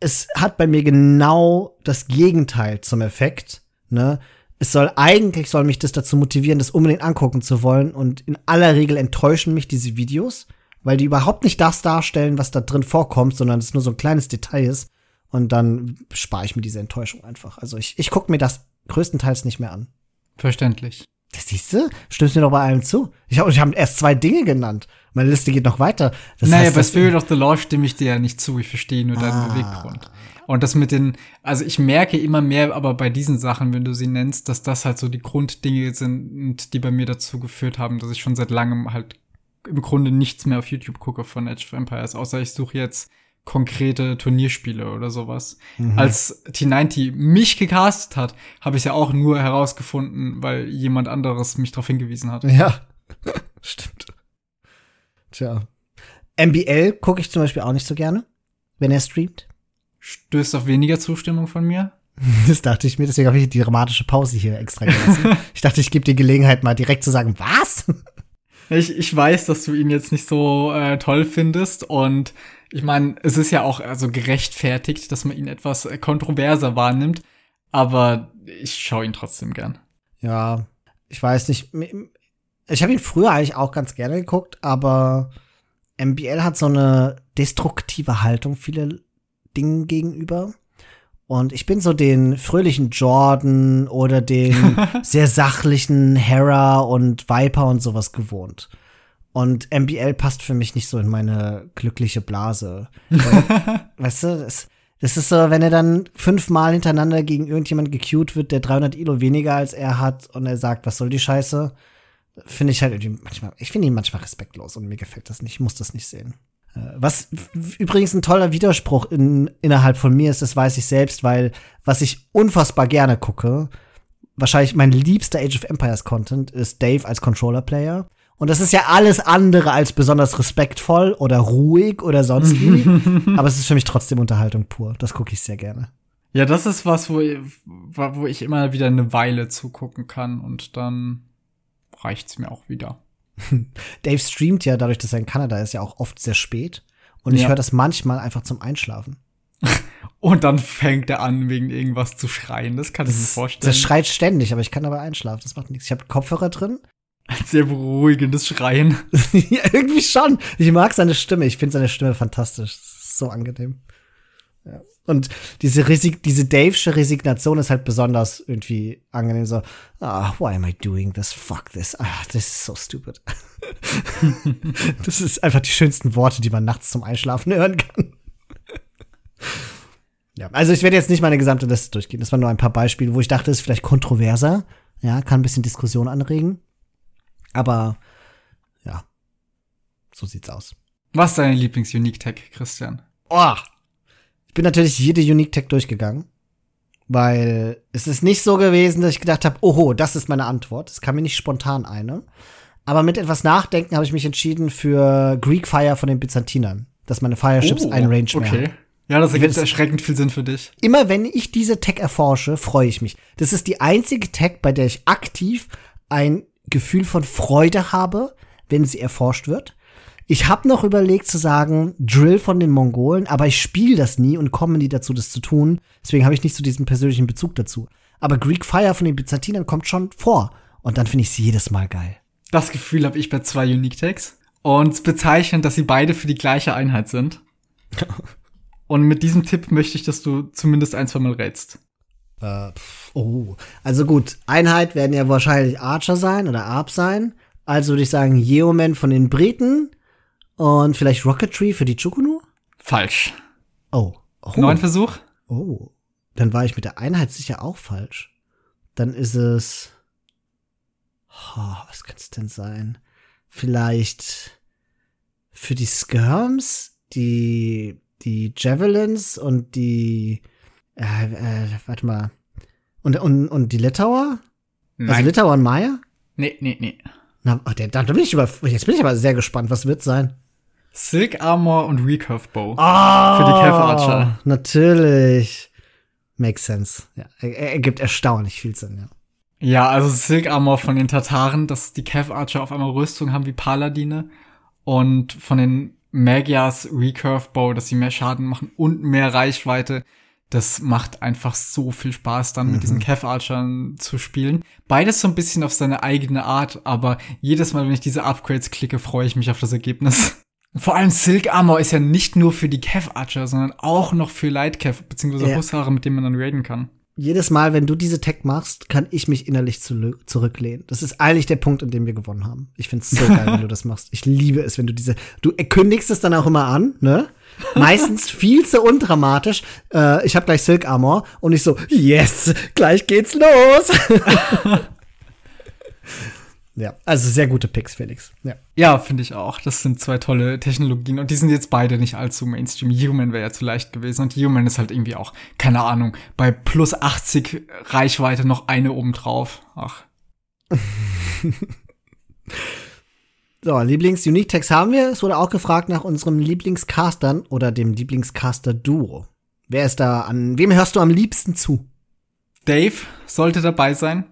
Es 0.00 0.26
hat 0.34 0.56
bei 0.56 0.66
mir 0.66 0.82
genau 0.82 1.76
das 1.84 2.08
Gegenteil 2.08 2.80
zum 2.80 3.02
Effekt. 3.02 3.62
Ne? 3.88 4.18
Es 4.58 4.72
soll 4.72 4.90
eigentlich 4.96 5.50
soll 5.50 5.62
mich 5.62 5.78
das 5.78 5.92
dazu 5.92 6.16
motivieren, 6.16 6.58
das 6.58 6.70
unbedingt 6.70 7.02
angucken 7.02 7.40
zu 7.40 7.62
wollen. 7.62 7.92
Und 7.92 8.22
in 8.22 8.36
aller 8.46 8.74
Regel 8.74 8.96
enttäuschen 8.96 9.54
mich 9.54 9.68
diese 9.68 9.96
Videos, 9.96 10.48
weil 10.82 10.96
die 10.96 11.04
überhaupt 11.04 11.44
nicht 11.44 11.60
das 11.60 11.82
darstellen, 11.82 12.36
was 12.36 12.50
da 12.50 12.60
drin 12.60 12.82
vorkommt, 12.82 13.36
sondern 13.36 13.60
es 13.60 13.74
nur 13.74 13.82
so 13.82 13.90
ein 13.90 13.96
kleines 13.96 14.26
Detail 14.26 14.64
ist. 14.64 14.90
Und 15.30 15.52
dann 15.52 15.98
spare 16.12 16.44
ich 16.44 16.56
mir 16.56 16.62
diese 16.62 16.80
Enttäuschung 16.80 17.22
einfach. 17.24 17.58
Also 17.58 17.76
ich, 17.76 17.98
ich 17.98 18.10
gucke 18.10 18.30
mir 18.30 18.38
das 18.38 18.66
größtenteils 18.88 19.44
nicht 19.44 19.60
mehr 19.60 19.72
an. 19.72 19.88
Verständlich. 20.36 21.04
Das 21.32 21.46
siehst 21.46 21.72
du? 21.74 21.90
Stimmst 22.08 22.36
mir 22.36 22.40
doch 22.40 22.50
bei 22.50 22.62
allem 22.62 22.82
zu. 22.82 23.12
Ich 23.28 23.38
habe 23.38 23.50
ich 23.50 23.60
hab 23.60 23.74
erst 23.74 23.98
zwei 23.98 24.14
Dinge 24.14 24.44
genannt. 24.44 24.88
Meine 25.12 25.28
Liste 25.28 25.52
geht 25.52 25.64
noch 25.64 25.78
weiter. 25.78 26.12
Das 26.38 26.48
naja, 26.48 26.66
heißt, 26.66 26.74
bei 26.74 26.82
Spirit 26.82 27.14
of 27.14 27.28
the 27.28 27.34
Law 27.34 27.56
stimme 27.56 27.84
ich 27.84 27.96
dir 27.96 28.12
ja 28.12 28.18
nicht 28.18 28.40
zu. 28.40 28.58
Ich 28.58 28.68
verstehe 28.68 29.04
nur 29.04 29.16
deinen 29.16 29.32
ah. 29.32 29.48
Beweggrund. 29.48 30.10
Und 30.46 30.62
das 30.62 30.74
mit 30.74 30.92
den, 30.92 31.14
also 31.42 31.62
ich 31.62 31.78
merke 31.78 32.16
immer 32.16 32.40
mehr, 32.40 32.74
aber 32.74 32.94
bei 32.94 33.10
diesen 33.10 33.38
Sachen, 33.38 33.74
wenn 33.74 33.84
du 33.84 33.92
sie 33.92 34.06
nennst, 34.06 34.48
dass 34.48 34.62
das 34.62 34.86
halt 34.86 34.96
so 34.96 35.08
die 35.08 35.18
Grunddinge 35.18 35.92
sind, 35.92 36.72
die 36.72 36.78
bei 36.78 36.90
mir 36.90 37.04
dazu 37.04 37.38
geführt 37.38 37.78
haben, 37.78 37.98
dass 37.98 38.10
ich 38.10 38.20
schon 38.20 38.34
seit 38.34 38.50
langem 38.50 38.94
halt 38.94 39.16
im 39.68 39.82
Grunde 39.82 40.10
nichts 40.10 40.46
mehr 40.46 40.58
auf 40.58 40.70
YouTube 40.70 40.98
gucke 40.98 41.24
von 41.24 41.46
Edge 41.46 41.66
of 41.66 41.74
Empires, 41.74 42.14
außer 42.14 42.40
ich 42.40 42.52
suche 42.52 42.78
jetzt 42.78 43.10
konkrete 43.44 44.18
Turnierspiele 44.18 44.90
oder 44.92 45.10
sowas. 45.10 45.58
Mhm. 45.78 45.98
Als 45.98 46.44
T90 46.46 47.12
mich 47.12 47.56
gecastet 47.56 48.16
hat, 48.16 48.34
habe 48.60 48.76
ich 48.76 48.84
ja 48.84 48.92
auch 48.92 49.12
nur 49.12 49.40
herausgefunden, 49.40 50.42
weil 50.42 50.68
jemand 50.68 51.08
anderes 51.08 51.56
mich 51.56 51.72
darauf 51.72 51.86
hingewiesen 51.86 52.30
hat. 52.30 52.44
Ja, 52.44 52.80
stimmt. 53.62 54.06
Tja. 55.30 55.62
MBL 56.38 56.92
gucke 57.00 57.20
ich 57.20 57.30
zum 57.30 57.42
Beispiel 57.42 57.62
auch 57.62 57.72
nicht 57.72 57.86
so 57.86 57.94
gerne, 57.94 58.24
wenn 58.78 58.90
er 58.90 59.00
streamt. 59.00 59.48
Stößt 59.98 60.54
auf 60.54 60.66
weniger 60.66 61.00
Zustimmung 61.00 61.46
von 61.46 61.64
mir. 61.64 61.92
Das 62.48 62.62
dachte 62.62 62.86
ich 62.86 62.98
mir, 62.98 63.06
deswegen 63.06 63.28
habe 63.28 63.38
ich 63.38 63.48
die 63.48 63.60
dramatische 63.60 64.04
Pause 64.04 64.36
hier 64.36 64.58
extra 64.58 64.86
gelassen. 64.86 65.36
ich 65.54 65.60
dachte, 65.60 65.80
ich 65.80 65.90
gebe 65.90 66.04
dir 66.04 66.14
Gelegenheit, 66.14 66.64
mal 66.64 66.74
direkt 66.74 67.04
zu 67.04 67.10
sagen, 67.10 67.34
was? 67.38 67.86
Ich, 68.70 68.96
ich 68.96 69.14
weiß, 69.14 69.46
dass 69.46 69.64
du 69.64 69.74
ihn 69.74 69.88
jetzt 69.90 70.12
nicht 70.12 70.26
so 70.26 70.72
äh, 70.72 70.98
toll 70.98 71.24
findest 71.24 71.84
und 71.84 72.34
ich 72.72 72.82
meine, 72.82 73.16
es 73.22 73.36
ist 73.36 73.50
ja 73.50 73.62
auch 73.62 73.80
also 73.80 74.10
gerechtfertigt, 74.10 75.10
dass 75.10 75.24
man 75.24 75.36
ihn 75.36 75.48
etwas 75.48 75.84
äh, 75.84 75.98
kontroverser 75.98 76.76
wahrnimmt, 76.76 77.22
aber 77.70 78.30
ich 78.44 78.74
schaue 78.74 79.04
ihn 79.04 79.12
trotzdem 79.12 79.52
gern. 79.54 79.78
Ja, 80.20 80.66
ich 81.08 81.22
weiß 81.22 81.48
nicht. 81.48 81.72
Ich 82.68 82.82
habe 82.82 82.92
ihn 82.92 82.98
früher 82.98 83.30
eigentlich 83.30 83.54
auch 83.54 83.72
ganz 83.72 83.94
gerne 83.94 84.16
geguckt, 84.16 84.58
aber 84.62 85.30
MBL 86.00 86.42
hat 86.42 86.56
so 86.56 86.66
eine 86.66 87.16
destruktive 87.36 88.22
Haltung 88.22 88.56
viele 88.56 89.00
Dingen 89.56 89.86
gegenüber. 89.86 90.54
Und 91.26 91.52
ich 91.52 91.66
bin 91.66 91.80
so 91.80 91.92
den 91.92 92.38
fröhlichen 92.38 92.90
Jordan 92.90 93.86
oder 93.88 94.20
den 94.20 94.76
sehr 95.02 95.26
sachlichen 95.26 96.16
Hera 96.16 96.78
und 96.78 97.28
Viper 97.28 97.66
und 97.66 97.82
sowas 97.82 98.12
gewohnt. 98.12 98.68
Und 99.38 99.68
MBL 99.72 100.14
passt 100.14 100.42
für 100.42 100.52
mich 100.52 100.74
nicht 100.74 100.88
so 100.88 100.98
in 100.98 101.06
meine 101.06 101.70
glückliche 101.76 102.20
Blase. 102.20 102.88
weißt 103.96 104.24
du, 104.24 104.36
das, 104.36 104.66
das 104.98 105.16
ist 105.16 105.28
so, 105.28 105.48
wenn 105.48 105.62
er 105.62 105.70
dann 105.70 106.08
fünfmal 106.16 106.72
hintereinander 106.72 107.22
gegen 107.22 107.46
irgendjemand 107.46 107.92
gecued 107.92 108.34
wird, 108.34 108.50
der 108.50 108.58
300 108.58 108.96
Elo 108.96 109.20
weniger 109.20 109.54
als 109.54 109.74
er 109.74 110.00
hat 110.00 110.28
und 110.34 110.44
er 110.46 110.56
sagt, 110.56 110.86
was 110.86 110.96
soll 110.96 111.08
die 111.08 111.20
Scheiße, 111.20 111.72
finde 112.46 112.72
ich 112.72 112.82
halt 112.82 112.92
irgendwie 112.94 113.22
manchmal, 113.22 113.52
ich 113.58 113.70
finde 113.70 113.86
ihn 113.86 113.94
manchmal 113.94 114.22
respektlos 114.22 114.76
und 114.76 114.88
mir 114.88 114.96
gefällt 114.96 115.30
das 115.30 115.40
nicht, 115.40 115.52
ich 115.52 115.60
muss 115.60 115.76
das 115.76 115.94
nicht 115.94 116.08
sehen. 116.08 116.34
Äh, 116.74 116.80
was 116.96 117.28
übrigens 117.78 118.14
ein 118.14 118.22
toller 118.22 118.50
Widerspruch 118.50 119.04
in, 119.04 119.52
innerhalb 119.62 119.98
von 119.98 120.16
mir 120.16 120.32
ist, 120.32 120.42
das 120.42 120.56
weiß 120.56 120.76
ich 120.78 120.86
selbst, 120.86 121.22
weil 121.22 121.52
was 121.84 122.00
ich 122.00 122.26
unfassbar 122.32 122.88
gerne 122.88 123.16
gucke, 123.16 123.70
wahrscheinlich 124.34 124.74
mein 124.74 124.90
liebster 124.90 125.38
Age 125.38 125.54
of 125.54 125.70
Empires 125.70 126.02
Content 126.02 126.50
ist 126.50 126.82
Dave 126.82 127.06
als 127.06 127.20
Controller 127.20 127.62
Player. 127.62 128.08
Und 128.38 128.48
das 128.48 128.60
ist 128.60 128.72
ja 128.72 128.84
alles 128.86 129.18
andere 129.18 129.72
als 129.72 129.92
besonders 129.92 130.38
respektvoll 130.38 131.12
oder 131.12 131.38
ruhig 131.38 132.02
oder 132.02 132.22
sonst 132.22 132.52
wie. 132.60 132.84
Aber 133.36 133.48
es 133.48 133.58
ist 133.58 133.66
für 133.66 133.74
mich 133.74 133.84
trotzdem 133.84 134.20
Unterhaltung 134.20 134.66
pur. 134.66 134.94
Das 134.98 135.12
gucke 135.12 135.32
ich 135.32 135.40
sehr 135.40 135.56
gerne. 135.56 135.88
Ja, 136.32 136.44
das 136.44 136.64
ist 136.66 136.86
was, 136.86 137.10
wo, 137.10 137.16
wo 137.16 138.26
ich 138.26 138.42
immer 138.42 138.72
wieder 138.72 138.86
eine 138.86 139.12
Weile 139.12 139.48
zugucken 139.48 140.06
kann 140.06 140.40
und 140.40 140.76
dann 140.76 141.24
reicht's 141.98 142.38
mir 142.38 142.52
auch 142.52 142.68
wieder. 142.68 143.02
Dave 144.02 144.18
streamt 144.18 144.64
ja 144.64 144.76
dadurch, 144.76 144.98
dass 144.98 145.12
er 145.12 145.18
in 145.18 145.26
Kanada 145.26 145.58
ist, 145.58 145.72
ja 145.72 145.80
auch 145.80 145.98
oft 145.98 146.20
sehr 146.20 146.34
spät. 146.34 146.84
Und 147.22 147.34
ich 147.34 147.42
ja. 147.42 147.48
höre 147.48 147.56
das 147.56 147.72
manchmal 147.72 148.20
einfach 148.20 148.42
zum 148.42 148.62
Einschlafen. 148.62 149.16
und 150.20 150.44
dann 150.44 150.60
fängt 150.60 151.10
er 151.10 151.20
an, 151.20 151.48
wegen 151.48 151.70
irgendwas 151.70 152.16
zu 152.16 152.28
schreien. 152.28 152.76
Das 152.76 152.92
kann 152.92 153.06
das, 153.06 153.16
ich 153.16 153.20
mir 153.22 153.26
vorstellen. 153.26 153.68
Das 153.68 153.78
schreit 153.78 154.06
ständig, 154.06 154.52
aber 154.52 154.60
ich 154.60 154.70
kann 154.70 154.84
dabei 154.84 155.00
einschlafen. 155.00 155.40
Das 155.42 155.56
macht 155.56 155.70
nichts. 155.70 155.86
Ich 155.86 155.90
habe 155.90 156.04
Kopfhörer 156.06 156.50
drin 156.50 156.78
ein 157.28 157.44
sehr 157.44 157.64
beruhigendes 157.64 158.46
Schreien. 158.46 158.96
ja, 159.32 159.60
irgendwie 159.72 160.02
schon. 160.02 160.38
Ich 160.56 160.72
mag 160.72 160.94
seine 160.94 161.14
Stimme. 161.14 161.44
Ich 161.44 161.58
finde 161.58 161.74
seine 161.74 161.88
Stimme 161.88 162.14
fantastisch. 162.14 162.78
So 162.80 163.28
angenehm. 163.28 163.80
Ja. 164.64 164.80
Und 165.04 165.28
diese, 165.60 165.88
Resig 165.88 166.22
diese 166.22 166.46
Davesche 166.46 166.96
Resignation 166.96 167.58
ist 167.58 167.70
halt 167.70 167.84
besonders 167.84 168.40
irgendwie 168.46 169.02
angenehm. 169.10 169.44
So, 169.44 169.62
ah, 170.00 170.34
why 170.38 170.54
am 170.54 170.64
I 170.64 170.72
doing 170.72 171.12
this? 171.12 171.32
Fuck 171.32 171.70
this. 171.72 171.94
Ah, 172.00 172.06
this 172.30 172.46
is 172.46 172.64
so 172.64 172.74
stupid. 172.74 173.20
das 175.04 175.20
ist 175.20 175.44
einfach 175.44 175.60
die 175.60 175.70
schönsten 175.70 176.14
Worte, 176.14 176.40
die 176.40 176.50
man 176.50 176.64
nachts 176.64 176.90
zum 176.90 177.02
Einschlafen 177.02 177.52
hören 177.52 177.76
kann. 177.76 178.12
ja, 180.34 180.48
also 180.52 180.72
ich 180.72 180.82
werde 180.82 180.96
jetzt 180.96 181.10
nicht 181.10 181.20
meine 181.20 181.38
gesamte 181.38 181.66
Liste 181.66 181.90
durchgehen. 181.90 182.20
Das 182.20 182.32
waren 182.32 182.40
nur 182.40 182.48
ein 182.48 182.56
paar 182.56 182.72
Beispiele, 182.72 183.14
wo 183.14 183.20
ich 183.20 183.28
dachte, 183.28 183.50
es 183.50 183.58
ist 183.58 183.64
vielleicht 183.64 183.82
kontroverser. 183.82 184.64
Ja, 185.00 185.20
kann 185.20 185.40
ein 185.40 185.42
bisschen 185.42 185.62
Diskussion 185.62 186.08
anregen. 186.08 186.60
Aber 187.52 187.98
ja, 188.84 189.04
so 190.14 190.26
sieht's 190.26 190.50
aus. 190.50 190.74
Was 191.14 191.30
ist 191.30 191.38
deine 191.38 191.54
Lieblings-Unique-Tag, 191.54 192.52
Christian? 192.52 193.02
Oh, 193.30 193.54
ich 194.46 194.54
bin 194.54 194.64
natürlich 194.64 194.98
jede 194.98 195.20
Unique-Tag 195.20 195.68
durchgegangen, 195.68 196.24
weil 197.06 197.82
es 197.92 198.06
ist 198.06 198.22
nicht 198.22 198.42
so 198.42 198.56
gewesen, 198.56 199.00
dass 199.00 199.12
ich 199.12 199.20
gedacht 199.20 199.44
habe, 199.44 199.58
oho, 199.60 199.94
das 199.94 200.16
ist 200.16 200.28
meine 200.28 200.44
Antwort. 200.44 200.90
Es 200.90 201.00
kam 201.00 201.16
mir 201.16 201.22
nicht 201.22 201.36
spontan 201.36 201.86
eine. 201.86 202.24
Aber 202.84 203.02
mit 203.02 203.18
etwas 203.18 203.44
Nachdenken 203.44 203.94
habe 203.94 204.04
ich 204.04 204.12
mich 204.12 204.24
entschieden 204.24 204.70
für 204.70 205.36
Greek 205.40 205.68
Fire 205.68 205.96
von 205.96 206.08
den 206.08 206.20
Byzantinern, 206.20 206.86
dass 207.06 207.20
meine 207.20 207.36
Fireships 207.36 207.84
oh, 207.84 207.90
einen 207.90 208.06
Range 208.06 208.24
mehr 208.32 208.36
okay. 208.36 208.66
haben. 208.66 208.74
Ja, 209.08 209.20
das 209.20 209.32
ergibt 209.32 209.56
erschreckend 209.56 210.02
viel 210.02 210.16
Sinn 210.16 210.30
für 210.30 210.42
dich. 210.42 210.70
Immer 210.82 211.08
wenn 211.08 211.24
ich 211.24 211.50
diese 211.50 211.80
Tag 211.80 211.98
erforsche, 211.98 212.56
freue 212.56 212.88
ich 212.88 213.00
mich. 213.00 213.16
Das 213.38 213.52
ist 213.54 213.66
die 213.66 213.80
einzige 213.80 214.30
Tag, 214.32 214.60
bei 214.60 214.72
der 214.72 214.86
ich 214.86 215.02
aktiv 215.06 215.68
ein 216.10 216.44
Gefühl 216.70 217.04
von 217.04 217.24
Freude 217.24 217.92
habe, 217.92 218.34
wenn 218.68 218.84
sie 218.84 219.00
erforscht 219.00 219.48
wird. 219.48 219.76
Ich 220.26 220.46
habe 220.46 220.68
noch 220.68 220.84
überlegt 220.84 221.26
zu 221.26 221.38
sagen 221.38 221.94
Drill 221.98 222.38
von 222.38 222.60
den 222.60 222.70
Mongolen, 222.70 223.26
aber 223.26 223.46
ich 223.46 223.60
spiele 223.60 223.96
das 223.96 224.18
nie 224.18 224.36
und 224.36 224.50
komme 224.50 224.76
nie 224.76 224.88
dazu, 224.88 225.14
das 225.14 225.30
zu 225.30 225.40
tun. 225.40 225.80
Deswegen 226.04 226.24
habe 226.24 226.34
ich 226.34 226.42
nicht 226.42 226.54
so 226.54 226.62
diesen 226.62 226.84
persönlichen 226.84 227.26
Bezug 227.26 227.54
dazu. 227.54 227.88
Aber 228.20 228.36
Greek 228.36 228.64
Fire 228.64 228.92
von 228.92 229.06
den 229.06 229.16
Byzantinern 229.16 229.64
kommt 229.64 229.88
schon 229.88 230.10
vor. 230.16 230.50
Und 230.82 230.98
dann 230.98 231.06
finde 231.06 231.22
ich 231.22 231.30
sie 231.30 231.44
jedes 231.44 231.70
Mal 231.70 231.88
geil. 231.88 232.16
Das 232.50 232.70
Gefühl 232.70 233.06
habe 233.06 233.18
ich 233.18 233.30
bei 233.30 233.40
zwei 233.40 233.64
Unique 233.66 233.96
Tags. 233.96 234.38
Und 234.62 235.02
bezeichnend, 235.02 235.64
dass 235.64 235.76
sie 235.76 235.82
beide 235.82 236.12
für 236.12 236.26
die 236.26 236.34
gleiche 236.34 236.74
Einheit 236.74 237.08
sind. 237.08 237.40
Und 238.86 239.02
mit 239.02 239.22
diesem 239.22 239.44
Tipp 239.44 239.70
möchte 239.70 239.96
ich, 239.96 240.04
dass 240.04 240.22
du 240.22 240.42
zumindest 240.52 240.94
ein, 240.94 241.06
zwei 241.06 241.20
Mal 241.20 241.32
rätst. 241.32 241.78
Äh, 242.40 242.72
pf, 242.72 243.10
oh. 243.14 243.56
Also 243.82 244.04
gut, 244.04 244.38
Einheit 244.46 244.94
werden 244.94 245.12
ja 245.12 245.28
wahrscheinlich 245.28 245.80
Archer 245.80 246.16
sein 246.16 246.48
oder 246.48 246.64
Arp 246.64 246.90
sein. 246.90 247.34
Also 247.64 247.92
würde 247.92 248.02
ich 248.02 248.10
sagen 248.10 248.36
Yeoman 248.36 248.94
von 248.94 249.10
den 249.10 249.28
Briten 249.28 249.90
und 250.56 250.96
vielleicht 250.96 251.24
Rocketry 251.24 251.72
für 251.72 251.84
die 251.84 251.96
Chukunu? 251.96 252.40
Falsch. 252.78 253.34
Oh. 253.92 254.14
oh. 254.42 254.52
Neun 254.56 254.78
Versuch? 254.78 255.18
Oh. 255.48 255.90
Dann 256.34 256.52
war 256.52 256.64
ich 256.64 256.76
mit 256.76 256.84
der 256.84 256.98
Einheit 256.98 257.32
sicher 257.32 257.62
auch 257.62 257.76
falsch. 257.76 258.34
Dann 258.94 259.14
ist 259.14 259.34
es. 259.34 259.90
Oh, 261.56 261.74
was 261.88 262.04
könnte 262.04 262.20
es 262.20 262.30
denn 262.30 262.48
sein? 262.48 262.98
Vielleicht 263.48 264.60
für 265.52 265.74
die 265.74 265.86
Skirms, 265.86 266.96
die, 267.12 268.00
die 268.22 268.52
Javelins 268.56 269.38
und 269.38 269.74
die. 269.74 270.42
Äh, 270.98 271.64
äh, 271.64 271.68
warte 271.86 272.06
mal. 272.06 272.30
Und, 273.02 273.18
und, 273.18 273.48
und 273.48 273.72
die 273.72 273.78
Litauer? 273.78 274.38
Also 274.98 275.12
Nein. 275.12 275.24
Litauer 275.24 275.52
und 275.52 275.62
Maya? 275.62 275.98
nee, 276.36 276.56
nee, 276.60 276.76
nee. 276.80 276.98
Na, 277.42 277.60
oh, 277.66 277.70
der, 277.70 277.88
da 277.88 278.02
bin 278.02 278.18
ich 278.18 278.32
über, 278.32 278.48
jetzt 278.62 278.86
bin 278.86 278.94
ich 278.94 279.00
aber 279.00 279.16
sehr 279.16 279.34
gespannt, 279.34 279.70
was 279.70 279.86
wird 279.86 280.02
sein. 280.02 280.34
Silk 280.92 281.40
Armor 281.40 281.86
und 281.86 282.04
Recurve 282.04 282.48
Bow. 282.52 282.74
Ah, 282.76 283.36
Für 283.38 283.44
die 283.44 283.52
Cav 283.52 283.74
Archer. 283.74 284.38
Natürlich. 284.44 285.70
Makes 286.36 286.66
sense. 286.66 287.04
Ja, 287.14 287.26
er, 287.40 287.56
er 287.56 287.72
ergibt 287.72 288.00
erstaunlich 288.00 288.60
viel 288.60 288.74
Sinn, 288.74 288.98
ja. 288.98 289.08
Ja, 289.60 289.88
also 289.88 290.08
Silk 290.08 290.48
Armor 290.48 290.78
von 290.78 290.96
den 290.96 291.08
Tataren, 291.08 291.66
dass 291.66 291.92
die 291.92 292.04
Cav 292.04 292.30
Archer 292.30 292.62
auf 292.62 292.70
einmal 292.72 292.90
Rüstung 292.90 293.32
haben 293.32 293.46
wie 293.46 293.52
Paladine. 293.52 294.30
Und 294.84 295.32
von 295.32 295.58
den 295.58 295.96
Magyars 296.10 296.88
Recurve 296.92 297.48
Bow, 297.52 297.74
dass 297.74 297.88
sie 297.88 297.94
mehr 297.96 298.10
Schaden 298.10 298.46
machen 298.46 298.70
und 298.76 299.02
mehr 299.02 299.32
Reichweite. 299.34 300.04
Das 300.50 300.80
macht 300.80 301.22
einfach 301.22 301.54
so 301.54 301.90
viel 301.90 302.12
Spaß, 302.12 302.54
dann 302.54 302.72
mit 302.72 302.82
diesen 302.82 303.00
Cav 303.00 303.24
Archern 303.24 303.96
zu 303.98 304.16
spielen. 304.16 304.64
Beides 304.86 305.20
so 305.20 305.28
ein 305.28 305.34
bisschen 305.34 305.62
auf 305.62 305.72
seine 305.74 306.02
eigene 306.02 306.44
Art, 306.44 306.80
aber 306.84 307.18
jedes 307.40 307.74
Mal, 307.74 307.84
wenn 307.84 307.92
ich 307.92 308.00
diese 308.00 308.24
Upgrades 308.24 308.70
klicke, 308.70 308.98
freue 308.98 309.26
ich 309.26 309.36
mich 309.36 309.50
auf 309.50 309.60
das 309.60 309.72
Ergebnis. 309.72 310.36
Vor 310.76 310.94
allem 310.94 311.10
Silk 311.10 311.52
Armor 311.52 311.80
ist 311.80 311.90
ja 311.92 311.98
nicht 311.98 312.36
nur 312.36 312.52
für 312.52 312.68
die 312.68 312.80
Cav 312.80 313.10
Archer, 313.14 313.46
sondern 313.46 313.72
auch 313.78 314.12
noch 314.12 314.30
für 314.30 314.48
Light 314.48 314.78
Cav, 314.78 315.02
beziehungsweise 315.02 315.50
Ja. 315.50 315.56
Hussare, 315.56 315.90
mit 315.92 316.04
denen 316.04 316.16
man 316.16 316.24
dann 316.24 316.40
raiden 316.40 316.62
kann. 316.62 316.88
Jedes 317.20 317.50
Mal, 317.50 317.72
wenn 317.72 317.84
du 317.84 317.96
diese 317.96 318.20
Tech 318.20 318.44
machst, 318.44 318.88
kann 318.88 319.08
ich 319.10 319.26
mich 319.26 319.48
innerlich 319.48 319.82
zu, 319.82 320.14
zurücklehnen. 320.24 320.84
Das 320.86 321.02
ist 321.02 321.20
eigentlich 321.20 321.46
der 321.46 321.56
Punkt, 321.56 321.82
an 321.82 321.90
dem 321.90 322.06
wir 322.06 322.12
gewonnen 322.12 322.46
haben. 322.46 322.68
Ich 322.76 322.88
find's 322.88 323.10
so 323.10 323.26
geil, 323.26 323.44
wenn 323.46 323.60
du 323.60 323.66
das 323.68 323.84
machst. 323.84 324.06
Ich 324.12 324.24
liebe 324.24 324.60
es, 324.60 324.78
wenn 324.78 324.86
du 324.86 324.94
diese, 324.94 325.16
du 325.42 325.50
kündigst 325.50 326.12
es 326.12 326.20
dann 326.20 326.32
auch 326.32 326.46
immer 326.46 326.66
an, 326.66 326.94
ne? 327.00 327.26
Meistens 327.74 328.30
viel 328.30 328.64
zu 328.64 328.80
undramatisch. 328.82 329.62
Äh, 329.92 330.24
ich 330.24 330.36
habe 330.36 330.46
gleich 330.46 330.62
Silk 330.62 330.86
Armor 330.86 331.24
und 331.40 331.52
ich 331.52 331.64
so, 331.64 331.76
yes, 331.88 332.54
gleich 332.76 333.08
geht's 333.08 333.34
los. 333.34 333.90
ja, 336.78 336.94
also 337.04 337.28
sehr 337.28 337.46
gute 337.46 337.68
Picks, 337.68 337.96
Felix. 337.96 338.32
Ja. 338.42 338.54
Ja, 338.76 338.98
finde 338.98 339.22
ich 339.22 339.34
auch. 339.34 339.60
Das 339.60 339.82
sind 339.82 340.00
zwei 340.00 340.18
tolle 340.18 340.60
Technologien 340.60 341.18
und 341.18 341.30
die 341.30 341.36
sind 341.36 341.50
jetzt 341.50 341.70
beide 341.70 341.98
nicht 341.98 342.14
allzu 342.14 342.46
Mainstream. 342.46 342.90
Human 342.90 343.32
wäre 343.32 343.42
ja 343.44 343.50
zu 343.50 343.64
leicht 343.64 343.92
gewesen 343.92 344.22
und 344.22 344.36
Human 344.36 344.66
ist 344.66 344.78
halt 344.78 344.90
irgendwie 344.90 345.16
auch, 345.16 345.32
keine 345.58 345.82
Ahnung, 345.82 346.16
bei 346.36 346.50
plus 346.50 346.94
80 346.94 347.62
Reichweite 347.86 348.46
noch 348.46 348.68
eine 348.68 348.92
obendrauf. 348.92 349.62
Ach. 349.74 350.04
So, 353.64 353.76
Lieblings-Unique-Tags 353.76 354.70
haben 354.70 354.92
wir. 354.92 355.10
Es 355.10 355.22
wurde 355.22 355.36
auch 355.36 355.50
gefragt 355.50 355.88
nach 355.88 356.04
unserem 356.04 356.38
Lieblingscastern 356.38 357.44
oder 357.48 357.72
dem 357.72 357.92
Lieblingscaster-Duo. 357.92 359.26
Wer 359.66 359.84
ist 359.84 359.98
da 359.98 360.20
an, 360.22 360.56
wem 360.58 360.72
hörst 360.72 360.94
du 360.94 361.00
am 361.00 361.10
liebsten 361.10 361.56
zu? 361.56 361.84
Dave 362.64 362.94
sollte 363.26 363.60
dabei 363.60 363.94
sein. 363.94 364.24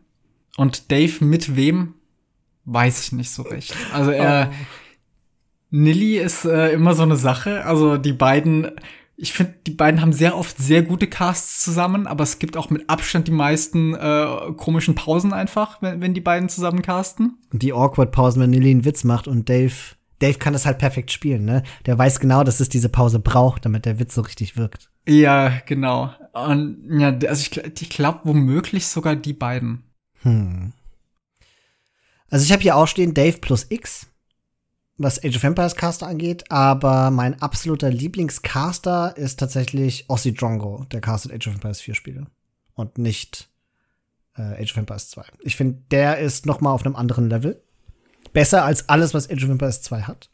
Und 0.56 0.90
Dave 0.92 1.24
mit 1.24 1.56
wem? 1.56 1.95
Weiß 2.66 3.00
ich 3.00 3.12
nicht 3.12 3.30
so 3.30 3.42
recht. 3.42 3.74
Also 3.92 4.10
er, 4.10 4.50
Nilly 5.70 6.18
ist 6.18 6.44
äh, 6.44 6.72
immer 6.72 6.94
so 6.94 7.04
eine 7.04 7.16
Sache. 7.16 7.64
Also 7.64 7.96
die 7.96 8.12
beiden, 8.12 8.72
ich 9.16 9.32
finde, 9.32 9.54
die 9.66 9.72
beiden 9.72 10.00
haben 10.00 10.12
sehr 10.12 10.36
oft 10.36 10.58
sehr 10.58 10.82
gute 10.82 11.06
Casts 11.06 11.62
zusammen, 11.62 12.08
aber 12.08 12.24
es 12.24 12.38
gibt 12.40 12.56
auch 12.56 12.68
mit 12.70 12.90
Abstand 12.90 13.28
die 13.28 13.32
meisten 13.32 13.94
äh, 13.94 14.26
komischen 14.56 14.96
Pausen 14.96 15.32
einfach, 15.32 15.80
wenn, 15.80 16.00
wenn 16.00 16.12
die 16.12 16.20
beiden 16.20 16.48
zusammen 16.48 16.82
casten. 16.82 17.38
Die 17.52 17.72
Awkward-Pausen, 17.72 18.42
wenn 18.42 18.50
Nilly 18.50 18.72
einen 18.72 18.84
Witz 18.84 19.04
macht 19.04 19.28
und 19.28 19.48
Dave, 19.48 19.74
Dave 20.18 20.38
kann 20.38 20.52
das 20.52 20.66
halt 20.66 20.78
perfekt 20.78 21.12
spielen, 21.12 21.44
ne? 21.44 21.62
Der 21.86 21.96
weiß 21.96 22.18
genau, 22.20 22.42
dass 22.42 22.58
es 22.58 22.68
diese 22.68 22.88
Pause 22.88 23.20
braucht, 23.20 23.64
damit 23.64 23.86
der 23.86 24.00
Witz 24.00 24.14
so 24.14 24.22
richtig 24.22 24.56
wirkt. 24.56 24.90
Ja, 25.08 25.52
genau. 25.66 26.10
Und 26.32 26.78
ja, 26.98 27.08
also 27.28 27.48
ich, 27.48 27.80
ich 27.80 27.90
glaube 27.90 28.20
womöglich 28.24 28.88
sogar 28.88 29.14
die 29.14 29.34
beiden. 29.34 29.84
Hm. 30.22 30.72
Also 32.30 32.44
ich 32.44 32.52
habe 32.52 32.62
hier 32.62 32.76
auch 32.76 32.88
stehen 32.88 33.14
Dave 33.14 33.38
plus 33.38 33.66
X, 33.68 34.06
was 34.98 35.22
Age 35.22 35.36
of 35.36 35.44
Empires 35.44 35.76
Caster 35.76 36.06
angeht, 36.06 36.50
aber 36.50 37.10
mein 37.10 37.40
absoluter 37.40 37.90
Lieblingscaster 37.90 39.16
ist 39.16 39.38
tatsächlich 39.38 40.06
Ossi 40.08 40.34
Drongo, 40.34 40.84
der 40.90 41.00
castet 41.00 41.32
Age 41.32 41.48
of 41.48 41.54
Empires 41.54 41.80
4 41.80 41.94
Spiele 41.94 42.26
und 42.74 42.98
nicht 42.98 43.48
äh, 44.36 44.62
Age 44.62 44.72
of 44.72 44.78
Empires 44.78 45.10
2. 45.10 45.24
Ich 45.40 45.56
finde, 45.56 45.82
der 45.90 46.18
ist 46.18 46.46
noch 46.46 46.60
mal 46.60 46.72
auf 46.72 46.84
einem 46.84 46.96
anderen 46.96 47.28
Level. 47.28 47.62
Besser 48.32 48.64
als 48.64 48.88
alles, 48.88 49.14
was 49.14 49.30
Age 49.30 49.44
of 49.44 49.50
Empires 49.50 49.82
2 49.82 50.02
hat. 50.02 50.30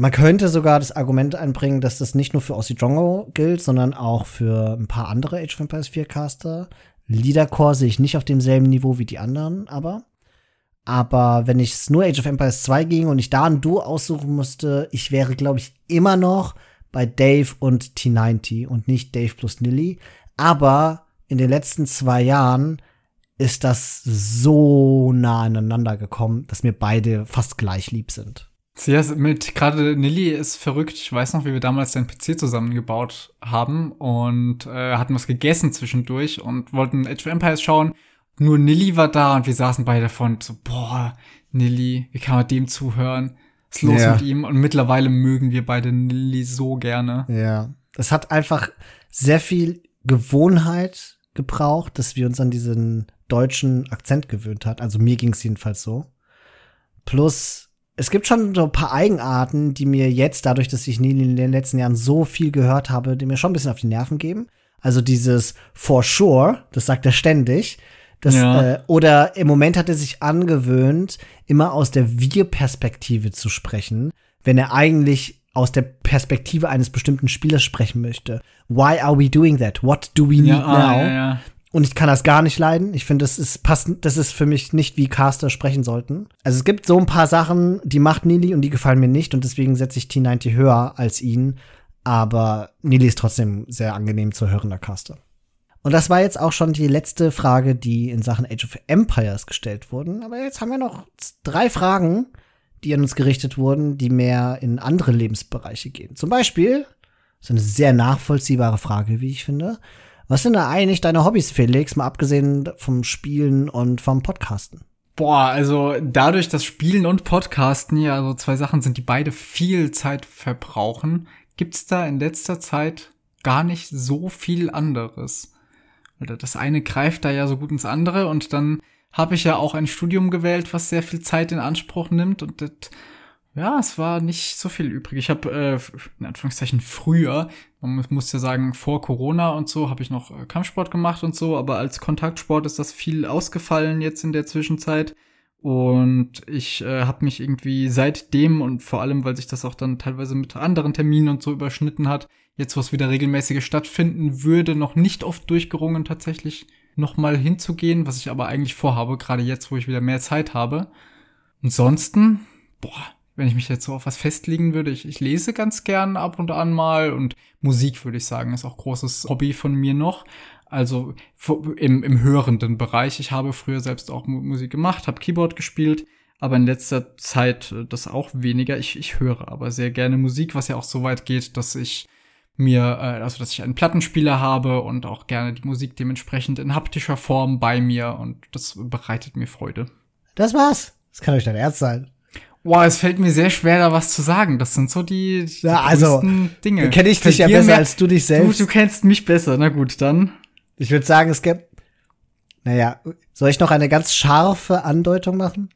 Man 0.00 0.10
könnte 0.12 0.48
sogar 0.48 0.78
das 0.78 0.92
Argument 0.92 1.34
einbringen, 1.34 1.82
dass 1.82 1.98
das 1.98 2.14
nicht 2.14 2.32
nur 2.32 2.40
für 2.40 2.56
Ossi 2.56 2.74
Drongo 2.74 3.30
gilt, 3.34 3.62
sondern 3.62 3.92
auch 3.92 4.24
für 4.24 4.78
ein 4.78 4.88
paar 4.88 5.08
andere 5.08 5.38
Age 5.38 5.54
of 5.54 5.60
Empires 5.60 5.88
4 5.88 6.06
Caster. 6.06 6.70
Leadercore 7.06 7.74
sehe 7.74 7.88
ich 7.88 7.98
nicht 7.98 8.16
auf 8.16 8.24
demselben 8.24 8.66
Niveau 8.66 8.98
wie 8.98 9.04
die 9.04 9.18
anderen, 9.18 9.68
aber. 9.68 10.04
Aber 10.84 11.46
wenn 11.46 11.60
ich 11.60 11.72
es 11.72 11.90
nur 11.90 12.04
Age 12.04 12.18
of 12.18 12.26
Empires 12.26 12.62
2 12.62 12.84
ging 12.84 13.06
und 13.06 13.18
ich 13.18 13.30
da 13.30 13.44
ein 13.44 13.60
Duo 13.60 13.80
aussuchen 13.80 14.34
musste, 14.34 14.88
ich 14.92 15.12
wäre, 15.12 15.36
glaube 15.36 15.58
ich, 15.58 15.74
immer 15.88 16.16
noch 16.16 16.54
bei 16.92 17.06
Dave 17.06 17.54
und 17.58 17.96
T90 17.96 18.66
und 18.66 18.88
nicht 18.88 19.14
Dave 19.14 19.34
plus 19.34 19.60
Nilly. 19.60 19.98
Aber 20.36 21.06
in 21.28 21.38
den 21.38 21.50
letzten 21.50 21.86
zwei 21.86 22.22
Jahren 22.22 22.82
ist 23.38 23.64
das 23.64 24.02
so 24.04 25.12
nah 25.12 25.42
aneinander 25.42 25.96
gekommen, 25.96 26.46
dass 26.48 26.62
mir 26.62 26.72
beide 26.72 27.24
fast 27.24 27.56
gleich 27.56 27.90
lieb 27.90 28.10
sind. 28.10 28.50
Ja, 28.86 29.02
mit 29.14 29.54
gerade 29.54 29.96
Nilly 29.96 30.30
ist 30.30 30.56
verrückt. 30.56 30.94
Ich 30.94 31.12
weiß 31.12 31.34
noch, 31.34 31.44
wie 31.44 31.52
wir 31.52 31.60
damals 31.60 31.92
den 31.92 32.06
PC 32.06 32.38
zusammengebaut 32.38 33.34
haben 33.42 33.92
und 33.92 34.66
äh, 34.66 34.96
hatten 34.96 35.14
was 35.14 35.26
gegessen 35.26 35.72
zwischendurch 35.72 36.40
und 36.40 36.72
wollten 36.72 37.06
Age 37.06 37.26
of 37.26 37.32
Empires 37.32 37.62
schauen. 37.62 37.94
Nur 38.42 38.56
Nilly 38.56 38.96
war 38.96 39.08
da 39.10 39.36
und 39.36 39.46
wir 39.46 39.52
saßen 39.52 39.84
beide 39.84 40.04
davon 40.04 40.38
so, 40.40 40.56
boah, 40.64 41.12
Nilly, 41.52 42.08
wie 42.10 42.18
kann 42.18 42.36
man 42.36 42.48
dem 42.48 42.68
zuhören? 42.68 43.36
Was 43.68 43.76
ist 43.76 43.82
los 43.82 44.00
Ja. 44.00 44.12
mit 44.12 44.22
ihm? 44.22 44.44
Und 44.44 44.56
mittlerweile 44.56 45.10
mögen 45.10 45.50
wir 45.50 45.66
beide 45.66 45.92
Nilly 45.92 46.44
so 46.44 46.76
gerne. 46.76 47.26
Ja. 47.28 47.74
Es 47.98 48.10
hat 48.10 48.30
einfach 48.30 48.70
sehr 49.10 49.40
viel 49.40 49.82
Gewohnheit 50.04 51.18
gebraucht, 51.34 51.98
dass 51.98 52.16
wir 52.16 52.26
uns 52.26 52.40
an 52.40 52.50
diesen 52.50 53.12
deutschen 53.28 53.92
Akzent 53.92 54.30
gewöhnt 54.30 54.64
hat. 54.64 54.80
Also 54.80 54.98
mir 54.98 55.16
ging 55.16 55.34
es 55.34 55.42
jedenfalls 55.42 55.82
so. 55.82 56.06
Plus, 57.04 57.68
es 57.96 58.10
gibt 58.10 58.26
schon 58.26 58.54
so 58.54 58.64
ein 58.64 58.72
paar 58.72 58.94
Eigenarten, 58.94 59.74
die 59.74 59.84
mir 59.84 60.10
jetzt, 60.10 60.46
dadurch, 60.46 60.68
dass 60.68 60.88
ich 60.88 60.98
Nili 60.98 61.24
in 61.24 61.36
den 61.36 61.52
letzten 61.52 61.78
Jahren 61.78 61.94
so 61.94 62.24
viel 62.24 62.52
gehört 62.52 62.88
habe, 62.88 63.18
die 63.18 63.26
mir 63.26 63.36
schon 63.36 63.50
ein 63.50 63.52
bisschen 63.52 63.70
auf 63.70 63.80
die 63.80 63.86
Nerven 63.88 64.16
geben. 64.16 64.46
Also 64.80 65.02
dieses 65.02 65.54
for 65.74 66.02
sure, 66.02 66.64
das 66.72 66.86
sagt 66.86 67.04
er 67.04 67.12
ständig. 67.12 67.76
Das, 68.20 68.34
Ja. 68.34 68.62
äh, 68.74 68.78
oder 68.86 69.36
im 69.36 69.46
Moment 69.46 69.76
hat 69.76 69.88
er 69.88 69.94
sich 69.94 70.22
angewöhnt, 70.22 71.18
immer 71.46 71.72
aus 71.72 71.90
der 71.90 72.18
Wir-Perspektive 72.20 73.30
zu 73.30 73.48
sprechen, 73.48 74.10
wenn 74.44 74.58
er 74.58 74.72
eigentlich 74.72 75.40
aus 75.54 75.72
der 75.72 75.82
Perspektive 75.82 76.68
eines 76.68 76.90
bestimmten 76.90 77.28
Spielers 77.28 77.62
sprechen 77.62 78.00
möchte. 78.00 78.40
Why 78.68 79.00
are 79.00 79.18
we 79.18 79.28
doing 79.28 79.58
that? 79.58 79.82
What 79.82 80.10
do 80.14 80.26
we 80.28 80.36
need 80.36 80.46
Ja, 80.46 80.58
now? 80.58 80.68
ah, 80.68 80.96
ja, 81.02 81.08
ja. 81.12 81.40
Und 81.72 81.84
ich 81.86 81.94
kann 81.94 82.08
das 82.08 82.24
gar 82.24 82.42
nicht 82.42 82.58
leiden. 82.58 82.94
Ich 82.94 83.04
finde, 83.04 83.22
das 83.24 83.38
ist 83.38 83.62
passend, 83.62 84.04
das 84.04 84.16
ist 84.16 84.32
für 84.32 84.46
mich 84.46 84.72
nicht 84.72 84.96
wie 84.96 85.06
Caster 85.08 85.50
sprechen 85.50 85.84
sollten. 85.84 86.26
Also 86.42 86.58
es 86.58 86.64
gibt 86.64 86.84
so 86.84 86.98
ein 86.98 87.06
paar 87.06 87.28
Sachen, 87.28 87.80
die 87.84 88.00
macht 88.00 88.26
Nili 88.26 88.54
und 88.54 88.62
die 88.62 88.70
gefallen 88.70 88.98
mir 88.98 89.08
nicht 89.08 89.34
und 89.34 89.44
deswegen 89.44 89.76
setze 89.76 89.98
ich 89.98 90.06
T90 90.06 90.52
höher 90.54 90.94
als 90.98 91.20
ihn. 91.20 91.56
Aber 92.02 92.70
Nili 92.82 93.06
ist 93.06 93.18
trotzdem 93.18 93.66
sehr 93.68 93.94
angenehm 93.94 94.32
zu 94.32 94.48
hörender 94.50 94.78
Caster. 94.78 95.18
Und 95.82 95.92
das 95.92 96.10
war 96.10 96.20
jetzt 96.20 96.38
auch 96.38 96.52
schon 96.52 96.72
die 96.72 96.88
letzte 96.88 97.30
Frage, 97.30 97.74
die 97.74 98.10
in 98.10 98.22
Sachen 98.22 98.46
Age 98.46 98.64
of 98.64 98.78
Empires 98.86 99.46
gestellt 99.46 99.92
wurden. 99.92 100.22
Aber 100.22 100.38
jetzt 100.38 100.60
haben 100.60 100.70
wir 100.70 100.78
noch 100.78 101.06
drei 101.42 101.70
Fragen, 101.70 102.26
die 102.84 102.94
an 102.94 103.00
uns 103.00 103.14
gerichtet 103.14 103.56
wurden, 103.56 103.96
die 103.96 104.10
mehr 104.10 104.58
in 104.60 104.78
andere 104.78 105.12
Lebensbereiche 105.12 105.90
gehen. 105.90 106.16
Zum 106.16 106.28
Beispiel, 106.28 106.86
ist 107.40 107.50
eine 107.50 107.60
sehr 107.60 107.92
nachvollziehbare 107.92 108.78
Frage, 108.78 109.20
wie 109.20 109.30
ich 109.30 109.44
finde. 109.44 109.78
Was 110.28 110.42
sind 110.42 110.52
da 110.52 110.68
eigentlich 110.68 111.00
deine 111.00 111.24
Hobbys, 111.24 111.50
Felix, 111.50 111.96
mal 111.96 112.06
abgesehen 112.06 112.70
vom 112.76 113.02
Spielen 113.02 113.68
und 113.68 114.00
vom 114.00 114.22
Podcasten? 114.22 114.82
Boah, 115.16 115.46
also 115.46 115.94
dadurch, 116.00 116.48
dass 116.48 116.64
Spielen 116.64 117.04
und 117.04 117.24
Podcasten 117.24 117.98
ja 117.98 118.22
so 118.22 118.34
zwei 118.34 118.56
Sachen 118.56 118.80
sind, 118.80 118.96
die 118.96 119.02
beide 119.02 119.32
viel 119.32 119.90
Zeit 119.90 120.24
verbrauchen, 120.24 121.28
gibt's 121.56 121.86
da 121.86 122.06
in 122.06 122.20
letzter 122.20 122.60
Zeit 122.60 123.10
gar 123.42 123.64
nicht 123.64 123.88
so 123.88 124.28
viel 124.28 124.70
anderes. 124.70 125.52
Das 126.20 126.56
eine 126.56 126.82
greift 126.82 127.24
da 127.24 127.30
ja 127.30 127.46
so 127.46 127.56
gut 127.56 127.70
ins 127.70 127.84
andere 127.84 128.28
und 128.28 128.52
dann 128.52 128.80
habe 129.12 129.34
ich 129.34 129.44
ja 129.44 129.56
auch 129.56 129.74
ein 129.74 129.86
Studium 129.86 130.30
gewählt, 130.30 130.72
was 130.72 130.90
sehr 130.90 131.02
viel 131.02 131.20
Zeit 131.20 131.50
in 131.50 131.58
Anspruch 131.58 132.10
nimmt 132.10 132.42
und 132.42 132.60
das, 132.60 132.70
ja, 133.54 133.78
es 133.80 133.98
war 133.98 134.20
nicht 134.20 134.56
so 134.56 134.68
viel 134.68 134.86
übrig. 134.86 135.18
Ich 135.18 135.30
habe 135.30 135.50
äh, 135.50 135.78
in 136.20 136.26
Anführungszeichen 136.26 136.80
früher, 136.80 137.48
man 137.80 138.04
muss 138.10 138.30
ja 138.32 138.38
sagen, 138.38 138.74
vor 138.74 139.00
Corona 139.00 139.50
und 139.50 139.68
so, 139.68 139.90
habe 139.90 140.02
ich 140.02 140.10
noch 140.10 140.30
äh, 140.30 140.46
Kampfsport 140.46 140.90
gemacht 140.90 141.24
und 141.24 141.34
so, 141.34 141.56
aber 141.56 141.78
als 141.78 142.00
Kontaktsport 142.00 142.66
ist 142.66 142.78
das 142.78 142.92
viel 142.92 143.26
ausgefallen 143.26 144.00
jetzt 144.00 144.22
in 144.22 144.32
der 144.32 144.46
Zwischenzeit. 144.46 145.16
Und 145.62 146.40
ich 146.48 146.82
äh, 146.82 147.04
habe 147.04 147.24
mich 147.24 147.40
irgendwie 147.40 147.88
seitdem 147.88 148.62
und 148.62 148.82
vor 148.82 149.02
allem, 149.02 149.24
weil 149.24 149.36
sich 149.36 149.46
das 149.46 149.64
auch 149.64 149.74
dann 149.74 149.98
teilweise 149.98 150.34
mit 150.34 150.56
anderen 150.56 150.94
Terminen 150.94 151.28
und 151.28 151.42
so 151.42 151.52
überschnitten 151.52 152.08
hat, 152.08 152.28
jetzt 152.60 152.76
wo 152.76 152.80
es 152.80 152.92
wieder 152.92 153.10
regelmäßige 153.10 153.64
stattfinden 153.64 154.44
würde, 154.44 154.76
noch 154.76 154.94
nicht 154.94 155.24
oft 155.24 155.48
durchgerungen, 155.50 156.04
tatsächlich 156.04 156.66
nochmal 156.94 157.36
hinzugehen, 157.36 158.06
was 158.06 158.18
ich 158.18 158.30
aber 158.30 158.46
eigentlich 158.46 158.74
vorhabe, 158.74 159.16
gerade 159.16 159.42
jetzt, 159.42 159.70
wo 159.70 159.76
ich 159.76 159.88
wieder 159.88 160.00
mehr 160.00 160.20
Zeit 160.20 160.54
habe. 160.54 160.92
Ansonsten, 161.62 162.40
boah, 162.80 163.14
wenn 163.36 163.48
ich 163.48 163.54
mich 163.54 163.68
jetzt 163.68 163.84
so 163.84 163.94
auf 163.94 164.06
was 164.06 164.16
festlegen 164.16 164.74
würde, 164.74 164.90
ich, 164.90 165.08
ich 165.08 165.18
lese 165.20 165.52
ganz 165.52 165.84
gern 165.84 166.16
ab 166.16 166.38
und 166.38 166.50
an 166.50 166.72
mal 166.72 167.12
und 167.12 167.34
Musik, 167.60 168.04
würde 168.04 168.18
ich 168.18 168.26
sagen, 168.26 168.52
ist 168.52 168.64
auch 168.64 168.76
großes 168.76 169.26
Hobby 169.28 169.52
von 169.52 169.74
mir 169.74 169.94
noch. 169.94 170.24
Also 170.66 171.14
im, 171.76 172.04
im 172.04 172.20
hörenden 172.20 172.78
Bereich. 172.78 173.18
Ich 173.18 173.32
habe 173.32 173.52
früher 173.52 173.80
selbst 173.80 174.10
auch 174.10 174.26
Musik 174.26 174.70
gemacht, 174.70 175.08
habe 175.08 175.20
Keyboard 175.20 175.56
gespielt, 175.56 176.06
aber 176.38 176.56
in 176.56 176.66
letzter 176.66 177.16
Zeit 177.16 177.72
äh, 177.72 177.86
das 177.86 178.06
auch 178.06 178.30
weniger. 178.32 178.78
Ich, 178.78 178.98
ich 178.98 179.18
höre 179.18 179.48
aber 179.48 179.70
sehr 179.70 179.90
gerne 179.90 180.16
Musik, 180.16 180.54
was 180.54 180.68
ja 180.68 180.76
auch 180.76 180.84
so 180.84 181.02
weit 181.02 181.24
geht, 181.24 181.56
dass 181.56 181.74
ich 181.74 182.08
mir, 182.56 182.80
äh, 182.80 183.22
also 183.22 183.38
dass 183.38 183.52
ich 183.52 183.62
einen 183.62 183.74
Plattenspieler 183.74 184.40
habe 184.40 184.82
und 184.82 185.06
auch 185.06 185.26
gerne 185.26 185.52
die 185.52 185.66
Musik 185.66 185.96
dementsprechend 185.96 186.58
in 186.58 186.74
haptischer 186.74 187.16
Form 187.16 187.60
bei 187.60 187.80
mir 187.80 188.18
und 188.18 188.38
das 188.52 188.74
bereitet 188.76 189.36
mir 189.36 189.46
Freude. 189.46 189.86
Das 190.34 190.54
war's. 190.54 190.94
Das 191.12 191.20
kann 191.20 191.34
euch 191.34 191.44
dein 191.44 191.56
Ernst 191.56 191.78
sein. 191.78 192.10
Wow, 192.62 192.84
es 192.84 192.98
fällt 192.98 193.18
mir 193.18 193.30
sehr 193.30 193.48
schwer, 193.48 193.78
da 193.78 193.90
was 193.90 194.12
zu 194.12 194.20
sagen. 194.20 194.58
Das 194.58 194.74
sind 194.74 194.90
so 194.90 195.02
die, 195.02 195.46
die 195.46 195.66
ja, 195.66 195.80
also, 195.80 196.22
Dinge. 196.62 196.90
Kenne 196.90 197.08
ich 197.08 197.20
dich 197.20 197.38
ja 197.38 197.46
besser 197.46 197.64
mehr, 197.64 197.76
als 197.76 197.96
du 197.96 198.06
dich 198.06 198.26
selbst. 198.26 198.60
Du, 198.60 198.64
du 198.64 198.70
kennst 198.70 199.02
mich 199.02 199.24
besser. 199.24 199.56
Na 199.56 199.70
gut, 199.70 200.00
dann. 200.02 200.32
Ich 200.76 200.90
würde 200.90 201.06
sagen, 201.06 201.30
es 201.30 201.40
gibt. 201.40 201.68
Naja, 202.62 203.00
soll 203.32 203.48
ich 203.48 203.58
noch 203.58 203.70
eine 203.70 203.88
ganz 203.88 204.12
scharfe 204.12 204.84
Andeutung 204.84 205.38
machen? 205.38 205.70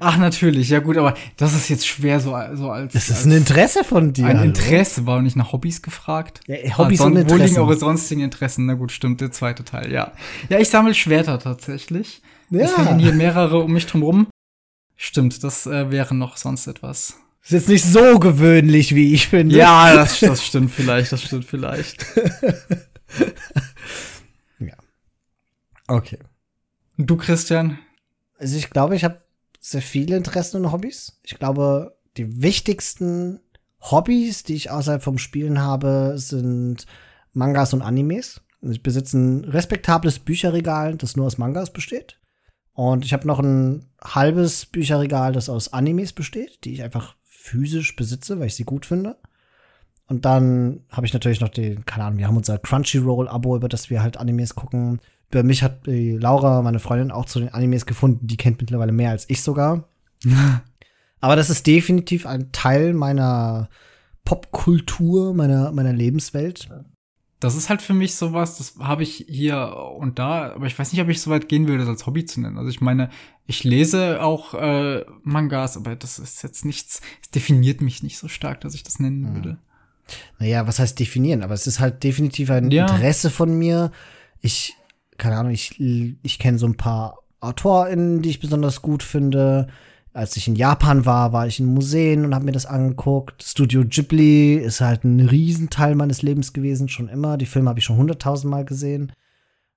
Ach, 0.00 0.18
natürlich, 0.18 0.68
ja 0.68 0.80
gut, 0.80 0.96
aber 0.96 1.14
das 1.36 1.54
ist 1.54 1.68
jetzt 1.68 1.86
schwer 1.86 2.20
so, 2.20 2.36
so 2.54 2.70
als. 2.70 2.92
Das 2.92 3.08
ist 3.08 3.24
ein 3.24 3.32
Interesse 3.32 3.84
von 3.84 4.12
dir. 4.12 4.26
Ein 4.26 4.38
hallo? 4.38 4.48
Interesse, 4.48 5.06
war 5.06 5.22
nicht 5.22 5.36
nach 5.36 5.52
Hobbys 5.52 5.82
gefragt? 5.82 6.40
Ja, 6.46 6.56
Hobbys 6.78 7.00
ah, 7.00 7.06
und 7.06 7.16
Interessen. 7.16 7.40
Wo 7.40 7.44
liegen 7.44 7.58
eure 7.58 7.76
sonstigen 7.76 8.20
Interessen? 8.22 8.66
Na 8.66 8.74
gut, 8.74 8.92
stimmt, 8.92 9.20
der 9.20 9.30
zweite 9.30 9.64
Teil, 9.64 9.92
ja. 9.92 10.12
Ja, 10.48 10.58
ich 10.58 10.68
sammle 10.68 10.94
Schwerter 10.94 11.38
tatsächlich. 11.38 12.22
Ja. 12.50 12.64
Es 12.64 12.76
hängen 12.76 12.98
hier 12.98 13.12
mehrere 13.12 13.60
um 13.60 13.72
mich 13.72 13.86
drum 13.86 14.02
rum. 14.02 14.26
Stimmt, 14.96 15.42
das 15.44 15.66
äh, 15.66 15.90
wäre 15.90 16.14
noch 16.14 16.36
sonst 16.36 16.66
etwas. 16.66 17.16
Ist 17.42 17.52
jetzt 17.52 17.68
nicht 17.68 17.84
so 17.84 18.18
gewöhnlich, 18.18 18.94
wie 18.94 19.14
ich 19.14 19.28
finde. 19.28 19.56
Ja, 19.56 19.94
das, 19.94 20.20
das 20.20 20.44
stimmt 20.44 20.70
vielleicht, 20.70 21.10
das 21.12 21.22
stimmt 21.22 21.46
vielleicht. 21.46 22.04
ja. 24.58 24.74
Okay. 25.86 26.18
Und 26.98 27.08
du, 27.08 27.16
Christian? 27.16 27.78
Also 28.38 28.56
ich 28.56 28.68
glaube, 28.68 28.94
ich 28.94 29.04
habe 29.04 29.20
sehr 29.60 29.82
viele 29.82 30.16
Interessen 30.16 30.56
und 30.56 30.72
Hobbys. 30.72 31.18
Ich 31.22 31.38
glaube, 31.38 31.96
die 32.16 32.42
wichtigsten 32.42 33.40
Hobbys, 33.80 34.42
die 34.42 34.54
ich 34.54 34.70
außerhalb 34.70 35.02
vom 35.02 35.18
Spielen 35.18 35.60
habe, 35.60 36.14
sind 36.16 36.86
Mangas 37.32 37.72
und 37.72 37.82
Animes. 37.82 38.40
Ich 38.62 38.82
besitze 38.82 39.18
ein 39.18 39.44
respektables 39.44 40.18
Bücherregal, 40.18 40.96
das 40.96 41.16
nur 41.16 41.26
aus 41.26 41.38
Mangas 41.38 41.72
besteht. 41.72 42.18
Und 42.72 43.04
ich 43.04 43.12
habe 43.12 43.26
noch 43.26 43.38
ein 43.38 43.86
halbes 44.02 44.66
Bücherregal, 44.66 45.32
das 45.32 45.48
aus 45.48 45.72
Animes 45.72 46.12
besteht, 46.12 46.64
die 46.64 46.72
ich 46.72 46.82
einfach 46.82 47.14
physisch 47.22 47.96
besitze, 47.96 48.38
weil 48.38 48.46
ich 48.46 48.54
sie 48.54 48.64
gut 48.64 48.86
finde. 48.86 49.16
Und 50.06 50.24
dann 50.24 50.84
habe 50.90 51.06
ich 51.06 51.12
natürlich 51.12 51.40
noch 51.40 51.50
den, 51.50 51.84
keine 51.84 52.04
Ahnung, 52.04 52.18
wir 52.18 52.26
haben 52.26 52.36
unser 52.36 52.58
Crunchyroll-Abo, 52.58 53.56
über 53.56 53.68
das 53.68 53.90
wir 53.90 54.02
halt 54.02 54.16
Animes 54.16 54.54
gucken. 54.54 55.00
Über 55.30 55.42
mich 55.42 55.62
hat 55.62 55.86
die 55.86 56.16
Laura, 56.16 56.62
meine 56.62 56.80
Freundin, 56.80 57.10
auch 57.10 57.26
zu 57.26 57.38
den 57.38 57.50
Animes 57.50 57.86
gefunden. 57.86 58.26
Die 58.26 58.36
kennt 58.36 58.60
mittlerweile 58.60 58.92
mehr 58.92 59.10
als 59.10 59.28
ich 59.28 59.42
sogar. 59.42 59.88
Aber 61.20 61.36
das 61.36 61.50
ist 61.50 61.66
definitiv 61.66 62.26
ein 62.26 62.50
Teil 62.52 62.94
meiner 62.94 63.68
Popkultur, 64.24 65.34
meiner, 65.34 65.70
meiner 65.72 65.92
Lebenswelt 65.92 66.68
das 67.40 67.56
ist 67.56 67.70
halt 67.70 67.80
für 67.80 67.94
mich 67.94 68.14
sowas, 68.14 68.58
das 68.58 68.74
habe 68.78 69.02
ich 69.02 69.24
hier 69.26 69.74
und 69.98 70.18
da, 70.18 70.52
aber 70.52 70.66
ich 70.66 70.78
weiß 70.78 70.92
nicht, 70.92 71.00
ob 71.00 71.08
ich 71.08 71.22
so 71.22 71.30
weit 71.30 71.48
gehen 71.48 71.66
würde, 71.66 71.78
das 71.78 71.88
als 71.88 72.06
Hobby 72.06 72.26
zu 72.26 72.42
nennen. 72.42 72.58
Also 72.58 72.68
ich 72.68 72.82
meine, 72.82 73.08
ich 73.46 73.64
lese 73.64 74.22
auch 74.22 74.52
äh, 74.52 75.06
Mangas, 75.22 75.78
aber 75.78 75.96
das 75.96 76.18
ist 76.18 76.42
jetzt 76.42 76.66
nichts, 76.66 77.00
es 77.22 77.30
definiert 77.30 77.80
mich 77.80 78.02
nicht 78.02 78.18
so 78.18 78.28
stark, 78.28 78.60
dass 78.60 78.74
ich 78.74 78.82
das 78.82 79.00
nennen 79.00 79.26
hm. 79.26 79.34
würde. 79.34 79.58
Naja, 80.38 80.66
was 80.66 80.78
heißt 80.78 80.98
definieren? 80.98 81.42
Aber 81.42 81.54
es 81.54 81.66
ist 81.66 81.80
halt 81.80 82.04
definitiv 82.04 82.50
ein 82.50 82.70
ja. 82.70 82.86
Interesse 82.86 83.30
von 83.30 83.58
mir. 83.58 83.90
Ich, 84.42 84.76
keine 85.20 85.36
Ahnung, 85.36 85.52
ich, 85.52 85.80
ich 85.80 86.38
kenne 86.38 86.58
so 86.58 86.66
ein 86.66 86.76
paar 86.76 87.18
AutorInnen, 87.40 88.22
die 88.22 88.30
ich 88.30 88.40
besonders 88.40 88.82
gut 88.82 89.02
finde 89.02 89.68
als 90.12 90.36
ich 90.36 90.48
in 90.48 90.56
Japan 90.56 91.06
war, 91.06 91.32
war 91.32 91.46
ich 91.46 91.60
in 91.60 91.66
Museen 91.66 92.24
und 92.24 92.34
habe 92.34 92.44
mir 92.44 92.52
das 92.52 92.66
angeguckt. 92.66 93.42
Studio 93.42 93.84
Ghibli 93.84 94.54
ist 94.54 94.80
halt 94.80 95.04
ein 95.04 95.20
Riesenteil 95.20 95.94
meines 95.94 96.22
Lebens 96.22 96.52
gewesen, 96.52 96.88
schon 96.88 97.08
immer. 97.08 97.36
Die 97.38 97.46
Filme 97.46 97.68
habe 97.68 97.78
ich 97.78 97.84
schon 97.84 97.96
hunderttausendmal 97.96 98.64
gesehen. 98.64 99.12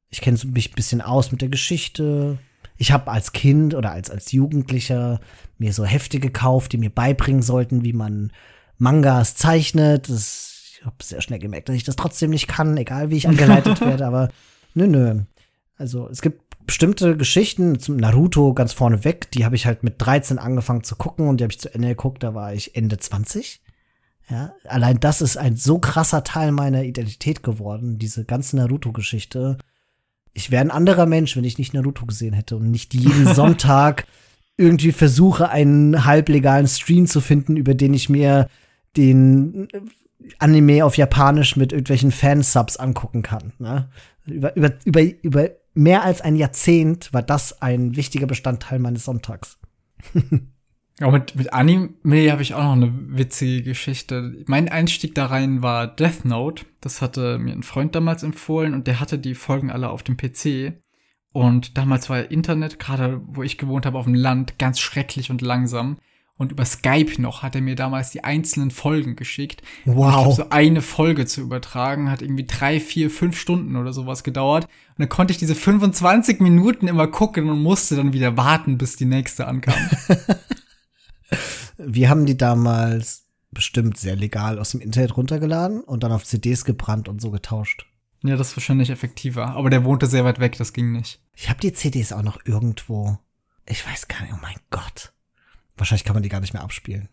Ich 0.09 0.21
kenne 0.21 0.39
mich 0.45 0.71
ein 0.71 0.75
bisschen 0.75 1.01
aus 1.01 1.31
mit 1.31 1.41
der 1.41 1.49
Geschichte. 1.49 2.39
Ich 2.77 2.91
habe 2.91 3.11
als 3.11 3.31
Kind 3.31 3.75
oder 3.75 3.91
als, 3.91 4.09
als 4.09 4.31
Jugendlicher 4.31 5.19
mir 5.59 5.71
so 5.71 5.85
Hefte 5.85 6.19
gekauft, 6.19 6.73
die 6.73 6.77
mir 6.77 6.89
beibringen 6.89 7.43
sollten, 7.43 7.83
wie 7.83 7.93
man 7.93 8.31
Mangas 8.79 9.35
zeichnet. 9.35 10.09
Das, 10.09 10.73
ich 10.73 10.85
habe 10.85 10.95
sehr 11.01 11.21
schnell 11.21 11.39
gemerkt, 11.39 11.69
dass 11.69 11.75
ich 11.75 11.83
das 11.83 11.95
trotzdem 11.95 12.31
nicht 12.31 12.47
kann, 12.47 12.75
egal 12.77 13.11
wie 13.11 13.17
ich 13.17 13.27
angeleitet 13.27 13.81
werde. 13.81 14.07
Aber 14.07 14.29
nö, 14.73 14.87
nö. 14.87 15.21
Also 15.75 16.07
es 16.09 16.21
gibt 16.21 16.41
bestimmte 16.65 17.17
Geschichten, 17.17 17.79
zum 17.79 17.97
Naruto 17.97 18.53
ganz 18.53 18.73
vorne 18.73 19.03
weg, 19.03 19.29
die 19.31 19.45
habe 19.45 19.55
ich 19.55 19.65
halt 19.65 19.83
mit 19.83 19.95
13 19.97 20.39
angefangen 20.39 20.83
zu 20.83 20.95
gucken 20.95 21.27
und 21.27 21.37
die 21.37 21.43
habe 21.43 21.51
ich 21.51 21.59
zu 21.59 21.73
Ende 21.73 21.89
geguckt, 21.89 22.23
da 22.23 22.33
war 22.33 22.53
ich 22.53 22.75
Ende 22.75 22.97
20. 22.97 23.61
Ja, 24.29 24.53
allein 24.65 24.99
das 24.99 25.21
ist 25.21 25.37
ein 25.37 25.57
so 25.57 25.79
krasser 25.79 26.23
Teil 26.23 26.51
meiner 26.51 26.83
Identität 26.83 27.43
geworden, 27.43 27.99
diese 27.99 28.23
ganze 28.23 28.55
Naruto-Geschichte. 28.55 29.57
Ich 30.33 30.49
wäre 30.49 30.61
ein 30.61 30.71
anderer 30.71 31.05
Mensch, 31.05 31.35
wenn 31.35 31.43
ich 31.43 31.57
nicht 31.57 31.73
Naruto 31.73 32.05
gesehen 32.05 32.33
hätte 32.33 32.55
und 32.55 32.71
nicht 32.71 32.93
jeden 32.93 33.27
Sonntag 33.35 34.05
irgendwie 34.55 34.91
versuche, 34.91 35.49
einen 35.49 36.05
halblegalen 36.05 36.67
Stream 36.67 37.07
zu 37.07 37.19
finden, 37.19 37.57
über 37.57 37.73
den 37.73 37.93
ich 37.93 38.07
mir 38.07 38.47
den 38.95 39.67
Anime 40.39 40.85
auf 40.85 40.95
Japanisch 40.95 41.55
mit 41.55 41.71
irgendwelchen 41.73 42.11
Fansubs 42.11 42.77
angucken 42.77 43.23
kann. 43.23 43.53
Ne? 43.59 43.89
Über, 44.25 44.55
über, 44.55 44.73
über, 44.85 45.01
über 45.21 45.49
mehr 45.73 46.03
als 46.03 46.21
ein 46.21 46.35
Jahrzehnt 46.35 47.13
war 47.13 47.21
das 47.21 47.61
ein 47.61 47.95
wichtiger 47.95 48.27
Bestandteil 48.27 48.79
meines 48.79 49.05
Sonntags. 49.05 49.57
Ja, 50.99 51.09
mit, 51.09 51.35
mit 51.35 51.51
Anime 51.51 52.31
habe 52.31 52.43
ich 52.43 52.53
auch 52.53 52.63
noch 52.63 52.73
eine 52.73 53.17
witzige 53.17 53.63
Geschichte. 53.63 54.43
Mein 54.45 54.69
Einstieg 54.69 55.15
da 55.15 55.25
rein 55.25 55.63
war 55.63 55.87
Death 55.87 56.23
Note. 56.23 56.65
Das 56.81 57.01
hatte 57.01 57.39
mir 57.39 57.53
ein 57.53 57.63
Freund 57.63 57.95
damals 57.95 58.21
empfohlen 58.21 58.75
und 58.75 58.85
der 58.85 58.99
hatte 58.99 59.17
die 59.17 59.33
Folgen 59.33 59.71
alle 59.71 59.89
auf 59.89 60.03
dem 60.03 60.17
PC. 60.17 60.73
Und 61.31 61.79
damals 61.79 62.11
war 62.11 62.29
Internet, 62.29 62.77
gerade 62.77 63.21
wo 63.25 63.41
ich 63.41 63.57
gewohnt 63.57 63.87
habe, 63.87 63.97
auf 63.97 64.05
dem 64.05 64.13
Land, 64.13 64.59
ganz 64.59 64.79
schrecklich 64.79 65.31
und 65.31 65.41
langsam. 65.41 65.97
Und 66.35 66.51
über 66.51 66.65
Skype 66.65 67.21
noch 67.21 67.43
hat 67.43 67.55
er 67.55 67.61
mir 67.61 67.75
damals 67.75 68.09
die 68.09 68.23
einzelnen 68.23 68.71
Folgen 68.71 69.15
geschickt. 69.15 69.61
Wow. 69.85 70.23
Glaub, 70.23 70.33
so 70.33 70.49
eine 70.49 70.81
Folge 70.81 71.25
zu 71.25 71.41
übertragen 71.41 72.09
hat 72.09 72.21
irgendwie 72.21 72.45
drei, 72.45 72.79
vier, 72.79 73.11
fünf 73.11 73.39
Stunden 73.39 73.75
oder 73.75 73.93
sowas 73.93 74.23
gedauert. 74.23 74.65
Und 74.65 74.99
dann 74.99 75.09
konnte 75.09 75.31
ich 75.31 75.37
diese 75.37 75.55
25 75.55 76.39
Minuten 76.39 76.87
immer 76.87 77.07
gucken 77.07 77.49
und 77.49 77.61
musste 77.61 77.95
dann 77.95 78.13
wieder 78.13 78.35
warten, 78.35 78.77
bis 78.77 78.95
die 78.95 79.05
nächste 79.05 79.47
ankam. 79.47 79.75
Wir 81.77 82.09
haben 82.09 82.25
die 82.25 82.37
damals 82.37 83.27
bestimmt 83.51 83.97
sehr 83.97 84.15
legal 84.15 84.57
aus 84.57 84.71
dem 84.71 84.81
Internet 84.81 85.15
runtergeladen 85.15 85.81
und 85.81 86.03
dann 86.03 86.11
auf 86.11 86.25
CDs 86.25 86.65
gebrannt 86.65 87.07
und 87.07 87.21
so 87.21 87.29
getauscht. 87.29 87.85
Ja, 88.23 88.37
das 88.37 88.49
ist 88.49 88.57
wahrscheinlich 88.57 88.89
effektiver. 88.89 89.49
Aber 89.49 89.69
der 89.69 89.83
wohnte 89.83 90.07
sehr 90.07 90.25
weit 90.25 90.39
weg, 90.39 90.57
das 90.57 90.73
ging 90.73 90.91
nicht. 90.91 91.21
Ich 91.35 91.49
habe 91.49 91.59
die 91.59 91.73
CDs 91.73 92.13
auch 92.13 92.23
noch 92.23 92.39
irgendwo. 92.45 93.19
Ich 93.65 93.85
weiß 93.85 94.07
gar 94.07 94.21
nicht, 94.21 94.33
oh 94.33 94.39
mein 94.41 94.55
Gott. 94.71 95.13
Wahrscheinlich 95.77 96.03
kann 96.03 96.13
man 96.13 96.23
die 96.23 96.29
gar 96.29 96.39
nicht 96.39 96.53
mehr 96.53 96.63
abspielen. 96.63 97.09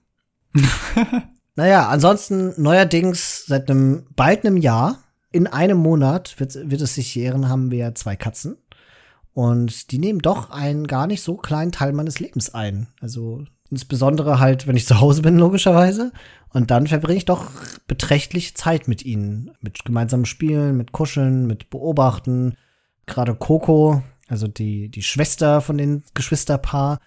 naja, 1.57 1.89
ansonsten 1.89 2.61
neuerdings 2.61 3.47
seit 3.47 3.71
einem 3.71 4.07
bald 4.17 4.45
einem 4.45 4.57
Jahr, 4.57 4.99
in 5.33 5.47
einem 5.47 5.79
Monat 5.79 6.39
wird, 6.41 6.55
wird 6.71 6.81
es 6.81 6.95
sich 6.95 7.15
jähren, 7.15 7.49
haben 7.49 7.71
wir 7.71 7.95
zwei 7.95 8.17
Katzen. 8.17 8.57
Und 9.33 9.93
die 9.93 9.99
nehmen 9.99 10.19
doch 10.19 10.51
einen 10.51 10.87
gar 10.87 11.07
nicht 11.07 11.23
so 11.23 11.37
kleinen 11.37 11.73
Teil 11.73 11.93
meines 11.93 12.19
Lebens 12.19 12.53
ein. 12.53 12.89
Also 13.01 13.45
Insbesondere 13.71 14.41
halt, 14.41 14.67
wenn 14.67 14.77
ich 14.77 14.87
zu 14.87 15.01
Hause 15.01 15.23
bin, 15.23 15.39
logischerweise. 15.39 16.13
Und 16.53 16.73
dann 16.73 16.89
verbringe 16.89 17.19
ich 17.19 17.25
doch 17.25 17.51
beträchtliche 17.87 18.55
Zeit 18.55 18.89
mit 18.89 19.05
ihnen. 19.05 19.53
Mit 19.61 19.85
gemeinsamen 19.85 20.25
Spielen, 20.25 20.77
mit 20.77 20.91
Kuscheln, 20.91 21.47
mit 21.47 21.71
Beobachten. 21.71 22.57
Gerade 23.07 23.37
Coco, 23.37 24.03
also 24.29 24.49
die, 24.49 24.89
die 24.89 25.03
Schwester 25.03 25.61
von 25.61 25.79
den 25.79 26.03
Geschwisterpaar, 26.15 26.99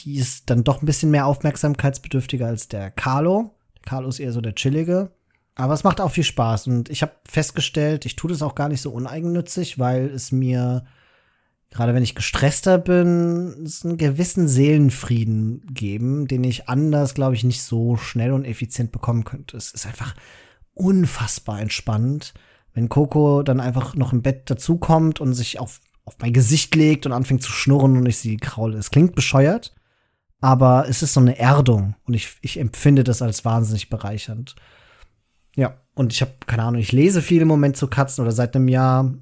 die 0.00 0.16
ist 0.16 0.50
dann 0.50 0.64
doch 0.64 0.82
ein 0.82 0.86
bisschen 0.86 1.10
mehr 1.10 1.26
aufmerksamkeitsbedürftiger 1.26 2.46
als 2.46 2.68
der 2.68 2.90
Carlo. 2.90 3.54
Der 3.76 3.82
Carlo 3.82 4.08
ist 4.08 4.20
eher 4.20 4.32
so 4.32 4.40
der 4.40 4.54
Chillige. 4.54 5.10
Aber 5.54 5.72
es 5.72 5.84
macht 5.84 6.00
auch 6.00 6.10
viel 6.10 6.24
Spaß. 6.24 6.66
Und 6.66 6.90
ich 6.90 7.02
habe 7.02 7.12
festgestellt, 7.26 8.04
ich 8.04 8.16
tue 8.16 8.30
das 8.30 8.42
auch 8.42 8.54
gar 8.54 8.68
nicht 8.68 8.82
so 8.82 8.90
uneigennützig, 8.90 9.78
weil 9.78 10.06
es 10.06 10.32
mir 10.32 10.84
gerade 11.76 11.94
wenn 11.94 12.02
ich 12.02 12.14
gestresster 12.14 12.78
bin, 12.78 13.64
es 13.64 13.84
einen 13.84 13.98
gewissen 13.98 14.48
Seelenfrieden 14.48 15.62
geben, 15.70 16.26
den 16.26 16.42
ich 16.42 16.68
anders, 16.70 17.14
glaube 17.14 17.34
ich, 17.34 17.44
nicht 17.44 17.62
so 17.62 17.96
schnell 17.96 18.32
und 18.32 18.46
effizient 18.46 18.92
bekommen 18.92 19.24
könnte. 19.24 19.58
Es 19.58 19.72
ist 19.72 19.86
einfach 19.86 20.14
unfassbar 20.72 21.60
entspannend, 21.60 22.32
wenn 22.72 22.88
Coco 22.88 23.42
dann 23.42 23.60
einfach 23.60 23.94
noch 23.94 24.14
im 24.14 24.22
Bett 24.22 24.48
dazukommt 24.48 25.20
und 25.20 25.34
sich 25.34 25.60
auf, 25.60 25.80
auf 26.06 26.16
mein 26.18 26.32
Gesicht 26.32 26.74
legt 26.74 27.04
und 27.04 27.12
anfängt 27.12 27.42
zu 27.42 27.52
schnurren 27.52 27.98
und 27.98 28.06
ich 28.06 28.16
sie 28.18 28.38
kraule. 28.38 28.78
Es 28.78 28.90
klingt 28.90 29.14
bescheuert, 29.14 29.74
aber 30.40 30.88
es 30.88 31.02
ist 31.02 31.14
so 31.14 31.20
eine 31.20 31.38
Erdung 31.38 31.94
und 32.04 32.14
ich, 32.14 32.36
ich 32.42 32.58
empfinde 32.58 33.04
das 33.04 33.22
als 33.22 33.44
wahnsinnig 33.44 33.88
bereichernd. 33.88 34.56
Ja, 35.54 35.80
und 35.94 36.12
ich 36.12 36.20
habe 36.20 36.32
keine 36.46 36.64
Ahnung, 36.64 36.80
ich 36.80 36.92
lese 36.92 37.22
viel 37.22 37.42
im 37.42 37.48
Moment 37.48 37.76
zu 37.76 37.88
Katzen 37.88 38.22
oder 38.22 38.32
seit 38.32 38.54
einem 38.54 38.68
Jahr 38.68 39.14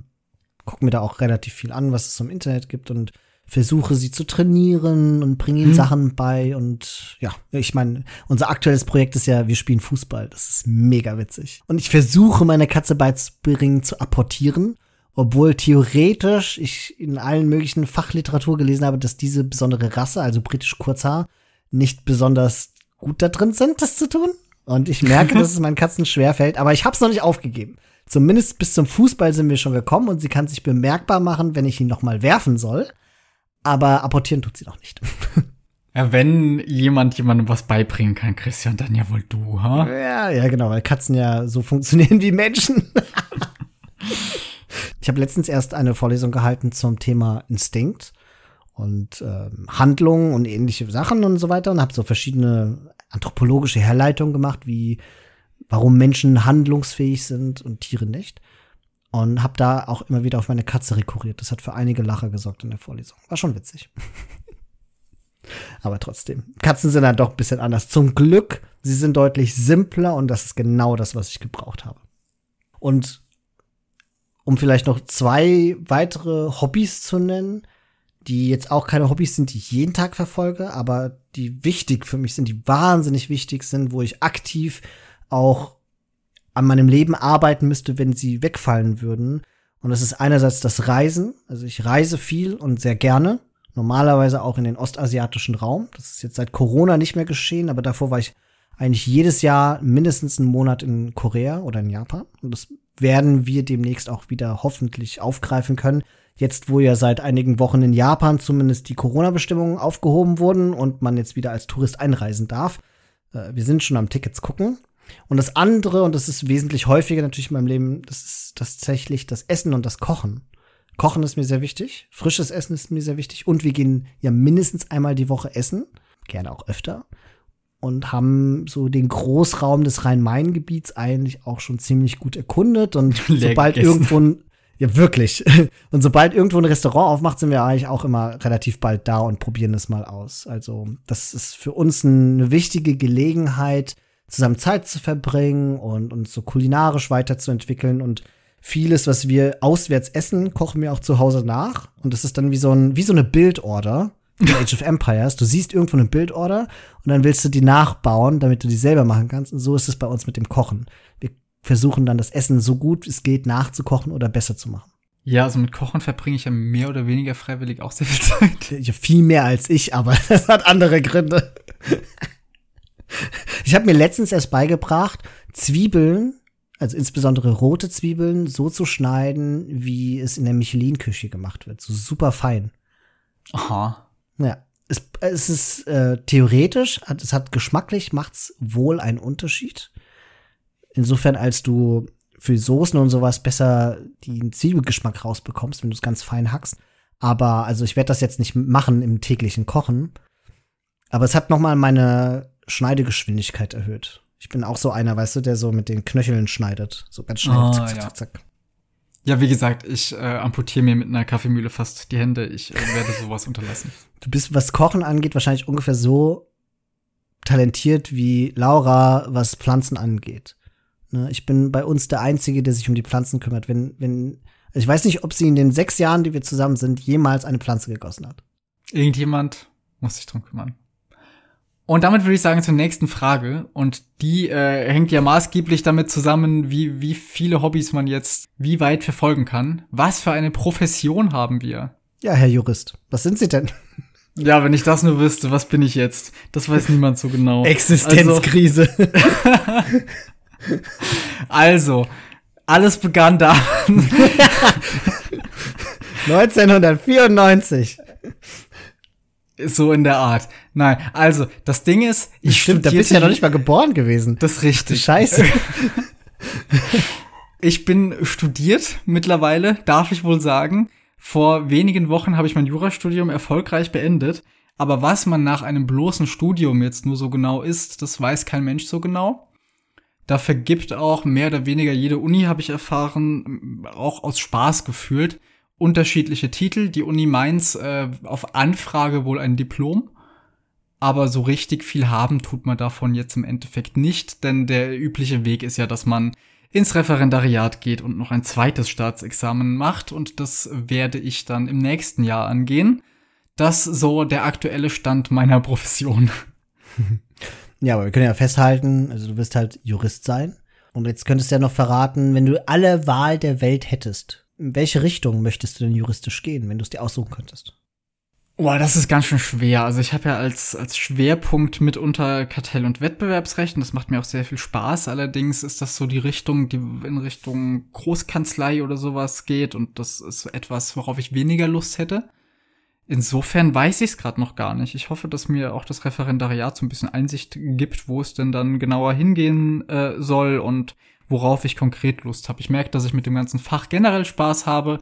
gucke 0.65 0.85
mir 0.85 0.91
da 0.91 1.01
auch 1.01 1.21
relativ 1.21 1.55
viel 1.55 1.73
an, 1.73 1.93
was 1.93 2.07
es 2.07 2.21
im 2.21 2.31
Internet 2.31 2.69
gibt 2.69 2.91
und 2.91 3.13
versuche 3.47 3.95
sie 3.95 4.11
zu 4.11 4.25
trainieren 4.25 5.23
und 5.23 5.37
bringe 5.37 5.61
ihnen 5.61 5.69
hm. 5.69 5.75
Sachen 5.75 6.15
bei 6.15 6.57
und 6.57 7.17
ja, 7.21 7.35
ich 7.51 7.75
meine, 7.75 8.05
unser 8.27 8.49
aktuelles 8.49 8.85
Projekt 8.85 9.17
ist 9.17 9.27
ja, 9.27 9.47
wir 9.47 9.57
spielen 9.57 9.81
Fußball. 9.81 10.29
Das 10.31 10.49
ist 10.49 10.67
mega 10.67 11.19
witzig. 11.19 11.63
Und 11.67 11.79
ich 11.79 11.91
versuche 11.91 12.47
meine 12.47 12.67
Katze 12.67 12.95
beizubringen 12.95 13.83
zu 13.83 14.01
apportieren, 14.01 14.77
obwohl 15.15 15.55
theoretisch 15.55 16.59
ich 16.59 16.99
in 16.99 17.19
allen 17.19 17.49
möglichen 17.49 17.87
Fachliteratur 17.87 18.59
gelesen 18.59 18.85
habe, 18.85 18.99
dass 18.99 19.17
diese 19.17 19.45
besondere 19.45 19.97
Rasse, 19.97 20.21
also 20.23 20.41
britisch 20.41 20.77
Kurzhaar, 20.79 21.29
nicht 21.71 22.05
besonders 22.05 22.73
gut 22.99 23.23
da 23.23 23.29
drin 23.29 23.53
sind, 23.53 23.81
das 23.81 23.97
zu 23.97 24.09
tun. 24.09 24.31
Und 24.65 24.89
ich 24.89 25.03
merke, 25.03 25.35
dass 25.35 25.53
es 25.53 25.61
meinen 25.61 25.75
Katzen 25.75 26.07
schwerfällt, 26.07 26.59
aber 26.59 26.73
ich 26.73 26.85
habe 26.85 26.95
es 26.95 27.01
noch 27.01 27.09
nicht 27.09 27.23
aufgegeben. 27.23 27.77
Zumindest 28.07 28.59
bis 28.59 28.75
zum 28.75 28.87
Fußball 28.87 29.33
sind 29.33 29.49
wir 29.49 29.57
schon 29.57 29.73
gekommen 29.73 30.09
und 30.09 30.21
sie 30.21 30.29
kann 30.29 30.49
sich 30.49 30.63
bemerkbar 30.63 31.21
machen, 31.21 31.55
wenn 31.55 31.65
ich 31.65 31.81
ihn 31.81 31.87
noch 31.87 32.03
mal 32.03 32.23
werfen 32.23 32.59
soll. 32.59 32.89
Aber 33.63 34.05
apportieren 34.05 34.43
tut 34.43 34.57
sie 34.57 34.65
noch 34.65 34.79
nicht. 34.81 35.01
Ja, 35.97 36.11
wenn 36.11 36.59
jemand 36.67 37.17
jemandem 37.17 37.49
was 37.49 37.63
beibringen 37.63 38.17
kann, 38.17 38.35
Christian, 38.35 38.77
dann 38.77 38.97
ja 38.97 39.09
wohl 39.11 39.23
du, 39.29 39.63
ha? 39.63 39.89
Ja, 39.89 40.29
ja, 40.29 40.49
genau, 40.49 40.69
weil 40.69 40.83
Katzen 40.83 41.15
ja 41.15 41.47
so 41.47 41.63
funktionieren 41.63 42.21
wie 42.21 42.33
Menschen. 42.33 42.91
ich 45.01 45.09
habe 45.09 45.21
letztens 45.21 45.49
erst 45.49 45.75
eine 45.75 45.95
Vorlesung 45.95 46.31
gehalten 46.31 46.73
zum 46.73 46.99
Thema 46.99 47.45
Instinkt 47.49 48.13
und 48.73 49.23
ähm, 49.23 49.67
Handlungen 49.69 50.35
und 50.35 50.47
ähnliche 50.47 50.91
Sachen 50.91 51.25
und 51.25 51.39
so 51.39 51.49
weiter 51.49 51.71
und 51.71 51.81
habe 51.81 51.95
so 51.95 52.03
verschiedene 52.03 52.95
anthropologische 53.11 53.81
Herleitungen 53.81 54.33
gemacht, 54.33 54.67
wie 54.67 54.99
warum 55.69 55.97
Menschen 55.97 56.45
handlungsfähig 56.45 57.25
sind 57.25 57.63
und 57.63 57.81
Tiere 57.81 58.07
nicht. 58.07 58.41
Und 59.11 59.45
habe 59.45 59.55
da 59.57 59.85
auch 59.85 60.03
immer 60.03 60.25
wieder 60.25 60.41
auf 60.41 60.49
meine 60.49 60.65
Katze 60.65 60.97
rekurriert. 60.97 61.41
Das 61.41 61.53
hat 61.53 61.63
für 61.63 61.73
einige 61.73 62.03
Lacher 62.03 62.31
gesorgt 62.31 62.65
in 62.65 62.71
der 62.71 62.81
Vorlesung. 62.81 63.17
War 63.29 63.37
schon 63.37 63.55
witzig. 63.55 63.89
Aber 65.83 66.01
trotzdem, 66.01 66.55
Katzen 66.61 66.91
sind 66.91 67.03
dann 67.03 67.15
doch 67.15 67.31
ein 67.31 67.37
bisschen 67.37 67.61
anders. 67.61 67.89
Zum 67.89 68.17
Glück, 68.17 68.63
sie 68.83 68.95
sind 68.95 69.17
deutlich 69.17 69.55
simpler 69.55 70.17
und 70.17 70.27
das 70.29 70.47
ist 70.47 70.57
genau 70.57 70.97
das, 70.97 71.15
was 71.15 71.29
ich 71.29 71.39
gebraucht 71.39 71.85
habe. 71.85 72.01
Und 72.81 73.24
um 74.45 74.57
vielleicht 74.57 74.87
noch 74.87 75.01
zwei 75.01 75.77
weitere 75.81 76.51
Hobbys 76.61 77.03
zu 77.03 77.19
nennen, 77.19 77.67
die 78.27 78.49
jetzt 78.49 78.71
auch 78.71 78.87
keine 78.87 79.11
Hobbys 79.11 79.37
sind, 79.37 79.53
die 79.53 79.59
ich 79.59 79.71
jeden 79.71 79.93
Tag 79.93 80.17
verfolge, 80.17 80.73
aber 80.73 81.19
die 81.35 81.65
wichtig 81.65 82.07
für 82.07 82.19
mich 82.19 82.35
sind, 82.35 82.49
die 82.49 82.67
wahnsinnig 82.67 83.29
wichtig 83.29 83.65
sind, 83.65 83.93
wo 83.93 84.03
ich 84.03 84.23
aktiv 84.23 84.83
auch 85.29 85.77
an 86.55 86.67
meinem 86.67 86.89
Leben 86.89 87.15
arbeiten 87.15 87.69
müsste, 87.69 87.99
wenn 87.99 88.13
sie 88.13 88.43
wegfallen 88.43 89.01
würden. 89.01 89.43
Und 89.81 89.91
das 89.91 90.03
ist 90.03 90.15
einerseits 90.15 90.61
das 90.61 90.89
Reisen. 90.89 91.35
Also 91.49 91.67
ich 91.67 91.85
reise 91.85 92.17
viel 92.17 92.55
und 92.55 92.81
sehr 92.81 92.97
gerne. 92.97 93.41
Normalerweise 93.75 94.41
auch 94.41 94.57
in 94.57 94.65
den 94.65 94.77
ostasiatischen 94.77 95.57
Raum. 95.57 95.89
Das 95.97 96.13
ist 96.13 96.23
jetzt 96.23 96.37
seit 96.37 96.53
Corona 96.53 96.97
nicht 96.97 97.17
mehr 97.17 97.25
geschehen, 97.25 97.69
aber 97.69 97.83
davor 97.83 98.11
war 98.11 98.21
ich 98.21 98.35
eigentlich 98.77 99.07
jedes 99.07 99.43
Jahr 99.43 99.81
mindestens 99.83 100.39
einen 100.39 100.49
Monat 100.49 100.83
in 100.83 101.15
Korea 101.15 101.61
oder 101.61 101.81
in 101.81 101.91
Japan. 101.91 102.25
Und 102.43 102.51
das 102.51 102.69
werden 102.99 103.47
wir 103.47 103.65
demnächst 103.65 104.09
auch 104.09 104.31
wieder 104.31 104.63
hoffentlich 104.63 105.21
aufgreifen 105.21 105.77
können. 105.77 106.03
Jetzt, 106.37 106.69
wo 106.69 106.81
ja 106.81 106.97
seit 106.97 107.21
einigen 107.21 107.61
Wochen 107.61 107.83
in 107.83 107.93
Japan 107.93 108.41
zumindest 108.41 108.89
die 108.89 108.95
Corona-Bestimmungen 108.95 109.79
aufgehoben 109.79 110.39
wurden 110.39 110.75
und 110.75 111.01
man 111.01 111.17
jetzt 111.17 111.37
wieder 111.37 111.53
als 111.53 111.67
Tourist 111.69 112.01
einreisen 112.01 112.49
darf. 112.49 112.81
Äh, 113.33 113.55
wir 113.55 113.65
sind 113.65 113.83
schon 113.83 113.97
am 113.97 114.09
Tickets 114.09 114.43
gucken. 114.43 114.79
Und 115.29 115.37
das 115.37 115.55
andere, 115.55 116.03
und 116.03 116.15
das 116.15 116.29
ist 116.29 116.49
wesentlich 116.49 116.87
häufiger 116.87 117.23
natürlich 117.23 117.51
in 117.51 117.55
meinem 117.55 117.67
Leben, 117.67 118.03
das 118.03 118.25
ist 118.25 118.57
tatsächlich 118.57 119.27
das 119.27 119.43
Essen 119.43 119.75
und 119.75 119.85
das 119.87 119.99
Kochen. 119.99 120.41
Kochen 120.97 121.23
ist 121.23 121.37
mir 121.37 121.45
sehr 121.45 121.61
wichtig, 121.61 122.09
frisches 122.11 122.51
Essen 122.51 122.73
ist 122.73 122.91
mir 122.91 123.03
sehr 123.03 123.17
wichtig 123.17 123.47
und 123.47 123.65
wir 123.65 123.73
gehen 123.73 124.07
ja 124.21 124.31
mindestens 124.31 124.91
einmal 124.91 125.15
die 125.15 125.29
Woche 125.29 125.55
essen, 125.55 125.87
gerne 126.27 126.51
auch 126.51 126.69
öfter 126.69 127.05
und 127.85 128.13
haben 128.13 128.67
so 128.67 128.89
den 128.89 129.09
Großraum 129.09 129.85
des 129.85 130.07
Rhein-Main-Gebiets 130.07 130.97
eigentlich 130.97 131.47
auch 131.47 131.61
schon 131.61 131.79
ziemlich 131.79 132.19
gut 132.19 132.35
erkundet. 132.35 132.97
Und 132.97 133.23
sobald 133.29 133.77
irgendwo 133.77 134.19
ein, 134.19 134.43
ja 134.79 134.97
wirklich, 134.97 135.45
und 135.91 136.03
sobald 136.03 136.33
irgendwo 136.33 136.57
ein 136.57 136.65
Restaurant 136.65 137.11
aufmacht, 137.11 137.39
sind 137.39 137.51
wir 137.51 137.63
eigentlich 137.63 137.87
auch 137.87 138.07
immer 138.07 138.43
relativ 138.43 138.81
bald 138.81 139.07
da 139.07 139.19
und 139.19 139.39
probieren 139.39 139.75
es 139.75 139.91
mal 139.91 140.05
aus. 140.05 140.47
Also 140.47 140.89
das 141.07 141.35
ist 141.35 141.55
für 141.57 141.73
uns 141.73 142.07
eine 142.07 142.51
wichtige 142.51 142.97
Gelegenheit, 142.97 143.97
zusammen 144.29 144.57
Zeit 144.57 144.89
zu 144.89 144.99
verbringen 144.99 145.77
und 145.77 146.15
uns 146.15 146.33
so 146.33 146.41
kulinarisch 146.41 147.11
weiterzuentwickeln. 147.11 148.01
Und 148.01 148.25
vieles, 148.63 149.07
was 149.07 149.29
wir 149.29 149.59
auswärts 149.61 150.09
essen, 150.09 150.55
kochen 150.55 150.81
wir 150.81 150.91
auch 150.91 151.01
zu 151.01 151.19
Hause 151.19 151.45
nach. 151.45 151.91
Und 152.03 152.15
das 152.15 152.25
ist 152.25 152.39
dann 152.39 152.51
wie 152.51 152.57
so 152.57 152.73
ein 152.73 152.97
wie 152.97 153.03
so 153.03 153.13
eine 153.13 153.25
Bildorder 153.25 154.13
in 154.39 154.49
Age 154.49 154.75
of 154.75 154.83
Empires. 154.83 155.37
Du 155.37 155.45
siehst 155.45 155.73
irgendwo 155.73 155.97
eine 155.97 156.07
Bildorder 156.07 156.69
und 157.05 157.11
dann 157.11 157.25
willst 157.25 157.45
du 157.45 157.49
die 157.49 157.61
nachbauen, 157.61 158.41
damit 158.41 158.65
du 158.65 158.69
die 158.69 158.77
selber 158.77 159.05
machen 159.05 159.29
kannst 159.29 159.53
und 159.53 159.61
so 159.61 159.77
ist 159.77 159.89
es 159.89 159.97
bei 159.97 160.07
uns 160.07 160.27
mit 160.27 160.37
dem 160.37 160.49
Kochen. 160.49 160.87
Wir 161.21 161.31
versuchen 161.63 162.07
dann 162.07 162.19
das 162.19 162.31
Essen 162.31 162.61
so 162.61 162.77
gut 162.77 163.07
es 163.07 163.23
geht 163.23 163.47
nachzukochen 163.47 164.13
oder 164.13 164.29
besser 164.29 164.57
zu 164.57 164.69
machen. 164.69 164.91
Ja, 165.27 165.45
also 165.45 165.59
mit 165.59 165.73
Kochen 165.73 166.03
verbringe 166.03 166.37
ich 166.37 166.45
ja 166.45 166.51
mehr 166.51 166.91
oder 166.91 167.07
weniger 167.07 167.35
freiwillig 167.35 167.81
auch 167.81 167.93
sehr 167.93 168.07
viel 168.07 168.21
Zeit. 168.21 168.71
Ja, 168.87 168.93
viel 168.93 169.23
mehr 169.23 169.45
als 169.45 169.71
ich, 169.71 169.95
aber 169.95 170.17
das 170.29 170.49
hat 170.49 170.67
andere 170.67 171.01
Gründe. 171.01 171.55
Ich 173.65 173.75
habe 173.75 173.87
mir 173.87 173.95
letztens 173.95 174.33
erst 174.33 174.51
beigebracht, 174.51 175.23
Zwiebeln, 175.53 176.35
also 176.79 176.97
insbesondere 176.97 177.53
rote 177.53 177.89
Zwiebeln, 177.89 178.47
so 178.47 178.69
zu 178.69 178.85
schneiden, 178.85 179.67
wie 179.69 180.21
es 180.21 180.37
in 180.37 180.45
der 180.45 180.55
Michelin-Küche 180.55 181.31
gemacht 181.31 181.67
wird. 181.67 181.81
So 181.81 181.95
super 181.95 182.33
fein. 182.33 182.73
Aha. 183.53 184.04
Ja. 184.39 184.65
Es, 184.89 185.03
es 185.21 185.49
ist 185.49 185.87
äh, 185.87 186.19
theoretisch, 186.27 187.01
es 187.21 187.33
hat 187.33 187.53
geschmacklich, 187.53 188.13
macht's 188.13 188.55
wohl 188.59 189.01
einen 189.01 189.19
Unterschied. 189.19 189.91
Insofern, 190.93 191.37
als 191.37 191.63
du 191.63 192.07
für 192.39 192.59
Soßen 192.59 193.01
und 193.01 193.09
sowas 193.09 193.43
besser 193.43 193.99
den 194.27 194.53
Zwiebelgeschmack 194.53 195.25
rausbekommst, 195.25 195.83
wenn 195.83 195.91
du 195.91 195.95
es 195.95 196.03
ganz 196.03 196.23
fein 196.23 196.53
hackst. 196.53 196.77
Aber 197.19 197.65
also 197.65 197.85
ich 197.85 197.97
werde 197.97 198.09
das 198.09 198.21
jetzt 198.21 198.39
nicht 198.39 198.55
machen 198.55 199.01
im 199.01 199.23
täglichen 199.23 199.65
Kochen. 199.65 200.13
Aber 201.09 201.25
es 201.25 201.35
hat 201.35 201.49
noch 201.49 201.59
mal 201.59 201.77
meine 201.77 202.51
Schneidegeschwindigkeit 202.67 203.73
erhöht. 203.73 204.23
Ich 204.39 204.51
bin 204.51 204.63
auch 204.63 204.77
so 204.77 204.91
einer, 204.91 205.17
weißt 205.17 205.37
du, 205.37 205.41
der 205.41 205.57
so 205.57 205.73
mit 205.73 205.89
den 205.89 206.05
Knöcheln 206.05 206.49
schneidet. 206.49 207.07
So 207.09 207.23
ganz 207.23 207.41
schnell. 207.41 207.57
Oh, 207.57 207.71
zack, 207.73 207.89
zack, 207.89 207.97
ja. 207.97 208.03
zack, 208.03 208.17
zack. 208.17 208.41
Ja, 209.25 209.41
wie 209.41 209.49
gesagt, 209.49 209.87
ich 209.89 210.13
äh, 210.13 210.17
amputiere 210.17 210.85
mir 210.85 210.95
mit 210.97 211.09
einer 211.09 211.25
Kaffeemühle 211.25 211.71
fast 211.71 212.13
die 212.13 212.19
Hände. 212.19 212.47
Ich 212.47 212.75
äh, 212.75 212.95
werde 212.95 213.13
sowas 213.21 213.47
unterlassen. 213.47 213.91
Du 214.21 214.31
bist, 214.31 214.53
was 214.55 214.73
Kochen 214.73 215.03
angeht, 215.03 215.35
wahrscheinlich 215.35 215.67
ungefähr 215.67 215.95
so 215.95 216.51
talentiert 217.45 218.13
wie 218.13 218.53
Laura, 218.57 219.27
was 219.29 219.55
Pflanzen 219.55 219.97
angeht. 219.97 220.57
Ne? 221.11 221.29
Ich 221.31 221.47
bin 221.47 221.73
bei 221.73 221.85
uns 221.85 222.09
der 222.09 222.21
Einzige, 222.21 222.63
der 222.63 222.75
sich 222.75 222.89
um 222.89 222.95
die 222.95 223.03
Pflanzen 223.03 223.41
kümmert. 223.41 223.69
Wenn, 223.69 223.95
wenn, 223.99 224.41
also 224.69 224.81
ich 224.81 224.89
weiß 224.89 225.05
nicht, 225.05 225.25
ob 225.25 225.33
sie 225.33 225.49
in 225.49 225.57
den 225.57 225.73
sechs 225.73 225.99
Jahren, 225.99 226.25
die 226.25 226.35
wir 226.35 226.43
zusammen 226.43 226.77
sind, 226.77 227.01
jemals 227.01 227.45
eine 227.45 227.59
Pflanze 227.59 227.91
gegossen 227.91 228.27
hat. 228.27 228.43
Irgendjemand 228.91 229.71
muss 230.01 230.17
sich 230.17 230.27
drum 230.27 230.43
kümmern. 230.43 230.75
Und 231.87 232.03
damit 232.03 232.23
würde 232.25 232.35
ich 232.35 232.41
sagen 232.41 232.63
zur 232.63 232.75
nächsten 232.75 233.09
Frage. 233.09 233.67
Und 233.75 234.03
die 234.23 234.49
äh, 234.49 234.91
hängt 234.91 235.11
ja 235.11 235.21
maßgeblich 235.21 235.83
damit 235.83 236.11
zusammen, 236.11 236.71
wie, 236.71 237.01
wie 237.01 237.15
viele 237.15 237.61
Hobbys 237.61 237.93
man 237.93 238.07
jetzt 238.07 238.47
wie 238.57 238.81
weit 238.81 239.05
verfolgen 239.05 239.45
kann. 239.45 239.83
Was 239.91 240.21
für 240.21 240.33
eine 240.33 240.51
Profession 240.51 241.33
haben 241.33 241.61
wir? 241.61 241.95
Ja, 242.23 242.33
Herr 242.33 242.49
Jurist, 242.49 242.95
was 243.11 243.23
sind 243.23 243.39
Sie 243.39 243.49
denn? 243.49 243.71
Ja, 244.37 244.65
wenn 244.65 244.73
ich 244.73 244.83
das 244.83 245.03
nur 245.03 245.21
wüsste, 245.21 245.51
was 245.51 245.67
bin 245.67 245.83
ich 245.83 245.95
jetzt? 245.95 246.33
Das 246.53 246.69
weiß 246.69 246.89
niemand 246.89 247.19
so 247.19 247.29
genau. 247.29 247.65
Existenzkrise. 247.67 248.89
Also, 251.49 252.01
also 252.07 252.07
alles 252.67 252.97
begann 252.97 253.39
da. 253.39 253.55
1994. 256.27 257.99
so 259.67 259.93
in 259.93 260.05
der 260.05 260.17
Art. 260.17 260.49
Nein, 260.73 260.99
also 261.13 261.47
das 261.65 261.85
Ding 261.85 262.03
ist, 262.03 262.33
ich 262.41 262.63
Stimmt, 262.63 262.87
da 262.87 262.91
bist 262.91 263.11
du 263.11 263.15
ja 263.15 263.21
noch 263.21 263.29
nicht 263.29 263.43
mal 263.43 263.51
geboren 263.51 263.95
gewesen. 263.95 264.37
Das 264.39 264.53
ist 264.53 264.63
richtig. 264.63 265.03
Scheiße. 265.03 265.45
Ich 267.61 267.87
bin 267.87 268.15
studiert 268.21 268.99
mittlerweile, 269.07 269.79
darf 269.87 270.13
ich 270.13 270.23
wohl 270.23 270.39
sagen. 270.39 270.91
Vor 271.17 271.71
wenigen 271.71 272.11
Wochen 272.11 272.37
habe 272.37 272.47
ich 272.47 272.55
mein 272.55 272.67
Jurastudium 272.67 273.31
erfolgreich 273.31 273.91
beendet. 273.91 274.43
Aber 274.77 275.01
was 275.01 275.25
man 275.25 275.45
nach 275.45 275.63
einem 275.63 275.87
bloßen 275.87 276.27
Studium 276.27 276.83
jetzt 276.83 277.07
nur 277.07 277.17
so 277.17 277.31
genau 277.31 277.63
ist, 277.63 278.03
das 278.03 278.21
weiß 278.21 278.45
kein 278.45 278.65
Mensch 278.65 278.85
so 278.85 279.01
genau. 279.01 279.49
Da 280.27 280.37
vergibt 280.37 280.93
auch 280.93 281.25
mehr 281.25 281.47
oder 281.47 281.65
weniger 281.65 281.93
jede 281.93 282.19
Uni, 282.19 282.43
habe 282.43 282.61
ich 282.61 282.69
erfahren, 282.69 283.87
auch 283.95 284.25
aus 284.25 284.39
Spaß 284.39 284.85
gefühlt, 284.85 285.41
unterschiedliche 285.79 286.51
Titel. 286.51 286.89
Die 286.89 287.03
Uni 287.03 287.27
Mainz 287.27 287.75
äh, 287.75 288.09
auf 288.23 288.55
Anfrage 288.55 289.25
wohl 289.25 289.39
ein 289.39 289.57
Diplom. 289.57 290.11
Aber 291.01 291.29
so 291.29 291.43
richtig 291.43 291.85
viel 291.85 292.09
haben 292.09 292.41
tut 292.41 292.65
man 292.65 292.79
davon 292.79 293.15
jetzt 293.15 293.37
im 293.37 293.45
Endeffekt 293.45 293.97
nicht, 293.97 294.43
denn 294.43 294.67
der 294.67 294.99
übliche 294.99 295.45
Weg 295.45 295.63
ist 295.63 295.77
ja, 295.77 295.87
dass 295.87 296.07
man 296.07 296.35
ins 296.71 296.95
Referendariat 296.95 297.81
geht 297.81 298.01
und 298.01 298.17
noch 298.17 298.31
ein 298.31 298.43
zweites 298.43 298.89
Staatsexamen 298.89 299.77
macht 299.77 300.13
und 300.13 300.41
das 300.41 300.71
werde 300.73 301.19
ich 301.19 301.45
dann 301.45 301.69
im 301.69 301.79
nächsten 301.79 302.25
Jahr 302.25 302.49
angehen. 302.49 303.03
Das 303.57 303.85
so 303.85 304.25
der 304.25 304.45
aktuelle 304.45 304.89
Stand 304.91 305.31
meiner 305.31 305.61
Profession. 305.61 306.31
Ja, 307.81 307.97
aber 307.97 308.05
wir 308.05 308.13
können 308.13 308.25
ja 308.25 308.33
festhalten, 308.33 309.11
also 309.13 309.29
du 309.29 309.37
wirst 309.37 309.57
halt 309.57 309.79
Jurist 309.83 310.25
sein. 310.25 310.57
Und 310.95 311.07
jetzt 311.07 311.27
könntest 311.27 311.51
du 311.51 311.57
ja 311.57 311.59
noch 311.59 311.73
verraten, 311.73 312.35
wenn 312.35 312.47
du 312.47 312.67
alle 312.67 313.07
Wahl 313.07 313.39
der 313.39 313.61
Welt 313.61 313.91
hättest, 313.91 314.44
in 314.59 314.75
welche 314.75 315.03
Richtung 315.03 315.43
möchtest 315.43 315.81
du 315.81 315.85
denn 315.85 315.95
juristisch 315.95 316.43
gehen, 316.43 316.69
wenn 316.69 316.79
du 316.79 316.83
es 316.83 316.91
dir 316.91 317.03
aussuchen 317.03 317.31
könntest? 317.31 317.79
Boah, 318.57 318.79
das 318.79 318.95
ist 318.95 319.09
ganz 319.09 319.25
schön 319.25 319.41
schwer. 319.41 319.85
Also 319.85 320.01
ich 320.01 320.13
habe 320.13 320.29
ja 320.29 320.37
als, 320.37 320.77
als 320.77 320.97
Schwerpunkt 320.97 321.81
mitunter 321.81 322.47
Kartell- 322.47 322.85
und 322.85 323.01
Wettbewerbsrecht 323.01 323.75
und 323.75 323.81
das 323.81 323.93
macht 323.93 324.13
mir 324.13 324.21
auch 324.21 324.25
sehr 324.25 324.45
viel 324.45 324.59
Spaß. 324.59 325.09
Allerdings 325.09 325.65
ist 325.65 325.83
das 325.83 325.97
so 325.97 326.07
die 326.07 326.19
Richtung, 326.19 326.69
die 326.69 326.77
in 326.77 327.19
Richtung 327.19 327.91
Großkanzlei 327.91 328.85
oder 328.85 328.97
sowas 328.97 329.45
geht 329.45 329.75
und 329.75 329.99
das 329.99 330.21
ist 330.21 330.47
etwas, 330.47 330.97
worauf 330.97 331.19
ich 331.19 331.35
weniger 331.35 331.67
Lust 331.67 331.99
hätte. 331.99 332.29
Insofern 333.09 333.75
weiß 333.75 334.01
ich 334.03 334.11
es 334.11 334.19
gerade 334.19 334.41
noch 334.41 334.55
gar 334.55 334.75
nicht. 334.75 334.95
Ich 334.95 335.11
hoffe, 335.11 335.27
dass 335.27 335.49
mir 335.49 335.75
auch 335.75 335.85
das 335.85 336.05
Referendariat 336.05 336.77
so 336.77 336.87
ein 336.87 336.89
bisschen 336.89 337.09
Einsicht 337.09 337.59
gibt, 337.61 338.09
wo 338.09 338.21
es 338.21 338.35
denn 338.35 338.53
dann 338.53 338.79
genauer 338.79 339.15
hingehen 339.15 339.87
äh, 339.89 340.15
soll 340.23 340.59
und 340.59 340.95
worauf 341.29 341.65
ich 341.65 341.77
konkret 341.77 342.25
Lust 342.25 342.49
habe. 342.49 342.61
Ich 342.61 342.71
merke, 342.71 342.91
dass 342.91 343.05
ich 343.05 343.15
mit 343.15 343.27
dem 343.27 343.35
ganzen 343.35 343.59
Fach 343.59 343.89
generell 343.89 344.25
Spaß 344.25 344.67
habe, 344.67 345.01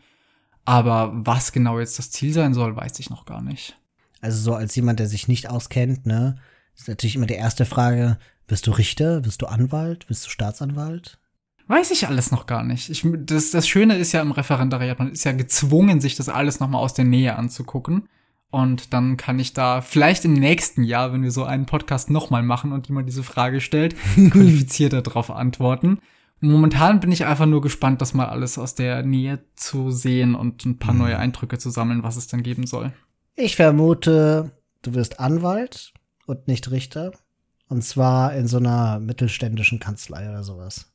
aber 0.65 1.11
was 1.13 1.53
genau 1.53 1.81
jetzt 1.81 1.99
das 1.99 2.11
Ziel 2.11 2.33
sein 2.33 2.55
soll, 2.55 2.77
weiß 2.77 2.99
ich 3.01 3.11
noch 3.11 3.25
gar 3.25 3.43
nicht. 3.43 3.79
Also 4.21 4.39
so 4.39 4.55
als 4.55 4.75
jemand, 4.77 5.01
der 5.01 5.09
sich 5.09 5.27
nicht 5.27 5.51
auskennt, 5.51 6.07
ne, 6.07 6.37
ist 6.77 6.89
natürlich 6.89 7.17
immer 7.17 7.27
die 7.27 7.35
erste 7.35 7.67
Frage, 7.67 8.19
wirst 8.47 8.67
du 8.67 8.71
Richter, 8.71 9.25
wirst 9.25 9.43
du 9.43 9.47
Anwalt, 9.47 10.09
wirst 10.09 10.27
du 10.27 10.31
Staatsanwalt? 10.31 11.19
Weiß 11.67 11.91
ich 11.91 12.07
alles 12.07 12.31
noch 12.31 12.47
gar 12.47 12.65
nicht. 12.65 12.91
Ich, 12.91 13.05
das, 13.05 13.51
das 13.51 13.69
Schöne 13.69 13.97
ist 13.97 14.13
ja 14.13 14.21
im 14.21 14.33
Referendariat, 14.33 14.99
man 14.99 15.13
ist 15.13 15.25
ja 15.25 15.33
gezwungen, 15.33 16.01
sich 16.01 16.17
das 16.17 16.29
alles 16.29 16.61
nochmal 16.61 16.83
aus 16.83 16.95
der 16.95 17.05
Nähe 17.05 17.37
anzugucken. 17.37 18.09
Und 18.53 18.93
dann 18.93 19.17
kann 19.17 19.41
ich 19.41 19.55
da 19.55 19.81
vielleicht 19.81 20.25
im 20.25 20.35
nächsten 20.35 20.85
Jahr, 20.85 21.13
wenn 21.13 21.25
wir 21.25 21.33
so 21.33 21.43
einen 21.43 21.67
Podcast 21.67 22.11
nochmal 22.11 22.45
machen 22.45 22.71
und 22.71 22.87
jemand 22.87 23.09
diese 23.09 23.25
Frage 23.25 23.61
stellt, 23.61 23.97
qualifizierter 24.15 25.03
darauf 25.03 25.31
antworten. 25.31 25.99
Momentan 26.39 27.01
bin 27.01 27.11
ich 27.11 27.25
einfach 27.25 27.47
nur 27.47 27.63
gespannt, 27.63 28.01
das 28.01 28.15
mal 28.15 28.27
alles 28.27 28.59
aus 28.59 28.77
der 28.77 29.03
Nähe 29.03 29.41
zu 29.57 29.91
sehen 29.91 30.37
und 30.37 30.65
ein 30.65 30.79
paar 30.79 30.95
neue 30.95 31.19
Eindrücke 31.19 31.59
zu 31.59 31.71
sammeln, 31.71 32.05
was 32.05 32.17
es 32.17 32.29
dann 32.29 32.45
geben 32.45 32.67
soll. 32.67 32.93
Ich 33.35 33.57
vermute, 33.57 34.53
du 34.83 34.95
wirst 34.95 35.19
Anwalt 35.19 35.93
und 36.27 36.47
nicht 36.47 36.71
Richter. 36.71 37.13
Und 37.69 37.83
zwar 37.83 38.35
in 38.35 38.47
so 38.47 38.59
einer 38.59 39.01
mittelständischen 39.01 39.81
Kanzlei 39.81 40.29
oder 40.29 40.45
sowas 40.45 40.93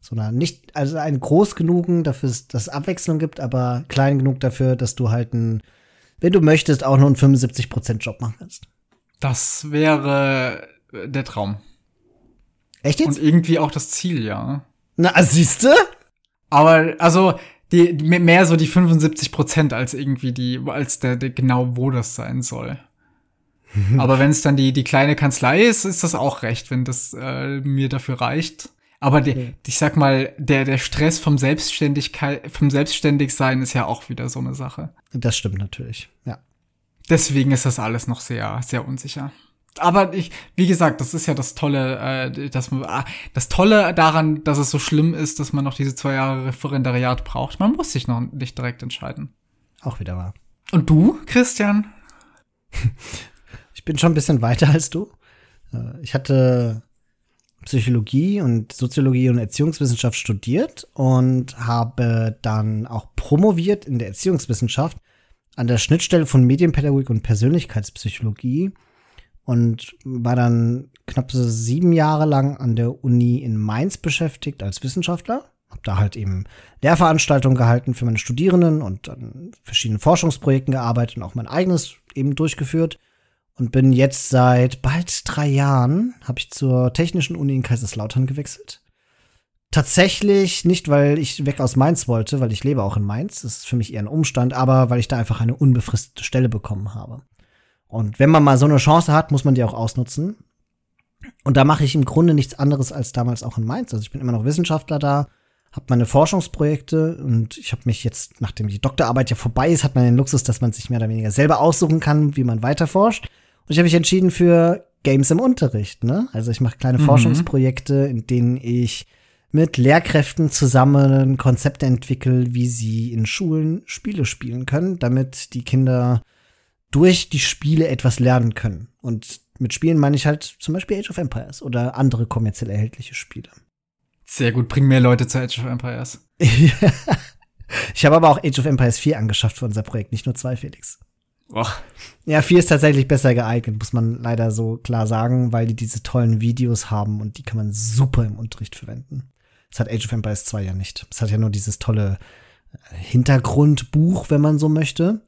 so 0.00 0.16
einer 0.16 0.32
nicht, 0.32 0.74
also 0.74 0.96
ein 0.96 1.20
groß 1.20 1.54
genugen, 1.54 2.04
dafür, 2.04 2.30
dass 2.48 2.62
es 2.62 2.68
Abwechslung 2.68 3.18
gibt, 3.18 3.38
aber 3.38 3.84
klein 3.88 4.18
genug 4.18 4.40
dafür, 4.40 4.76
dass 4.76 4.94
du 4.94 5.10
halt 5.10 5.34
ein, 5.34 5.62
wenn 6.20 6.32
du 6.32 6.40
möchtest, 6.40 6.84
auch 6.84 6.96
nur 6.96 7.06
einen 7.06 7.16
75% 7.16 7.98
Job 7.98 8.20
machen 8.20 8.34
kannst. 8.38 8.64
Das 9.20 9.70
wäre 9.70 10.68
äh, 10.92 11.08
der 11.08 11.24
Traum. 11.24 11.56
Echt 12.82 13.00
jetzt? 13.00 13.18
Und 13.18 13.24
irgendwie 13.24 13.58
auch 13.58 13.70
das 13.70 13.90
Ziel, 13.90 14.24
ja. 14.24 14.64
Na, 14.96 15.22
siehste? 15.22 15.74
Aber, 16.48 16.94
also, 16.98 17.38
die, 17.72 17.92
mehr 17.92 18.46
so 18.46 18.56
die 18.56 18.68
75% 18.68 19.72
als 19.74 19.94
irgendwie 19.94 20.32
die, 20.32 20.60
als 20.66 20.98
der, 20.98 21.16
der 21.16 21.30
genau 21.30 21.76
wo 21.76 21.90
das 21.90 22.14
sein 22.14 22.42
soll. 22.42 22.78
Aber 23.98 24.18
wenn 24.18 24.30
es 24.30 24.42
dann 24.42 24.56
die, 24.56 24.72
die 24.72 24.84
kleine 24.84 25.14
Kanzlei 25.16 25.62
ist, 25.62 25.84
ist 25.84 26.02
das 26.02 26.14
auch 26.14 26.42
recht, 26.42 26.70
wenn 26.70 26.84
das 26.84 27.14
äh, 27.18 27.60
mir 27.60 27.88
dafür 27.88 28.20
reicht. 28.20 28.70
Aber 29.00 29.22
der, 29.22 29.34
okay. 29.34 29.54
ich 29.66 29.78
sag 29.78 29.96
mal, 29.96 30.34
der, 30.36 30.64
der 30.64 30.76
Stress 30.76 31.18
vom 31.18 31.38
Selbstständigkeit, 31.38 32.50
vom 32.50 32.70
Selbstständigsein 32.70 33.62
ist 33.62 33.72
ja 33.72 33.86
auch 33.86 34.10
wieder 34.10 34.28
so 34.28 34.40
eine 34.40 34.54
Sache. 34.54 34.90
Das 35.12 35.36
stimmt 35.36 35.58
natürlich, 35.58 36.10
ja. 36.26 36.38
Deswegen 37.08 37.50
ist 37.50 37.66
das 37.66 37.78
alles 37.78 38.06
noch 38.06 38.20
sehr, 38.20 38.60
sehr 38.62 38.86
unsicher. 38.86 39.32
Aber 39.78 40.12
ich, 40.12 40.30
wie 40.54 40.66
gesagt, 40.66 41.00
das 41.00 41.14
ist 41.14 41.26
ja 41.26 41.34
das 41.34 41.54
Tolle, 41.54 41.98
äh, 41.98 42.50
dass 42.50 42.70
man, 42.70 42.84
ah, 42.84 43.04
das 43.32 43.48
Tolle 43.48 43.94
daran, 43.94 44.44
dass 44.44 44.58
es 44.58 44.70
so 44.70 44.78
schlimm 44.78 45.14
ist, 45.14 45.40
dass 45.40 45.52
man 45.52 45.64
noch 45.64 45.74
diese 45.74 45.94
zwei 45.94 46.14
Jahre 46.14 46.46
Referendariat 46.46 47.24
braucht. 47.24 47.58
Man 47.58 47.72
muss 47.72 47.92
sich 47.92 48.06
noch 48.06 48.20
nicht 48.20 48.58
direkt 48.58 48.82
entscheiden. 48.82 49.32
Auch 49.80 49.98
wieder 49.98 50.16
wahr. 50.16 50.34
Und 50.72 50.90
du, 50.90 51.18
Christian? 51.26 51.86
ich 53.74 53.84
bin 53.84 53.96
schon 53.96 54.12
ein 54.12 54.16
bisschen 54.16 54.42
weiter 54.42 54.68
als 54.68 54.90
du. 54.90 55.10
Äh, 55.72 56.00
ich 56.02 56.14
hatte 56.14 56.82
Psychologie 57.64 58.40
und 58.40 58.72
Soziologie 58.72 59.28
und 59.28 59.38
Erziehungswissenschaft 59.38 60.16
studiert 60.16 60.88
und 60.94 61.58
habe 61.58 62.38
dann 62.42 62.86
auch 62.86 63.08
promoviert 63.16 63.84
in 63.84 63.98
der 63.98 64.08
Erziehungswissenschaft 64.08 64.96
an 65.56 65.66
der 65.66 65.78
Schnittstelle 65.78 66.26
von 66.26 66.44
Medienpädagogik 66.44 67.10
und 67.10 67.22
Persönlichkeitspsychologie 67.22 68.72
und 69.44 69.94
war 70.04 70.36
dann 70.36 70.90
knapp 71.06 71.30
sieben 71.32 71.92
Jahre 71.92 72.24
lang 72.24 72.56
an 72.56 72.76
der 72.76 73.04
Uni 73.04 73.38
in 73.38 73.56
Mainz 73.56 73.98
beschäftigt 73.98 74.62
als 74.62 74.82
Wissenschaftler. 74.82 75.50
Hab 75.68 75.84
da 75.84 75.98
halt 75.98 76.16
eben 76.16 76.44
Lehrveranstaltungen 76.82 77.58
gehalten 77.58 77.94
für 77.94 78.04
meine 78.04 78.18
Studierenden 78.18 78.82
und 78.82 79.08
an 79.08 79.52
verschiedenen 79.62 80.00
Forschungsprojekten 80.00 80.72
gearbeitet 80.72 81.18
und 81.18 81.22
auch 81.22 81.34
mein 81.34 81.46
eigenes 81.46 81.96
eben 82.14 82.34
durchgeführt 82.34 82.98
und 83.56 83.72
bin 83.72 83.92
jetzt 83.92 84.30
seit 84.30 84.82
bald 84.82 85.22
drei 85.24 85.46
Jahren, 85.46 86.14
habe 86.24 86.38
ich 86.38 86.50
zur 86.50 86.92
Technischen 86.92 87.36
Uni 87.36 87.54
in 87.54 87.62
Kaiserslautern 87.62 88.26
gewechselt. 88.26 88.82
Tatsächlich 89.70 90.64
nicht, 90.64 90.88
weil 90.88 91.18
ich 91.18 91.46
weg 91.46 91.60
aus 91.60 91.76
Mainz 91.76 92.08
wollte, 92.08 92.40
weil 92.40 92.50
ich 92.50 92.64
lebe 92.64 92.82
auch 92.82 92.96
in 92.96 93.04
Mainz. 93.04 93.42
Das 93.42 93.58
ist 93.58 93.66
für 93.68 93.76
mich 93.76 93.92
eher 93.92 94.00
ein 94.00 94.08
Umstand, 94.08 94.52
aber 94.52 94.90
weil 94.90 94.98
ich 94.98 95.06
da 95.06 95.16
einfach 95.16 95.40
eine 95.40 95.54
unbefristete 95.54 96.24
Stelle 96.24 96.48
bekommen 96.48 96.94
habe. 96.94 97.22
Und 97.86 98.18
wenn 98.18 98.30
man 98.30 98.42
mal 98.42 98.58
so 98.58 98.66
eine 98.66 98.78
Chance 98.78 99.12
hat, 99.12 99.30
muss 99.30 99.44
man 99.44 99.54
die 99.54 99.62
auch 99.62 99.74
ausnutzen. 99.74 100.36
Und 101.44 101.56
da 101.56 101.64
mache 101.64 101.84
ich 101.84 101.94
im 101.94 102.04
Grunde 102.04 102.34
nichts 102.34 102.54
anderes 102.54 102.92
als 102.92 103.12
damals 103.12 103.42
auch 103.42 103.58
in 103.58 103.64
Mainz. 103.64 103.92
Also 103.92 104.02
ich 104.02 104.10
bin 104.10 104.20
immer 104.20 104.32
noch 104.32 104.44
Wissenschaftler 104.44 104.98
da, 104.98 105.28
habe 105.72 105.86
meine 105.88 106.06
Forschungsprojekte 106.06 107.16
und 107.22 107.56
ich 107.56 107.72
habe 107.72 107.82
mich 107.84 108.02
jetzt, 108.02 108.40
nachdem 108.40 108.68
die 108.68 108.80
Doktorarbeit 108.80 109.30
ja 109.30 109.36
vorbei 109.36 109.70
ist, 109.70 109.84
hat 109.84 109.94
man 109.94 110.04
den 110.04 110.16
Luxus, 110.16 110.42
dass 110.42 110.60
man 110.60 110.72
sich 110.72 110.90
mehr 110.90 110.98
oder 110.98 111.08
weniger 111.08 111.30
selber 111.30 111.60
aussuchen 111.60 112.00
kann, 112.00 112.36
wie 112.36 112.44
man 112.44 112.62
weiter 112.62 112.86
forscht. 112.86 113.28
Und 113.70 113.74
ich 113.74 113.78
habe 113.78 113.84
mich 113.84 113.94
entschieden 113.94 114.32
für 114.32 114.84
Games 115.04 115.30
im 115.30 115.38
Unterricht. 115.38 116.02
Ne? 116.02 116.28
Also 116.32 116.50
ich 116.50 116.60
mache 116.60 116.76
kleine 116.76 116.98
mhm. 116.98 117.04
Forschungsprojekte, 117.04 117.94
in 118.06 118.26
denen 118.26 118.56
ich 118.56 119.06
mit 119.52 119.76
Lehrkräften 119.76 120.50
zusammen 120.50 121.36
Konzepte 121.36 121.86
entwickle, 121.86 122.52
wie 122.52 122.66
sie 122.66 123.12
in 123.12 123.26
Schulen 123.26 123.82
Spiele 123.84 124.24
spielen 124.24 124.66
können, 124.66 124.98
damit 124.98 125.54
die 125.54 125.62
Kinder 125.62 126.20
durch 126.90 127.28
die 127.28 127.38
Spiele 127.38 127.86
etwas 127.86 128.18
lernen 128.18 128.54
können. 128.54 128.88
Und 129.00 129.40
mit 129.60 129.72
Spielen 129.72 129.98
meine 129.98 130.16
ich 130.16 130.26
halt 130.26 130.42
zum 130.42 130.74
Beispiel 130.74 130.98
Age 130.98 131.10
of 131.10 131.18
Empires 131.18 131.62
oder 131.62 131.96
andere 131.96 132.26
kommerziell 132.26 132.70
erhältliche 132.70 133.14
Spiele. 133.14 133.50
Sehr 134.24 134.50
gut, 134.50 134.68
bring 134.68 134.88
mehr 134.88 134.98
Leute 134.98 135.28
zu 135.28 135.38
Age 135.38 135.60
of 135.60 135.66
Empires. 135.66 136.26
ich 136.40 138.04
habe 138.04 138.16
aber 138.16 138.30
auch 138.30 138.42
Age 138.42 138.58
of 138.58 138.66
Empires 138.66 138.98
4 138.98 139.16
angeschafft 139.16 139.58
für 139.58 139.66
unser 139.66 139.84
Projekt, 139.84 140.10
nicht 140.10 140.26
nur 140.26 140.34
zwei, 140.34 140.56
Felix. 140.56 140.98
Och. 141.52 141.70
Ja, 142.26 142.42
4 142.42 142.58
ist 142.60 142.68
tatsächlich 142.68 143.08
besser 143.08 143.34
geeignet, 143.34 143.78
muss 143.78 143.92
man 143.92 144.22
leider 144.22 144.50
so 144.50 144.76
klar 144.76 145.06
sagen, 145.06 145.52
weil 145.52 145.66
die 145.66 145.74
diese 145.74 146.02
tollen 146.02 146.40
Videos 146.40 146.90
haben 146.90 147.20
und 147.20 147.38
die 147.38 147.42
kann 147.42 147.56
man 147.56 147.72
super 147.72 148.24
im 148.24 148.38
Unterricht 148.38 148.76
verwenden. 148.76 149.32
Das 149.70 149.80
hat 149.80 149.90
Age 149.90 150.04
of 150.04 150.12
Empires 150.12 150.44
2 150.44 150.62
ja 150.62 150.74
nicht. 150.74 151.06
Es 151.10 151.22
hat 151.22 151.30
ja 151.30 151.38
nur 151.38 151.50
dieses 151.50 151.78
tolle 151.78 152.18
äh, 152.72 152.94
Hintergrundbuch, 152.96 154.30
wenn 154.30 154.40
man 154.40 154.58
so 154.58 154.68
möchte. 154.68 155.22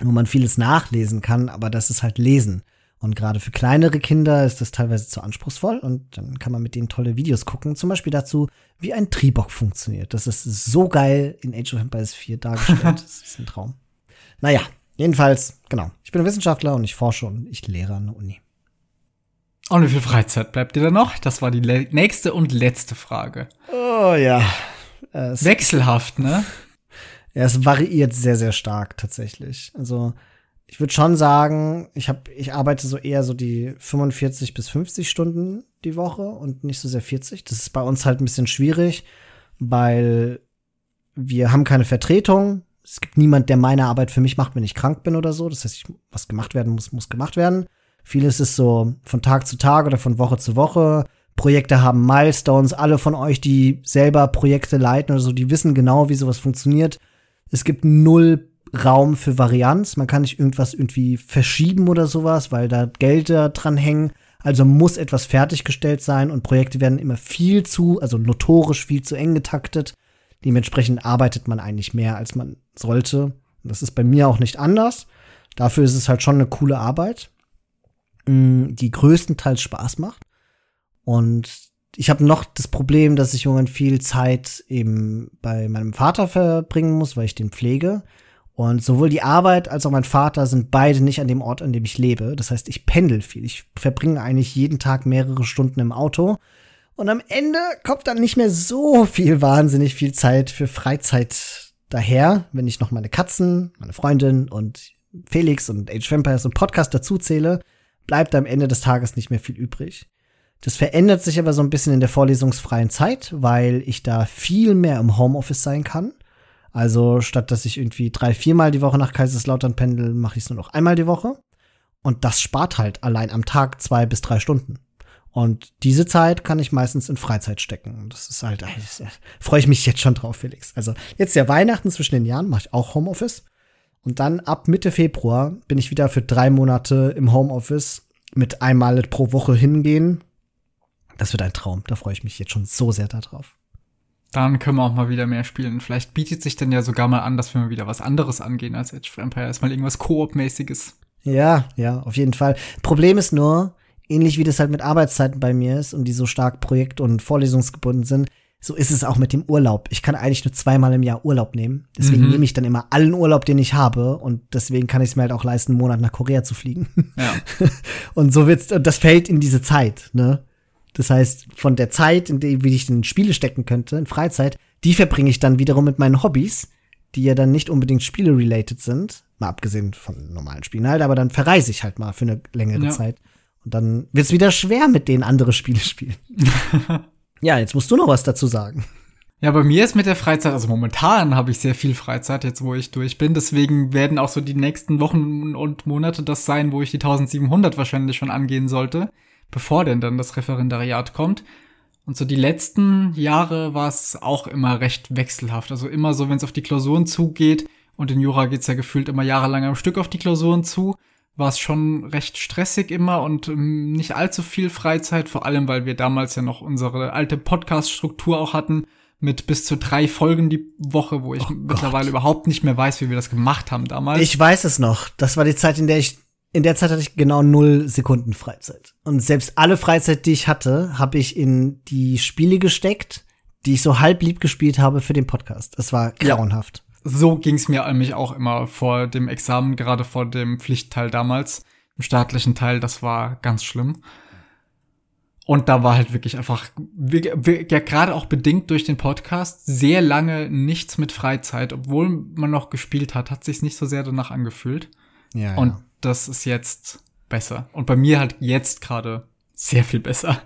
wo 0.00 0.12
man 0.12 0.26
vieles 0.26 0.58
nachlesen 0.58 1.20
kann, 1.20 1.48
aber 1.48 1.70
das 1.70 1.90
ist 1.90 2.02
halt 2.02 2.18
Lesen. 2.18 2.62
Und 3.00 3.14
gerade 3.14 3.38
für 3.38 3.52
kleinere 3.52 4.00
Kinder 4.00 4.44
ist 4.44 4.60
das 4.60 4.72
teilweise 4.72 5.08
zu 5.08 5.20
anspruchsvoll 5.20 5.78
und 5.78 6.16
dann 6.16 6.38
kann 6.40 6.50
man 6.50 6.62
mit 6.62 6.74
denen 6.74 6.88
tolle 6.88 7.16
Videos 7.16 7.44
gucken. 7.44 7.76
Zum 7.76 7.88
Beispiel 7.88 8.10
dazu, 8.10 8.48
wie 8.80 8.92
ein 8.92 9.10
Triebock 9.10 9.52
funktioniert. 9.52 10.14
Das 10.14 10.26
ist 10.26 10.42
so 10.42 10.88
geil 10.88 11.38
in 11.40 11.54
Age 11.54 11.74
of 11.74 11.80
Empires 11.80 12.14
4 12.14 12.38
dargestellt. 12.38 12.82
das 12.84 13.22
ist 13.22 13.38
ein 13.38 13.46
Traum. 13.46 13.74
Naja, 14.40 14.62
jedenfalls, 14.98 15.60
genau. 15.70 15.90
Ich 16.04 16.12
bin 16.12 16.24
Wissenschaftler 16.24 16.74
und 16.74 16.84
ich 16.84 16.94
forsche 16.94 17.24
und 17.24 17.48
ich 17.48 17.66
lehre 17.66 17.94
an 17.94 18.08
der 18.08 18.16
Uni. 18.16 18.40
Und 19.70 19.82
wie 19.82 19.88
viel 19.88 20.00
Freizeit 20.00 20.52
bleibt 20.52 20.76
dir 20.76 20.82
da 20.82 20.90
noch? 20.90 21.18
Das 21.18 21.42
war 21.42 21.50
die 21.50 21.60
nächste 21.60 22.34
und 22.34 22.52
letzte 22.52 22.94
Frage. 22.94 23.48
Oh 23.72 24.14
ja. 24.14 24.42
Es 25.12 25.44
Wechselhaft, 25.44 26.18
ne? 26.18 26.44
Ja, 27.34 27.44
es 27.44 27.64
variiert 27.64 28.14
sehr, 28.14 28.36
sehr 28.36 28.52
stark 28.52 28.96
tatsächlich. 28.96 29.72
Also 29.76 30.14
ich 30.66 30.80
würde 30.80 30.92
schon 30.92 31.16
sagen, 31.16 31.90
ich 31.94 32.08
habe, 32.08 32.30
ich 32.32 32.52
arbeite 32.52 32.86
so 32.86 32.98
eher 32.98 33.22
so 33.22 33.32
die 33.32 33.74
45 33.78 34.54
bis 34.54 34.68
50 34.68 35.08
Stunden 35.08 35.64
die 35.84 35.96
Woche 35.96 36.22
und 36.22 36.64
nicht 36.64 36.78
so 36.80 36.88
sehr 36.88 37.00
40. 37.00 37.44
Das 37.44 37.58
ist 37.58 37.70
bei 37.70 37.80
uns 37.80 38.04
halt 38.04 38.20
ein 38.20 38.24
bisschen 38.24 38.46
schwierig, 38.46 39.04
weil 39.58 40.40
wir 41.14 41.52
haben 41.52 41.64
keine 41.64 41.84
Vertretung. 41.84 42.62
Es 42.90 43.00
gibt 43.00 43.18
niemand, 43.18 43.50
der 43.50 43.58
meine 43.58 43.84
Arbeit 43.84 44.10
für 44.10 44.20
mich 44.22 44.36
macht, 44.36 44.56
wenn 44.56 44.64
ich 44.64 44.74
krank 44.74 45.02
bin 45.02 45.14
oder 45.14 45.32
so. 45.32 45.48
Das 45.48 45.64
heißt, 45.64 45.76
ich, 45.76 45.84
was 46.10 46.28
gemacht 46.28 46.54
werden 46.54 46.72
muss, 46.72 46.92
muss 46.92 47.08
gemacht 47.08 47.36
werden. 47.36 47.66
Vieles 48.02 48.40
ist 48.40 48.56
so 48.56 48.94
von 49.02 49.20
Tag 49.20 49.46
zu 49.46 49.58
Tag 49.58 49.86
oder 49.86 49.98
von 49.98 50.18
Woche 50.18 50.38
zu 50.38 50.56
Woche. 50.56 51.04
Projekte 51.36 51.82
haben 51.82 52.06
Milestones. 52.06 52.72
Alle 52.72 52.96
von 52.98 53.14
euch, 53.14 53.40
die 53.40 53.80
selber 53.84 54.26
Projekte 54.28 54.78
leiten 54.78 55.12
oder 55.12 55.20
so, 55.20 55.32
die 55.32 55.50
wissen 55.50 55.74
genau, 55.74 56.08
wie 56.08 56.14
sowas 56.14 56.38
funktioniert. 56.38 56.98
Es 57.50 57.64
gibt 57.64 57.84
null 57.84 58.48
Raum 58.84 59.16
für 59.16 59.38
Varianz. 59.38 59.96
Man 59.96 60.06
kann 60.06 60.22
nicht 60.22 60.38
irgendwas 60.38 60.72
irgendwie 60.74 61.16
verschieben 61.16 61.88
oder 61.88 62.06
sowas, 62.06 62.52
weil 62.52 62.68
da 62.68 62.86
Gelder 62.86 63.50
dran 63.50 63.76
hängen. 63.76 64.12
Also 64.40 64.64
muss 64.64 64.96
etwas 64.96 65.26
fertiggestellt 65.26 66.00
sein 66.00 66.30
und 66.30 66.42
Projekte 66.42 66.80
werden 66.80 66.98
immer 66.98 67.16
viel 67.16 67.64
zu, 67.64 68.00
also 68.00 68.18
notorisch 68.18 68.86
viel 68.86 69.02
zu 69.02 69.14
eng 69.14 69.34
getaktet. 69.34 69.94
Dementsprechend 70.44 71.04
arbeitet 71.04 71.48
man 71.48 71.60
eigentlich 71.60 71.94
mehr, 71.94 72.16
als 72.16 72.34
man 72.34 72.56
sollte. 72.76 73.32
Das 73.64 73.82
ist 73.82 73.92
bei 73.92 74.04
mir 74.04 74.28
auch 74.28 74.38
nicht 74.38 74.58
anders. 74.58 75.06
Dafür 75.56 75.84
ist 75.84 75.94
es 75.94 76.08
halt 76.08 76.22
schon 76.22 76.36
eine 76.36 76.46
coole 76.46 76.78
Arbeit, 76.78 77.30
mm, 78.26 78.74
die 78.74 78.90
größtenteils 78.90 79.60
Spaß 79.60 79.98
macht. 79.98 80.22
Und 81.04 81.70
ich 81.96 82.10
habe 82.10 82.24
noch 82.24 82.44
das 82.44 82.68
Problem, 82.68 83.16
dass 83.16 83.34
ich 83.34 83.46
irgendwann 83.46 83.66
viel 83.66 84.00
Zeit 84.00 84.62
eben 84.68 85.30
bei 85.42 85.68
meinem 85.68 85.92
Vater 85.92 86.28
verbringen 86.28 86.92
muss, 86.92 87.16
weil 87.16 87.24
ich 87.24 87.34
den 87.34 87.50
pflege. 87.50 88.04
Und 88.52 88.84
sowohl 88.84 89.08
die 89.08 89.22
Arbeit 89.22 89.68
als 89.68 89.86
auch 89.86 89.90
mein 89.90 90.04
Vater 90.04 90.46
sind 90.46 90.70
beide 90.70 91.00
nicht 91.00 91.20
an 91.20 91.28
dem 91.28 91.42
Ort, 91.42 91.62
an 91.62 91.72
dem 91.72 91.84
ich 91.84 91.96
lebe. 91.96 92.36
Das 92.36 92.50
heißt, 92.50 92.68
ich 92.68 92.86
pendel 92.86 93.20
viel. 93.20 93.44
Ich 93.44 93.64
verbringe 93.76 94.20
eigentlich 94.20 94.54
jeden 94.54 94.78
Tag 94.78 95.06
mehrere 95.06 95.44
Stunden 95.44 95.80
im 95.80 95.92
Auto. 95.92 96.38
Und 96.98 97.08
am 97.08 97.22
Ende 97.28 97.58
kommt 97.84 98.06
dann 98.06 98.18
nicht 98.18 98.36
mehr 98.36 98.50
so 98.50 99.06
viel 99.06 99.40
wahnsinnig 99.40 99.94
viel 99.94 100.12
Zeit 100.12 100.50
für 100.50 100.66
Freizeit 100.66 101.72
daher, 101.88 102.44
wenn 102.52 102.66
ich 102.66 102.80
noch 102.80 102.90
meine 102.90 103.08
Katzen, 103.08 103.72
meine 103.78 103.92
Freundin 103.92 104.48
und 104.48 104.92
Felix 105.30 105.70
und 105.70 105.90
Age 105.90 106.10
Vampires 106.10 106.44
und 106.44 106.54
Podcast 106.54 106.92
dazu 106.92 107.16
zähle, 107.16 107.60
bleibt 108.06 108.34
am 108.34 108.44
Ende 108.44 108.68
des 108.68 108.80
Tages 108.80 109.16
nicht 109.16 109.30
mehr 109.30 109.40
viel 109.40 109.56
übrig. 109.56 110.10
Das 110.60 110.76
verändert 110.76 111.22
sich 111.22 111.38
aber 111.38 111.52
so 111.52 111.62
ein 111.62 111.70
bisschen 111.70 111.94
in 111.94 112.00
der 112.00 112.08
vorlesungsfreien 112.08 112.90
Zeit, 112.90 113.32
weil 113.32 113.82
ich 113.86 114.02
da 114.02 114.26
viel 114.26 114.74
mehr 114.74 114.98
im 114.98 115.16
Homeoffice 115.16 115.62
sein 115.62 115.84
kann 115.84 116.12
also 116.72 117.20
statt 117.20 117.50
dass 117.50 117.64
ich 117.64 117.78
irgendwie 117.78 118.10
drei, 118.10 118.34
viermal 118.34 118.70
die 118.70 118.80
Woche 118.80 118.98
nach 118.98 119.12
Kaiserslautern 119.12 119.74
pendel, 119.74 120.14
mache 120.14 120.38
ich 120.38 120.44
es 120.44 120.50
nur 120.50 120.56
noch 120.56 120.68
einmal 120.72 120.94
die 120.94 121.06
Woche. 121.06 121.38
Und 122.02 122.24
das 122.24 122.40
spart 122.40 122.78
halt 122.78 123.02
allein 123.02 123.30
am 123.30 123.44
Tag 123.44 123.82
zwei 123.82 124.06
bis 124.06 124.20
drei 124.20 124.38
Stunden. 124.38 124.78
Und 125.30 125.72
diese 125.82 126.06
Zeit 126.06 126.42
kann 126.42 126.58
ich 126.58 126.72
meistens 126.72 127.08
in 127.08 127.16
Freizeit 127.16 127.60
stecken. 127.60 128.08
Das 128.08 128.28
ist 128.28 128.42
halt, 128.42 128.62
das, 128.62 129.02
freue 129.40 129.60
ich 129.60 129.66
mich 129.66 129.84
jetzt 129.86 130.00
schon 130.00 130.14
drauf, 130.14 130.36
Felix. 130.36 130.72
Also 130.74 130.94
jetzt 131.16 131.36
ja 131.36 131.48
Weihnachten 131.48 131.90
zwischen 131.90 132.16
den 132.16 132.24
Jahren 132.24 132.48
mache 132.48 132.62
ich 132.62 132.74
auch 132.74 132.94
Homeoffice. 132.94 133.44
Und 134.02 134.20
dann 134.20 134.40
ab 134.40 134.68
Mitte 134.68 134.90
Februar 134.90 135.52
bin 135.68 135.78
ich 135.78 135.90
wieder 135.90 136.08
für 136.08 136.22
drei 136.22 136.50
Monate 136.50 137.14
im 137.16 137.32
Homeoffice 137.32 138.08
mit 138.34 138.62
einmal 138.62 139.02
pro 139.02 139.32
Woche 139.32 139.54
hingehen. 139.54 140.24
Das 141.18 141.32
wird 141.32 141.42
ein 141.42 141.52
Traum. 141.52 141.82
Da 141.86 141.96
freue 141.96 142.12
ich 142.12 142.24
mich 142.24 142.38
jetzt 142.38 142.52
schon 142.52 142.64
so 142.64 142.92
sehr 142.92 143.08
darauf. 143.08 143.56
Dann 144.32 144.58
können 144.58 144.76
wir 144.76 144.84
auch 144.84 144.94
mal 144.94 145.08
wieder 145.08 145.26
mehr 145.26 145.44
spielen. 145.44 145.80
Vielleicht 145.80 146.14
bietet 146.14 146.42
sich 146.42 146.56
dann 146.56 146.70
ja 146.70 146.82
sogar 146.82 147.08
mal 147.08 147.20
an, 147.20 147.36
dass 147.36 147.54
wir 147.54 147.62
mal 147.62 147.70
wieder 147.70 147.86
was 147.86 148.00
anderes 148.00 148.40
angehen 148.40 148.74
als 148.74 148.92
Age 148.92 149.10
of 149.10 149.18
Empires. 149.18 149.62
Mal 149.62 149.70
irgendwas 149.70 149.98
Koop-mäßiges. 149.98 150.98
Ja, 151.22 151.68
ja, 151.76 152.00
auf 152.00 152.16
jeden 152.16 152.34
Fall. 152.34 152.56
Problem 152.82 153.18
ist 153.18 153.32
nur, 153.32 153.74
ähnlich 154.08 154.38
wie 154.38 154.44
das 154.44 154.58
halt 154.58 154.70
mit 154.70 154.80
Arbeitszeiten 154.80 155.40
bei 155.40 155.52
mir 155.52 155.78
ist 155.78 155.94
und 155.94 156.04
die 156.04 156.12
so 156.12 156.26
stark 156.26 156.60
projekt- 156.60 157.00
und 157.00 157.22
vorlesungsgebunden 157.22 158.04
sind, 158.04 158.28
so 158.60 158.74
ist 158.74 158.90
es 158.90 159.04
auch 159.04 159.16
mit 159.16 159.32
dem 159.32 159.44
Urlaub. 159.44 159.88
Ich 159.90 160.02
kann 160.02 160.16
eigentlich 160.16 160.44
nur 160.44 160.52
zweimal 160.52 160.92
im 160.92 161.04
Jahr 161.04 161.24
Urlaub 161.24 161.54
nehmen. 161.54 161.86
Deswegen 161.96 162.24
mhm. 162.24 162.30
nehme 162.30 162.44
ich 162.44 162.54
dann 162.54 162.64
immer 162.64 162.86
allen 162.90 163.14
Urlaub, 163.14 163.44
den 163.44 163.58
ich 163.58 163.74
habe. 163.74 164.18
Und 164.18 164.42
deswegen 164.52 164.88
kann 164.88 165.00
ich 165.00 165.10
es 165.10 165.16
mir 165.16 165.22
halt 165.22 165.32
auch 165.32 165.44
leisten, 165.44 165.72
einen 165.72 165.80
Monat 165.80 166.00
nach 166.00 166.10
Korea 166.10 166.42
zu 166.42 166.54
fliegen. 166.54 166.88
Ja. 167.16 167.34
und 168.14 168.32
so 168.32 168.48
wird's, 168.48 168.72
und 168.72 168.84
das 168.84 168.98
fällt 168.98 169.28
in 169.28 169.40
diese 169.40 169.62
Zeit, 169.62 170.10
ne? 170.12 170.44
Das 170.94 171.10
heißt, 171.10 171.46
von 171.54 171.76
der 171.76 171.90
Zeit, 171.90 172.28
in 172.28 172.40
die 172.40 172.64
wie 172.64 172.74
ich 172.74 172.88
in 172.88 173.04
Spiele 173.04 173.32
stecken 173.32 173.64
könnte, 173.64 173.96
in 173.96 174.06
Freizeit, 174.06 174.58
die 174.82 174.94
verbringe 174.94 175.30
ich 175.30 175.38
dann 175.38 175.60
wiederum 175.60 175.84
mit 175.84 176.00
meinen 176.00 176.24
Hobbys, 176.24 176.68
die 177.14 177.22
ja 177.22 177.36
dann 177.36 177.52
nicht 177.52 177.70
unbedingt 177.70 178.02
Spiele-related 178.02 178.80
sind, 178.80 179.22
mal 179.38 179.48
abgesehen 179.48 179.94
von 179.94 180.32
normalen 180.32 180.64
Spielen 180.64 180.88
halt, 180.88 181.02
aber 181.02 181.14
dann 181.14 181.30
verreise 181.30 181.70
ich 181.70 181.84
halt 181.84 182.00
mal 182.00 182.12
für 182.12 182.24
eine 182.24 182.40
längere 182.52 182.86
ja. 182.86 182.90
Zeit. 182.90 183.20
Und 183.64 183.74
dann 183.74 184.08
wird 184.12 184.26
es 184.26 184.32
wieder 184.32 184.50
schwer, 184.50 184.88
mit 184.88 185.08
denen 185.08 185.22
andere 185.22 185.52
Spiele 185.52 185.80
spielen. 185.80 186.16
ja, 187.40 187.58
jetzt 187.58 187.74
musst 187.74 187.90
du 187.90 187.96
noch 187.96 188.08
was 188.08 188.22
dazu 188.22 188.46
sagen. 188.46 188.84
Ja, 189.40 189.52
bei 189.52 189.62
mir 189.62 189.84
ist 189.84 189.94
mit 189.94 190.06
der 190.06 190.16
Freizeit, 190.16 190.52
also 190.52 190.66
momentan 190.66 191.34
habe 191.36 191.52
ich 191.52 191.60
sehr 191.60 191.76
viel 191.76 191.94
Freizeit, 191.94 192.42
jetzt 192.42 192.62
wo 192.62 192.74
ich 192.74 192.90
durch 192.90 193.18
bin. 193.18 193.34
Deswegen 193.34 193.92
werden 193.92 194.18
auch 194.18 194.28
so 194.28 194.40
die 194.40 194.54
nächsten 194.54 194.98
Wochen 194.98 195.54
und 195.54 195.86
Monate 195.86 196.22
das 196.22 196.44
sein, 196.44 196.72
wo 196.72 196.82
ich 196.82 196.90
die 196.90 196.96
1700 196.96 197.76
wahrscheinlich 197.76 198.16
schon 198.16 198.30
angehen 198.30 198.68
sollte 198.68 199.10
bevor 199.50 199.84
denn 199.84 200.00
dann 200.00 200.18
das 200.18 200.36
Referendariat 200.36 201.12
kommt. 201.12 201.44
Und 202.06 202.16
so 202.16 202.24
die 202.24 202.36
letzten 202.36 203.12
Jahre 203.14 203.74
war 203.74 203.88
es 203.88 204.20
auch 204.20 204.46
immer 204.46 204.80
recht 204.80 205.14
wechselhaft. 205.14 205.70
Also 205.70 205.88
immer 205.88 206.14
so, 206.14 206.28
wenn 206.28 206.38
es 206.38 206.44
auf 206.44 206.52
die 206.52 206.62
Klausuren 206.62 207.06
zugeht, 207.06 207.68
und 207.96 208.12
in 208.12 208.20
Jura 208.20 208.46
geht's 208.46 208.68
ja 208.68 208.74
gefühlt 208.74 209.08
immer 209.08 209.24
jahrelang 209.24 209.64
am 209.64 209.74
Stück 209.74 209.98
auf 209.98 210.08
die 210.08 210.18
Klausuren 210.18 210.62
zu, 210.62 210.94
war 211.38 211.48
es 211.48 211.58
schon 211.58 212.04
recht 212.04 212.36
stressig 212.36 212.90
immer 212.90 213.22
und 213.22 213.48
ähm, 213.48 213.92
nicht 213.92 214.16
allzu 214.16 214.42
viel 214.42 214.70
Freizeit, 214.70 215.28
vor 215.28 215.46
allem 215.46 215.68
weil 215.68 215.86
wir 215.86 215.94
damals 215.94 216.34
ja 216.34 216.42
noch 216.42 216.60
unsere 216.60 217.12
alte 217.12 217.38
Podcast-Struktur 217.38 218.38
auch 218.38 218.52
hatten, 218.52 218.86
mit 219.20 219.46
bis 219.46 219.64
zu 219.64 219.76
drei 219.76 220.08
Folgen 220.08 220.50
die 220.50 220.66
Woche, 220.78 221.22
wo 221.22 221.34
ich 221.34 221.48
oh 221.48 221.52
mittlerweile 221.52 222.04
Gott. 222.04 222.10
überhaupt 222.10 222.46
nicht 222.48 222.64
mehr 222.64 222.76
weiß, 222.76 223.00
wie 223.00 223.08
wir 223.08 223.16
das 223.16 223.30
gemacht 223.30 223.70
haben 223.70 223.86
damals. 223.86 224.20
Ich 224.20 224.38
weiß 224.38 224.64
es 224.64 224.78
noch. 224.78 225.08
Das 225.16 225.36
war 225.36 225.44
die 225.44 225.56
Zeit, 225.56 225.78
in 225.78 225.86
der 225.86 225.98
ich 225.98 226.18
in 226.52 226.62
der 226.62 226.76
Zeit 226.76 226.90
hatte 226.90 227.02
ich 227.02 227.14
genau 227.14 227.42
null 227.42 227.88
Sekunden 227.88 228.32
Freizeit. 228.32 228.94
Und 229.04 229.20
selbst 229.20 229.58
alle 229.58 229.76
Freizeit, 229.76 230.24
die 230.24 230.32
ich 230.32 230.48
hatte, 230.48 230.98
habe 230.98 231.18
ich 231.18 231.36
in 231.36 231.84
die 231.84 232.18
Spiele 232.18 232.58
gesteckt, 232.58 233.26
die 233.66 233.74
ich 233.74 233.82
so 233.82 234.00
halb 234.00 234.22
lieb 234.22 234.40
gespielt 234.40 234.78
habe 234.78 235.00
für 235.00 235.12
den 235.12 235.26
Podcast. 235.26 235.78
Es 235.78 235.92
war 235.92 236.12
grauenhaft. 236.12 236.78
Ja, 236.78 236.87
so 237.08 237.36
ging's 237.36 237.68
mir 237.68 237.86
nämlich 237.86 238.14
auch 238.14 238.32
immer 238.32 238.66
vor 238.66 239.06
dem 239.06 239.28
Examen, 239.28 239.76
gerade 239.76 240.04
vor 240.04 240.26
dem 240.26 240.60
Pflichtteil 240.60 241.10
damals, 241.10 241.64
im 241.96 242.02
staatlichen 242.02 242.54
Teil. 242.54 242.80
Das 242.80 243.02
war 243.02 243.36
ganz 243.36 243.64
schlimm. 243.64 244.02
Und 245.46 245.70
da 245.70 245.82
war 245.82 245.96
halt 245.96 246.12
wirklich 246.12 246.36
einfach, 246.36 246.68
ja 246.98 247.78
gerade 247.80 248.14
auch 248.14 248.26
bedingt 248.26 248.70
durch 248.70 248.84
den 248.84 248.98
Podcast, 248.98 249.64
sehr 249.64 250.02
lange 250.02 250.50
nichts 250.50 250.98
mit 250.98 251.10
Freizeit. 251.10 251.72
Obwohl 251.72 252.10
man 252.10 252.50
noch 252.50 252.68
gespielt 252.68 253.14
hat, 253.14 253.30
hat 253.30 253.44
sich's 253.44 253.62
nicht 253.62 253.76
so 253.76 253.86
sehr 253.86 254.02
danach 254.02 254.30
angefühlt. 254.30 254.90
Ja, 255.32 255.56
und 255.56 255.68
ja 255.68 255.82
das 256.00 256.28
ist 256.28 256.44
jetzt 256.44 257.02
besser. 257.28 257.68
Und 257.72 257.86
bei 257.86 257.96
mir 257.96 258.18
halt 258.18 258.36
jetzt 258.40 258.80
gerade 258.80 259.26
sehr 259.54 259.84
viel 259.84 260.00
besser. 260.00 260.42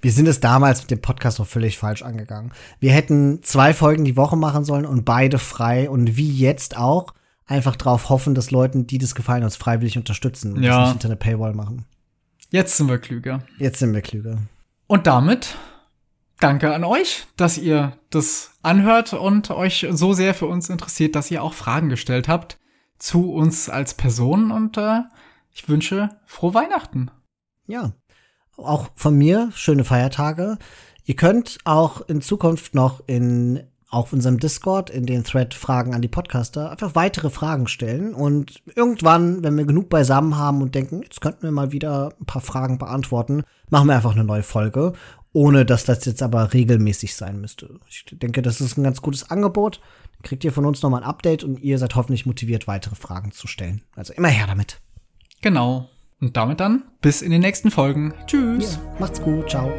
Wir 0.00 0.12
sind 0.12 0.26
es 0.26 0.40
damals 0.40 0.80
mit 0.82 0.90
dem 0.90 1.00
Podcast 1.00 1.38
noch 1.38 1.46
völlig 1.46 1.78
falsch 1.78 2.02
angegangen. 2.02 2.52
Wir 2.80 2.92
hätten 2.92 3.42
zwei 3.42 3.74
Folgen 3.74 4.04
die 4.04 4.16
Woche 4.16 4.36
machen 4.36 4.64
sollen 4.64 4.86
und 4.86 5.04
beide 5.04 5.38
frei 5.38 5.88
und 5.88 6.16
wie 6.16 6.30
jetzt 6.30 6.76
auch 6.76 7.14
einfach 7.46 7.76
drauf 7.76 8.08
hoffen, 8.08 8.34
dass 8.34 8.50
Leuten, 8.50 8.86
die 8.86 8.98
das 8.98 9.14
gefallen, 9.14 9.44
uns 9.44 9.56
freiwillig 9.56 9.98
unterstützen 9.98 10.54
und 10.56 10.62
ja. 10.62 10.70
das 10.70 10.80
nicht 10.80 10.92
hinter 10.92 11.08
eine 11.08 11.16
Paywall 11.16 11.54
machen. 11.54 11.84
Jetzt 12.50 12.76
sind 12.76 12.88
wir 12.88 12.98
klüger. 12.98 13.42
Jetzt 13.58 13.78
sind 13.78 13.94
wir 13.94 14.02
klüger. 14.02 14.38
Und 14.86 15.06
damit 15.06 15.56
danke 16.38 16.74
an 16.74 16.84
euch, 16.84 17.26
dass 17.36 17.56
ihr 17.56 17.96
das 18.10 18.50
anhört 18.62 19.12
und 19.12 19.50
euch 19.50 19.86
so 19.90 20.12
sehr 20.12 20.34
für 20.34 20.46
uns 20.46 20.68
interessiert, 20.68 21.14
dass 21.14 21.30
ihr 21.30 21.42
auch 21.42 21.54
Fragen 21.54 21.88
gestellt 21.88 22.28
habt 22.28 22.58
zu 22.98 23.32
uns 23.32 23.68
als 23.68 23.94
Person 23.94 24.50
und 24.50 24.76
äh, 24.76 25.00
ich 25.50 25.68
wünsche 25.68 26.10
frohe 26.24 26.54
Weihnachten. 26.54 27.10
Ja, 27.66 27.92
auch 28.56 28.90
von 28.94 29.16
mir 29.16 29.50
schöne 29.54 29.84
Feiertage. 29.84 30.58
Ihr 31.04 31.16
könnt 31.16 31.58
auch 31.64 32.08
in 32.08 32.20
Zukunft 32.20 32.74
noch 32.74 33.02
in 33.06 33.64
auf 33.92 34.14
unserem 34.14 34.40
Discord 34.40 34.88
in 34.88 35.04
den 35.04 35.22
Thread 35.22 35.52
Fragen 35.52 35.94
an 35.94 36.00
die 36.00 36.08
Podcaster 36.08 36.70
einfach 36.70 36.94
weitere 36.94 37.28
Fragen 37.28 37.68
stellen. 37.68 38.14
Und 38.14 38.62
irgendwann, 38.74 39.44
wenn 39.44 39.56
wir 39.58 39.66
genug 39.66 39.90
beisammen 39.90 40.38
haben 40.38 40.62
und 40.62 40.74
denken, 40.74 41.02
jetzt 41.02 41.20
könnten 41.20 41.42
wir 41.42 41.50
mal 41.50 41.72
wieder 41.72 42.14
ein 42.18 42.24
paar 42.24 42.40
Fragen 42.40 42.78
beantworten, 42.78 43.42
machen 43.68 43.88
wir 43.88 43.94
einfach 43.94 44.12
eine 44.12 44.24
neue 44.24 44.42
Folge, 44.42 44.94
ohne 45.34 45.66
dass 45.66 45.84
das 45.84 46.06
jetzt 46.06 46.22
aber 46.22 46.54
regelmäßig 46.54 47.14
sein 47.14 47.38
müsste. 47.38 47.80
Ich 47.86 48.06
denke, 48.10 48.40
das 48.40 48.62
ist 48.62 48.78
ein 48.78 48.84
ganz 48.84 49.02
gutes 49.02 49.30
Angebot. 49.30 49.82
Kriegt 50.22 50.42
ihr 50.42 50.52
von 50.52 50.64
uns 50.64 50.80
nochmal 50.80 51.02
ein 51.02 51.08
Update 51.08 51.44
und 51.44 51.60
ihr 51.60 51.78
seid 51.78 51.94
hoffentlich 51.94 52.24
motiviert, 52.24 52.66
weitere 52.66 52.94
Fragen 52.94 53.32
zu 53.32 53.46
stellen. 53.46 53.82
Also 53.94 54.14
immer 54.14 54.28
her 54.28 54.46
damit. 54.46 54.80
Genau. 55.42 55.90
Und 56.22 56.36
damit 56.36 56.60
dann 56.60 56.84
bis 57.00 57.20
in 57.20 57.32
den 57.32 57.40
nächsten 57.40 57.72
Folgen. 57.72 58.14
Tschüss. 58.26 58.74
Ja, 58.74 59.00
macht's 59.00 59.20
gut. 59.20 59.50
Ciao. 59.50 59.72